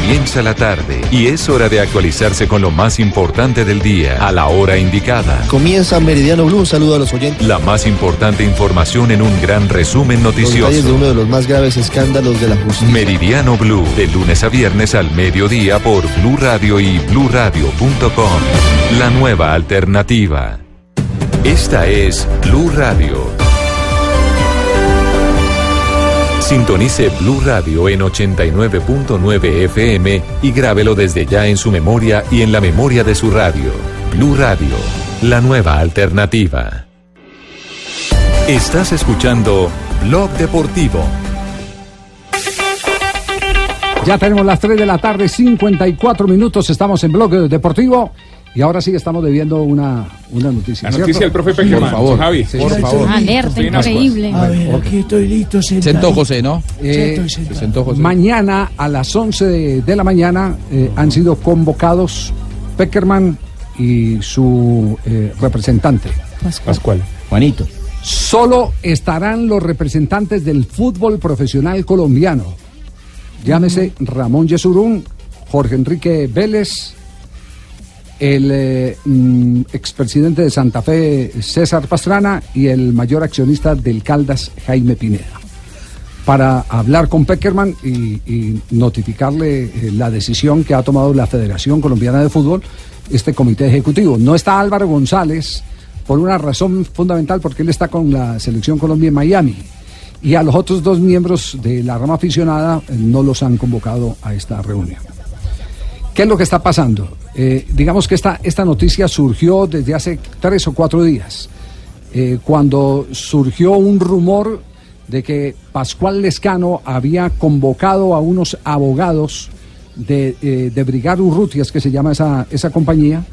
Comienza 0.00 0.42
la 0.42 0.54
tarde 0.54 1.02
y 1.12 1.26
es 1.26 1.48
hora 1.48 1.68
de 1.68 1.78
actualizarse 1.78 2.48
con 2.48 2.62
lo 2.62 2.70
más 2.70 2.98
importante 2.98 3.64
del 3.64 3.80
día 3.80 4.26
a 4.26 4.32
la 4.32 4.46
hora 4.46 4.76
indicada. 4.78 5.46
Comienza 5.46 6.00
Meridiano 6.00 6.46
Blue, 6.46 6.58
un 6.58 6.66
saludo 6.66 6.96
a 6.96 6.98
los 6.98 7.12
oyentes. 7.12 7.46
La 7.46 7.58
más 7.58 7.86
importante 7.86 8.42
información 8.42 9.10
en 9.12 9.20
un 9.22 9.40
gran 9.42 9.68
resumen 9.68 10.22
Los 10.22 10.34
de 10.34 10.42
noticioso. 10.42 10.94
uno 10.94 11.06
de 11.06 11.14
los 11.14 11.28
más 11.28 11.46
graves 11.46 11.76
escándalos 11.76 12.40
de 12.40 12.48
la 12.48 12.56
justicia. 12.56 12.88
Meridiano 12.88 13.56
Blue, 13.56 13.86
de 13.94 14.08
lunes 14.08 14.42
a 14.42 14.48
viernes 14.48 14.94
al 14.94 15.10
mediodía 15.12 15.78
por 15.78 16.02
Blue 16.20 16.38
Radio 16.38 16.80
y 16.80 16.98
bluradio.com. 16.98 18.40
La 18.98 19.10
nueva 19.10 19.52
alternativa. 19.54 20.58
Esta 21.44 21.86
es 21.86 22.26
Blue 22.42 22.70
Radio. 22.74 23.49
Sintonice 26.50 27.10
Blue 27.20 27.40
Radio 27.44 27.88
en 27.88 28.00
89.9 28.00 29.44
FM 29.66 30.20
y 30.42 30.50
grábelo 30.50 30.96
desde 30.96 31.24
ya 31.24 31.46
en 31.46 31.56
su 31.56 31.70
memoria 31.70 32.24
y 32.28 32.42
en 32.42 32.50
la 32.50 32.60
memoria 32.60 33.04
de 33.04 33.14
su 33.14 33.30
radio. 33.30 33.70
Blue 34.10 34.34
Radio, 34.34 34.74
la 35.22 35.40
nueva 35.40 35.78
alternativa. 35.78 36.86
Estás 38.48 38.90
escuchando 38.90 39.70
Blog 40.02 40.28
Deportivo. 40.32 41.04
Ya 44.04 44.18
tenemos 44.18 44.44
las 44.44 44.58
3 44.58 44.76
de 44.76 44.86
la 44.86 44.98
tarde, 44.98 45.28
54 45.28 46.26
minutos, 46.26 46.68
estamos 46.68 47.04
en 47.04 47.12
Blog 47.12 47.48
Deportivo 47.48 48.10
y 48.54 48.60
ahora 48.62 48.80
sí 48.80 48.94
estamos 48.94 49.22
debiendo 49.24 49.62
una, 49.62 50.06
una 50.32 50.50
noticia. 50.50 50.88
La 50.88 50.92
¿cierto? 50.92 50.98
noticia 51.00 51.20
del 51.20 51.32
profe 51.32 51.50
Sí, 51.52 51.56
Peckerman. 51.58 51.80
Por 51.82 51.90
favor, 51.90 52.18
Javi, 52.18 52.44
Sí, 52.44 52.58
por 52.58 52.80
favor. 52.80 53.08
Alerta, 53.08 53.48
ascuas. 53.60 53.86
increíble. 53.86 54.32
A 54.32 54.48
ver, 54.48 54.74
aquí 54.74 54.98
estoy 54.98 55.28
listo, 55.28 55.62
sentado. 55.62 55.92
Sentó 55.92 56.12
José, 56.12 56.42
¿no? 56.42 56.62
Eh, 56.82 57.26
sentó 57.54 57.84
José. 57.84 58.00
Mañana 58.00 58.72
a 58.76 58.88
las 58.88 59.14
11 59.14 59.44
de, 59.46 59.82
de 59.82 59.96
la 59.96 60.02
mañana 60.04 60.56
eh, 60.72 60.90
han 60.96 61.10
sido 61.12 61.36
convocados 61.36 62.32
Peckerman 62.76 63.38
y 63.78 64.20
su 64.20 64.98
eh, 65.06 65.32
representante. 65.40 66.10
Pascual. 66.64 67.02
Juanito. 67.28 67.66
Solo 68.02 68.72
estarán 68.82 69.46
los 69.46 69.62
representantes 69.62 70.44
del 70.44 70.64
fútbol 70.64 71.18
profesional 71.18 71.84
colombiano. 71.84 72.44
Llámese 73.44 73.92
Ramón 74.00 74.48
Yesurún, 74.48 75.04
Jorge 75.50 75.74
Enrique 75.74 76.28
Vélez, 76.32 76.94
el 78.20 78.50
eh, 78.52 78.96
mm, 79.04 79.62
expresidente 79.72 80.42
de 80.42 80.50
Santa 80.50 80.82
Fe 80.82 81.32
César 81.40 81.88
Pastrana 81.88 82.42
y 82.54 82.66
el 82.66 82.92
mayor 82.92 83.22
accionista 83.22 83.74
del 83.74 84.02
Caldas 84.02 84.52
Jaime 84.66 84.94
Pineda. 84.94 85.40
Para 86.26 86.60
hablar 86.68 87.08
con 87.08 87.24
Peckerman 87.24 87.74
y, 87.82 88.60
notificarle 88.70 89.64
eh, 89.64 89.90
la 89.92 90.10
decisión 90.10 90.62
que 90.62 90.74
ha 90.74 90.82
tomado 90.82 91.14
la 91.14 91.26
Federación 91.26 91.80
Colombiana 91.80 92.22
de 92.22 92.28
Fútbol, 92.28 92.62
este 93.10 93.32
comité 93.32 93.66
ejecutivo. 93.66 94.16
No 94.18 94.34
está 94.34 94.60
Álvaro 94.60 94.86
González 94.86 95.64
por 96.06 96.18
una 96.18 96.36
razón 96.38 96.84
fundamental, 96.84 97.40
porque 97.40 97.62
él 97.62 97.70
está 97.70 97.88
con 97.88 98.12
la 98.12 98.38
Selección 98.38 98.78
Colombia 98.78 99.08
en 99.08 99.14
Miami. 99.14 99.56
Y 100.22 100.34
a 100.34 100.42
los 100.42 100.54
otros 100.54 100.82
dos 100.82 101.00
miembros 101.00 101.58
de 101.62 101.82
la 101.82 101.96
rama 101.96 102.14
aficionada 102.14 102.82
eh, 102.86 102.96
no 102.98 103.22
los 103.22 103.42
han 103.42 103.56
convocado 103.56 104.16
a 104.22 104.34
esta 104.34 104.60
reunión. 104.60 105.00
¿Qué 106.14 106.22
es 106.22 106.28
lo 106.28 106.36
que 106.36 106.42
está 106.42 106.62
pasando? 106.62 107.16
Eh, 107.34 107.66
digamos 107.72 108.08
que 108.08 108.14
esta, 108.14 108.40
esta 108.42 108.64
noticia 108.64 109.08
surgió 109.08 109.66
desde 109.66 109.94
hace 109.94 110.18
tres 110.40 110.66
o 110.66 110.72
cuatro 110.72 111.02
días, 111.02 111.48
eh, 112.12 112.38
cuando 112.44 113.06
surgió 113.12 113.72
un 113.72 114.00
rumor 114.00 114.62
de 115.06 115.22
que 115.22 115.54
Pascual 115.72 116.22
Lescano 116.22 116.82
había 116.84 117.30
convocado 117.30 118.14
a 118.14 118.20
unos 118.20 118.56
abogados 118.64 119.50
de, 119.96 120.36
eh, 120.40 120.70
de 120.74 120.84
Brigar 120.84 121.20
Urrutias, 121.20 121.72
que 121.72 121.80
se 121.80 121.90
llama 121.90 122.12
esa, 122.12 122.46
esa 122.50 122.70
compañía, 122.70 123.24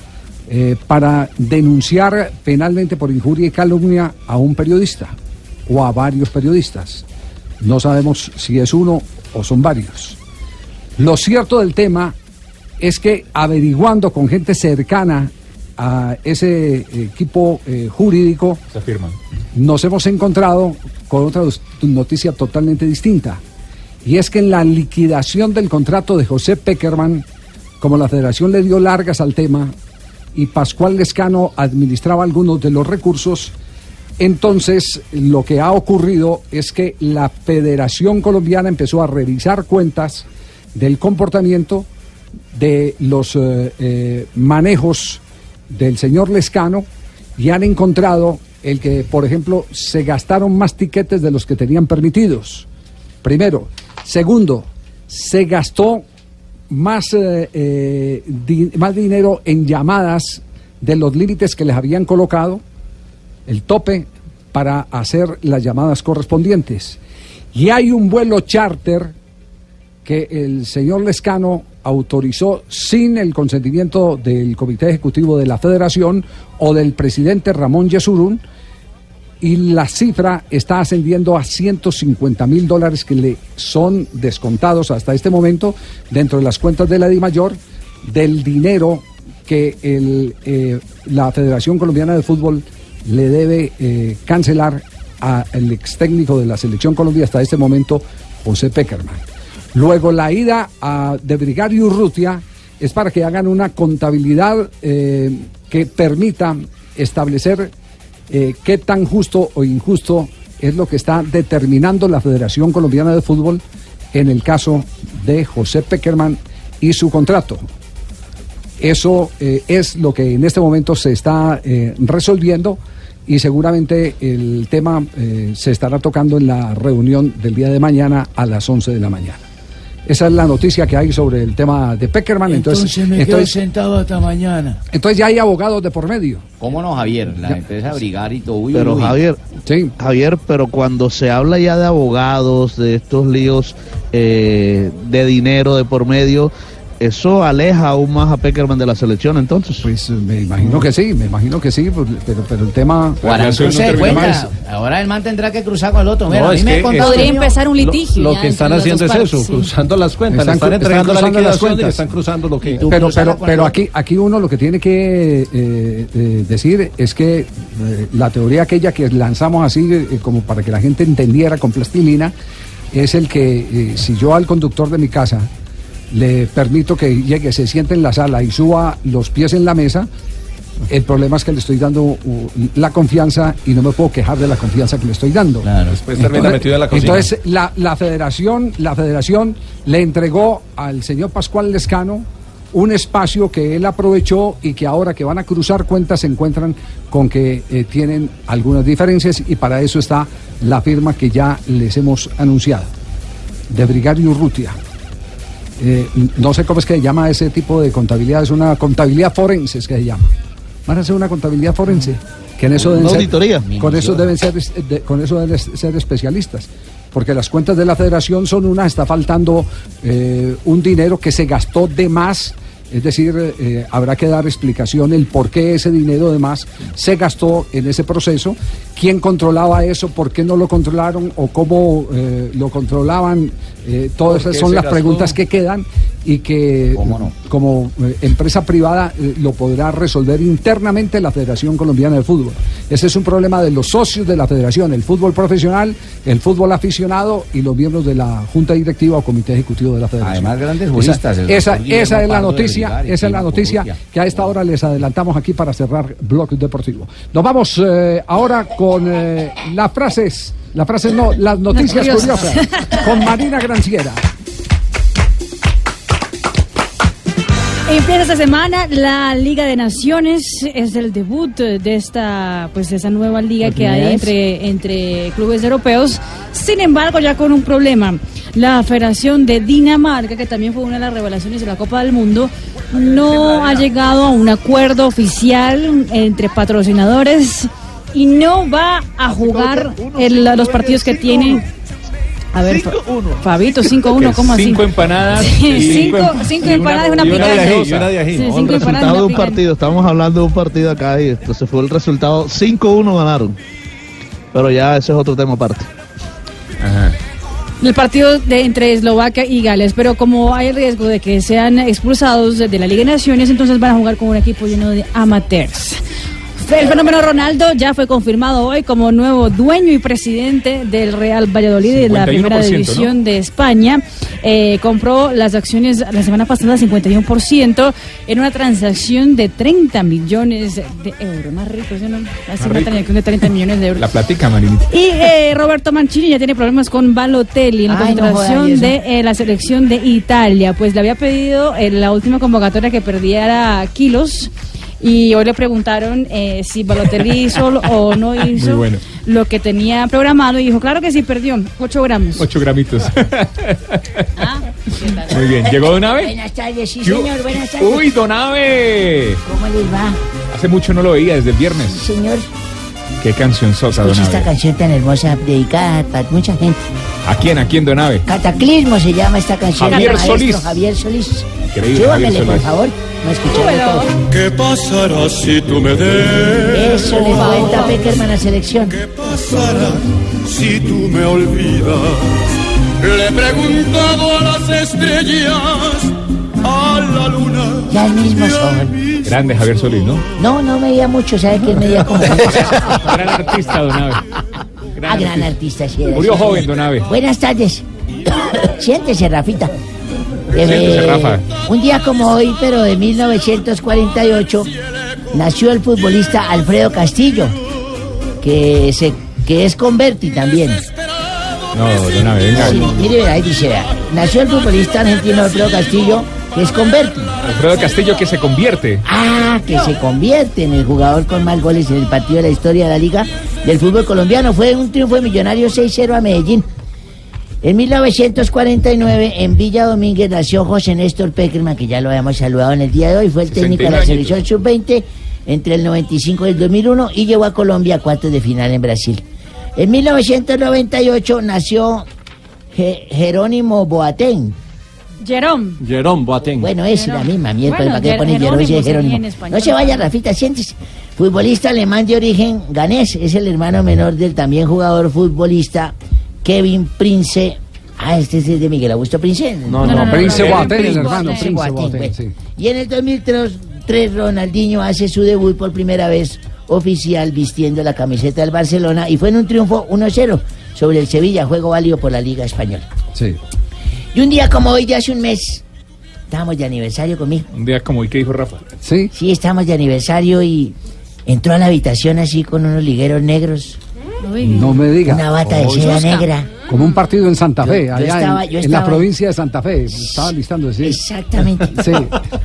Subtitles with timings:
[0.49, 5.09] eh, para denunciar penalmente por injuria y calumnia a un periodista
[5.69, 7.05] o a varios periodistas.
[7.61, 9.01] No sabemos si es uno
[9.33, 10.17] o son varios.
[10.97, 12.13] Lo cierto del tema
[12.79, 15.31] es que averiguando con gente cercana
[15.77, 18.81] a ese equipo eh, jurídico, Se
[19.55, 20.75] nos hemos encontrado
[21.07, 21.43] con otra
[21.83, 23.39] noticia totalmente distinta.
[24.05, 27.25] Y es que en la liquidación del contrato de José Peckerman,
[27.79, 29.71] como la federación le dio largas al tema
[30.33, 33.51] y Pascual Lescano administraba algunos de los recursos,
[34.19, 40.25] entonces lo que ha ocurrido es que la Federación Colombiana empezó a revisar cuentas
[40.73, 41.85] del comportamiento
[42.59, 45.19] de los eh, eh, manejos
[45.69, 46.85] del señor Lescano
[47.38, 51.88] y han encontrado el que, por ejemplo, se gastaron más tiquetes de los que tenían
[51.88, 52.68] permitidos.
[53.22, 53.68] Primero.
[54.03, 54.64] Segundo,
[55.05, 56.01] se gastó
[56.69, 58.23] más, eh,
[58.77, 60.41] más dinero en llamadas
[60.80, 62.61] de los límites que les habían colocado,
[63.47, 64.05] el tope,
[64.51, 66.97] para hacer las llamadas correspondientes.
[67.53, 69.11] Y hay un vuelo charter
[70.03, 76.26] que el señor Lescano autorizó sin el consentimiento del Comité Ejecutivo de la Federación
[76.59, 78.41] o del presidente Ramón Yesurún
[79.39, 85.30] y la cifra está ascendiendo a 150 mil dólares que le son descontados hasta este
[85.30, 85.76] momento
[86.11, 87.53] dentro de las cuentas de la DIMAYOR
[88.11, 89.01] del dinero
[89.45, 92.61] que eh, la Federación Colombiana de Fútbol
[93.09, 94.84] le debe eh, cancelar
[95.22, 98.01] al ex técnico de la Selección Colombia hasta este momento,
[98.43, 99.36] José Peckerman.
[99.77, 102.41] Luego la ida a, de Brigario Urrutia
[102.79, 105.31] es para que hagan una contabilidad eh,
[105.69, 106.55] que permita
[106.95, 107.69] establecer
[108.31, 110.27] eh, qué tan justo o injusto
[110.59, 113.61] es lo que está determinando la Federación Colombiana de Fútbol
[114.13, 114.83] en el caso
[115.27, 116.39] de José Peckerman
[116.81, 117.59] y su contrato.
[118.79, 121.61] Eso eh, es lo que en este momento se está
[121.99, 122.79] resolviendo
[123.27, 125.05] y seguramente el tema
[125.53, 129.09] se estará tocando en la reunión del día de mañana a las 11 de la
[129.11, 129.46] mañana.
[130.07, 132.53] Esa es la noticia que hay sobre el tema de Peckerman.
[132.53, 134.77] Entonces, Entonces me quedo sentado hasta mañana.
[134.91, 136.39] entonces ya hay abogados de por medio.
[136.59, 137.34] ¿Cómo no, Javier?
[137.39, 138.55] La empresa Brigar y todo.
[138.57, 139.01] uy, Pero uy.
[139.01, 139.35] Javier,
[139.99, 143.75] Javier, pero cuando se habla ya de abogados, de estos líos
[144.13, 146.51] eh, de dinero de por medio,
[146.99, 149.79] eso aleja aún más a Peckerman de la selección entonces.
[149.81, 153.13] Pues me imagino que sí, me imagino que sí, pues, pero, pero el tema...
[153.51, 154.49] Se dé cuenta.
[154.69, 156.29] Ahora el man tendrá que cruzar con el otro.
[156.29, 158.23] Mira, No, a mí es me Podría empezar un litigio.
[158.23, 159.53] Lo que están haciendo es eso, sí.
[159.53, 160.47] cruzando las cuentas.
[160.47, 161.89] Están entregando la están las liquidación y cuentas.
[161.89, 162.79] están cruzando lo que...
[162.89, 165.47] Pero, pero, pero aquí, aquí uno lo que tiene que eh,
[166.13, 170.71] eh, decir es que eh, la teoría aquella que lanzamos así eh, como para que
[170.71, 172.31] la gente entendiera con plastilina
[172.93, 175.39] es el que eh, si yo al conductor de mi casa
[176.13, 179.73] le permito que llegue, se siente en la sala y suba los pies en la
[179.73, 180.07] mesa,
[180.89, 182.17] el problema es que le estoy dando uh,
[182.75, 185.61] la confianza y no me puedo quejar de la confianza que le estoy dando.
[185.89, 187.13] Después termina metido en la cocina.
[187.13, 189.55] Entonces la, la federación, la federación
[189.85, 192.23] le entregó al señor Pascual Lescano
[192.73, 196.75] un espacio que él aprovechó y que ahora que van a cruzar cuentas se encuentran
[197.09, 200.27] con que eh, tienen algunas diferencias y para eso está
[200.61, 202.84] la firma que ya les hemos anunciado
[203.69, 204.71] de Brigario Urrutia.
[205.81, 209.33] Eh, no sé cómo es que se llama ese tipo de contabilidad, es una contabilidad
[209.33, 210.23] forense es que se llama.
[210.87, 212.15] Van a hacer una contabilidad forense,
[212.59, 213.63] que en eso deben Una ser, auditoría.
[213.79, 216.67] con eso deben ser, de- con eso deben ser especialistas,
[217.13, 219.65] porque las cuentas de la Federación son unas, está faltando
[220.03, 222.53] eh, un dinero que se gastó de más.
[222.89, 227.17] Es decir, eh, habrá que dar explicación el por qué ese dinero de más se
[227.17, 228.55] gastó en ese proceso,
[228.97, 233.51] quién controlaba eso, por qué no lo controlaron o cómo eh, lo controlaban.
[233.88, 234.95] Eh, todas ¿Por esas son las gastó?
[234.95, 235.85] preguntas que quedan
[236.26, 236.93] y que
[237.47, 242.51] como eh, empresa privada eh, lo podrá resolver internamente la Federación Colombiana de Fútbol.
[242.89, 245.95] Ese es un problema de los socios de la Federación, el fútbol profesional,
[246.26, 250.09] el fútbol aficionado y los miembros de la Junta Directiva o Comité Ejecutivo de la
[250.09, 250.45] Federación.
[250.45, 254.45] Además, grandes juristas, Esa, es la noticia, Vergara esa es la noticia que a esta
[254.45, 257.07] hora les adelantamos aquí para cerrar Blog Deportivo.
[257.34, 262.39] Nos vamos eh, ahora con eh, las frases, las frases no, las noticias curiosas.
[262.39, 264.13] curiosas, con Marina Granciera.
[267.89, 273.09] Empieza esta semana la Liga de Naciones, es el debut de esta, pues de esa
[273.09, 276.21] nueva liga ¿Por que hay entre, entre clubes europeos.
[276.51, 278.13] Sin embargo, ya con un problema.
[278.53, 282.11] La Federación de Dinamarca, que también fue una de las revelaciones de la Copa del
[282.11, 282.51] Mundo,
[282.93, 287.67] no ha llegado a un acuerdo oficial entre patrocinadores
[288.18, 291.64] y no va a jugar el- los partidos que tiene.
[292.53, 292.91] A ver, Fa-
[293.44, 294.64] Fabito, 5-1, ¿cómo así?
[294.65, 295.45] Cinco empanadas.
[295.60, 296.18] Sí, y cinco,
[296.72, 297.60] empanadas y una una de
[298.19, 298.52] ají, de.
[298.52, 301.81] Sí, el resultado de un partido, estamos hablando de un partido acá y entonces fue
[301.81, 303.56] el resultado 5-1 ganaron.
[304.53, 305.85] Pero ya ese es otro tema aparte.
[307.84, 311.77] El partido de, entre Eslovaquia y Gales, pero como hay el riesgo de que sean
[311.77, 315.06] expulsados de la Liga de Naciones, entonces van a jugar con un equipo lleno de
[315.14, 315.95] amateurs.
[316.69, 321.94] El fenómeno Ronaldo ya fue confirmado hoy como nuevo dueño y presidente del Real Valladolid
[321.95, 322.65] de la 51%, primera ¿no?
[322.65, 324.02] división de España.
[324.44, 327.94] Eh, compró las acciones la semana pasada 51%
[328.27, 331.53] en una transacción de 30 millones de euros.
[331.53, 332.18] Más rico, ¿sí o no?
[332.52, 332.89] Hace una rico.
[332.89, 334.02] transacción de 30 millones de euros.
[334.02, 334.85] La platica, Marinita.
[334.91, 338.34] Y eh, Roberto Mancini ya tiene problemas con Balotelli en la
[338.65, 340.73] de eh, la selección de Italia.
[340.73, 344.52] Pues le había pedido en la última convocatoria que perdiera kilos.
[344.99, 348.97] Y hoy le preguntaron eh, si Balotelli hizo o no hizo bueno.
[349.25, 350.57] lo que tenía programado.
[350.59, 352.41] Y dijo, claro que sí, perdió 8 gramos.
[352.41, 353.03] Ocho gramitos.
[354.37, 354.59] Ah,
[355.35, 355.65] Muy bien.
[355.71, 356.23] ¿Llegó Donave?
[356.23, 357.87] Buenas tardes, sí señor, buenas tardes.
[357.95, 359.35] Uy, Donave.
[359.51, 360.13] ¿Cómo les va?
[360.55, 361.91] Hace mucho no lo veía, desde el viernes.
[361.91, 362.37] Sí, señor.
[363.23, 366.77] Qué canción sota, don Escucha esta canción tan hermosa, dedicada para mucha gente.
[367.27, 367.57] ¿A quién?
[367.57, 368.21] ¿A quién, don Abe?
[368.25, 369.91] Cataclismo se llama esta canción.
[369.91, 370.55] Javier maestro Solís.
[370.55, 371.45] Javier Solís.
[371.67, 372.89] Increíble, Javier por favor.
[373.25, 374.29] No escucharlo todo.
[374.31, 377.03] ¿Qué pasará si tú me des?
[377.03, 378.89] Eso le cuenta Peckerman a selección.
[379.17, 379.91] pasará
[380.47, 381.97] si tú me olvidas?
[383.01, 385.53] Le he preguntado a las estrellas,
[386.63, 387.84] a la luna.
[387.91, 389.06] Ya el mismo sol.
[389.29, 390.17] Grande Javier Solís, ¿no?
[390.41, 392.19] No, no medía mucho, ¿sabe que él medía como...
[392.19, 394.13] Gran artista, don Abe.
[395.03, 396.39] ah, gran artista, sí era, Murió sí.
[396.39, 396.99] joven, don Abe.
[397.01, 397.83] Buenas tardes.
[398.79, 399.69] Siéntese, Rafita.
[400.53, 401.39] Siéntese, Eh, Rafa.
[401.69, 404.63] Un día como hoy, pero de 1948,
[405.35, 407.47] nació el futbolista Alfredo Castillo,
[408.41, 409.13] que, se,
[409.45, 410.71] que es converti también.
[411.77, 412.69] No, don Abe, venga.
[412.69, 413.71] Sí, mire, ahí dice,
[414.13, 416.23] nació el futbolista argentino Alfredo Castillo,
[416.57, 417.21] que es converti.
[417.45, 418.99] Alfredo Castillo que se convierte.
[419.05, 422.49] Ah, que se convierte en el jugador con más goles en el partido de la
[422.49, 423.25] historia de la liga
[423.65, 424.53] del fútbol colombiano.
[424.53, 426.63] Fue un triunfo de Millonario 6-0 a Medellín.
[427.63, 432.81] En 1949, en Villa Domínguez, nació José Néstor Peckerman, que ya lo habíamos saludado en
[432.81, 433.29] el día de hoy.
[433.29, 435.03] Fue el técnico de la 69 selección sub-20
[435.47, 438.81] entre el 95 y el 2001 y llevó a Colombia a cuartos de final en
[438.81, 439.21] Brasil.
[439.75, 442.05] En 1998 nació
[442.75, 444.53] Je- Jerónimo Boateng.
[445.26, 445.73] Jerome.
[445.85, 446.61] Jerón Boateng.
[446.61, 449.30] Bueno, es la misma mierda, Bueno, ¿para qué ponen y Jerónimo.
[449.49, 450.76] No se vaya, Rafita, siéntese.
[451.18, 455.94] Futbolista alemán de origen ganés, es el hermano menor del también jugador futbolista
[456.44, 457.57] Kevin Prince.
[457.98, 459.56] Ah, este es de Miguel Augusto Prince.
[459.56, 462.31] No, no, No, no, no, Prince no, Boateng, el hermano, Prince Prince Boateng, Boateng, sí.
[462.57, 463.52] Y en el 2003,
[463.88, 469.18] tres, Ronaldinho hace su debut por primera vez oficial vistiendo la camiseta del Barcelona y
[469.18, 470.39] fue en un triunfo 1-0
[470.76, 472.88] sobre el Sevilla, juego válido por la Liga Española.
[473.14, 473.35] Sí.
[474.18, 475.64] Y un día como hoy de hace un mes,
[476.23, 477.45] estábamos de aniversario conmigo.
[477.53, 478.57] Un día como hoy que dijo Rafa.
[478.80, 479.11] Sí.
[479.14, 480.73] Sí, estábamos de aniversario y
[481.27, 483.77] entró a la habitación así con unos ligueros negros.
[484.23, 485.14] No me diga.
[485.14, 486.48] Una bata de seda negra.
[486.69, 489.34] Como un partido en Santa Fe, yo allá estaba- en, yo en la provincia de
[489.34, 489.85] Santa Fe.
[489.85, 490.85] Estaba listando, sí.
[490.88, 491.68] Exactamente.
[491.84, 491.91] Sí,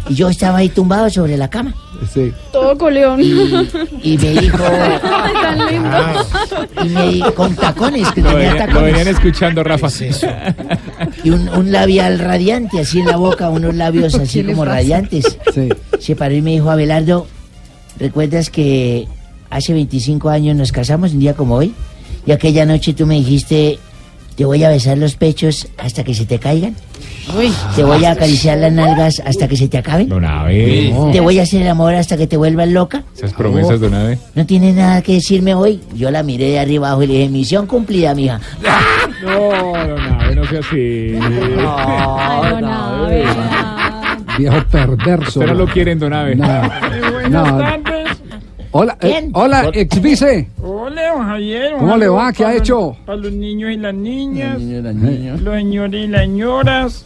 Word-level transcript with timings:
Y 0.09 0.15
yo 0.15 0.29
estaba 0.29 0.59
ahí 0.59 0.69
tumbado 0.69 1.11
sobre 1.11 1.37
la 1.37 1.49
cama. 1.49 1.75
sí. 2.13 2.33
Todo 2.53 2.77
coleón. 2.79 3.21
Y 3.21 4.17
me 4.19 4.31
dijo. 4.41 4.59
Ay, 4.65 5.33
tan 5.43 5.67
lindo. 5.67 5.99
Y 6.85 6.89
me 6.89 7.09
dijo, 7.13 7.35
con 7.35 7.55
tacones, 7.57 8.11
que 8.13 8.21
Lo, 8.21 8.31
tenía 8.31 8.51
venía- 8.53 8.67
lo 8.67 8.81
venían 8.83 8.97
tacones. 9.05 9.07
escuchando, 9.09 9.65
Rafa. 9.65 9.89
Y 11.25 11.31
un, 11.31 11.49
un 11.49 11.73
labial 11.73 12.19
radiante, 12.19 12.81
así 12.81 13.01
en 13.01 13.07
la 13.07 13.17
boca, 13.17 13.49
unos 13.51 13.75
labios 13.75 14.15
así 14.15 14.41
¿Qué 14.41 14.45
le 14.45 14.53
como 14.53 14.65
radiantes. 14.65 15.39
Sí. 15.55 15.69
Se 15.99 16.15
paró 16.17 16.35
y 16.35 16.43
me 16.43 16.53
dijo, 16.53 16.71
Abelardo, 16.71 17.27
¿recuerdas 17.99 18.51
que 18.51 19.07
hace 19.51 19.73
25 19.73 20.29
años 20.31 20.57
nos 20.57 20.71
casamos 20.73 21.13
un 21.13 21.19
día 21.21 21.35
como 21.35 21.57
hoy? 21.57 21.75
Y 22.27 22.31
aquella 22.33 22.65
noche 22.67 22.93
tú 22.95 23.07
me 23.07 23.17
dijiste, 23.17 23.79
te 24.37 24.45
voy 24.45 24.65
a 24.65 24.69
besar 24.69 24.99
los 24.99 25.17
pechos 25.17 25.69
hasta 25.79 26.05
que 26.05 26.15
se 26.15 26.27
te 26.27 26.39
caigan. 26.39 26.75
Te 27.77 27.85
voy 27.85 28.05
a 28.05 28.13
acariciar 28.13 28.59
las 28.59 28.73
nalgas 28.73 29.23
hasta 29.25 29.47
que 29.47 29.57
se 29.57 29.69
te 29.69 29.79
acaben. 29.79 30.09
Don 30.09 30.25
Abe. 30.25 30.93
Te 31.13 31.21
voy 31.21 31.39
a 31.39 31.43
hacer 31.43 31.63
el 31.63 31.69
amor 31.69 31.95
hasta 31.95 32.17
que 32.17 32.27
te 32.27 32.37
vuelvas 32.37 32.69
loca. 32.69 33.05
Esas 33.17 33.33
promesas, 33.33 33.81
don 33.81 33.95
Abe. 33.95 34.19
¿No 34.35 34.45
tienes 34.45 34.75
nada 34.75 35.03
que 35.03 35.15
decirme 35.15 35.55
hoy? 35.55 35.81
Yo 35.95 36.11
la 36.11 36.23
miré 36.23 36.47
de 36.47 36.59
arriba 36.61 36.89
abajo 36.89 37.05
y 37.05 37.07
le 37.07 37.15
dije, 37.15 37.29
misión 37.29 37.67
cumplida, 37.67 38.15
mija. 38.15 38.41
No, 39.23 39.87
don 39.87 40.01
Abe, 40.01 40.35
no 40.35 40.45
sea 40.47 40.61
así. 40.61 41.17
Ay, 41.21 42.51
don 42.51 42.65
Abe. 42.65 43.25
Viejo 44.39 44.65
perverso. 44.71 45.47
No 45.47 45.55
lo 45.55 45.67
quieren, 45.67 45.99
don 45.99 46.13
Abe. 46.13 46.35
No. 46.35 46.47
No. 47.31 47.92
Hola, 48.75 48.97
eh, 49.03 49.29
hola, 49.35 49.71
ex 49.75 50.01
vice. 50.01 50.49
Hola, 50.63 51.09
don 51.13 51.25
Javier. 51.27 51.73
¿Cómo 51.79 51.97
le 51.97 52.09
va? 52.09 52.33
¿Qué 52.33 52.43
ha 52.43 52.47
para 52.47 52.59
los- 52.59 52.63
hecho? 52.63 52.97
Para 53.05 53.19
los 53.19 53.33
niños 53.33 53.71
y 53.71 53.77
las 53.77 53.95
niñas, 53.95 54.59
los 55.43 55.55
señores 55.55 56.05
y 56.05 56.09
las 56.09 56.21
señoras, 56.23 57.05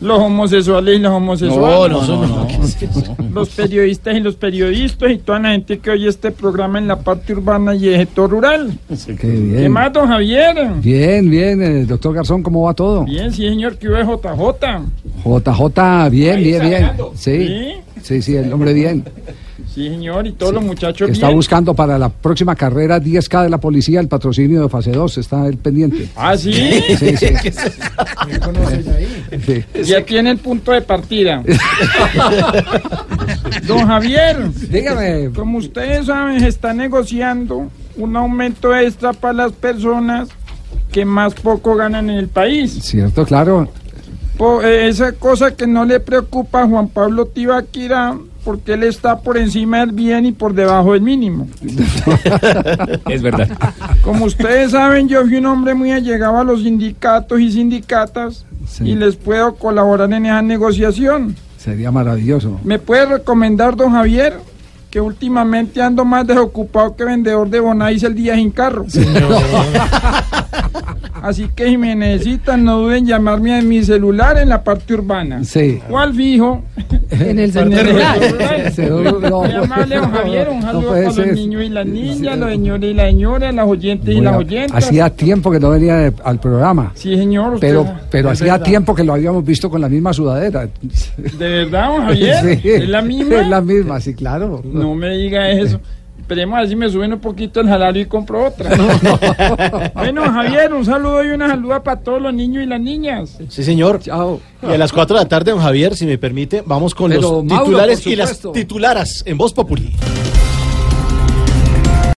los 0.00 0.18
homosexuales 0.18 0.96
y 0.96 0.98
las 0.98 1.12
homosexuales. 1.12 1.90
No, 1.96 2.06
no, 2.06 2.26
no, 2.26 2.46
no. 2.46 3.30
Los 3.32 3.48
periodistas 3.48 4.14
y 4.14 4.20
los 4.20 4.34
periodistas 4.36 5.10
y 5.10 5.16
toda 5.16 5.38
la 5.38 5.50
gente 5.52 5.78
que 5.78 5.90
oye 5.90 6.06
este 6.08 6.32
programa 6.32 6.78
en 6.78 6.88
la 6.88 6.96
parte 6.98 7.32
urbana 7.32 7.74
y 7.74 7.88
el 7.88 7.96
sector 8.00 8.28
rural. 8.28 8.78
Qué 9.06 9.16
¿Qué 9.16 9.26
bien. 9.26 9.72
más, 9.72 9.90
don 9.94 10.08
Javier? 10.08 10.54
Bien, 10.82 11.30
bien, 11.30 11.62
eh, 11.62 11.84
doctor 11.86 12.12
Garzón, 12.14 12.42
¿cómo 12.42 12.62
va 12.64 12.74
todo? 12.74 13.04
Bien, 13.04 13.32
sí, 13.32 13.48
señor, 13.48 13.78
que 13.78 13.88
hubo 13.88 13.96
JJ. 14.18 14.82
JJ, 15.24 16.10
bien, 16.10 16.42
bien, 16.42 16.62
bien. 16.68 16.90
Sí, 17.14 17.46
¿Sí? 17.48 17.72
sí, 18.02 18.20
sí, 18.22 18.36
el 18.36 18.52
hombre 18.52 18.74
bien. 18.74 19.02
Sí, 19.76 19.88
señor, 19.90 20.26
y 20.26 20.32
todos 20.32 20.54
los 20.54 20.64
muchachos 20.64 21.10
Está 21.10 21.26
bien. 21.26 21.36
buscando 21.36 21.74
para 21.74 21.98
la 21.98 22.08
próxima 22.08 22.56
carrera 22.56 22.98
10K 22.98 23.42
de 23.42 23.50
la 23.50 23.58
policía 23.58 24.00
el 24.00 24.08
patrocinio 24.08 24.62
de 24.62 24.70
fase 24.70 24.90
2, 24.90 25.18
está 25.18 25.46
el 25.46 25.58
pendiente. 25.58 26.08
Ah, 26.16 26.34
sí. 26.34 26.54
Sí, 26.98 27.14
sí. 27.16 27.26
Sí. 29.44 29.64
Ya 29.84 30.02
tiene 30.04 30.30
el 30.30 30.38
punto 30.38 30.72
de 30.72 30.80
partida. 30.80 31.42
Don 33.66 33.86
Javier, 33.86 34.50
Dígame. 34.70 35.30
como 35.34 35.58
ustedes 35.58 36.06
saben, 36.06 36.40
se 36.40 36.48
está 36.48 36.72
negociando 36.72 37.68
un 37.96 38.16
aumento 38.16 38.74
extra 38.74 39.12
para 39.12 39.34
las 39.34 39.52
personas 39.52 40.28
que 40.90 41.04
más 41.04 41.34
poco 41.34 41.76
ganan 41.76 42.08
en 42.10 42.16
el 42.16 42.28
país. 42.28 42.72
Cierto, 42.82 43.24
claro. 43.26 43.68
Eh, 44.62 44.88
esa 44.88 45.12
cosa 45.12 45.54
que 45.56 45.66
no 45.66 45.84
le 45.84 46.00
preocupa 46.00 46.62
a 46.62 46.66
Juan 46.68 46.88
Pablo 46.88 47.26
Tibaquira, 47.26 48.16
porque 48.44 48.74
él 48.74 48.82
está 48.84 49.18
por 49.20 49.36
encima 49.38 49.80
del 49.80 49.92
bien 49.92 50.26
y 50.26 50.32
por 50.32 50.52
debajo 50.54 50.92
del 50.92 51.02
mínimo. 51.02 51.48
Es 53.08 53.22
verdad. 53.22 53.48
Como 54.02 54.24
ustedes 54.26 54.72
saben, 54.72 55.08
yo 55.08 55.22
fui 55.22 55.36
un 55.36 55.46
hombre 55.46 55.74
muy 55.74 55.90
allegado 55.92 56.38
a 56.38 56.44
los 56.44 56.62
sindicatos 56.62 57.40
y 57.40 57.50
sindicatas 57.52 58.44
Sí. 58.68 58.84
y 58.84 58.94
les 58.96 59.14
puedo 59.16 59.54
colaborar 59.54 60.12
en 60.12 60.26
esa 60.26 60.42
negociación. 60.42 61.36
Sería 61.56 61.90
maravilloso. 61.92 62.58
¿Me 62.64 62.78
puede 62.80 63.06
recomendar, 63.06 63.76
don 63.76 63.92
Javier, 63.92 64.34
que 64.90 65.00
últimamente 65.00 65.80
ando 65.80 66.04
más 66.04 66.26
desocupado 66.26 66.94
que 66.96 67.04
vendedor 67.04 67.48
de 67.48 67.60
bonais 67.60 68.02
el 68.02 68.14
día 68.14 68.34
sin 68.34 68.50
carro? 68.50 68.84
Así 71.22 71.48
que 71.54 71.66
si 71.68 71.76
me 71.76 71.94
necesitan, 71.96 72.64
no 72.64 72.78
duden 72.80 72.98
en 72.98 73.06
llamarme 73.06 73.58
a 73.58 73.62
mi 73.62 73.82
celular 73.82 74.38
en 74.38 74.48
la 74.50 74.62
parte 74.62 74.94
urbana. 74.94 75.42
Sí. 75.44 75.80
Al 75.94 76.14
fijo. 76.14 76.62
En 77.10 77.38
el 77.38 77.56
En 77.56 77.72
el 77.72 78.72
celular. 78.72 79.56
amable, 79.62 79.96
don 79.96 80.10
Javier. 80.12 80.48
Un 80.50 80.60
no 80.60 80.66
saludo 80.66 80.88
para 80.90 81.02
los 81.02 81.16
niños 81.34 81.62
y 81.64 81.68
las 81.68 81.86
niñas, 81.86 82.38
los 82.38 82.50
señores 82.50 82.90
y 82.90 82.94
las 82.94 83.06
señoras, 83.06 83.54
las 83.54 83.66
oyentes 83.66 84.14
y 84.14 84.20
las 84.20 84.34
a- 84.34 84.38
oyentas. 84.38 84.84
Hacía 84.84 85.10
tiempo 85.10 85.50
que 85.50 85.60
no 85.60 85.70
venía 85.70 85.96
de- 85.96 86.12
al 86.24 86.38
programa. 86.40 86.92
Sí, 86.94 87.16
señor. 87.16 87.54
usted- 87.54 87.68
Pero, 87.68 87.86
pero 88.10 88.30
hacía 88.30 88.52
verdad. 88.54 88.64
tiempo 88.66 88.94
que 88.94 89.04
lo 89.04 89.14
habíamos 89.14 89.44
visto 89.44 89.70
con 89.70 89.80
la 89.80 89.88
misma 89.88 90.12
sudadera. 90.12 90.68
¿De 91.16 91.48
verdad, 91.48 91.88
don 91.88 92.06
Javier? 92.06 92.36
Sí. 92.62 92.68
¿Es 92.68 92.88
la 92.88 93.02
misma? 93.02 93.40
Es 93.40 93.48
la 93.48 93.60
misma, 93.60 94.00
sí, 94.00 94.14
claro. 94.14 94.62
No 94.64 94.94
me 94.94 95.10
diga 95.16 95.50
eso. 95.50 95.80
Esperemos 96.26 96.56
a 96.56 96.62
ver 96.62 96.68
si 96.68 96.74
me 96.74 96.90
suben 96.90 97.12
un 97.12 97.20
poquito 97.20 97.60
el 97.60 97.68
salario 97.68 98.02
y 98.02 98.06
compro 98.06 98.46
otra. 98.46 98.68
bueno, 99.94 100.22
Javier, 100.22 100.74
un 100.74 100.84
saludo 100.84 101.22
y 101.22 101.28
una 101.28 101.46
saluda 101.46 101.84
para 101.84 102.00
todos 102.00 102.20
los 102.20 102.34
niños 102.34 102.64
y 102.64 102.66
las 102.66 102.80
niñas. 102.80 103.38
Sí, 103.48 103.62
señor. 103.62 104.00
Chao. 104.00 104.40
Y 104.60 104.72
a 104.72 104.76
las 104.76 104.92
4 104.92 105.16
de 105.16 105.22
la 105.22 105.28
tarde, 105.28 105.52
don 105.52 105.60
Javier, 105.60 105.94
si 105.94 106.04
me 106.04 106.18
permite, 106.18 106.64
vamos 106.66 106.96
con 106.96 107.12
Pero, 107.12 107.44
los 107.44 107.46
titulares 107.46 108.04
y 108.08 108.16
las 108.16 108.40
titularas 108.52 109.22
en 109.24 109.38
Voz 109.38 109.52
Populi. 109.52 109.94